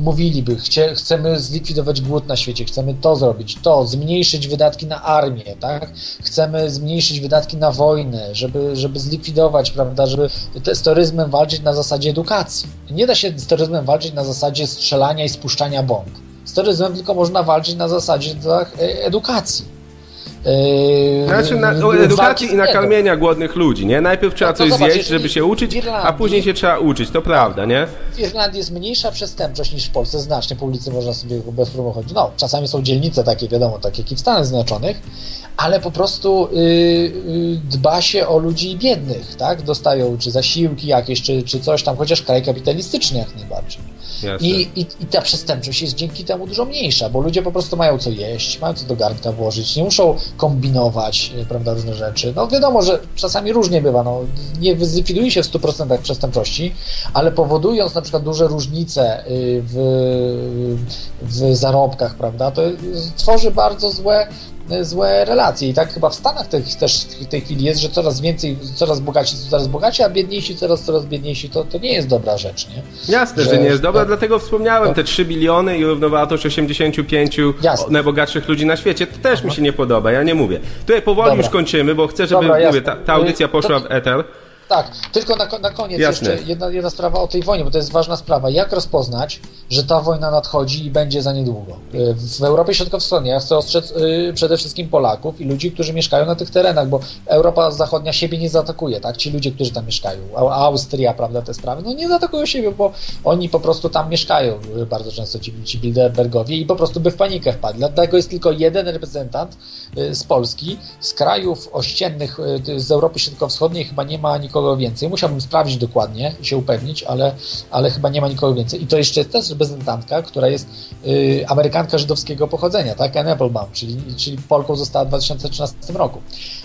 Mówiliby, 0.00 0.56
chcie, 0.56 0.94
chcemy 0.94 1.40
zlikwidować 1.40 2.00
głód 2.00 2.26
na 2.26 2.36
świecie, 2.36 2.64
chcemy 2.64 2.94
to 2.94 3.16
zrobić, 3.16 3.58
to, 3.62 3.86
zmniejszyć 3.86 4.48
wydatki 4.48 4.86
na 4.86 5.02
armię, 5.02 5.56
tak? 5.60 5.90
Chcemy 6.22 6.70
zmniejszyć 6.70 7.20
wydatki 7.20 7.56
na 7.56 7.72
wojnę, 7.72 8.34
żeby, 8.34 8.76
żeby 8.76 9.00
zlikwidować, 9.00 9.70
prawda, 9.70 10.06
żeby 10.06 10.30
z 10.72 10.82
terroryzmem 10.82 11.30
walczyć 11.30 11.62
na 11.62 11.72
zasadzie 11.72 12.10
edukacji. 12.10 12.68
Nie 12.90 13.06
da 13.06 13.14
się 13.14 13.32
z 13.36 13.46
terroryzmem 13.46 13.84
walczyć 13.84 14.12
na 14.12 14.24
zasadzie 14.24 14.66
strzelania 14.66 15.24
i 15.24 15.28
spuszczania 15.28 15.82
bomb. 15.82 16.10
Z 16.44 16.52
terroryzmem 16.52 16.94
tylko 16.94 17.14
można 17.14 17.42
walczyć 17.42 17.74
na 17.74 17.88
zasadzie 17.88 18.34
tak, 18.34 18.76
e, 18.78 19.04
edukacji. 19.04 19.73
Yy, 20.44 21.26
znaczy 21.26 21.56
na, 21.56 21.72
no, 21.72 21.96
edukacji 21.96 22.52
i 22.52 22.54
nakarmienia 22.54 23.16
głodnych 23.16 23.56
ludzi, 23.56 23.86
nie? 23.86 24.00
Najpierw 24.00 24.34
trzeba 24.34 24.50
no, 24.50 24.56
coś 24.56 24.70
zobacz, 24.70 24.92
zjeść, 24.92 25.08
żeby 25.08 25.28
się 25.28 25.44
uczyć, 25.44 25.76
a 25.92 26.12
później 26.12 26.42
się 26.42 26.54
trzeba 26.54 26.78
uczyć, 26.78 27.10
to 27.10 27.22
prawda, 27.22 27.64
nie? 27.64 27.86
W 28.12 28.18
Irlandii 28.18 28.58
jest 28.58 28.70
mniejsza 28.70 29.10
przestępczość 29.10 29.72
niż 29.72 29.86
w 29.86 29.90
Polsce, 29.90 30.20
znacznie 30.20 30.56
po 30.56 30.66
ulicy 30.66 30.90
można 30.90 31.14
sobie 31.14 31.40
bez 31.52 31.70
problemu 31.70 31.94
chodzić. 31.94 32.12
No, 32.12 32.30
czasami 32.36 32.68
są 32.68 32.82
dzielnice 32.82 33.24
takie, 33.24 33.48
wiadomo, 33.48 33.78
takie 33.78 34.02
jak 34.02 34.12
i 34.12 34.16
w 34.16 34.20
Stanach 34.20 34.46
Zjednoczonych, 34.46 34.96
ale 35.56 35.80
po 35.80 35.90
prostu 35.90 36.48
yy, 36.52 36.62
yy, 36.62 37.60
dba 37.70 38.02
się 38.02 38.28
o 38.28 38.38
ludzi 38.38 38.76
biednych, 38.76 39.34
tak? 39.34 39.62
Dostają 39.62 40.18
czy 40.18 40.30
zasiłki 40.30 40.86
jakieś, 40.86 41.22
czy, 41.22 41.42
czy 41.42 41.60
coś 41.60 41.82
tam, 41.82 41.96
chociaż 41.96 42.22
kraj 42.22 42.42
kapitalistyczny 42.42 43.18
jak 43.18 43.36
najbardziej. 43.36 43.94
I, 44.40 44.68
i, 44.76 44.80
I 44.80 45.06
ta 45.06 45.22
przestępczość 45.22 45.82
jest 45.82 45.94
dzięki 45.94 46.24
temu 46.24 46.46
dużo 46.46 46.64
mniejsza, 46.64 47.08
bo 47.08 47.20
ludzie 47.20 47.42
po 47.42 47.52
prostu 47.52 47.76
mają 47.76 47.98
co 47.98 48.10
jeść, 48.10 48.60
mają 48.60 48.74
co 48.74 48.86
do 48.86 48.96
garnka 48.96 49.32
włożyć, 49.32 49.76
nie 49.76 49.84
muszą 49.84 50.16
kombinować, 50.36 51.32
e, 51.42 51.44
prawda, 51.44 51.74
różne 51.74 51.94
rzeczy. 51.94 52.32
No 52.36 52.48
wiadomo, 52.48 52.82
że 52.82 52.98
czasami 53.14 53.52
różnie 53.52 53.82
bywa, 53.82 54.02
no, 54.02 54.20
nie 54.60 54.86
zlikwiduje 54.86 55.30
się 55.30 55.42
w 55.42 55.46
100% 55.46 55.98
przestępczości, 55.98 56.74
ale 57.14 57.32
powodując 57.32 57.94
na 57.94 58.02
przykład 58.02 58.22
duże 58.22 58.48
różnice 58.48 59.26
y, 59.26 59.62
w, 59.66 59.74
w 61.22 61.56
zarobkach, 61.56 62.14
prawda, 62.14 62.50
to 62.50 62.62
tworzy 63.16 63.50
bardzo 63.50 63.90
złe 63.90 64.26
złe 64.82 65.24
relacje. 65.24 65.68
I 65.68 65.74
tak 65.74 65.92
chyba 65.92 66.10
w 66.10 66.14
Stanach 66.14 66.46
też, 66.46 66.74
też 66.74 67.06
w 67.20 67.26
tej 67.26 67.40
chwili 67.40 67.64
jest, 67.64 67.80
że 67.80 67.88
coraz 67.88 68.20
więcej, 68.20 68.56
coraz 68.74 69.00
bogaci 69.00 69.36
są 69.36 69.50
coraz 69.50 69.68
bogaci, 69.68 70.02
a 70.02 70.08
biedniejsi 70.08 70.56
coraz, 70.56 70.82
coraz 70.82 71.06
biedniejsi. 71.06 71.50
To, 71.50 71.64
to 71.64 71.78
nie 71.78 71.92
jest 71.92 72.08
dobra 72.08 72.38
rzecz, 72.38 72.68
nie? 72.68 72.82
Jasne, 73.14 73.42
że, 73.42 73.50
że 73.50 73.58
nie 73.58 73.66
jest 73.66 73.82
dobra, 73.82 74.04
dlatego 74.04 74.38
wspomniałem 74.38 74.88
to, 74.88 74.94
te 74.94 75.04
3 75.04 75.24
biliony 75.24 75.78
i 75.78 75.84
równowartość 75.84 76.46
85 76.46 77.36
jasne. 77.62 77.92
najbogatszych 77.92 78.48
ludzi 78.48 78.66
na 78.66 78.76
świecie. 78.76 79.06
To 79.06 79.18
też 79.22 79.38
Aha. 79.38 79.48
mi 79.48 79.54
się 79.54 79.62
nie 79.62 79.72
podoba, 79.72 80.12
ja 80.12 80.22
nie 80.22 80.34
mówię. 80.34 80.60
Tutaj 80.86 81.02
powoli 81.02 81.28
dobra. 81.28 81.44
już 81.44 81.52
kończymy, 81.52 81.94
bo 81.94 82.06
chcę, 82.06 82.26
żeby 82.26 82.46
dobra, 82.46 82.66
mówię, 82.66 82.82
ta, 82.82 82.96
ta 82.96 83.12
audycja 83.12 83.48
poszła 83.48 83.80
w 83.80 83.86
eter. 83.88 84.24
Tak, 84.68 84.86
tylko 85.12 85.36
na, 85.36 85.58
na 85.58 85.70
koniec 85.70 86.00
Jasne. 86.00 86.30
jeszcze 86.30 86.46
jedna, 86.46 86.70
jedna 86.70 86.90
sprawa 86.90 87.20
o 87.20 87.28
tej 87.28 87.42
wojnie, 87.42 87.64
bo 87.64 87.70
to 87.70 87.78
jest 87.78 87.92
ważna 87.92 88.16
sprawa. 88.16 88.50
Jak 88.50 88.72
rozpoznać, 88.72 89.40
że 89.70 89.84
ta 89.84 90.00
wojna 90.00 90.30
nadchodzi 90.30 90.86
i 90.86 90.90
będzie 90.90 91.22
za 91.22 91.32
niedługo? 91.32 91.76
W 92.14 92.42
Europie 92.42 92.74
Środkowo-Wschodniej 92.74 93.32
ja 93.32 93.40
chcę 93.40 93.56
ostrzec 93.56 93.90
y, 93.90 94.32
przede 94.34 94.56
wszystkim 94.56 94.88
Polaków 94.88 95.40
i 95.40 95.44
ludzi, 95.44 95.72
którzy 95.72 95.92
mieszkają 95.92 96.26
na 96.26 96.34
tych 96.34 96.50
terenach, 96.50 96.88
bo 96.88 97.00
Europa 97.26 97.70
Zachodnia 97.70 98.12
siebie 98.12 98.38
nie 98.38 98.48
zaatakuje, 98.48 99.00
tak? 99.00 99.16
Ci 99.16 99.30
ludzie, 99.30 99.52
którzy 99.52 99.72
tam 99.72 99.86
mieszkają, 99.86 100.20
Austria, 100.36 101.14
prawda, 101.14 101.42
te 101.42 101.54
sprawy, 101.54 101.82
no 101.82 101.92
nie 101.92 102.08
zaatakują 102.08 102.46
siebie, 102.46 102.72
bo 102.72 102.92
oni 103.24 103.48
po 103.48 103.60
prostu 103.60 103.88
tam 103.88 104.10
mieszkają 104.10 104.58
y, 104.82 104.86
bardzo 104.86 105.12
często 105.12 105.38
ci, 105.38 105.64
ci 105.64 105.78
Bilderbergowie 105.78 106.56
i 106.56 106.66
po 106.66 106.76
prostu 106.76 107.00
by 107.00 107.10
w 107.10 107.16
panikę 107.16 107.52
wpadli. 107.52 107.78
Dlatego 107.78 108.16
jest 108.16 108.30
tylko 108.30 108.52
jeden 108.52 108.88
reprezentant 108.88 109.56
y, 109.98 110.14
z 110.14 110.24
Polski, 110.24 110.78
z 111.00 111.14
krajów 111.14 111.68
ościennych 111.72 112.38
z 112.76 112.90
Europy 112.90 113.18
Środkowo-Wschodniej 113.18 113.84
chyba 113.84 114.04
nie 114.04 114.18
ma 114.18 114.38
nikogo 114.38 114.53
nikogo 114.54 114.76
więcej. 114.76 115.08
Musiałbym 115.08 115.40
sprawdzić 115.40 115.76
dokładnie 115.76 116.34
się 116.42 116.56
upewnić, 116.56 117.02
ale, 117.02 117.34
ale 117.70 117.90
chyba 117.90 118.08
nie 118.08 118.20
ma 118.20 118.28
nikogo 118.28 118.54
więcej. 118.54 118.82
I 118.82 118.86
to 118.86 118.98
jeszcze 118.98 119.24
też 119.24 119.50
reprezentantka, 119.50 120.22
która 120.22 120.48
jest 120.48 120.68
y, 121.06 121.44
Amerykanka 121.48 121.98
żydowskiego 121.98 122.48
pochodzenia, 122.48 122.94
tak? 122.94 123.16
Anne 123.16 123.32
Applebaum, 123.32 123.72
czyli, 123.72 123.96
czyli 124.16 124.38
Polką 124.48 124.76
została 124.76 125.04
w 125.04 125.08
2013 125.08 125.76
roku. 125.94 126.20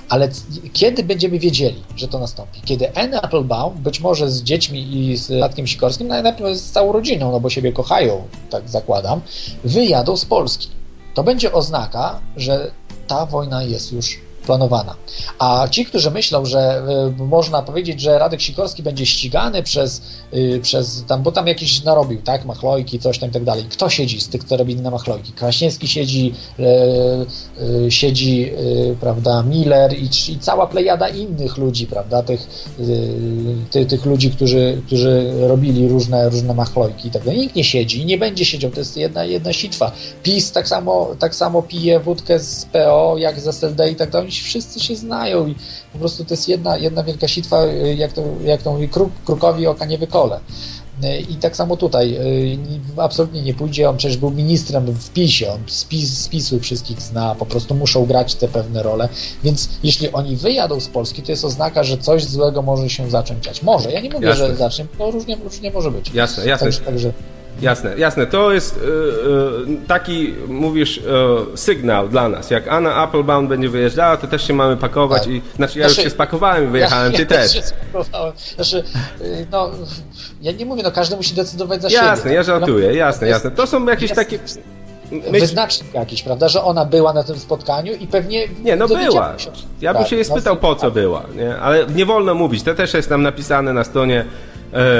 Ale 0.09 0.29
kiedy 0.73 1.03
będziemy 1.03 1.39
wiedzieli, 1.39 1.83
że 1.95 2.07
to 2.07 2.19
nastąpi? 2.19 2.61
Kiedy 2.65 2.95
Anne 2.95 3.21
Applebaum, 3.21 3.73
być 3.73 3.99
może 3.99 4.31
z 4.31 4.43
dziećmi 4.43 5.09
i 5.11 5.17
z 5.17 5.31
Radkiem 5.31 5.67
Sikorskim, 5.67 6.07
najlepiej 6.07 6.55
z 6.55 6.71
całą 6.71 6.91
rodziną, 6.91 7.31
no 7.31 7.39
bo 7.39 7.49
siebie 7.49 7.71
kochają, 7.71 8.23
tak 8.49 8.69
zakładam, 8.69 9.21
wyjadą 9.63 10.17
z 10.17 10.25
Polski. 10.25 10.69
To 11.13 11.23
będzie 11.23 11.51
oznaka, 11.51 12.19
że 12.37 12.71
ta 13.07 13.25
wojna 13.25 13.63
jest 13.63 13.91
już 13.93 14.28
planowana. 14.49 14.95
A 15.39 15.67
ci, 15.67 15.85
którzy 15.85 16.11
myślą, 16.11 16.45
że 16.45 16.81
y, 17.19 17.23
można 17.23 17.61
powiedzieć, 17.61 18.01
że 18.01 18.19
Radek 18.19 18.41
Sikorski 18.41 18.83
będzie 18.83 19.05
ścigany 19.05 19.63
przez, 19.63 20.01
y, 20.33 20.59
przez 20.61 21.03
tam, 21.07 21.23
bo 21.23 21.31
tam 21.31 21.47
jakiś 21.47 21.83
narobił, 21.83 22.21
tak, 22.21 22.45
machlojki, 22.45 22.99
coś 22.99 23.19
tam 23.19 23.29
i 23.29 23.31
tak 23.31 23.43
dalej. 23.43 23.65
Kto 23.69 23.89
siedzi 23.89 24.21
z 24.21 24.29
tych, 24.29 24.43
co 24.43 24.57
robili 24.57 24.81
na 24.81 24.91
machlojki? 24.91 25.31
Kraśniewski 25.33 25.87
siedzi, 25.87 26.33
y, 26.59 27.91
siedzi, 27.91 28.51
prawda, 28.99 29.43
Miller 29.43 29.93
i, 29.93 30.09
i, 30.29 30.39
cała 30.39 30.67
plejada 30.67 31.09
innych 31.09 31.57
ludzi, 31.57 31.87
prawda, 31.87 32.23
tych, 32.23 32.47
ty, 33.71 33.85
tych 33.85 34.05
ludzi, 34.05 34.31
którzy, 34.31 34.81
którzy 34.85 35.33
robili 35.47 35.87
różne, 35.87 36.29
różne 36.29 36.53
machlojki 36.53 37.07
i 37.07 37.11
tak 37.11 37.23
dalej. 37.23 37.39
Nikt 37.39 37.55
nie 37.55 37.63
siedzi 37.63 38.01
i 38.01 38.05
nie 38.05 38.17
będzie 38.17 38.45
siedział, 38.45 38.71
to 38.71 38.79
jest 38.79 38.97
jedna, 38.97 39.23
jedna 39.23 39.53
sitwa. 39.53 39.91
PiS 40.23 40.51
tak 40.51 40.67
samo, 40.67 41.15
tak 41.19 41.35
samo 41.35 41.61
pije 41.61 41.99
wódkę 41.99 42.39
z 42.39 42.65
PO, 42.65 43.15
jak 43.17 43.39
z 43.39 43.47
SLD 43.47 43.91
i 43.91 43.95
tak 43.95 44.09
dalej 44.09 44.31
wszyscy 44.41 44.79
się 44.79 44.95
znają 44.95 45.47
i 45.47 45.55
po 45.93 45.99
prostu 45.99 46.25
to 46.25 46.33
jest 46.33 46.49
jedna, 46.49 46.77
jedna 46.77 47.03
wielka 47.03 47.27
sitwa, 47.27 47.65
y, 47.65 47.95
jak 47.95 48.13
to, 48.13 48.23
jak 48.43 48.61
to 48.61 48.71
mówi, 48.71 48.89
kruk, 48.89 49.11
krukowi 49.25 49.67
oka 49.67 49.85
nie 49.85 49.97
wykole. 49.97 50.39
Y, 51.03 51.19
I 51.19 51.35
tak 51.35 51.55
samo 51.55 51.77
tutaj, 51.77 52.15
y, 52.97 53.01
absolutnie 53.01 53.41
nie 53.41 53.53
pójdzie, 53.53 53.89
on 53.89 53.97
przecież 53.97 54.17
był 54.17 54.31
ministrem 54.31 54.85
w 54.85 55.09
PiSie, 55.09 55.51
on 55.51 55.59
spis, 55.67 56.21
spisu 56.21 56.59
wszystkich 56.59 57.01
zna, 57.01 57.35
po 57.35 57.45
prostu 57.45 57.75
muszą 57.75 58.05
grać 58.05 58.35
te 58.35 58.47
pewne 58.47 58.83
role, 58.83 59.09
więc 59.43 59.69
jeśli 59.83 60.11
oni 60.11 60.35
wyjadą 60.35 60.79
z 60.79 60.87
Polski, 60.87 61.21
to 61.21 61.31
jest 61.31 61.45
oznaka, 61.45 61.83
że 61.83 61.97
coś 61.97 62.23
złego 62.23 62.61
może 62.61 62.89
się 62.89 63.09
zacząć 63.09 63.45
dziać. 63.45 63.63
Może, 63.63 63.91
ja 63.91 63.99
nie 63.99 64.09
mówię, 64.09 64.27
jasne. 64.27 64.47
że 64.47 64.55
zacznie, 64.55 64.85
to 64.97 65.11
różnie, 65.11 65.35
różnie 65.35 65.71
może 65.71 65.91
być. 65.91 66.11
Jasne, 66.13 66.45
jasne. 66.45 66.65
Także, 66.65 66.81
także 66.81 67.13
Jasne, 67.61 67.97
jasne. 67.97 68.27
To 68.27 68.51
jest 68.51 68.77
y, 68.77 68.79
y, 68.79 69.87
taki, 69.87 70.33
mówisz, 70.47 70.97
y, 70.97 71.01
sygnał 71.57 72.09
dla 72.09 72.29
nas. 72.29 72.51
Jak 72.51 72.67
Anna 72.67 72.95
Applebaum 72.95 73.47
będzie 73.47 73.69
wyjeżdżała, 73.69 74.17
to 74.17 74.27
też 74.27 74.47
się 74.47 74.53
mamy 74.53 74.77
pakować 74.77 75.23
tak. 75.23 75.31
i, 75.31 75.41
znaczy 75.55 75.79
ja 75.79 75.85
znaczy, 75.85 76.01
już 76.01 76.03
się 76.03 76.09
spakowałem 76.09 76.63
i 76.63 76.67
wyjechałem, 76.67 77.11
ja, 77.11 77.17
ty 77.17 77.23
ja 77.23 77.29
też. 77.29 77.53
Się 77.53 77.61
spakowałem. 77.61 78.33
Znaczy, 78.55 78.83
no, 79.51 79.71
ja 80.41 80.51
nie 80.51 80.65
mówię, 80.65 80.83
no 80.83 80.91
każdy 80.91 81.15
musi 81.15 81.35
decydować 81.35 81.81
za 81.81 81.89
jasne, 81.89 81.99
siebie. 81.99 82.15
Jasne, 82.15 82.33
ja 82.33 82.43
żartuję, 82.43 82.87
no, 82.87 82.93
jasne, 82.93 83.27
jasne. 83.27 83.51
To 83.51 83.67
są 83.67 83.85
jakieś 83.85 84.09
jest, 84.09 84.15
takie... 84.15 84.39
Myśl... 85.11 85.31
Wyznacznik 85.31 85.93
jakiś, 85.93 86.23
prawda, 86.23 86.47
że 86.47 86.63
ona 86.63 86.85
była 86.85 87.13
na 87.13 87.23
tym 87.23 87.39
spotkaniu 87.39 87.93
i 87.93 88.07
pewnie... 88.07 88.47
Nie, 88.63 88.75
no 88.75 88.87
była. 88.87 89.35
Ja 89.81 89.93
bym 89.93 90.01
tak, 90.01 90.09
się 90.09 90.15
jej 90.15 90.25
spytał, 90.25 90.57
po 90.57 90.75
co 90.75 90.91
była, 90.91 91.23
nie? 91.35 91.57
ale 91.57 91.85
nie 91.95 92.05
wolno 92.05 92.33
mówić. 92.33 92.63
To 92.63 92.75
też 92.75 92.93
jest 92.93 93.09
tam 93.09 93.21
napisane 93.21 93.73
na 93.73 93.83
stronie 93.83 94.25
E, 94.58 94.58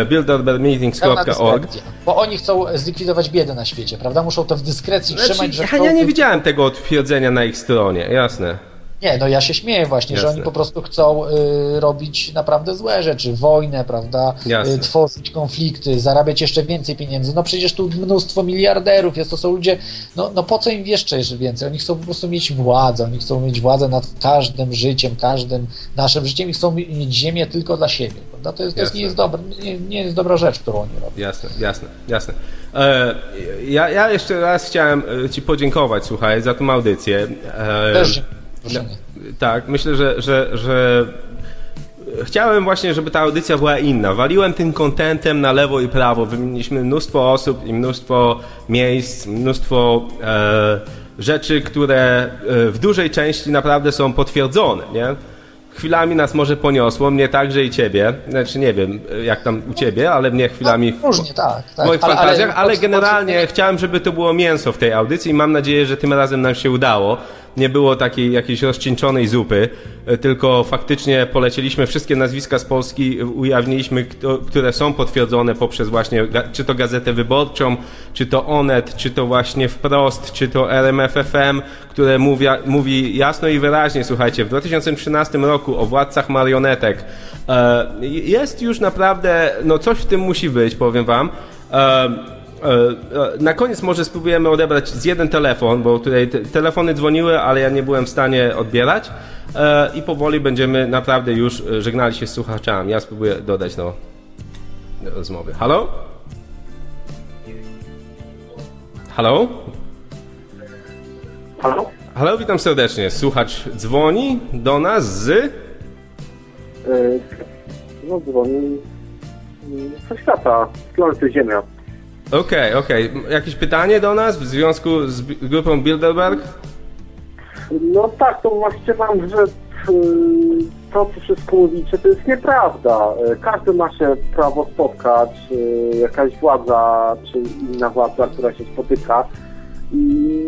buildermeetings.org. 0.09 1.67
Bo 2.05 2.15
oni 2.15 2.37
chcą 2.37 2.65
zlikwidować 2.77 3.29
biedę 3.29 3.53
na 3.53 3.65
świecie, 3.65 3.97
prawda? 3.97 4.23
Muszą 4.23 4.45
to 4.45 4.55
w 4.55 4.61
dyskrecji 4.61 5.15
znaczy, 5.15 5.33
trzymać, 5.33 5.53
że... 5.53 5.63
Ja, 5.63 5.83
ja 5.83 5.91
nie 5.91 6.05
widziałem 6.05 6.41
tego 6.41 6.71
twierdzenia 6.71 7.31
na 7.31 7.43
ich 7.43 7.57
stronie, 7.57 8.01
jasne. 8.01 8.69
Nie, 9.01 9.17
no 9.17 9.27
ja 9.27 9.41
się 9.41 9.53
śmieję 9.53 9.85
właśnie, 9.85 10.15
Jasne. 10.15 10.29
że 10.29 10.35
oni 10.35 10.43
po 10.43 10.51
prostu 10.51 10.81
chcą 10.81 11.25
y, 11.25 11.79
robić 11.79 12.33
naprawdę 12.33 12.75
złe 12.75 13.03
rzeczy, 13.03 13.33
wojnę, 13.33 13.85
prawda, 13.85 14.33
y, 14.75 14.79
tworzyć 14.79 15.29
konflikty, 15.29 15.99
zarabiać 15.99 16.41
jeszcze 16.41 16.63
więcej 16.63 16.95
pieniędzy. 16.95 17.35
No 17.35 17.43
przecież 17.43 17.73
tu 17.73 17.89
mnóstwo 17.89 18.43
miliarderów 18.43 19.17
jest, 19.17 19.29
to 19.29 19.37
są 19.37 19.51
ludzie, 19.51 19.77
no, 20.15 20.31
no 20.35 20.43
po 20.43 20.59
co 20.59 20.69
im 20.69 20.87
jeszcze 20.87 21.17
jeszcze 21.17 21.37
więcej? 21.37 21.67
Oni 21.67 21.77
chcą 21.77 21.95
po 21.95 22.05
prostu 22.05 22.29
mieć 22.29 22.53
władzę, 22.53 23.03
oni 23.03 23.19
chcą 23.19 23.41
mieć 23.41 23.61
władzę 23.61 23.87
nad 23.87 24.07
każdym 24.21 24.73
życiem, 24.73 25.15
każdym 25.15 25.67
naszym 25.95 26.27
życiem 26.27 26.49
i 26.49 26.53
chcą 26.53 26.71
mieć 26.71 27.13
ziemię 27.13 27.47
tylko 27.47 27.77
dla 27.77 27.87
siebie. 27.87 28.28
Prawda? 28.43 28.57
To, 28.57 28.63
jest, 28.63 28.75
to 28.75 28.81
jest, 28.81 28.95
nie, 28.95 29.01
jest 29.01 29.15
dobra, 29.15 29.39
nie, 29.63 29.79
nie, 29.79 30.03
jest 30.03 30.15
dobra 30.15 30.37
rzecz, 30.37 30.59
którą 30.59 30.81
oni 30.81 30.91
robią. 30.95 31.11
Jasne, 31.17 31.49
jasne, 31.59 31.87
jasne. 32.07 32.33
E, 32.73 33.15
ja, 33.67 33.89
ja 33.89 34.11
jeszcze 34.11 34.39
raz 34.39 34.65
chciałem 34.65 35.03
e, 35.25 35.29
Ci 35.29 35.41
podziękować, 35.41 36.05
słuchaj, 36.05 36.41
za 36.41 36.53
tą 36.53 36.69
audycję. 36.69 37.27
E, 37.57 37.93
Też 37.93 38.21
no, 38.73 38.79
Tak, 39.39 39.67
myślę, 39.67 39.95
że, 39.95 40.21
że, 40.21 40.49
że 40.53 41.05
chciałem 42.23 42.63
właśnie, 42.63 42.93
żeby 42.93 43.11
ta 43.11 43.19
audycja 43.19 43.57
była 43.57 43.79
inna. 43.79 44.13
Waliłem 44.13 44.53
tym 44.53 44.73
kontentem 44.73 45.41
na 45.41 45.51
lewo 45.51 45.81
i 45.81 45.87
prawo. 45.87 46.25
Wymieniliśmy 46.25 46.83
mnóstwo 46.83 47.31
osób 47.31 47.65
i 47.65 47.73
mnóstwo 47.73 48.39
miejsc, 48.69 49.25
mnóstwo 49.25 50.07
e, 50.23 50.79
rzeczy, 51.19 51.61
które 51.61 52.23
e, 52.23 52.29
w 52.71 52.79
dużej 52.79 53.09
części 53.09 53.51
naprawdę 53.51 53.91
są 53.91 54.13
potwierdzone, 54.13 54.83
nie? 54.93 55.15
Chwilami 55.79 56.15
nas 56.15 56.33
może 56.33 56.57
poniosło, 56.57 57.11
mnie 57.11 57.29
także 57.29 57.63
i 57.63 57.69
ciebie. 57.69 58.13
Znaczy 58.27 58.59
nie 58.59 58.73
wiem, 58.73 58.99
jak 59.23 59.43
tam 59.43 59.61
u 59.71 59.73
ciebie, 59.73 60.11
ale 60.11 60.31
mnie 60.31 60.49
chwilami. 60.49 60.93
No, 61.01 61.07
różnie, 61.07 61.33
tak. 61.33 61.63
tak. 61.75 61.85
W 61.85 61.87
moich 61.87 62.03
ale, 62.03 62.15
fantazjach, 62.15 62.49
ale, 62.49 62.57
ale 62.57 62.77
generalnie 62.77 63.47
chciałem, 63.47 63.77
żeby 63.77 63.99
to 63.99 64.11
było 64.11 64.33
mięso 64.33 64.71
w 64.71 64.77
tej 64.77 64.93
audycji 64.93 65.31
i 65.31 65.33
mam 65.33 65.51
nadzieję, 65.51 65.85
że 65.85 65.97
tym 65.97 66.13
razem 66.13 66.41
nam 66.41 66.55
się 66.55 66.71
udało 66.71 67.17
nie 67.57 67.69
było 67.69 67.95
takiej 67.95 68.31
jakiejś 68.31 68.61
rozcieńczonej 68.61 69.27
zupy, 69.27 69.69
e, 70.05 70.17
tylko 70.17 70.63
faktycznie 70.63 71.27
polecieliśmy 71.33 71.87
wszystkie 71.87 72.15
nazwiska 72.15 72.59
z 72.59 72.65
Polski, 72.65 73.23
ujawniliśmy, 73.23 74.05
które 74.47 74.73
są 74.73 74.93
potwierdzone 74.93 75.55
poprzez 75.55 75.89
właśnie, 75.89 76.27
czy 76.53 76.65
to 76.65 76.75
Gazetę 76.75 77.13
Wyborczą, 77.13 77.77
czy 78.13 78.25
to 78.25 78.45
Onet, 78.45 78.95
czy 78.95 79.09
to 79.09 79.25
właśnie 79.25 79.69
Wprost, 79.69 80.31
czy 80.31 80.47
to 80.47 80.71
RMFFM, 80.71 81.61
które 81.89 82.19
mówi, 82.19 82.45
mówi 82.65 83.17
jasno 83.17 83.47
i 83.47 83.59
wyraźnie, 83.59 84.03
słuchajcie, 84.03 84.45
w 84.45 84.49
2013 84.49 85.37
roku 85.37 85.77
o 85.77 85.85
władcach 85.85 86.29
marionetek 86.29 87.05
e, 87.49 87.87
jest 88.23 88.61
już 88.61 88.79
naprawdę, 88.79 89.51
no 89.63 89.79
coś 89.79 89.97
w 89.97 90.05
tym 90.05 90.21
musi 90.21 90.49
być, 90.49 90.75
powiem 90.75 91.05
wam. 91.05 91.29
E, 92.63 92.69
E, 92.69 93.43
na 93.43 93.53
koniec 93.53 93.81
może 93.81 94.05
spróbujemy 94.05 94.49
odebrać 94.49 94.89
z 94.89 95.05
jeden 95.05 95.29
telefon, 95.29 95.83
bo 95.83 95.99
tutaj 95.99 96.27
te 96.27 96.39
telefony 96.39 96.93
dzwoniły, 96.93 97.39
ale 97.39 97.59
ja 97.59 97.69
nie 97.69 97.83
byłem 97.83 98.05
w 98.05 98.09
stanie 98.09 98.55
odbierać 98.57 99.11
e, 99.55 99.91
i 99.95 100.01
powoli 100.01 100.39
będziemy 100.39 100.87
naprawdę 100.87 101.33
już 101.33 101.63
żegnali 101.79 102.15
się 102.15 102.27
z 102.27 102.33
słuchaczami. 102.33 102.91
Ja 102.91 102.99
spróbuję 102.99 103.35
dodać 103.35 103.75
do, 103.75 103.93
do 105.03 105.09
rozmowy. 105.09 105.53
Halo? 105.53 105.87
Halo? 109.09 109.47
Halo? 111.61 111.89
Halo, 112.15 112.37
witam 112.37 112.59
serdecznie. 112.59 113.11
Słuchacz 113.11 113.69
dzwoni 113.69 114.39
do 114.53 114.79
nas 114.79 115.19
z... 115.19 115.51
No 118.03 118.19
dzwoni 118.19 118.77
ze 120.09 120.17
świata, 120.17 120.67
z 120.91 120.95
planety 120.95 121.31
Ziemia. 121.31 121.61
Okej, 122.31 122.73
okay, 122.73 122.77
okej. 122.77 123.11
Okay. 123.11 123.31
Jakieś 123.33 123.55
pytanie 123.55 123.99
do 123.99 124.13
nas 124.13 124.37
w 124.37 124.45
związku 124.45 125.07
z 125.07 125.21
grupą 125.21 125.81
Bilderberg? 125.83 126.39
No 127.81 128.09
tak, 128.19 128.41
to 128.41 128.49
właśnie 128.49 128.93
mam, 128.93 129.29
że 129.29 129.43
y, 129.43 129.47
to, 130.93 131.09
co 131.15 131.21
wszystko 131.21 131.55
mówicie, 131.55 131.97
to 131.97 132.07
jest 132.07 132.27
nieprawda. 132.27 133.13
Y, 133.31 133.35
każdy 133.35 133.73
ma 133.73 133.97
się 133.97 134.15
prawo 134.35 134.67
spotkać, 134.73 135.29
y, 135.51 135.97
jakaś 135.97 136.35
władza, 136.37 137.15
czy 137.31 137.39
inna 137.39 137.89
władza, 137.89 138.27
która 138.27 138.53
się 138.53 138.63
spotyka. 138.73 139.27
I 139.91 140.47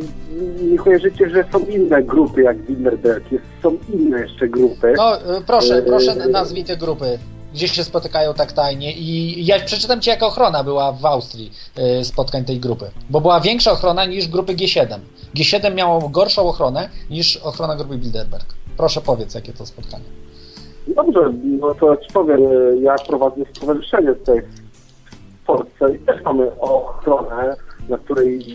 nie 0.71 0.77
kojarzycie, 0.77 1.29
że 1.29 1.45
są 1.51 1.59
inne 1.59 2.03
grupy 2.03 2.41
jak 2.41 2.57
Bilderberg, 2.57 3.25
są 3.63 3.77
inne 3.93 4.19
jeszcze 4.19 4.47
grupy. 4.47 4.93
No, 4.97 5.17
proszę, 5.47 5.81
proszę 5.81 6.15
nazwij 6.15 6.63
te 6.63 6.77
grupy 6.77 7.19
gdzie 7.53 7.67
się 7.67 7.83
spotykają 7.83 8.33
tak 8.33 8.51
tajnie 8.51 8.93
i 8.93 9.45
ja 9.45 9.59
przeczytam 9.59 10.01
Ci, 10.01 10.09
jaka 10.09 10.25
ochrona 10.25 10.63
była 10.63 10.91
w 10.91 11.05
Austrii 11.05 11.51
y, 11.99 12.05
spotkań 12.05 12.45
tej 12.45 12.59
grupy, 12.59 12.91
bo 13.09 13.21
była 13.21 13.39
większa 13.39 13.71
ochrona 13.71 14.05
niż 14.05 14.27
grupy 14.27 14.53
G7. 14.53 14.99
G7 15.35 15.75
miało 15.75 16.09
gorszą 16.09 16.49
ochronę 16.49 16.89
niż 17.09 17.37
ochrona 17.37 17.75
grupy 17.75 17.97
Bilderberg. 17.97 18.45
Proszę 18.77 19.01
powiedz, 19.01 19.35
jakie 19.35 19.53
to 19.53 19.65
spotkanie. 19.65 20.03
Dobrze, 20.87 21.33
no 21.59 21.75
to 21.75 21.97
Ci 21.97 22.13
powiem, 22.13 22.41
ja 22.81 22.95
prowadzę 23.07 23.41
stowarzyszenie 23.53 24.13
tutaj 24.13 24.41
w 25.43 25.45
Polsce 25.45 25.95
i 25.95 25.99
też 25.99 26.21
mamy 26.23 26.59
ochronę, 26.59 27.55
na 27.89 27.97
której. 27.97 28.45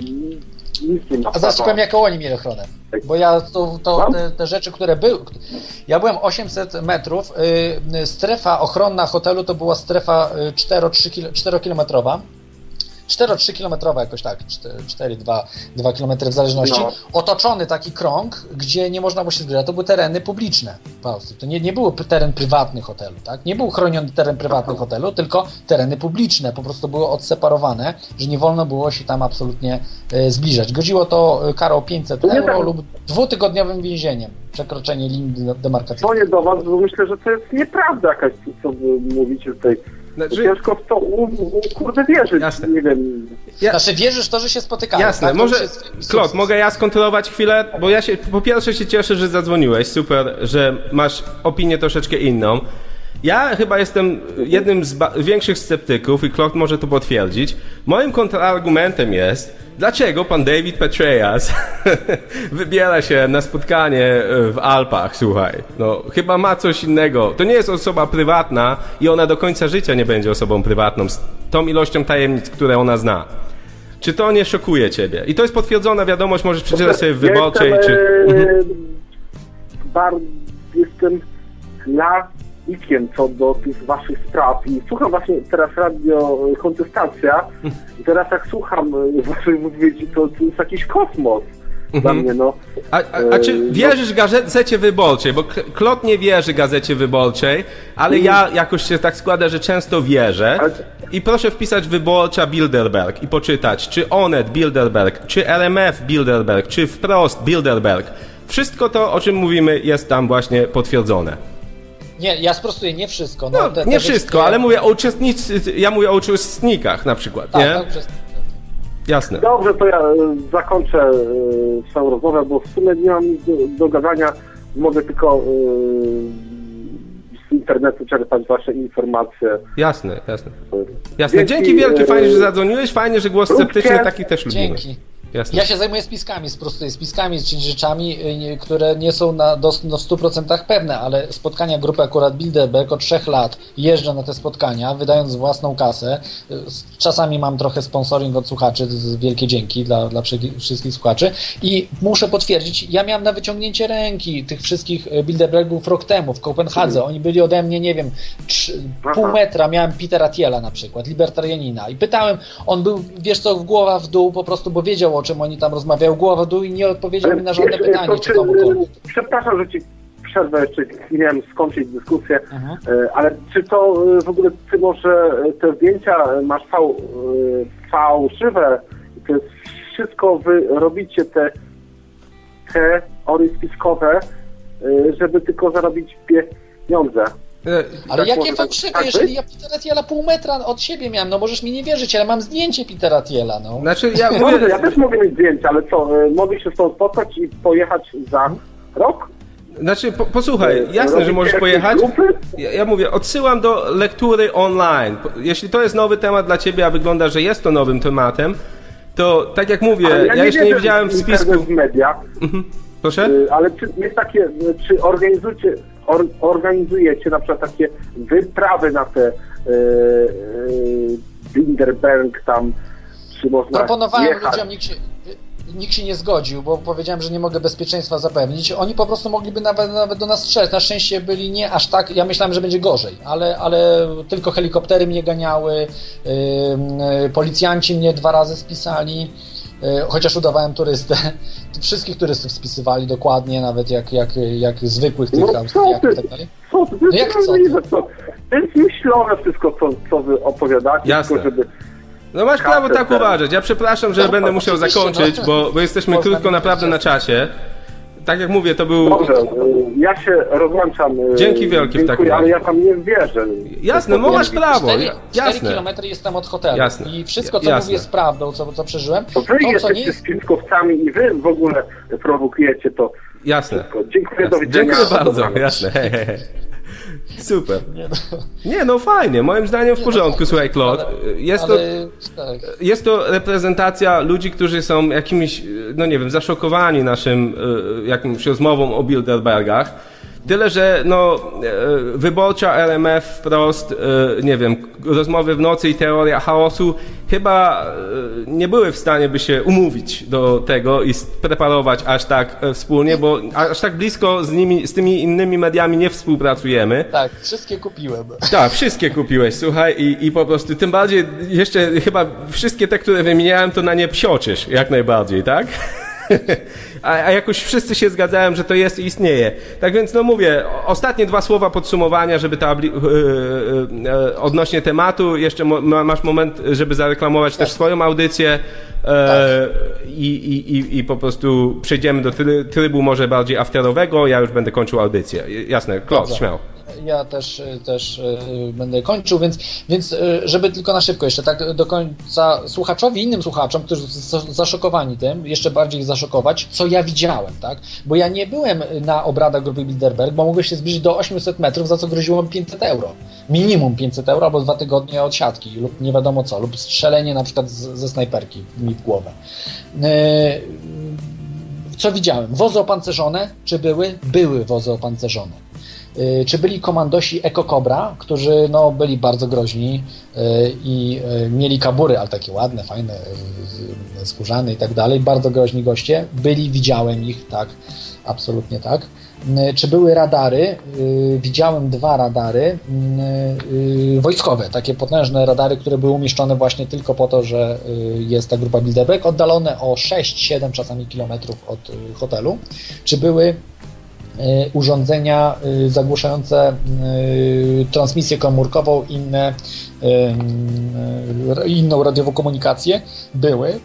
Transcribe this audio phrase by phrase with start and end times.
[1.33, 2.67] A zaraz powiem, jaką oni mieli ochronę.
[3.05, 5.25] Bo ja to, to te, te, rzeczy, które były.
[5.89, 7.33] Ja byłem 800 metrów.
[8.03, 10.31] Y, strefa ochronna hotelu to była strefa
[11.33, 12.19] 4-kilometrowa.
[13.09, 14.39] 4-3 kilometrowa jakoś tak,
[15.79, 16.93] 4-2 km w zależności, no.
[17.13, 19.67] otoczony taki krąg, gdzie nie można było się zbliżać.
[19.67, 21.37] To były tereny publiczne w Austrii.
[21.37, 23.45] To nie, nie był teren prywatny hotelu, tak?
[23.45, 26.53] Nie był chroniony teren prywatny hotelu, tylko tereny publiczne.
[26.53, 29.81] Po prostu były odseparowane, że nie wolno było się tam absolutnie
[30.13, 30.73] e, zbliżać.
[30.73, 32.65] Godziło to e, karą 500 euro tak.
[32.65, 32.77] lub
[33.07, 34.31] dwutygodniowym więzieniem.
[34.53, 36.17] Przekroczenie linii demarkacyjnej.
[36.17, 39.77] Dzwonię do Was, bo myślę, że to jest nieprawda jakaś, co wy mówicie tutaj
[40.17, 40.37] znaczy...
[40.37, 42.41] Ciężko w to, u, u, kurde, wierzyć.
[42.41, 42.69] Jasne.
[42.69, 43.29] Nie wiem.
[43.61, 43.71] Ja...
[43.71, 45.07] Znaczy wierzysz w to, że się spotykają.
[45.07, 45.37] Jasne, tak?
[45.37, 45.57] może,
[46.09, 50.37] Klot, mogę ja skontrolować chwilę, bo ja się, po pierwsze się cieszę, że zadzwoniłeś, super,
[50.43, 52.61] że masz opinię troszeczkę inną.
[53.23, 57.57] Ja chyba jestem jednym z większych sceptyków i Klot może to potwierdzić.
[57.87, 61.53] Moim kontrargumentem jest, dlaczego pan David Petraeus
[62.53, 65.53] wybiera się na spotkanie e, w Alpach, słuchaj.
[65.79, 67.35] No, chyba ma coś innego.
[67.37, 71.21] To nie jest osoba prywatna i ona do końca życia nie będzie osobą prywatną z
[71.51, 73.25] tą ilością tajemnic, które ona zna.
[74.01, 75.25] Czy to nie szokuje ciebie?
[75.27, 78.01] I to jest potwierdzona wiadomość, możesz przeczytać sobie w wyborczej, jestem, czy...
[78.29, 78.65] Mhm.
[79.95, 80.21] Bardzo
[80.75, 81.21] jestem
[81.87, 82.29] na
[82.69, 87.45] ikiem co do tych waszych spraw i słucham właśnie teraz radio Kontestacja
[88.01, 91.43] i teraz jak słucham e, waszych wypowiedzi, to, to jest jakiś kosmos.
[91.91, 92.19] Dla mhm.
[92.19, 92.53] mnie, no.
[92.91, 94.17] A, a, a, czy wierzysz no.
[94.17, 95.33] Gazecie Wyborczej?
[95.33, 95.45] Bo
[95.75, 97.65] Klot nie wierzy Gazecie Wyborczej,
[97.97, 98.57] ale ja mhm.
[98.57, 100.59] jakoś się tak składa, że często wierzę.
[101.13, 107.45] I proszę wpisać Wyborcza Bilderberg i poczytać, czy Onet Bilderberg, czy RMF Bilderberg, czy Wprost
[107.45, 108.07] Bilderberg.
[108.47, 111.56] Wszystko to, o czym mówimy, jest tam właśnie potwierdzone.
[112.21, 113.51] Nie, ja sprostuję nie wszystko.
[113.51, 117.15] No, no te, te nie wszystko, ale mówię o uczestnicy, ja mówię o uczestnikach na
[117.15, 117.75] przykład, tak, nie?
[117.75, 118.05] Tak,
[119.09, 119.39] Jasne.
[119.39, 120.15] Dobrze, to ja e,
[120.53, 124.33] zakończę e, swoją rozmowę, bo w sumie nie mam nic do, do gadania.
[124.77, 125.41] Mogę tylko e,
[127.49, 129.59] z internetu czerpać wasze informacje.
[129.77, 130.51] Jasne, jasne.
[131.19, 131.45] Jasne.
[131.45, 134.67] Dzięki, Dzięki wielkie, fajnie, że zadzwoniłeś, fajnie, że głos sceptyczny taki też lubimy.
[134.67, 134.97] Dzięki.
[135.35, 135.59] Jasne.
[135.59, 138.19] Ja się zajmuję spiskami, sprostuję spiskami, czyli rzeczami,
[138.53, 143.01] y, które nie są na, do, do 100% pewne, ale spotkania grupy akurat Bilderberg od
[143.01, 146.21] 3 lat jeżdżę na te spotkania, wydając własną kasę.
[146.51, 146.57] Y,
[146.99, 148.89] czasami mam trochę sponsoring od słuchaczy,
[149.19, 150.23] wielkie dzięki dla, dla
[150.59, 151.33] wszystkich słuchaczy
[151.63, 156.41] i muszę potwierdzić, ja miałem na wyciągnięcie ręki tych wszystkich y, Bilderbergów rok temu w
[156.41, 157.05] Kopenhadze.
[157.05, 158.11] Oni byli ode mnie, nie wiem,
[158.47, 158.83] 3,
[159.15, 159.69] pół metra.
[159.69, 164.07] Miałem Petera Thiela na przykład, libertarianina i pytałem, on był, wiesz co, w głowa w
[164.07, 166.89] dół po prostu, bo wiedział o czym oni tam rozmawiają, głowa w dół i nie
[166.89, 168.89] odpowiedział mi na żadne pytanie, czy komukolwiek.
[169.09, 169.79] Przepraszam, że ci
[170.23, 172.79] przerwę jeszcze, nie wiem, skończyć dyskusję, mhm.
[172.89, 176.97] E, ale czy to e, w ogóle, ty może e, te zdjęcia masz fał,
[177.91, 178.81] fałszywe,
[179.27, 179.47] to jest
[179.93, 181.51] wszystko, wy robicie te
[182.73, 184.21] teorie spiskowe,
[185.19, 187.25] żeby tylko zarobić pieniądze.
[187.67, 191.29] E, ale tak jakie fałszywe, tak jeżeli ja Petera Thiela pół metra od siebie miałem,
[191.29, 193.81] no możesz mi nie wierzyć, ale mam zdjęcie Petera Thiela, no.
[193.81, 194.69] Znaczy ja mówię...
[194.69, 198.51] ja też mogę mieć zdjęcie, ale co, e, mogę się stąd spotkać i pojechać za
[198.95, 199.29] rok?
[199.81, 201.99] Znaczy, po, posłuchaj, e, jasne, że możesz pojechać.
[202.59, 205.17] Ja, ja, mówię, odsyłam do lektury online.
[205.37, 208.55] Jeśli to jest nowy temat dla ciebie, a wygląda, że jest to nowym tematem,
[209.15, 211.53] to tak jak mówię, ja, ja jeszcze nie widziałem w spisku.
[211.53, 212.17] w mediach.
[212.43, 212.65] Mhm.
[213.03, 213.31] Proszę?
[213.51, 214.49] Ale czy jest takie,
[214.89, 215.75] czy organizujecie
[216.07, 219.33] or, organizujecie na przykład takie wyprawy na te
[219.67, 221.19] yy,
[221.55, 222.73] Binderberg tam,
[223.41, 224.53] czy można Proponowałem jechać.
[224.53, 224.95] ludziom, nikt się,
[225.75, 228.73] nikt się nie zgodził, bo powiedziałem, że nie mogę bezpieczeństwa zapewnić.
[228.73, 230.73] Oni po prostu mogliby nawet, nawet do nas strzec.
[230.73, 235.07] Na szczęście byli nie aż tak, ja myślałem, że będzie gorzej, ale, ale tylko helikoptery
[235.07, 235.87] mnie ganiały,
[236.25, 239.31] yy, policjanci mnie dwa razy spisali.
[239.83, 241.15] E, chociaż udawałem turystę.
[241.81, 246.49] Wszystkich turystów spisywali dokładnie, nawet jak, jak, jak zwykłych tych no, Austriaków i tak dalej.
[246.71, 247.71] Co ty, no jak co ty?
[248.51, 251.37] To jest myślone wszystko, co, co wy opowiadacie, Jasne.
[251.37, 251.69] tylko żeby...
[252.35, 253.53] No masz prawo tak uważać.
[253.53, 255.45] Ja przepraszam, że no, będę musiał zakończyć, no.
[255.47, 257.49] bo, bo jesteśmy krótko naprawdę na czasie
[258.27, 259.09] tak jak mówię, to był...
[259.09, 259.45] Dobrze, y,
[259.99, 261.21] ja się rozłączam.
[261.21, 262.37] Y, Dzięki wielkie w takim razie.
[262.37, 263.47] ale ja tam nie wierzę.
[263.83, 264.89] Jasne, no masz prawo.
[264.89, 267.11] 4, 4 km jestem od hotelu Jasne.
[267.11, 267.85] i wszystko, co Jasne.
[267.85, 269.25] mówię, jest prawdą, co, co przeżyłem.
[269.35, 270.13] To wy to, jesteście nie...
[270.13, 271.83] spiskowcami i wy w ogóle
[272.23, 273.13] prowokujecie to.
[273.45, 273.79] Jasne.
[273.79, 274.05] Wszystko.
[274.09, 274.51] Dziękuję, Jasne.
[274.51, 274.95] do widzenia.
[274.95, 275.91] Dziękuję bardzo, jasne.
[275.91, 276.66] Hej, hej, hej.
[277.39, 277.81] Super.
[277.95, 278.39] Nie no.
[278.65, 279.43] nie no, fajnie.
[279.43, 281.05] Moim zdaniem w no, porządku, no, słuchaj, Claude.
[281.37, 282.61] Jest, ale, to, tak.
[282.81, 285.63] jest to reprezentacja ludzi, którzy są jakimiś,
[285.97, 287.55] no nie wiem, zaszokowani naszym
[288.05, 290.16] e, jakimś rozmową o Bilderbergach
[290.47, 296.41] Tyle, że no, e, wyborcza RMF wprost, e, nie wiem, rozmowy w nocy i teoria
[296.41, 296.95] chaosu
[297.31, 302.57] chyba e, nie były w stanie by się umówić do tego i preparować aż tak
[302.75, 307.05] wspólnie, bo aż tak blisko z nimi, z tymi innymi mediami nie współpracujemy.
[307.13, 308.25] Tak, wszystkie kupiłem.
[308.51, 313.23] Tak, wszystkie kupiłeś, słuchaj, i, i po prostu tym bardziej jeszcze chyba wszystkie te, które
[313.23, 315.67] wymieniałem, to na nie psioczysz jak najbardziej, tak?
[317.03, 319.53] A, a jakoś wszyscy się zgadzają, że to jest i istnieje.
[319.81, 322.91] Tak więc, no mówię, ostatnie dwa słowa podsumowania, żeby ta, yy,
[324.03, 327.59] yy, odnośnie tematu, jeszcze mo, masz moment, żeby zareklamować tak.
[327.59, 328.59] też swoją audycję
[329.03, 329.13] tak.
[330.07, 332.33] i, i, i po prostu przejdziemy do
[332.71, 335.45] trybu może bardziej afterowego, ja już będę kończył audycję.
[335.69, 339.59] Jasne, Klaus, śmiało ja też, też e, będę kończył, więc,
[339.89, 344.41] więc e, żeby tylko na szybko jeszcze tak do końca słuchaczowi, innym słuchaczom, którzy są
[344.41, 347.79] zaszokowani tym, jeszcze bardziej zaszokować, co ja widziałem, tak?
[348.07, 351.89] Bo ja nie byłem na obradach grupy Bilderberg, bo mogłem się zbliżyć do 800 metrów,
[351.89, 353.13] za co groziło mi 500 euro.
[353.51, 357.45] Minimum 500 euro albo dwa tygodnie od siatki lub nie wiadomo co, lub strzelenie na
[357.45, 359.33] przykład z, ze snajperki mi w głowę.
[360.03, 360.61] E,
[361.99, 362.55] co widziałem?
[362.55, 363.51] Wozy opancerzone?
[363.65, 364.19] Czy były?
[364.23, 365.66] Były wozy opancerzone
[366.47, 370.03] czy byli komandosi Eko Cobra, którzy no, byli bardzo groźni
[370.37, 370.41] y,
[370.85, 373.15] i y, mieli kabury, ale takie ładne, fajne,
[374.25, 375.21] skórzane i tak dalej.
[375.21, 376.27] Bardzo groźni goście.
[376.33, 377.69] Byli, widziałem ich, tak,
[378.25, 379.07] absolutnie tak.
[379.75, 380.77] Czy były radary?
[381.39, 382.79] Widziałem dwa radary
[384.21, 387.79] wojskowe, takie potężne radary, które były umieszczone właśnie tylko po to, że
[388.19, 391.79] jest ta grupa Bilderberg, oddalone o 6-7 czasami kilometrów od
[392.15, 392.59] hotelu.
[393.05, 393.55] Czy były
[393.96, 393.96] Y,
[394.73, 395.55] urządzenia
[395.87, 399.55] y, zagłuszające y, transmisję komórkową, inne,
[401.67, 403.01] inną radiową komunikację
[403.35, 403.81] były.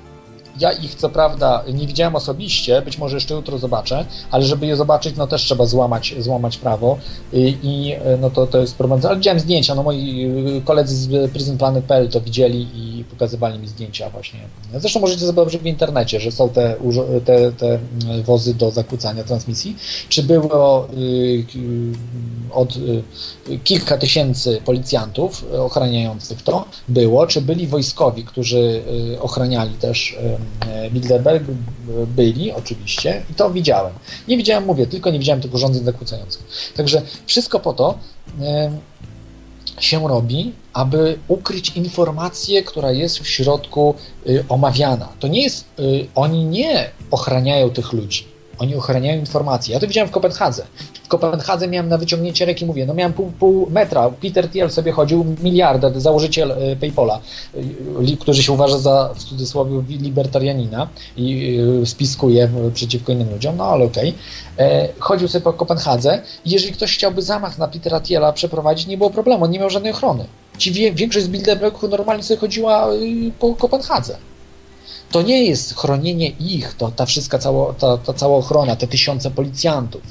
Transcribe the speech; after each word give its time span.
Ja 0.60 0.72
ich 0.72 0.96
co 0.96 1.10
prawda 1.10 1.64
nie 1.74 1.88
widziałem 1.88 2.16
osobiście, 2.16 2.82
być 2.82 2.98
może 2.98 3.18
jeszcze 3.18 3.34
jutro 3.34 3.58
zobaczę, 3.58 4.06
ale 4.32 4.46
żeby 4.46 4.66
je 4.66 4.76
zobaczyć, 4.76 5.16
no 5.16 5.28
też 5.28 5.44
trzeba 5.44 5.66
złamać, 5.66 6.16
złamać 6.20 6.58
prawo 6.58 6.98
i, 7.34 7.58
i 7.64 7.96
no 8.22 8.30
to, 8.30 8.48
to 8.48 8.58
jest 8.58 8.76
problem. 8.76 9.02
Ale 9.04 9.16
widziałem 9.16 9.40
zdjęcia, 9.40 9.76
no 9.76 9.84
moi 9.84 10.62
koledzy 10.66 10.96
z 10.96 11.32
PrisonPlanet.pl 11.32 12.10
to 12.10 12.22
widzieli 12.22 12.68
i 12.76 13.04
pokazywali 13.04 13.60
mi 13.60 13.68
zdjęcia 13.68 14.10
właśnie. 14.10 14.40
Zresztą 14.76 15.00
możecie 15.00 15.26
zobaczyć 15.26 15.62
w 15.62 15.66
internecie, 15.66 16.20
że 16.20 16.32
są 16.32 16.50
te, 16.50 16.76
te, 17.26 17.52
te 17.52 17.80
wozy 18.24 18.54
do 18.54 18.72
zakłócania 18.72 19.24
transmisji. 19.24 19.76
Czy 20.10 20.24
było 20.24 20.88
od 22.52 22.74
kilka 23.64 23.98
tysięcy 23.98 24.62
policjantów 24.66 25.46
ochraniających 25.60 26.42
to? 26.42 26.66
Było. 26.88 27.28
Czy 27.28 27.42
byli 27.42 27.68
wojskowi, 27.68 28.24
którzy 28.24 28.84
ochraniali 29.22 29.74
też 29.74 30.18
Bilderberg? 30.92 31.44
Byli, 32.08 32.52
oczywiście. 32.52 33.24
I 33.32 33.34
to 33.34 33.52
widziałem. 33.52 33.94
Nie 34.28 34.38
widziałem, 34.38 34.66
mówię, 34.66 34.88
tylko 34.88 35.12
nie 35.12 35.20
widziałem 35.20 35.42
tych 35.42 35.54
urządzeń 35.54 35.84
zakłócających. 35.84 36.72
Także 36.76 37.02
wszystko 37.26 37.60
po 37.60 37.74
to, 37.74 37.98
się 39.80 40.08
robi, 40.08 40.54
aby 40.74 41.18
ukryć 41.28 41.70
informację, 41.70 42.64
która 42.64 42.92
jest 42.92 43.20
w 43.20 43.28
środku 43.28 43.96
y, 44.30 44.46
omawiana. 44.50 45.10
To 45.20 45.28
nie 45.28 45.44
jest, 45.44 45.66
y, 45.80 46.08
oni 46.16 46.46
nie 46.46 46.90
ochraniają 47.12 47.70
tych 47.70 47.94
ludzi, 47.94 48.28
oni 48.62 48.76
ochraniają 48.76 49.20
informacje. 49.20 49.74
Ja 49.74 49.80
to 49.80 49.88
widziałem 49.88 50.10
w 50.10 50.12
Kopenhadze. 50.12 50.66
W 51.04 51.08
Kopenhadze 51.08 51.68
miałem 51.68 51.90
na 51.90 51.98
wyciągnięcie 51.98 52.46
ręki, 52.46 52.66
mówię, 52.66 52.86
no 52.86 52.94
miałem 52.94 53.14
pół, 53.14 53.32
pół 53.40 53.70
metra. 53.70 54.10
Peter 54.22 54.50
Thiel 54.50 54.70
sobie 54.70 54.92
chodził, 54.92 55.26
miliarder, 55.44 56.02
założyciel 56.02 56.52
y, 56.52 56.76
PayPola, 56.76 57.20
który 58.20 58.44
się 58.44 58.52
uważa 58.52 58.78
za, 58.78 59.10
w 59.16 59.24
cudzysłowie, 59.24 59.82
libertarianina 59.90 60.88
i 61.18 61.58
spiskuje 61.86 62.50
przeciwko 62.74 63.12
innym 63.12 63.30
ludziom, 63.32 63.58
no 63.58 63.64
ale 63.66 63.86
okej. 63.86 64.14
Okay. 64.56 64.68
E, 64.68 64.88
chodził 65.00 65.28
sobie 65.28 65.44
po 65.44 65.54
Kopenhadze 65.54 66.22
jeżeli 66.46 66.74
ktoś 66.74 66.94
chciałby 66.94 67.22
zamach 67.22 67.58
na 67.58 67.68
Petera 67.68 68.00
Thiela 68.00 68.34
przeprowadzić, 68.34 68.88
nie 68.88 68.98
było 68.98 69.10
problemu, 69.10 69.44
on 69.44 69.52
nie 69.52 69.60
miał 69.60 69.70
żadnej 69.70 69.92
ochrony. 69.92 70.26
Ci 70.58 70.72
większość 70.72 71.26
z 71.26 71.30
Bilderbergu 71.30 71.88
normalnie 71.88 72.24
sobie 72.24 72.40
chodziła 72.40 72.94
y, 72.94 73.32
po 73.40 73.56
Kopenhadze. 73.56 74.18
To 75.12 75.22
nie 75.22 75.44
jest 75.44 75.76
chronienie 75.76 76.30
ich, 76.30 76.74
to 76.74 76.92
ta 76.92 77.06
wszystka 77.06 77.40
cała, 77.40 77.74
ta, 77.74 77.98
ta 77.98 78.14
cała 78.14 78.38
ochrona, 78.38 78.76
te 78.76 78.88
tysiące 78.88 79.32
policjantów. 79.32 80.02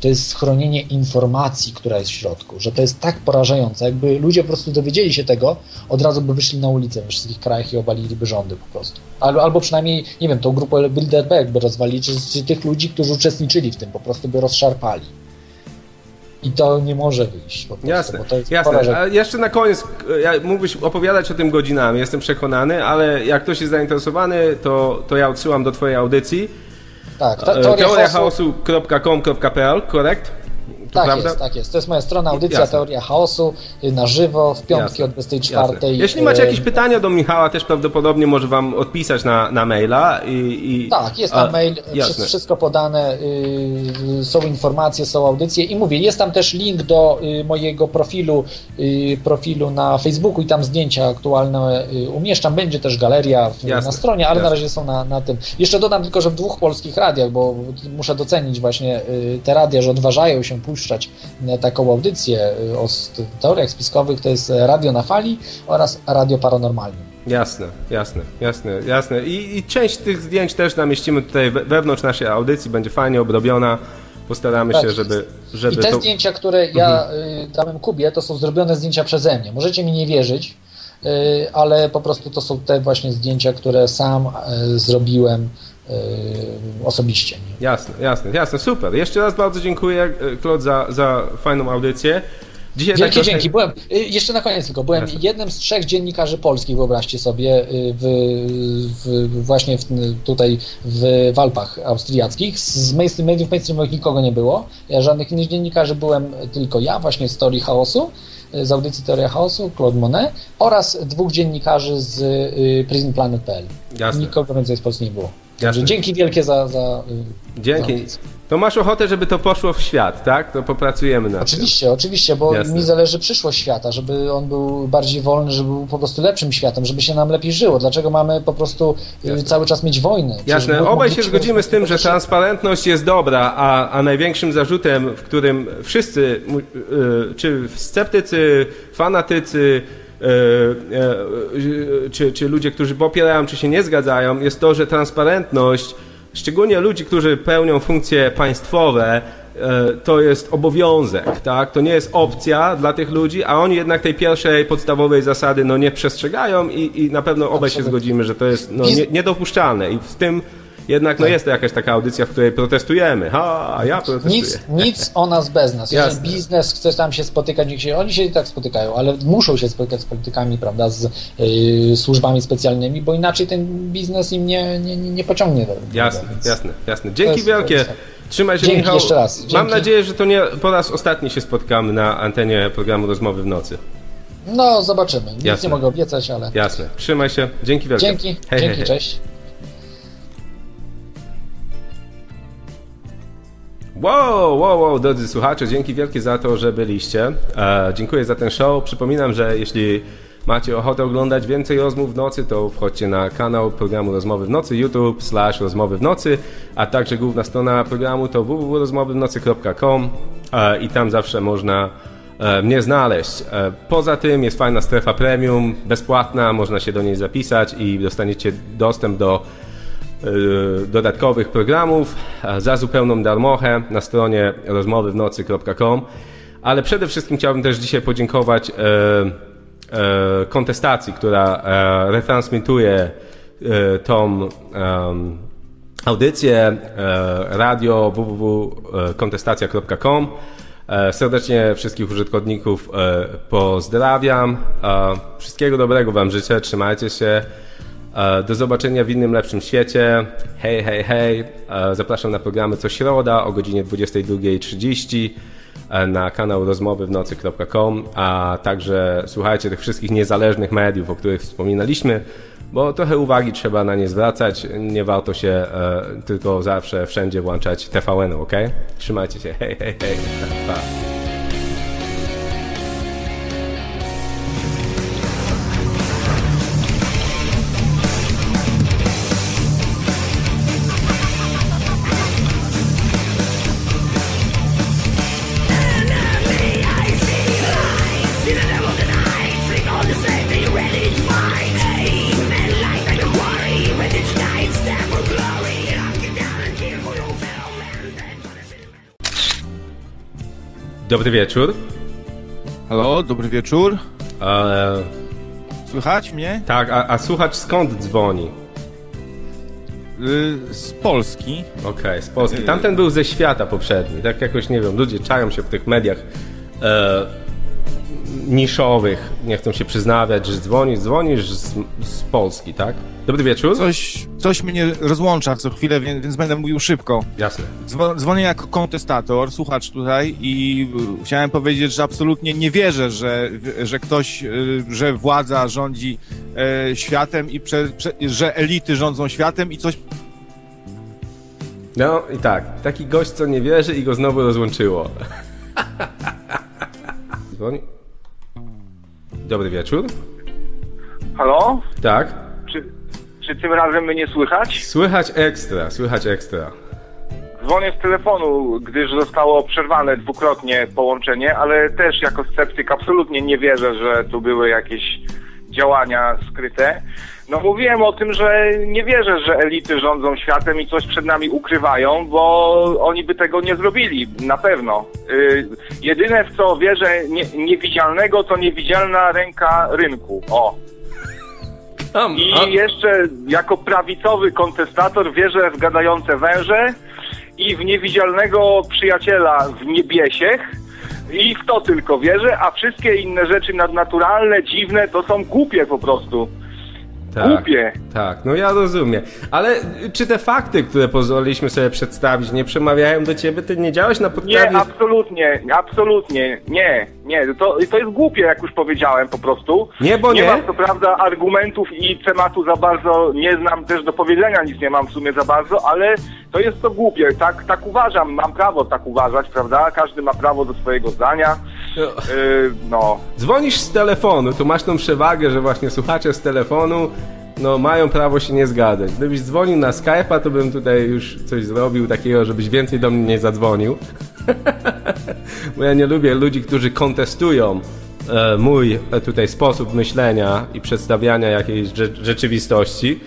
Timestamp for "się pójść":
60.42-60.79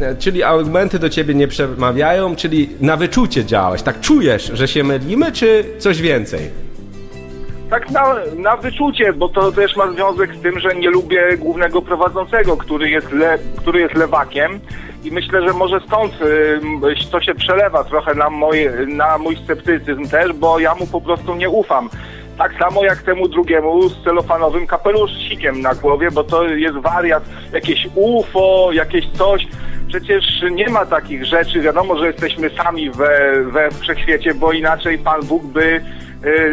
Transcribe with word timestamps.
E, 0.00 0.16
czyli 0.16 0.42
argumenty 0.42 0.98
do 0.98 1.08
ciebie 1.08 1.34
nie 1.34 1.48
przemawiają, 1.48 2.36
czyli 2.36 2.68
na 2.80 2.96
wyczucie 2.96 3.44
działać. 3.44 3.82
Tak 3.82 4.00
czujesz, 4.00 4.50
że 4.54 4.68
się 4.68 4.84
mylimy, 4.84 5.32
czy 5.32 5.64
coś 5.78 6.02
więcej? 6.02 6.61
Tak 7.72 7.90
na, 7.90 8.14
na 8.36 8.56
wyczucie, 8.56 9.12
bo 9.12 9.28
to 9.28 9.52
też 9.52 9.76
ma 9.76 9.92
związek 9.92 10.34
z 10.34 10.42
tym, 10.42 10.60
że 10.60 10.74
nie 10.74 10.90
lubię 10.90 11.36
głównego 11.36 11.82
prowadzącego, 11.82 12.56
który 12.56 12.90
jest, 12.90 13.12
le, 13.12 13.38
który 13.56 13.80
jest 13.80 13.94
lewakiem 13.94 14.60
i 15.04 15.10
myślę, 15.10 15.42
że 15.48 15.52
może 15.52 15.80
stąd 15.86 16.12
to 17.10 17.20
się 17.20 17.34
przelewa 17.34 17.84
trochę 17.84 18.14
na, 18.14 18.30
moje, 18.30 18.72
na 18.86 19.18
mój 19.18 19.36
sceptycyzm 19.36 20.08
też, 20.08 20.32
bo 20.32 20.58
ja 20.58 20.74
mu 20.74 20.86
po 20.86 21.00
prostu 21.00 21.34
nie 21.34 21.50
ufam. 21.50 21.88
Tak 22.38 22.54
samo 22.58 22.84
jak 22.84 23.02
temu 23.02 23.28
drugiemu 23.28 23.88
z 23.88 24.04
celofanowym 24.04 24.66
kapeluszcikiem 24.66 25.60
na 25.60 25.74
głowie, 25.74 26.10
bo 26.10 26.24
to 26.24 26.44
jest 26.44 26.76
wariat, 26.76 27.24
jakieś 27.52 27.88
UFO, 27.94 28.70
jakieś 28.72 29.10
coś. 29.10 29.46
Przecież 29.88 30.24
nie 30.50 30.68
ma 30.68 30.86
takich 30.86 31.24
rzeczy. 31.24 31.60
Wiadomo, 31.60 31.98
że 31.98 32.06
jesteśmy 32.06 32.50
sami 32.50 32.90
we, 32.90 33.44
we 33.44 33.70
wszechświecie, 33.70 34.34
bo 34.34 34.52
inaczej 34.52 34.98
Pan 34.98 35.22
Bóg 35.22 35.44
by 35.44 35.80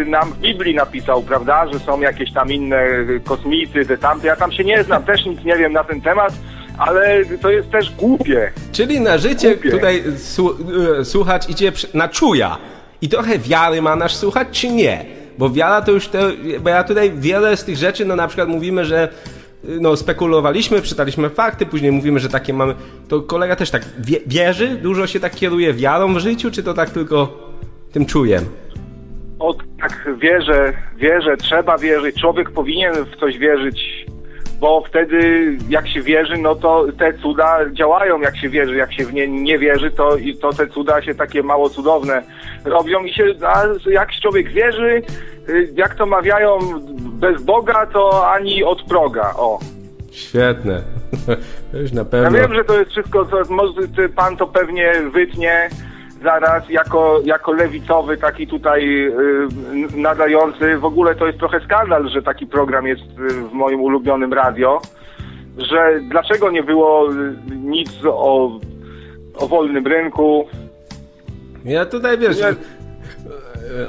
nam 0.05 0.33
w 0.33 0.37
Biblii 0.37 0.75
napisał, 0.75 1.21
prawda, 1.21 1.67
że 1.73 1.79
są 1.79 2.01
jakieś 2.01 2.33
tam 2.33 2.51
inne 2.51 2.85
kosmity, 3.23 3.85
te 3.85 3.97
tamte. 3.97 4.27
Ja 4.27 4.35
tam 4.35 4.51
się 4.51 4.63
nie 4.63 4.83
znam, 4.83 5.03
też 5.03 5.25
nic 5.25 5.43
nie 5.43 5.55
wiem 5.55 5.73
na 5.73 5.83
ten 5.83 6.01
temat, 6.01 6.33
ale 6.77 7.25
to 7.41 7.51
jest 7.51 7.71
też 7.71 7.91
głupie. 7.91 8.51
Czyli 8.71 9.01
na 9.01 9.17
życie 9.17 9.53
głupie. 9.53 9.71
tutaj 9.71 10.03
y, 10.99 11.05
słuchacz 11.05 11.49
idzie 11.49 11.71
na 11.93 12.07
czuja. 12.07 12.57
I 13.01 13.09
trochę 13.09 13.39
wiary 13.39 13.81
ma 13.81 13.95
nasz 13.95 14.15
słuchać, 14.15 14.47
czy 14.51 14.69
nie? 14.69 15.05
Bo 15.37 15.49
wiara 15.49 15.81
to 15.81 15.91
już, 15.91 16.07
te, 16.07 16.19
bo 16.61 16.69
ja 16.69 16.83
tutaj 16.83 17.11
wiele 17.15 17.57
z 17.57 17.63
tych 17.63 17.77
rzeczy, 17.77 18.05
no 18.05 18.15
na 18.15 18.27
przykład 18.27 18.49
mówimy, 18.49 18.85
że 18.85 19.09
y, 19.65 19.77
no 19.81 19.97
spekulowaliśmy, 19.97 20.81
czytaliśmy 20.81 21.29
fakty, 21.29 21.65
później 21.65 21.91
mówimy, 21.91 22.19
że 22.19 22.29
takie 22.29 22.53
mamy, 22.53 22.75
to 23.07 23.21
kolega 23.21 23.55
też 23.55 23.71
tak 23.71 23.83
wie, 23.99 24.19
wierzy, 24.27 24.67
dużo 24.67 25.07
się 25.07 25.19
tak 25.19 25.35
kieruje 25.35 25.73
wiarą 25.73 26.13
w 26.13 26.19
życiu, 26.19 26.51
czy 26.51 26.63
to 26.63 26.73
tak 26.73 26.89
tylko 26.89 27.49
tym 27.91 28.05
czujem? 28.05 28.45
O, 29.39 29.53
tak, 29.81 30.07
wierzę, 30.17 30.73
wierzę, 30.95 31.37
trzeba 31.37 31.77
wierzyć. 31.77 32.21
Człowiek 32.21 32.51
powinien 32.51 32.93
w 33.05 33.15
coś 33.19 33.37
wierzyć, 33.37 34.05
bo 34.59 34.83
wtedy 34.89 35.19
jak 35.69 35.87
się 35.87 36.01
wierzy, 36.01 36.37
no 36.37 36.55
to 36.55 36.85
te 36.99 37.13
cuda 37.13 37.59
działają, 37.71 38.21
jak 38.21 38.37
się 38.37 38.49
wierzy. 38.49 38.75
Jak 38.75 38.93
się 38.93 39.05
w 39.05 39.13
nie 39.13 39.27
nie 39.27 39.57
wierzy, 39.59 39.91
to, 39.91 40.17
to 40.41 40.53
te 40.53 40.67
cuda 40.67 41.01
się 41.01 41.15
takie 41.15 41.43
mało 41.43 41.69
cudowne 41.69 42.23
robią 42.65 43.03
i 43.03 43.13
się, 43.13 43.23
a 43.45 43.63
jak 43.89 44.11
człowiek 44.21 44.49
wierzy, 44.51 45.01
y, 45.49 45.69
jak 45.75 45.95
to 45.95 46.05
mawiają 46.05 46.59
bez 46.99 47.41
Boga 47.43 47.85
to 47.85 48.31
ani 48.31 48.63
od 48.63 48.83
proga, 48.83 49.33
o. 49.37 49.59
Świetne. 50.11 50.81
Już 51.81 51.91
na 51.91 52.01
Ja 52.01 52.05
pewno. 52.05 52.31
wiem, 52.39 52.53
że 52.55 52.63
to 52.63 52.79
jest 52.79 52.91
wszystko, 52.91 53.25
co 53.25 53.53
może 53.53 53.81
pan 54.15 54.37
to 54.37 54.47
pewnie 54.47 54.93
wytnie 55.13 55.69
zaraz 56.23 56.69
jako, 56.69 57.21
jako 57.25 57.53
lewicowy, 57.53 58.17
taki 58.17 58.47
tutaj 58.47 59.07
y, 59.07 59.13
nadający. 59.95 60.77
W 60.77 60.85
ogóle 60.85 61.15
to 61.15 61.27
jest 61.27 61.39
trochę 61.39 61.59
skandal, 61.65 62.09
że 62.09 62.21
taki 62.21 62.47
program 62.47 62.87
jest 62.87 63.01
y, 63.01 63.29
w 63.33 63.51
moim 63.53 63.81
ulubionym 63.81 64.33
radio. 64.33 64.81
Że 65.57 65.99
dlaczego 66.09 66.51
nie 66.51 66.63
było 66.63 67.11
y, 67.13 67.33
nic 67.55 67.89
o, 68.05 68.59
o 69.37 69.47
wolnym 69.47 69.87
rynku? 69.87 70.47
Ja 71.65 71.85
tutaj 71.85 72.17
wiesz. 72.17 72.39
Ja- 72.39 72.78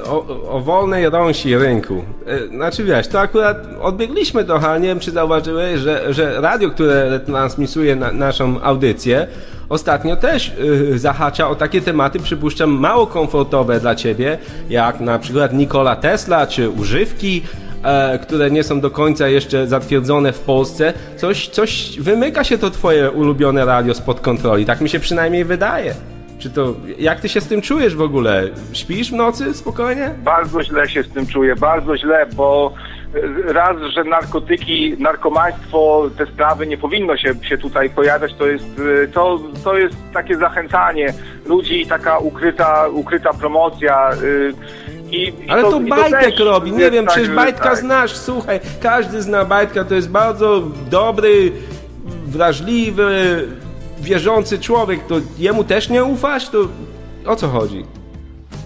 O, 0.05 0.25
o 0.49 0.59
wolnej 0.59 1.09
rąsi 1.09 1.57
rynku. 1.57 2.03
E, 2.27 2.47
Znaczy 2.47 2.83
wiesz, 2.83 3.07
to 3.07 3.19
akurat 3.19 3.57
odbiegliśmy 3.81 4.43
trochę, 4.43 4.67
ale 4.67 4.79
nie 4.79 4.87
wiem 4.87 4.99
czy 4.99 5.11
zauważyłeś, 5.11 5.79
że, 5.79 6.13
że 6.13 6.41
radio, 6.41 6.69
które 6.69 7.19
transmisuje 7.25 7.95
na, 7.95 8.11
naszą 8.11 8.61
audycję, 8.61 9.27
ostatnio 9.69 10.15
też 10.15 10.51
y, 10.93 10.99
zahacza 10.99 11.49
o 11.49 11.55
takie 11.55 11.81
tematy, 11.81 12.19
przypuszczam, 12.19 12.69
mało 12.69 13.07
komfortowe 13.07 13.79
dla 13.79 13.95
ciebie, 13.95 14.37
jak 14.69 14.99
na 14.99 15.19
przykład 15.19 15.53
Nikola 15.53 15.95
Tesla, 15.95 16.47
czy 16.47 16.69
używki, 16.69 17.41
e, 17.83 18.19
które 18.19 18.51
nie 18.51 18.63
są 18.63 18.79
do 18.81 18.91
końca 18.91 19.27
jeszcze 19.27 19.67
zatwierdzone 19.67 20.33
w 20.33 20.39
Polsce. 20.39 20.93
Coś, 21.17 21.47
coś 21.49 21.99
wymyka 21.99 22.43
się 22.43 22.57
to 22.57 22.69
twoje 22.71 23.11
ulubione 23.11 23.65
radio 23.65 23.93
spod 23.93 24.19
kontroli, 24.19 24.65
tak 24.65 24.81
mi 24.81 24.89
się 24.89 24.99
przynajmniej 24.99 25.45
wydaje. 25.45 25.93
Czy 26.41 26.49
to, 26.49 26.73
jak 26.99 27.19
ty 27.19 27.29
się 27.29 27.41
z 27.41 27.47
tym 27.47 27.61
czujesz 27.61 27.95
w 27.95 28.01
ogóle? 28.01 28.43
Śpisz 28.73 29.11
w 29.11 29.13
nocy 29.13 29.53
spokojnie? 29.53 30.13
Bardzo 30.23 30.63
źle 30.63 30.89
się 30.89 31.03
z 31.03 31.09
tym 31.09 31.27
czuję, 31.27 31.55
bardzo 31.55 31.97
źle, 31.97 32.25
bo 32.35 32.73
y, 33.15 33.53
raz, 33.53 33.77
że 33.93 34.03
narkotyki, 34.03 34.95
narkomaństwo, 34.99 36.09
te 36.17 36.25
sprawy 36.25 36.67
nie 36.67 36.77
powinno 36.77 37.17
się, 37.17 37.33
się 37.41 37.57
tutaj 37.57 37.89
pojawiać, 37.89 38.33
to 38.33 38.47
jest, 38.47 38.79
y, 38.79 39.09
to, 39.13 39.39
to 39.63 39.77
jest 39.77 39.95
takie 40.13 40.37
zachęcanie 40.37 41.13
ludzi, 41.45 41.85
taka 41.85 42.17
ukryta, 42.17 42.87
ukryta 42.87 43.33
promocja. 43.33 44.11
y, 44.23 44.53
I, 45.11 45.33
Ale 45.47 45.61
to 45.61 45.79
i 45.81 45.89
Bajtek 45.89 46.21
też 46.21 46.39
robi, 46.39 46.71
nie 46.71 46.91
wiem, 46.91 47.05
tak, 47.05 47.15
przecież 47.15 47.35
Bajtka 47.35 47.63
tak. 47.63 47.77
znasz, 47.77 48.15
słuchaj, 48.15 48.59
każdy 48.81 49.21
zna 49.21 49.45
Bajtka, 49.45 49.83
to 49.83 49.95
jest 49.95 50.11
bardzo 50.11 50.61
dobry, 50.89 51.51
wrażliwy, 52.25 53.47
wierzący 54.01 54.59
człowiek, 54.59 55.07
to 55.07 55.15
jemu 55.37 55.63
też 55.63 55.89
nie 55.89 56.03
ufasz? 56.03 56.49
To 56.49 56.57
o 57.25 57.35
co 57.35 57.47
chodzi? 57.47 57.85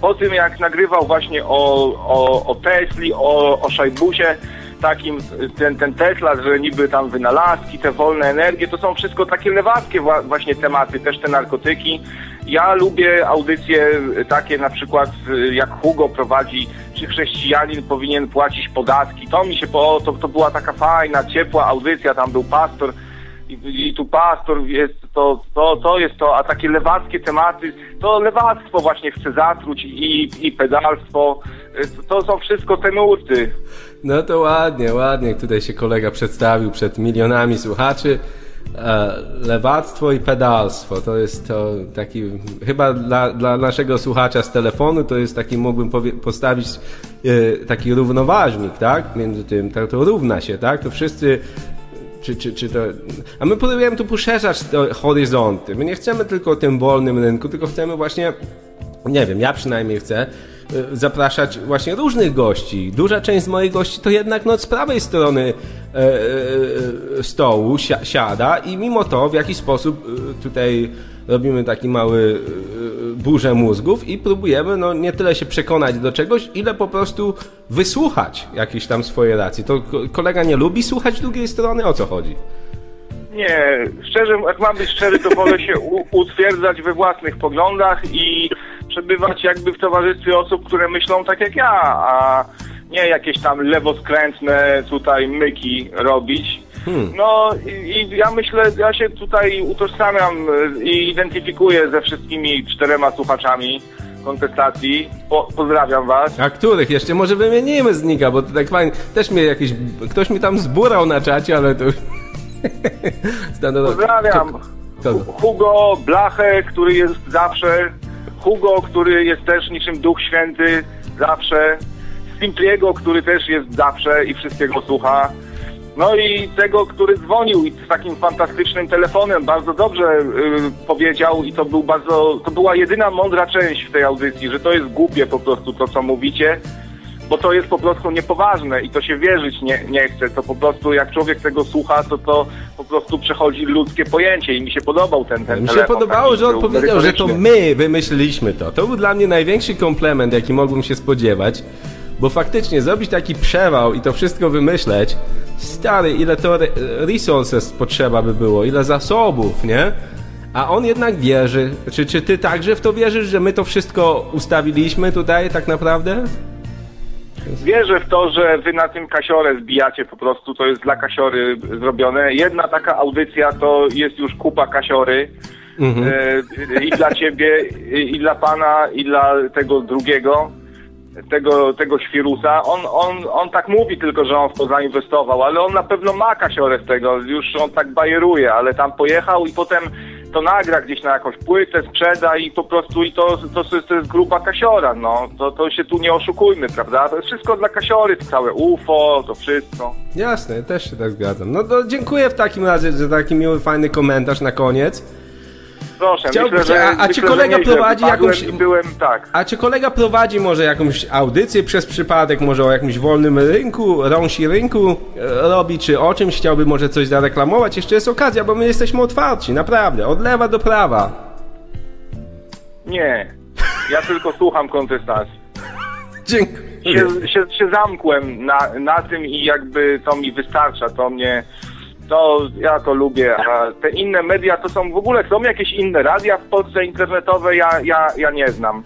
po 0.01 0.13
tym 0.13 0.33
jak 0.33 0.59
nagrywał 0.59 1.05
właśnie 1.07 1.45
o, 1.45 1.85
o, 2.07 2.45
o 2.45 2.55
Tesli, 2.55 3.13
o, 3.13 3.59
o 3.61 3.69
Szajbusie, 3.69 4.35
takim 4.81 5.17
ten, 5.57 5.75
ten 5.75 5.93
Tesla, 5.93 6.35
że 6.43 6.59
niby 6.59 6.89
tam 6.89 7.09
wynalazki, 7.09 7.79
te 7.79 7.91
wolne 7.91 8.25
energie, 8.29 8.67
to 8.67 8.77
są 8.77 8.93
wszystko 8.95 9.25
takie 9.25 9.49
lewackie 9.51 10.01
wła- 10.01 10.23
właśnie 10.23 10.55
tematy, 10.55 10.99
też 10.99 11.19
te 11.19 11.31
narkotyki. 11.31 12.01
Ja 12.47 12.73
lubię 12.73 13.27
audycje 13.27 13.87
takie 14.29 14.57
na 14.57 14.69
przykład 14.69 15.09
jak 15.51 15.69
Hugo 15.81 16.09
prowadzi, 16.09 16.67
czy 16.93 17.07
chrześcijanin 17.07 17.83
powinien 17.83 18.27
płacić 18.27 18.69
podatki. 18.69 19.27
To 19.27 19.43
mi 19.43 19.57
się 19.57 19.67
po, 19.67 20.01
to, 20.05 20.13
to 20.13 20.27
była 20.27 20.51
taka 20.51 20.73
fajna, 20.73 21.23
ciepła 21.23 21.65
audycja, 21.65 22.13
tam 22.13 22.31
był 22.31 22.43
pastor 22.43 22.93
i, 23.49 23.87
i 23.87 23.93
tu 23.93 24.05
pastor 24.05 24.67
jest, 24.67 24.93
to, 25.13 25.41
to, 25.53 25.77
to 25.83 25.99
jest 25.99 26.17
to, 26.17 26.35
a 26.35 26.43
takie 26.43 26.69
lewackie 26.69 27.19
tematy, 27.19 27.73
to 28.01 28.19
lewactwo 28.19 28.79
właśnie 28.79 29.11
chce 29.11 29.31
zatruć 29.31 29.83
i, 29.83 30.29
i 30.47 30.51
pedalstwo, 30.51 31.41
Y, 31.83 31.87
to, 31.87 32.03
to 32.03 32.27
są 32.27 32.39
wszystko 32.39 32.77
te 32.77 32.91
nurty. 32.91 33.51
No 34.03 34.23
to 34.23 34.39
ładnie, 34.39 34.93
ładnie, 34.93 35.35
tutaj 35.35 35.61
się 35.61 35.73
kolega 35.73 36.11
przedstawił 36.11 36.71
przed 36.71 36.97
milionami 36.97 37.57
słuchaczy. 37.57 38.19
E, 38.75 39.13
lewactwo 39.41 40.11
i 40.11 40.19
pedalstwo, 40.19 41.01
to 41.01 41.17
jest 41.17 41.47
to 41.47 41.71
taki, 41.95 42.23
chyba 42.65 42.93
dla, 42.93 43.33
dla 43.33 43.57
naszego 43.57 43.97
słuchacza 43.97 44.43
z 44.43 44.51
telefonu 44.51 45.03
to 45.03 45.17
jest 45.17 45.35
taki, 45.35 45.57
mógłbym 45.57 45.89
powie, 45.89 46.11
postawić 46.11 46.67
e, 47.25 47.65
taki 47.65 47.93
równoważnik, 47.93 48.77
tak, 48.77 49.15
między 49.15 49.43
tym, 49.43 49.71
to, 49.71 49.87
to 49.87 50.03
równa 50.03 50.41
się, 50.41 50.57
tak, 50.57 50.83
to 50.83 50.91
wszyscy 50.91 51.39
czy, 52.25 52.35
czy, 52.35 52.53
czy 52.53 52.69
to... 52.69 52.79
A 53.39 53.45
my 53.45 53.57
próbujemy 53.57 53.95
tu 53.95 54.05
poszerzać 54.05 54.63
te 54.63 54.93
horyzonty. 54.93 55.75
My 55.75 55.85
nie 55.85 55.95
chcemy 55.95 56.25
tylko 56.25 56.51
o 56.51 56.55
tym 56.55 56.79
wolnym 56.79 57.23
rynku, 57.23 57.49
tylko 57.49 57.67
chcemy 57.67 57.97
właśnie, 57.97 58.33
nie 59.05 59.25
wiem, 59.25 59.39
ja 59.39 59.53
przynajmniej 59.53 59.99
chcę 59.99 60.21
e, 60.21 60.27
zapraszać 60.93 61.59
właśnie 61.59 61.95
różnych 61.95 62.33
gości. 62.33 62.91
Duża 62.91 63.21
część 63.21 63.45
z 63.45 63.47
moich 63.47 63.71
gości 63.71 63.99
to 63.99 64.09
jednak 64.09 64.45
no, 64.45 64.57
z 64.57 64.65
prawej 64.65 65.01
strony 65.01 65.53
e, 65.93 65.97
e, 67.19 67.23
stołu 67.23 67.77
si 67.77 67.93
siada 68.03 68.57
i 68.57 68.77
mimo 68.77 69.03
to 69.03 69.29
w 69.29 69.33
jakiś 69.33 69.57
sposób 69.57 70.05
e, 70.07 70.43
tutaj 70.43 70.91
robimy 71.27 71.63
taki 71.63 71.87
mały 71.89 72.39
e, 72.47 73.23
burzę 73.23 73.53
mózgów 73.53 74.07
i 74.07 74.17
próbujemy 74.17 74.77
no, 74.77 74.93
nie 74.93 75.11
tyle 75.11 75.35
się 75.35 75.45
przekonać 75.45 75.99
do 75.99 76.11
czegoś, 76.11 76.49
ile 76.55 76.73
po 76.73 76.87
prostu 76.87 77.33
wysłuchać 77.69 78.47
jakieś 78.53 78.87
tam 78.87 79.03
swoje 79.03 79.35
racje. 79.37 79.63
To 79.63 79.81
ko- 79.81 80.01
kolega 80.11 80.43
nie 80.43 80.55
lubi 80.55 80.83
słuchać 80.83 81.21
drugiej 81.21 81.47
strony? 81.47 81.85
O 81.85 81.93
co 81.93 82.05
chodzi? 82.05 82.35
Nie, 83.33 83.83
szczerze, 84.09 84.33
jak 84.47 84.59
mam 84.59 84.77
być 84.77 84.89
szczery, 84.89 85.19
to 85.19 85.29
wolę 85.29 85.59
się 85.59 85.73
utwierdzać 86.11 86.81
we 86.81 86.93
własnych 86.93 87.37
poglądach 87.37 88.01
i 88.13 88.49
przebywać 88.89 89.43
jakby 89.43 89.71
w 89.73 89.77
towarzystwie 89.79 90.37
osób, 90.37 90.65
które 90.65 90.89
myślą 90.89 91.23
tak 91.25 91.39
jak 91.39 91.55
ja, 91.55 91.71
a 91.83 92.45
nie 92.89 93.07
jakieś 93.07 93.39
tam 93.39 93.59
lewoskrętne 93.61 94.83
tutaj 94.89 95.27
myki 95.27 95.89
robić. 95.93 96.64
No 97.15 97.49
i, 97.65 97.69
i 97.69 98.17
ja 98.17 98.31
myślę, 98.31 98.63
ja 98.77 98.93
się 98.93 99.09
tutaj 99.09 99.61
utożsamiam 99.61 100.49
y, 100.49 100.83
i 100.83 101.09
identyfikuję 101.09 101.89
ze 101.89 102.01
wszystkimi 102.01 102.65
czterema 102.65 103.11
słuchaczami 103.11 103.81
kontestacji. 104.25 105.09
Po, 105.29 105.47
pozdrawiam 105.55 106.07
was. 106.07 106.39
A 106.39 106.49
których? 106.49 106.89
Jeszcze 106.89 107.13
może 107.13 107.35
wymienimy 107.35 107.93
z 107.93 108.03
Nika, 108.03 108.31
bo 108.31 108.41
to 108.41 108.53
tak 108.53 108.69
fajnie. 108.69 108.91
Też 109.15 109.31
mnie 109.31 109.43
jakiś. 109.43 109.73
Ktoś 110.11 110.29
mi 110.29 110.39
tam 110.39 110.59
zburał 110.59 111.05
na 111.05 111.21
czacie, 111.21 111.57
ale 111.57 111.75
to. 111.75 111.85
Pozdrawiam. 113.85 114.59
Hugo 115.41 115.97
Blachę, 116.05 116.63
który 116.63 116.93
jest 116.93 117.15
zawsze. 117.27 117.91
Hugo, 118.39 118.81
który 118.81 119.25
jest 119.25 119.45
też 119.45 119.69
niczym 119.69 119.99
Duch 119.99 120.21
Święty, 120.21 120.83
zawsze. 121.19 121.77
Simpliego, 122.39 122.93
który 122.93 123.23
też 123.23 123.47
jest 123.47 123.75
zawsze 123.75 124.25
i 124.25 124.33
wszystkiego 124.33 124.81
słucha. 124.81 125.31
No 125.97 126.15
i 126.15 126.49
tego, 126.49 126.85
który 126.85 127.17
dzwonił 127.17 127.65
i 127.65 127.71
z 127.71 127.87
takim 127.87 128.15
fantastycznym 128.15 128.87
telefonem, 128.87 129.45
bardzo 129.45 129.73
dobrze 129.73 130.19
y, 130.19 130.85
powiedział 130.87 131.43
i 131.43 131.53
to 131.53 131.65
był 131.65 131.83
bardzo, 131.83 132.39
to 132.45 132.51
była 132.51 132.75
jedyna 132.75 133.11
mądra 133.11 133.47
część 133.47 133.85
w 133.85 133.91
tej 133.91 134.03
audycji, 134.03 134.49
że 134.49 134.59
to 134.59 134.73
jest 134.73 134.85
głupie 134.87 135.25
po 135.25 135.39
prostu 135.39 135.73
to, 135.73 135.87
co 135.87 136.01
mówicie, 136.01 136.59
bo 137.29 137.37
to 137.37 137.53
jest 137.53 137.67
po 137.67 137.79
prostu 137.79 138.11
niepoważne 138.11 138.81
i 138.81 138.89
to 138.89 139.01
się 139.01 139.17
wierzyć 139.17 139.61
nie, 139.61 139.79
nie 139.89 140.07
chce. 140.09 140.29
To 140.29 140.43
po 140.43 140.55
prostu 140.55 140.93
jak 140.93 141.11
człowiek 141.11 141.41
tego 141.41 141.63
słucha, 141.63 142.03
to 142.03 142.17
to 142.17 142.45
po 142.77 142.83
prostu 142.83 143.19
przechodzi 143.19 143.65
ludzkie 143.65 144.05
pojęcie 144.05 144.53
i 144.53 144.61
mi 144.61 144.71
się 144.71 144.81
podobał 144.81 145.25
ten, 145.25 145.45
ten 145.45 145.61
Mi 145.61 145.67
się 145.67 145.73
telefon, 145.73 145.95
podobało, 145.95 146.29
taki 146.29 146.39
że 146.39 146.47
on 146.47 146.61
powiedział, 146.61 147.01
że 147.01 147.13
to 147.13 147.27
my 147.27 147.75
wymyśliliśmy 147.75 148.53
to. 148.53 148.71
To 148.71 148.87
był 148.87 148.97
dla 148.97 149.13
mnie 149.13 149.27
największy 149.27 149.75
komplement, 149.75 150.33
jaki 150.33 150.53
mogłem 150.53 150.83
się 150.83 150.95
spodziewać. 150.95 151.63
Bo 152.19 152.29
faktycznie 152.29 152.81
zrobić 152.81 153.09
taki 153.09 153.35
przewał 153.35 153.93
i 153.93 154.01
to 154.01 154.13
wszystko 154.13 154.49
wymyśleć, 154.49 155.17
stary, 155.57 156.11
ile 156.11 156.35
to 156.35 156.55
re- 156.55 156.67
resources 157.05 157.71
potrzeba 157.71 158.21
by 158.21 158.33
było, 158.33 158.65
ile 158.65 158.83
zasobów, 158.83 159.63
nie? 159.63 159.91
A 160.53 160.69
on 160.69 160.85
jednak 160.85 161.15
wierzy. 161.15 161.71
Czy, 161.91 162.05
czy 162.05 162.21
ty 162.21 162.37
także 162.37 162.75
w 162.75 162.81
to 162.81 162.93
wierzysz, 162.93 163.27
że 163.27 163.39
my 163.39 163.53
to 163.53 163.63
wszystko 163.63 164.29
ustawiliśmy 164.33 165.11
tutaj 165.11 165.49
tak 165.49 165.67
naprawdę? 165.67 166.23
Wierzę 167.63 167.99
w 167.99 168.09
to, 168.09 168.29
że 168.29 168.57
wy 168.57 168.73
na 168.73 168.87
tym 168.89 169.07
kasiorę 169.07 169.55
zbijacie 169.61 170.05
po 170.05 170.17
prostu, 170.17 170.53
to 170.53 170.65
jest 170.65 170.81
dla 170.81 170.95
kasiory 170.95 171.57
zrobione. 171.79 172.33
Jedna 172.33 172.67
taka 172.67 172.97
audycja 172.97 173.51
to 173.51 173.87
jest 173.93 174.19
już 174.19 174.35
kupa 174.35 174.67
kasiory. 174.67 175.29
E, 176.77 176.83
I 176.83 176.89
dla 176.89 177.13
ciebie, 177.13 177.49
i, 177.93 178.15
i 178.15 178.19
dla 178.19 178.35
pana, 178.35 178.87
i 178.93 179.03
dla 179.03 179.33
tego 179.53 179.81
drugiego, 179.81 180.51
tego, 181.29 181.73
tego 181.73 181.99
świrusa. 181.99 182.63
On, 182.63 182.79
on, 182.91 183.17
on 183.31 183.49
tak 183.49 183.67
mówi 183.67 183.97
tylko, 183.97 184.25
że 184.25 184.37
on 184.37 184.49
w 184.49 184.53
to 184.53 184.65
zainwestował, 184.65 185.43
ale 185.43 185.61
on 185.61 185.73
na 185.73 185.83
pewno 185.83 186.13
ma 186.13 186.35
kasiorę 186.35 186.79
z 186.79 186.87
tego, 186.87 187.17
już 187.17 187.45
on 187.61 187.69
tak 187.69 187.93
bajeruje, 187.93 188.53
ale 188.53 188.73
tam 188.73 188.91
pojechał 188.91 189.45
i 189.45 189.53
potem 189.53 189.83
to 190.35 190.41
nagra 190.41 190.81
gdzieś 190.81 191.03
na 191.03 191.13
jakąś 191.13 191.37
płytę, 191.37 191.83
sprzeda 191.89 192.37
i 192.37 192.51
po 192.51 192.63
prostu 192.63 193.03
i 193.03 193.11
to, 193.13 193.37
to, 193.53 193.63
to 193.87 193.95
jest 193.95 194.07
grupa 194.07 194.39
kasiora, 194.39 194.93
no. 194.93 195.29
To, 195.37 195.51
to 195.51 195.69
się 195.69 195.85
tu 195.85 195.97
nie 195.97 196.13
oszukujmy, 196.13 196.67
prawda? 196.69 197.09
To 197.09 197.15
jest 197.15 197.27
wszystko 197.27 197.57
dla 197.57 197.69
kasiory, 197.69 198.17
to 198.17 198.25
całe 198.25 198.53
UFO, 198.53 199.23
to 199.27 199.35
wszystko. 199.35 199.95
Jasne, 200.15 200.63
też 200.63 200.89
się 200.89 200.95
tak 200.95 201.11
zgadzam. 201.11 201.51
No 201.51 201.63
to 201.63 201.87
dziękuję 201.87 202.29
w 202.29 202.33
takim 202.33 202.65
razie 202.65 202.91
za 202.91 203.09
taki 203.09 203.35
miły, 203.35 203.59
fajny 203.59 203.89
komentarz 203.89 204.41
na 204.41 204.51
koniec. 204.51 205.24
Proszę, 205.99 206.29
Chciałbym- 206.29 206.53
myślę, 206.59 206.75
że, 206.75 206.83
a- 206.83 206.89
a 206.91 206.93
czy 206.93 207.07
myślę, 207.07 207.21
że 207.21 207.27
kolega 207.27 207.59
prowadzi 207.59 208.05
jakąś- 208.05 208.43
byłem, 208.43 208.83
tak. 208.99 209.29
A 209.33 209.45
czy 209.45 209.57
kolega 209.57 209.91
prowadzi 209.91 210.39
może 210.39 210.63
jakąś 210.63 211.05
audycję 211.11 211.63
przez 211.63 211.85
przypadek, 211.85 212.41
może 212.41 212.63
o 212.63 212.71
jakimś 212.71 212.99
wolnym 212.99 213.39
rynku, 213.39 214.09
rąsi 214.09 214.47
rynku 214.47 214.89
e, 215.17 215.41
robi, 215.49 215.79
czy 215.79 215.99
o 215.99 216.13
czymś 216.13 216.37
chciałby 216.37 216.65
może 216.65 216.89
coś 216.89 217.07
zareklamować? 217.07 217.75
Jeszcze 217.75 217.95
jest 217.95 218.07
okazja, 218.07 218.43
bo 218.43 218.55
my 218.55 218.65
jesteśmy 218.65 219.01
otwarci, 219.01 219.53
naprawdę, 219.53 220.07
od 220.07 220.21
lewa 220.21 220.47
do 220.47 220.59
prawa. 220.59 221.11
Nie, 222.85 223.27
ja 223.91 224.01
tylko 224.01 224.31
słucham 224.37 224.69
kontestacji. 224.69 225.39
Dziękuję. 226.25 226.65
Się, 226.85 227.27
się, 227.27 227.45
się 227.57 227.69
zamkłem 227.71 228.45
na, 228.45 228.59
na 228.79 229.01
tym 229.01 229.25
i 229.25 229.43
jakby 229.43 230.01
to 230.05 230.15
mi 230.15 230.31
wystarcza, 230.31 230.89
to 230.89 231.09
mnie, 231.09 231.43
to 232.09 232.47
ja 232.57 232.79
to 232.79 232.93
lubię, 232.93 233.35
a 233.37 233.71
te 233.81 233.89
inne 233.89 234.23
media 234.23 234.57
to 234.57 234.69
są 234.69 234.91
w 234.91 234.97
ogóle, 234.97 235.23
są 235.29 235.43
jakieś 235.43 235.73
inne 235.73 236.03
radia 236.03 236.37
w 236.37 236.43
Polsce 236.43 236.85
internetowe, 236.85 237.55
ja, 237.55 237.69
ja, 237.83 238.07
ja 238.17 238.31
nie 238.31 238.51
znam. 238.51 238.83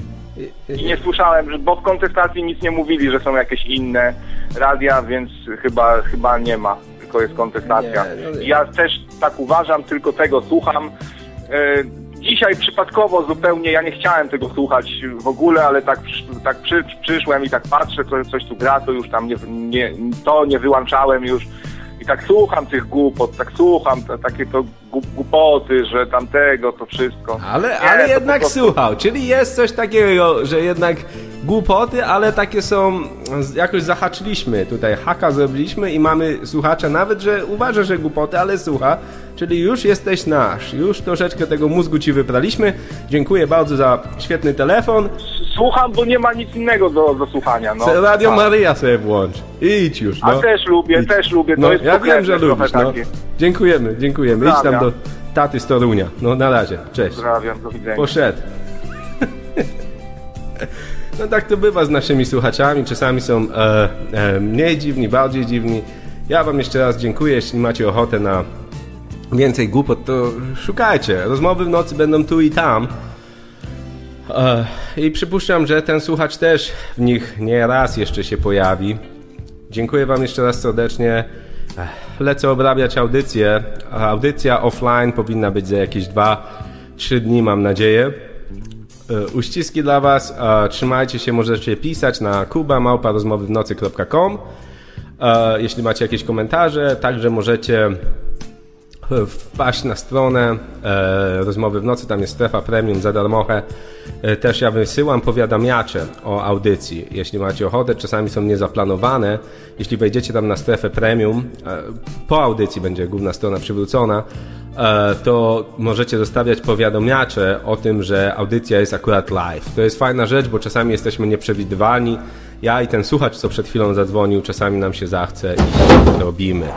I 0.69 0.85
nie 0.85 0.97
słyszałem, 0.97 1.47
bo 1.59 1.75
w 1.75 1.81
kontestacji 1.81 2.43
nic 2.43 2.61
nie 2.61 2.71
mówili, 2.71 3.11
że 3.11 3.19
są 3.19 3.35
jakieś 3.35 3.65
inne 3.65 4.13
radia, 4.59 5.01
więc 5.01 5.29
chyba, 5.61 6.01
chyba 6.01 6.37
nie 6.37 6.57
ma, 6.57 6.77
tylko 6.99 7.21
jest 7.21 7.33
kontestacja. 7.35 8.03
Nie, 8.05 8.09
no. 8.35 8.41
Ja 8.41 8.65
też 8.65 8.91
tak 9.21 9.39
uważam, 9.39 9.83
tylko 9.83 10.13
tego 10.13 10.41
słucham. 10.41 10.91
E, 11.49 11.83
Dzisiaj 12.19 12.55
przypadkowo 12.55 13.23
zupełnie, 13.23 13.71
ja 13.71 13.81
nie 13.81 13.91
chciałem 13.91 14.29
tego 14.29 14.49
słuchać 14.49 14.91
w 15.21 15.27
ogóle, 15.27 15.65
ale 15.65 15.81
tak, 15.81 15.99
tak 16.43 16.57
przy, 16.57 16.83
przyszłem 17.01 17.43
i 17.43 17.49
tak 17.49 17.63
patrzę, 17.69 18.05
co, 18.05 18.31
coś 18.31 18.45
tu 18.45 18.55
gra, 18.55 18.79
to 18.79 18.91
już 18.91 19.09
tam 19.09 19.27
nie, 19.27 19.35
nie, 19.47 19.91
to 20.25 20.45
nie 20.45 20.59
wyłączałem 20.59 21.25
już. 21.25 21.47
I 21.99 22.05
tak 22.05 22.23
słucham 22.23 22.65
tych 22.65 22.87
głupot, 22.87 23.37
tak 23.37 23.51
słucham 23.55 24.03
takie 24.23 24.45
to 24.45 24.63
głupoty, 24.93 25.85
że 25.85 26.07
tamtego, 26.07 26.71
to 26.71 26.85
wszystko. 26.85 27.39
Ale, 27.51 27.67
Nie, 27.69 27.79
ale 27.79 28.07
jednak 28.07 28.39
prostu- 28.39 28.59
słuchał, 28.59 28.95
czyli 28.95 29.27
jest 29.27 29.55
coś 29.55 29.71
takiego, 29.71 30.45
że 30.45 30.59
jednak 30.61 30.97
głupoty, 31.43 32.05
ale 32.05 32.33
takie 32.33 32.61
są, 32.61 32.99
jakoś 33.55 33.81
zahaczyliśmy 33.83 34.65
tutaj, 34.65 34.95
haka 35.05 35.31
zrobiliśmy 35.31 35.91
i 35.91 35.99
mamy 35.99 36.37
słuchacza, 36.43 36.89
nawet, 36.89 37.21
że 37.21 37.45
uważa, 37.45 37.83
że 37.83 37.97
głupoty, 37.97 38.39
ale 38.39 38.57
słucha, 38.57 38.97
czyli 39.35 39.59
już 39.59 39.85
jesteś 39.85 40.25
nasz, 40.25 40.73
już 40.73 41.01
troszeczkę 41.01 41.47
tego 41.47 41.67
mózgu 41.67 41.99
ci 41.99 42.13
wypraliśmy. 42.13 42.73
Dziękuję 43.09 43.47
bardzo 43.47 43.75
za 43.77 43.99
świetny 44.19 44.53
telefon. 44.53 45.09
Słucham, 45.55 45.91
bo 45.91 46.05
nie 46.05 46.19
ma 46.19 46.33
nic 46.33 46.55
innego 46.55 46.89
do, 46.89 47.13
do 47.13 47.25
słuchania. 47.25 47.75
No. 47.75 47.85
Se- 47.85 48.01
Radio 48.01 48.33
A. 48.33 48.35
Maryja 48.35 48.75
sobie 48.75 48.97
włącz. 48.97 49.35
Idź 49.61 50.01
już, 50.01 50.17
A 50.21 50.31
no. 50.31 50.41
też 50.41 50.65
lubię, 50.67 50.99
Idź. 51.01 51.09
też 51.09 51.31
lubię, 51.31 51.55
to 51.55 51.61
No, 51.61 51.71
jest 51.71 51.83
ja 51.83 51.99
wiem, 51.99 52.25
że 52.25 52.37
lubisz, 52.37 52.73
no. 52.73 52.93
Dziękujemy, 53.37 53.95
dziękujemy. 53.97 54.49
Idź 54.49 54.63
tam 54.63 54.78
do 54.79 54.91
taty 55.33 55.59
z 55.59 55.65
Torunia. 55.65 56.07
No 56.21 56.35
na 56.35 56.49
razie, 56.49 56.77
cześć. 56.93 57.15
Pozdrawiam, 57.15 57.61
do 57.61 57.69
widzenia. 57.69 57.95
Poszedł. 57.95 58.37
No 61.19 61.27
tak 61.27 61.47
to 61.47 61.57
bywa 61.57 61.85
z 61.85 61.89
naszymi 61.89 62.25
słuchaczami. 62.25 62.85
Czasami 62.85 63.21
są 63.21 63.47
e, 63.51 63.89
e, 64.11 64.39
mniej 64.39 64.77
dziwni, 64.77 65.09
bardziej 65.09 65.45
dziwni. 65.45 65.81
Ja 66.29 66.43
wam 66.43 66.57
jeszcze 66.57 66.79
raz 66.79 66.97
dziękuję. 66.97 67.35
Jeśli 67.35 67.59
macie 67.59 67.89
ochotę 67.89 68.19
na 68.19 68.43
więcej 69.31 69.69
głupot, 69.69 70.05
to 70.05 70.31
szukajcie. 70.55 71.23
Rozmowy 71.23 71.65
w 71.65 71.69
nocy 71.69 71.95
będą 71.95 72.25
tu 72.25 72.41
i 72.41 72.51
tam. 72.51 72.87
E, 74.29 74.65
I 74.97 75.11
przypuszczam, 75.11 75.67
że 75.67 75.81
ten 75.81 76.01
słuchacz 76.01 76.37
też 76.37 76.71
w 76.97 77.01
nich 77.01 77.35
nie 77.39 77.67
raz 77.67 77.97
jeszcze 77.97 78.23
się 78.23 78.37
pojawi. 78.37 78.97
Dziękuję 79.69 80.05
Wam 80.05 80.21
jeszcze 80.21 80.43
raz 80.43 80.61
serdecznie. 80.61 81.23
Lecę 82.19 82.49
obrabiać 82.49 82.97
audycję. 82.97 83.63
Audycja 83.91 84.61
offline 84.61 85.11
powinna 85.11 85.51
być 85.51 85.67
za 85.67 85.77
jakieś 85.77 86.07
2-3 86.07 87.19
dni, 87.19 87.41
mam 87.41 87.63
nadzieję. 87.63 88.13
E, 89.09 89.27
Uściski 89.27 89.83
dla 89.83 89.99
Was. 89.99 90.35
Trzymajcie 90.69 91.19
się, 91.19 91.33
możecie 91.33 91.77
pisać 91.77 92.21
na 92.21 92.45
kubamałparozmowywnocy.com 92.45 94.37
E, 95.19 95.61
Jeśli 95.61 95.83
macie 95.83 96.05
jakieś 96.05 96.23
komentarze, 96.23 96.95
także 96.95 97.29
możecie 97.29 97.89
wpaść 99.27 99.83
na 99.83 99.95
stronę 99.95 100.57
e, 100.83 101.43
Rozmowy 101.43 101.79
w 101.79 101.83
Nocy, 101.83 102.07
tam 102.07 102.21
jest 102.21 102.33
strefa 102.33 102.61
premium 102.61 103.01
za 103.01 103.13
darmochę. 103.13 103.61
E, 104.21 104.35
też 104.35 104.61
ja 104.61 104.71
wysyłam 104.71 105.21
powiadamiacze 105.21 106.05
o 106.25 106.43
audycji. 106.43 107.07
Jeśli 107.11 107.39
macie 107.39 107.67
ochotę, 107.67 107.95
czasami 107.95 108.29
są 108.29 108.41
niezaplanowane. 108.41 109.39
Jeśli 109.79 109.97
wejdziecie 109.97 110.33
tam 110.33 110.47
na 110.47 110.57
strefę 110.57 110.89
premium, 110.89 111.43
e, 111.65 111.83
po 112.27 112.43
audycji 112.43 112.81
będzie 112.81 113.07
główna 113.07 113.33
strona 113.33 113.59
przywrócona, 113.59 114.23
e, 114.77 115.15
to 115.23 115.65
możecie 115.77 116.17
zostawiać 116.17 116.61
powiadamiacze 116.61 117.59
o 117.65 117.75
tym, 117.75 118.03
że 118.03 118.35
audycja 118.35 118.79
jest 118.79 118.93
akurat 118.93 119.31
live. 119.31 119.75
To 119.75 119.81
jest 119.81 119.99
fajna 119.99 120.25
rzecz, 120.25 120.47
bo 120.47 120.59
czasami 120.59 120.91
jesteśmy 120.91 121.27
nieprzewidywalni. 121.27 122.17
Ja 122.61 122.81
i 122.81 122.87
ten 122.87 123.03
słuchacz, 123.03 123.37
co 123.37 123.49
przed 123.49 123.67
chwilą 123.67 123.93
zadzwonił, 123.93 124.41
czasami 124.41 124.77
nam 124.77 124.93
się 124.93 125.07
zachce 125.07 125.55
i 125.55 126.21
robimy. 126.21 126.67